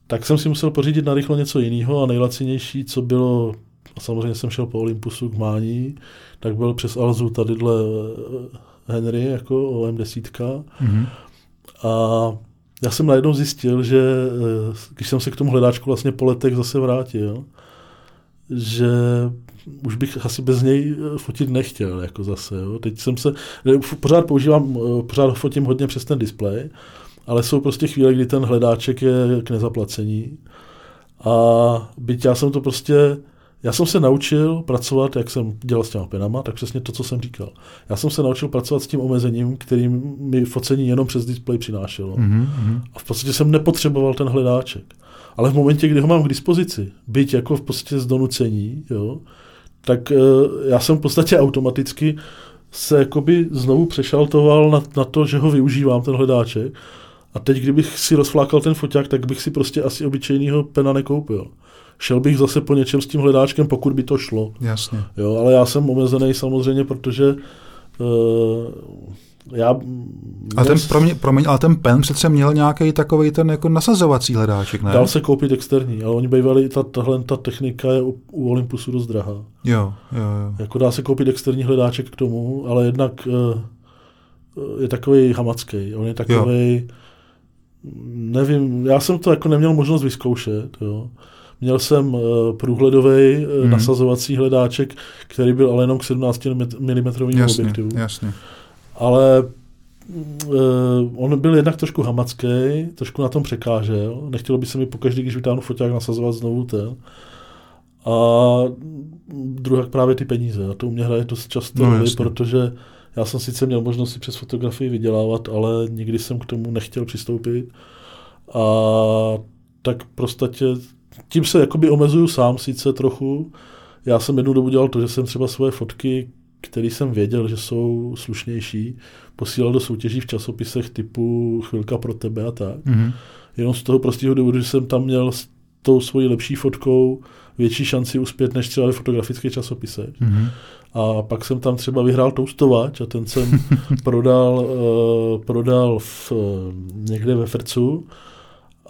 Tak 0.06 0.26
jsem 0.26 0.38
si 0.38 0.48
musel 0.48 0.70
pořídit 0.70 1.04
na 1.04 1.14
rychlo 1.14 1.36
něco 1.36 1.60
jiného 1.60 2.02
a 2.02 2.06
nejlacinější, 2.06 2.84
co 2.84 3.02
bylo, 3.02 3.54
a 3.96 4.00
samozřejmě 4.00 4.34
jsem 4.34 4.50
šel 4.50 4.66
po 4.66 4.78
Olympusu 4.78 5.28
k 5.28 5.38
Mání, 5.38 5.94
tak 6.40 6.56
byl 6.56 6.74
přes 6.74 6.96
Alzu 6.96 7.30
tadyhle 7.30 7.72
eh, 8.88 8.92
Henry, 8.92 9.24
jako 9.24 9.54
OM10. 9.70 10.62
Hmm. 10.78 11.06
A 11.82 12.32
já 12.82 12.90
jsem 12.90 13.06
najednou 13.06 13.34
zjistil, 13.34 13.82
že 13.82 14.00
eh, 14.00 14.76
když 14.94 15.08
jsem 15.08 15.20
se 15.20 15.30
k 15.30 15.36
tomu 15.36 15.50
hledáčku 15.50 15.90
vlastně 15.90 16.12
po 16.12 16.24
letech 16.24 16.56
zase 16.56 16.78
vrátil, 16.78 17.44
že 18.50 18.90
už 19.86 19.96
bych 19.96 20.26
asi 20.26 20.42
bez 20.42 20.62
něj 20.62 20.96
eh, 20.98 21.18
fotit 21.18 21.50
nechtěl, 21.50 22.00
jako 22.00 22.24
zase. 22.24 22.54
Jo. 22.54 22.78
Teď 22.78 23.00
jsem 23.00 23.16
se, 23.16 23.34
eh, 23.66 23.96
pořád 24.00 24.26
používám, 24.26 24.78
pořád 25.06 25.38
fotím 25.38 25.64
hodně 25.64 25.86
přes 25.86 26.04
ten 26.04 26.18
displej, 26.18 26.70
ale 27.26 27.42
jsou 27.42 27.60
prostě 27.60 27.86
chvíle, 27.86 28.14
kdy 28.14 28.26
ten 28.26 28.44
hledáček 28.44 29.02
je 29.02 29.12
k 29.44 29.50
nezaplacení. 29.50 30.38
A 31.24 31.92
byť 31.98 32.24
já 32.24 32.34
jsem 32.34 32.52
to 32.52 32.60
prostě, 32.60 33.16
já 33.62 33.72
jsem 33.72 33.86
se 33.86 34.00
naučil 34.00 34.62
pracovat, 34.62 35.16
jak 35.16 35.30
jsem 35.30 35.58
dělal 35.64 35.84
s 35.84 35.90
těma 35.90 36.06
penama, 36.06 36.42
tak 36.42 36.54
přesně 36.54 36.80
to, 36.80 36.92
co 36.92 37.04
jsem 37.04 37.20
říkal. 37.20 37.52
Já 37.88 37.96
jsem 37.96 38.10
se 38.10 38.22
naučil 38.22 38.48
pracovat 38.48 38.82
s 38.82 38.86
tím 38.86 39.00
omezením, 39.00 39.56
kterým 39.56 40.16
mi 40.18 40.44
focení 40.44 40.88
jenom 40.88 41.06
přes 41.06 41.26
displej 41.26 41.58
přinášelo. 41.58 42.14
Hmm. 42.14 42.48
Hmm. 42.56 42.82
A 42.94 42.98
v 42.98 43.04
podstatě 43.04 43.32
jsem 43.32 43.50
nepotřeboval 43.50 44.14
ten 44.14 44.28
hledáček. 44.28 44.94
Ale 45.36 45.50
v 45.50 45.54
momentě, 45.54 45.88
kdy 45.88 46.00
ho 46.00 46.06
mám 46.06 46.22
k 46.22 46.28
dispozici, 46.28 46.92
byť 47.06 47.34
jako 47.34 47.56
v 47.56 47.60
podstatě 47.60 47.98
z 47.98 48.06
donucení, 48.06 48.84
jo, 48.90 49.18
tak 49.80 50.12
eh, 50.12 50.16
já 50.68 50.80
jsem 50.80 50.96
v 50.96 51.00
podstatě 51.00 51.38
automaticky 51.38 52.16
se 52.70 52.98
jakoby 52.98 53.48
znovu 53.50 53.86
přešaltoval 53.86 54.70
na, 54.70 54.82
na 54.96 55.04
to, 55.04 55.26
že 55.26 55.38
ho 55.38 55.50
využívám, 55.50 56.02
ten 56.02 56.14
hledáček. 56.14 56.74
A 57.34 57.38
teď, 57.38 57.58
kdybych 57.58 57.98
si 57.98 58.14
rozflákal 58.14 58.60
ten 58.60 58.74
foťák, 58.74 59.08
tak 59.08 59.26
bych 59.26 59.40
si 59.40 59.50
prostě 59.50 59.82
asi 59.82 60.06
obyčejného 60.06 60.62
pena 60.62 60.92
nekoupil. 60.92 61.46
Šel 61.98 62.20
bych 62.20 62.38
zase 62.38 62.60
po 62.60 62.74
něčem 62.74 63.00
s 63.00 63.06
tím 63.06 63.20
hledáčkem, 63.20 63.66
pokud 63.66 63.92
by 63.92 64.02
to 64.02 64.18
šlo. 64.18 64.52
Jasně. 64.60 64.98
Jo, 65.16 65.36
ale 65.36 65.52
já 65.52 65.66
jsem 65.66 65.90
omezený 65.90 66.34
samozřejmě, 66.34 66.84
protože 66.84 67.34
uh, 67.98 68.66
já... 69.52 69.70
A 70.56 70.64
ten, 70.64 70.74
měl- 70.74 70.88
promiň, 70.88 71.18
promiň, 71.18 71.44
ale 71.48 71.58
ten 71.58 71.76
pen 71.76 72.00
přece 72.00 72.28
měl 72.28 72.54
nějaký 72.54 72.92
takový 72.92 73.30
ten 73.30 73.50
jako 73.50 73.68
nasazovací 73.68 74.34
hledáček, 74.34 74.82
ne? 74.82 74.92
Dal 74.92 75.06
se 75.06 75.20
koupit 75.20 75.52
externí, 75.52 76.02
ale 76.02 76.14
oni 76.14 76.28
bývali, 76.28 76.68
ta, 76.68 76.82
tahle 76.82 77.22
ta 77.22 77.36
technika 77.36 77.92
je 77.92 78.02
u, 78.02 78.16
u 78.30 78.50
Olympusu 78.50 78.92
dost 78.92 79.06
drahá. 79.06 79.44
Jo, 79.64 79.94
jo, 80.12 80.22
jo. 80.22 80.54
Jako 80.58 80.78
dá 80.78 80.90
se 80.90 81.02
koupit 81.02 81.28
externí 81.28 81.62
hledáček 81.62 82.10
k 82.10 82.16
tomu, 82.16 82.64
ale 82.68 82.86
jednak 82.86 83.12
uh, 83.26 83.60
je 84.80 84.88
takový 84.88 85.32
hamacký. 85.32 85.94
On 85.94 86.06
je 86.06 86.14
takový, 86.14 86.88
nevím, 88.14 88.86
já 88.86 89.00
jsem 89.00 89.18
to 89.18 89.30
jako 89.30 89.48
neměl 89.48 89.74
možnost 89.74 90.02
vyzkoušet. 90.02 90.76
Jo. 90.80 91.08
Měl 91.60 91.78
jsem 91.78 92.14
uh, 92.14 92.20
průhledový 92.56 93.46
uh, 93.46 93.60
Mhm. 93.62 93.70
nasazovací 93.70 94.36
hledáček, 94.36 94.94
který 95.28 95.52
byl 95.52 95.70
ale 95.70 95.82
jenom 95.82 95.98
k 95.98 96.04
17 96.04 96.44
mm 96.78 97.06
Jasně, 97.38 97.62
objektivu. 97.64 97.88
jasně. 97.94 98.32
Ale 98.96 99.44
uh, 100.46 100.54
on 101.16 101.38
byl 101.40 101.54
jednak 101.56 101.76
trošku 101.76 102.02
hamacký, 102.02 102.46
trošku 102.94 103.22
na 103.22 103.28
tom 103.28 103.42
překážel. 103.42 104.26
Nechtělo 104.30 104.58
by 104.58 104.66
se 104.66 104.78
mi 104.78 104.86
pokaždý, 104.86 105.22
když 105.22 105.36
vytáhnu 105.36 105.60
foťák, 105.60 105.92
nasazovat 105.92 106.32
znovu 106.34 106.64
ten. 106.64 106.96
A 108.04 108.14
druhá 109.34 109.86
právě 109.86 110.14
ty 110.14 110.24
peníze. 110.24 110.66
A 110.70 110.74
to 110.74 110.86
u 110.86 110.90
mě 110.90 111.04
hraje 111.04 111.24
dost 111.24 111.48
často 111.48 111.82
No, 111.82 111.88
roli, 111.90 112.00
jasně. 112.00 112.16
protože 112.16 112.72
já 113.16 113.24
jsem 113.24 113.40
sice 113.40 113.66
měl 113.66 113.80
možnost 113.80 114.12
si 114.12 114.18
přes 114.18 114.36
fotografii 114.36 114.90
vydělávat, 114.90 115.48
ale 115.48 115.86
nikdy 115.90 116.18
jsem 116.18 116.38
k 116.38 116.46
tomu 116.46 116.70
nechtěl 116.70 117.04
přistoupit. 117.04 117.68
A 118.54 118.62
tak 119.82 120.04
prostě 120.14 120.64
tím 121.28 121.44
se 121.44 121.60
jakoby 121.60 121.90
omezuju 121.90 122.28
sám 122.28 122.58
sice 122.58 122.92
trochu. 122.92 123.52
Já 124.06 124.18
jsem 124.18 124.36
jednu 124.36 124.52
dobu 124.52 124.68
dělal 124.68 124.88
to, 124.88 125.00
že 125.00 125.08
jsem 125.08 125.24
třeba 125.24 125.48
svoje 125.48 125.72
fotky, 125.72 126.30
které 126.60 126.86
jsem 126.86 127.12
věděl, 127.12 127.48
že 127.48 127.56
jsou 127.56 128.14
slušnější, 128.16 128.98
posílal 129.36 129.72
do 129.72 129.80
soutěží 129.80 130.20
v 130.20 130.26
časopisech 130.26 130.90
typu 130.90 131.60
Chvilka 131.64 131.98
pro 131.98 132.14
tebe 132.14 132.44
a 132.44 132.50
tak. 132.50 132.84
Mhm. 132.84 133.12
Jenom 133.56 133.74
z 133.74 133.82
toho 133.82 133.98
prostého 133.98 134.34
důvodu, 134.34 134.58
že 134.58 134.64
jsem 134.64 134.86
tam 134.86 135.04
měl 135.04 135.32
s 135.32 135.48
tou 135.82 136.00
svojí 136.00 136.28
lepší 136.28 136.54
fotkou 136.54 137.20
větší 137.58 137.84
šanci 137.84 138.18
uspět 138.18 138.54
než 138.54 138.68
třeba 138.68 138.86
ve 138.86 138.92
fotografických 138.92 139.52
časopisech. 139.52 140.20
Mhm. 140.20 140.48
A 140.92 141.22
pak 141.22 141.44
jsem 141.44 141.60
tam 141.60 141.76
třeba 141.76 142.02
vyhrál 142.02 142.30
toustovač 142.30 143.00
a 143.00 143.06
ten 143.06 143.26
jsem 143.26 143.50
prodal, 144.04 144.58
uh, 144.58 145.44
prodal 145.44 145.98
v, 145.98 146.32
uh, 146.32 146.38
někde 146.94 147.34
ve 147.34 147.46
Frcu 147.46 148.06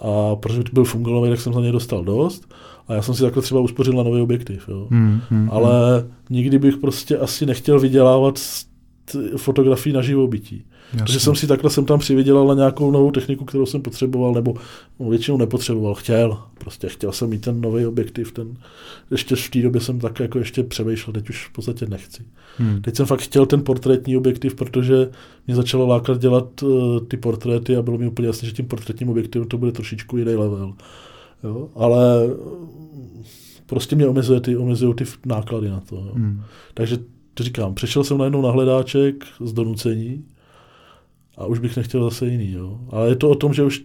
a 0.01 0.35
protože 0.35 0.63
to 0.63 0.69
byl 0.73 0.83
fungolový, 0.83 1.29
tak 1.29 1.39
jsem 1.39 1.53
za 1.53 1.61
něj 1.61 1.71
dostal 1.71 2.03
dost 2.03 2.53
a 2.87 2.93
já 2.93 3.01
jsem 3.01 3.15
si 3.15 3.21
takhle 3.21 3.41
třeba 3.43 3.61
uspořil 3.61 3.93
na 3.93 4.03
nový 4.03 4.21
objektiv. 4.21 4.69
Jo. 4.69 4.87
Mhm. 4.89 5.21
Mhm. 5.31 5.49
Ale 5.51 6.05
nikdy 6.29 6.59
bych 6.59 6.77
prostě 6.77 7.17
asi 7.17 7.45
nechtěl 7.45 7.79
vydělávat 7.79 8.37
z 8.37 8.65
t- 9.11 9.37
fotografií 9.37 9.93
na 9.93 10.01
živobytí. 10.01 10.63
Jasně. 10.93 11.05
Protože 11.05 11.19
jsem 11.19 11.35
si 11.35 11.47
takhle 11.47 11.69
jsem 11.69 11.85
tam 11.85 11.99
přivydělal 11.99 12.47
na 12.47 12.53
nějakou 12.53 12.91
novou 12.91 13.11
techniku, 13.11 13.45
kterou 13.45 13.65
jsem 13.65 13.81
potřeboval, 13.81 14.33
nebo 14.33 14.55
no, 14.99 15.09
většinou 15.09 15.37
nepotřeboval, 15.37 15.93
chtěl. 15.93 16.37
Prostě 16.57 16.89
chtěl 16.89 17.11
jsem 17.11 17.29
mít 17.29 17.41
ten 17.41 17.61
nový 17.61 17.85
objektiv, 17.85 18.31
ten, 18.31 18.57
ještě 19.11 19.35
v 19.35 19.49
té 19.49 19.61
době 19.61 19.81
jsem 19.81 19.99
tak 19.99 20.19
jako 20.19 20.39
ještě 20.39 20.63
přemýšlel, 20.63 21.13
teď 21.13 21.29
už 21.29 21.47
v 21.47 21.51
podstatě 21.51 21.85
nechci. 21.85 22.23
Hmm. 22.57 22.81
Teď 22.81 22.95
jsem 22.95 23.05
fakt 23.05 23.21
chtěl 23.21 23.45
ten 23.45 23.63
portrétní 23.63 24.17
objektiv, 24.17 24.55
protože 24.55 25.09
mě 25.47 25.55
začalo 25.55 25.87
lákat 25.87 26.21
dělat 26.21 26.63
uh, 26.63 26.99
ty 27.07 27.17
portréty 27.17 27.75
a 27.75 27.81
bylo 27.81 27.97
mi 27.97 28.07
úplně 28.07 28.27
jasné, 28.27 28.47
že 28.47 28.53
tím 28.53 28.67
portrétním 28.67 29.09
objektivem 29.09 29.47
to 29.47 29.57
bude 29.57 29.71
trošičku 29.71 30.17
jiný 30.17 30.35
level. 30.35 30.73
Jo? 31.43 31.69
Ale 31.75 32.25
eh, 32.25 32.29
prostě 33.65 33.95
mě 33.95 34.07
omezuje 34.07 34.41
ty, 34.41 34.57
omezují 34.57 34.93
ty 34.95 35.03
náklady 35.25 35.69
na 35.69 35.79
to. 35.79 35.95
Jo? 35.95 36.11
Hmm. 36.13 36.41
Takže 36.73 36.97
to 37.33 37.43
říkám, 37.43 37.73
přešel 37.73 38.03
jsem 38.03 38.17
najednou 38.17 38.41
na 38.41 38.51
hledáček 38.51 39.25
z 39.39 39.53
donucení 39.53 40.23
a 41.37 41.45
už 41.45 41.59
bych 41.59 41.77
nechtěl 41.77 42.03
zase 42.03 42.25
jiný. 42.25 42.51
Jo? 42.51 42.79
Ale 42.89 43.09
je 43.09 43.15
to 43.15 43.29
o 43.29 43.35
tom, 43.35 43.53
že 43.53 43.63
už 43.63 43.83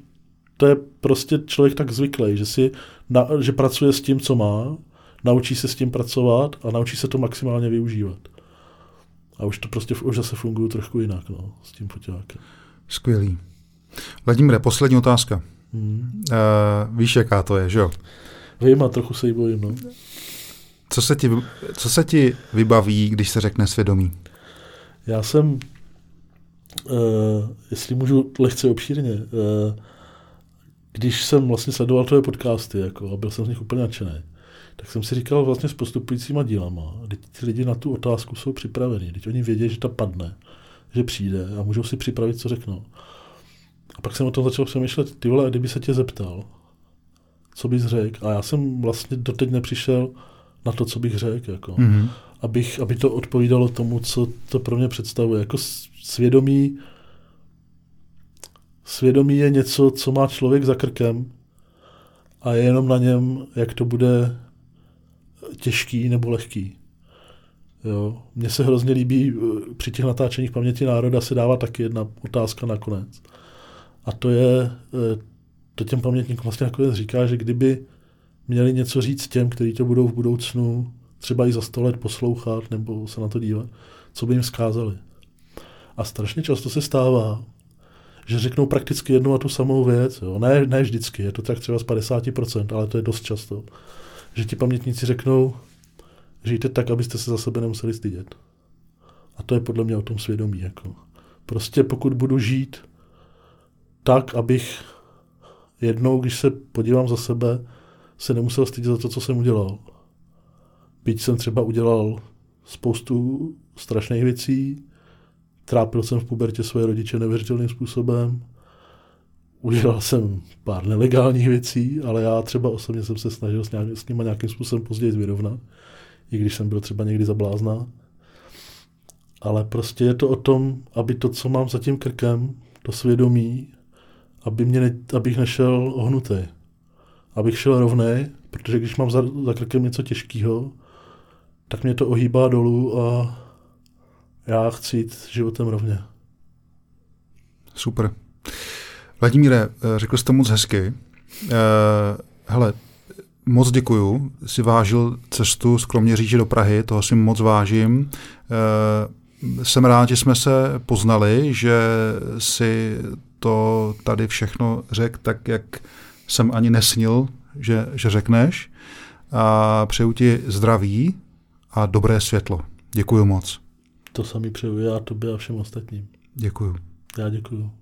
to 0.56 0.66
je 0.66 0.76
prostě 1.00 1.38
člověk 1.46 1.74
tak 1.74 1.90
zvyklý, 1.90 2.36
že, 2.36 2.46
si 2.46 2.70
na, 3.10 3.28
že 3.40 3.52
pracuje 3.52 3.92
s 3.92 4.00
tím, 4.00 4.20
co 4.20 4.34
má, 4.36 4.76
naučí 5.24 5.54
se 5.54 5.68
s 5.68 5.74
tím 5.74 5.90
pracovat 5.90 6.56
a 6.62 6.70
naučí 6.70 6.96
se 6.96 7.08
to 7.08 7.18
maximálně 7.18 7.68
využívat. 7.68 8.18
A 9.38 9.44
už 9.44 9.58
to 9.58 9.68
prostě 9.68 9.94
už 9.94 10.16
zase 10.16 10.36
funguje 10.36 10.68
trošku 10.68 11.00
jinak 11.00 11.28
no, 11.28 11.54
s 11.62 11.72
tím 11.72 11.88
foťákem. 11.88 12.42
Skvělý. 12.88 13.38
Vladimíre, 14.26 14.58
poslední 14.58 14.96
otázka. 14.96 15.42
Hmm. 15.72 16.22
Uh, 16.30 16.98
víš, 16.98 17.16
jaká 17.16 17.42
to 17.42 17.56
je, 17.56 17.68
že 17.70 17.78
jo? 17.78 17.90
Vím 18.60 18.82
a 18.82 18.88
trochu 18.88 19.14
se 19.14 19.26
jí 19.26 19.32
bojím. 19.32 19.60
No. 19.60 19.74
Co 20.90 21.02
se, 21.02 21.16
ti, 21.16 21.30
co 21.76 21.90
se 21.90 22.04
ti 22.04 22.36
vybaví, 22.52 23.10
když 23.10 23.28
se 23.28 23.40
řekne 23.40 23.66
svědomí? 23.66 24.12
Já 25.06 25.22
jsem, 25.22 25.58
jestli 27.70 27.94
můžu 27.94 28.32
lehce 28.38 28.70
obšírně, 28.70 29.12
uh, 29.12 29.76
když 30.92 31.24
jsem 31.24 31.48
vlastně 31.48 31.72
sledoval 31.72 32.04
tvoje 32.04 32.22
podcasty 32.22 32.78
jako, 32.78 33.12
a 33.12 33.16
byl 33.16 33.30
jsem 33.30 33.44
z 33.44 33.48
nich 33.48 33.60
úplně 33.60 33.82
nadšený, 33.82 34.22
tak 34.76 34.90
jsem 34.90 35.02
si 35.02 35.14
říkal 35.14 35.44
vlastně 35.44 35.68
s 35.68 35.74
postupujícíma 35.74 36.42
dílama, 36.42 36.94
teď 37.08 37.18
ty 37.40 37.46
lidi 37.46 37.64
na 37.64 37.74
tu 37.74 37.92
otázku 37.92 38.36
jsou 38.36 38.52
připravení, 38.52 39.12
teď 39.12 39.26
oni 39.26 39.42
vědí, 39.42 39.68
že 39.68 39.78
ta 39.78 39.88
padne, 39.88 40.34
že 40.94 41.04
přijde 41.04 41.48
a 41.60 41.62
můžou 41.62 41.82
si 41.82 41.96
připravit, 41.96 42.34
co 42.34 42.48
řeknou. 42.48 42.82
A 43.94 44.00
pak 44.00 44.16
jsem 44.16 44.26
o 44.26 44.30
tom 44.30 44.44
začal 44.44 44.64
přemýšlet, 44.64 45.14
ty 45.18 45.28
vole, 45.28 45.50
kdyby 45.50 45.68
se 45.68 45.80
tě 45.80 45.94
zeptal, 45.94 46.44
co 47.54 47.68
bys 47.68 47.84
řekl, 47.84 48.26
a 48.26 48.32
já 48.32 48.42
jsem 48.42 48.80
vlastně 48.80 49.16
doteď 49.16 49.50
nepřišel 49.50 50.10
na 50.66 50.72
to, 50.72 50.84
co 50.84 51.00
bych 51.00 51.18
řekl, 51.18 51.50
jako 51.50 51.72
Mm-hmm. 51.72 52.08
abych, 52.40 52.80
aby 52.80 52.96
to 52.96 53.10
odpovídalo 53.10 53.68
tomu, 53.68 54.00
co 54.00 54.28
to 54.48 54.58
pro 54.58 54.76
mě 54.76 54.88
představuje. 54.88 55.40
Jako 55.40 55.56
svědomí, 56.02 56.78
svědomí 58.84 59.36
je 59.36 59.50
něco, 59.50 59.90
co 59.90 60.12
má 60.12 60.26
člověk 60.26 60.64
za 60.64 60.74
krkem 60.74 61.32
a 62.42 62.52
je 62.52 62.62
jenom 62.62 62.88
na 62.88 62.98
něm, 62.98 63.46
jak 63.56 63.74
to 63.74 63.84
bude 63.84 64.36
těžký 65.56 66.08
nebo 66.08 66.30
lehký. 66.30 66.76
Jo. 67.84 68.22
Mně 68.34 68.50
se 68.50 68.64
hrozně 68.64 68.92
líbí, 68.92 69.32
eh, 69.32 69.74
při 69.76 69.90
těch 69.90 70.04
natáčeních 70.04 70.50
paměti 70.50 70.84
národa 70.84 71.20
se 71.20 71.34
dává 71.34 71.56
taky 71.56 71.82
jedna 71.82 72.08
otázka 72.24 72.66
nakonec. 72.66 73.22
A 74.04 74.12
to 74.12 74.30
je, 74.30 74.62
eh, 74.64 75.18
to 75.74 75.84
těm 75.84 76.00
pamětníkům 76.00 76.42
vlastně 76.44 76.64
nakonec 76.64 76.94
říká, 76.94 77.26
že 77.26 77.36
kdyby 77.36 77.86
měli 78.48 78.72
něco 78.72 79.00
říct 79.00 79.28
těm, 79.28 79.50
kteří 79.50 79.72
to 79.72 79.84
budou 79.84 80.08
v 80.08 80.14
budoucnu 80.14 80.92
třeba 81.18 81.46
i 81.46 81.52
za 81.52 81.60
sto 81.60 81.82
let 81.82 81.96
poslouchat 81.96 82.70
nebo 82.70 83.08
se 83.08 83.20
na 83.20 83.28
to 83.28 83.38
dívat, 83.38 83.66
co 84.12 84.26
by 84.26 84.34
jim 84.34 84.42
vzkázali. 84.42 84.98
A 85.96 86.04
strašně 86.04 86.42
často 86.42 86.70
se 86.70 86.82
stává, 86.82 87.44
že 88.26 88.38
řeknou 88.38 88.66
prakticky 88.66 89.12
jednu 89.12 89.34
a 89.34 89.38
tu 89.38 89.48
samou 89.48 89.84
věc. 89.84 90.22
Jo. 90.22 90.38
Ne, 90.38 90.66
ne 90.66 90.82
vždycky, 90.82 91.22
je 91.22 91.32
to 91.32 91.42
tak 91.42 91.60
třeba 91.60 91.78
z 91.78 91.84
50%, 91.84 92.76
ale 92.76 92.86
to 92.86 92.96
je 92.98 93.02
dost 93.02 93.22
často. 93.22 93.64
Že 94.34 94.44
ti 94.44 94.56
pamětníci 94.56 95.06
řeknou, 95.06 95.56
žijte 96.44 96.68
tak, 96.68 96.90
abyste 96.90 97.18
se 97.18 97.30
za 97.30 97.38
sebe 97.38 97.60
nemuseli 97.60 97.94
stydět. 97.94 98.34
A 99.36 99.42
to 99.42 99.54
je 99.54 99.60
podle 99.60 99.84
mě 99.84 99.96
o 99.96 100.02
tom 100.02 100.18
svědomí. 100.18 100.60
Jako. 100.60 100.94
Prostě 101.46 101.84
pokud 101.84 102.14
budu 102.14 102.38
žít 102.38 102.76
tak, 104.02 104.34
abych 104.34 104.84
jednou, 105.80 106.20
když 106.20 106.38
se 106.38 106.50
podívám 106.50 107.08
za 107.08 107.16
sebe, 107.16 107.64
se 108.18 108.34
nemusel 108.34 108.66
stydět 108.66 108.90
za 108.90 108.98
to, 108.98 109.08
co 109.08 109.20
jsem 109.20 109.36
udělal. 109.36 109.78
Byť 111.04 111.20
jsem 111.20 111.36
třeba 111.36 111.62
udělal 111.62 112.20
spoustu 112.64 113.40
strašných 113.76 114.24
věcí, 114.24 114.84
trápil 115.64 116.02
jsem 116.02 116.20
v 116.20 116.24
pubertě 116.24 116.62
svoje 116.62 116.86
rodiče 116.86 117.18
neuvěřitelným 117.18 117.68
způsobem, 117.68 118.42
udělal 119.60 120.00
jsem 120.00 120.40
pár 120.64 120.86
nelegálních 120.86 121.48
věcí, 121.48 122.00
ale 122.00 122.22
já 122.22 122.42
třeba 122.42 122.70
osobně 122.70 123.02
jsem 123.02 123.16
se 123.16 123.30
snažil 123.30 123.64
s, 123.64 123.70
nějak, 123.70 123.88
s 123.94 124.08
nimi 124.08 124.24
nějakým 124.24 124.48
způsobem 124.48 124.84
později 124.84 125.12
vyrovnat, 125.12 125.60
i 126.30 126.38
když 126.38 126.54
jsem 126.54 126.68
byl 126.68 126.80
třeba 126.80 127.04
někdy 127.04 127.24
zablázná. 127.24 127.86
Ale 129.40 129.64
prostě 129.64 130.04
je 130.04 130.14
to 130.14 130.28
o 130.28 130.36
tom, 130.36 130.82
aby 130.94 131.14
to, 131.14 131.28
co 131.28 131.48
mám 131.48 131.68
za 131.68 131.78
tím 131.78 131.98
krkem, 131.98 132.54
to 132.82 132.92
svědomí, 132.92 133.68
aby 134.42 134.64
mě 134.64 134.80
ne, 134.80 134.96
abych 135.16 135.38
nešel 135.38 135.92
ohnutý. 135.94 136.38
Abych 137.34 137.58
šel 137.58 137.78
rovnej, 137.78 138.26
protože 138.50 138.78
když 138.78 138.96
mám 138.96 139.10
za, 139.10 139.22
za 139.44 139.54
krkem 139.54 139.82
něco 139.82 140.02
těžkého, 140.02 140.72
tak 141.68 141.82
mě 141.82 141.94
to 141.94 142.08
ohýbá 142.08 142.48
dolů 142.48 143.00
a 143.00 143.38
já 144.46 144.70
chci 144.70 144.96
jít 144.96 145.28
životem 145.30 145.66
rovně. 145.66 145.98
Super. 147.74 148.10
Vladimíre, 149.20 149.68
řekl 149.96 150.16
jste 150.16 150.32
moc 150.32 150.48
hezky. 150.48 150.92
Uh, 151.42 151.50
hele, 152.46 152.72
moc 153.46 153.70
děkuju. 153.70 154.32
Si 154.46 154.62
vážil 154.62 155.18
cestu 155.30 155.78
z 155.78 155.84
Kroměříže 155.86 156.38
do 156.38 156.46
Prahy, 156.46 156.82
toho 156.82 157.02
si 157.02 157.14
moc 157.14 157.40
vážím. 157.40 158.10
Uh, 159.48 159.64
jsem 159.64 159.84
rád, 159.84 160.08
že 160.08 160.16
jsme 160.16 160.34
se 160.34 160.50
poznali, 160.86 161.54
že 161.54 161.80
si 162.38 162.98
to 163.38 163.94
tady 164.04 164.28
všechno 164.28 164.84
řekl 164.90 165.18
tak, 165.22 165.48
jak 165.48 165.62
jsem 166.28 166.50
ani 166.54 166.70
nesnil, 166.70 167.28
že, 167.58 167.86
že 167.94 168.10
řekneš. 168.10 168.70
A 169.32 169.86
přeju 169.86 170.12
ti 170.12 170.40
zdraví 170.46 171.14
a 171.70 171.86
dobré 171.86 172.20
světlo. 172.20 172.60
Děkuji 172.92 173.24
moc. 173.24 173.61
To 174.12 174.24
sami 174.24 174.50
přeju 174.50 174.78
já 174.78 174.98
tobě 174.98 175.34
a 175.34 175.36
všem 175.36 175.56
ostatním. 175.56 176.08
Děkuji. 176.34 176.76
Já 177.18 177.28
děkuji. 177.28 177.81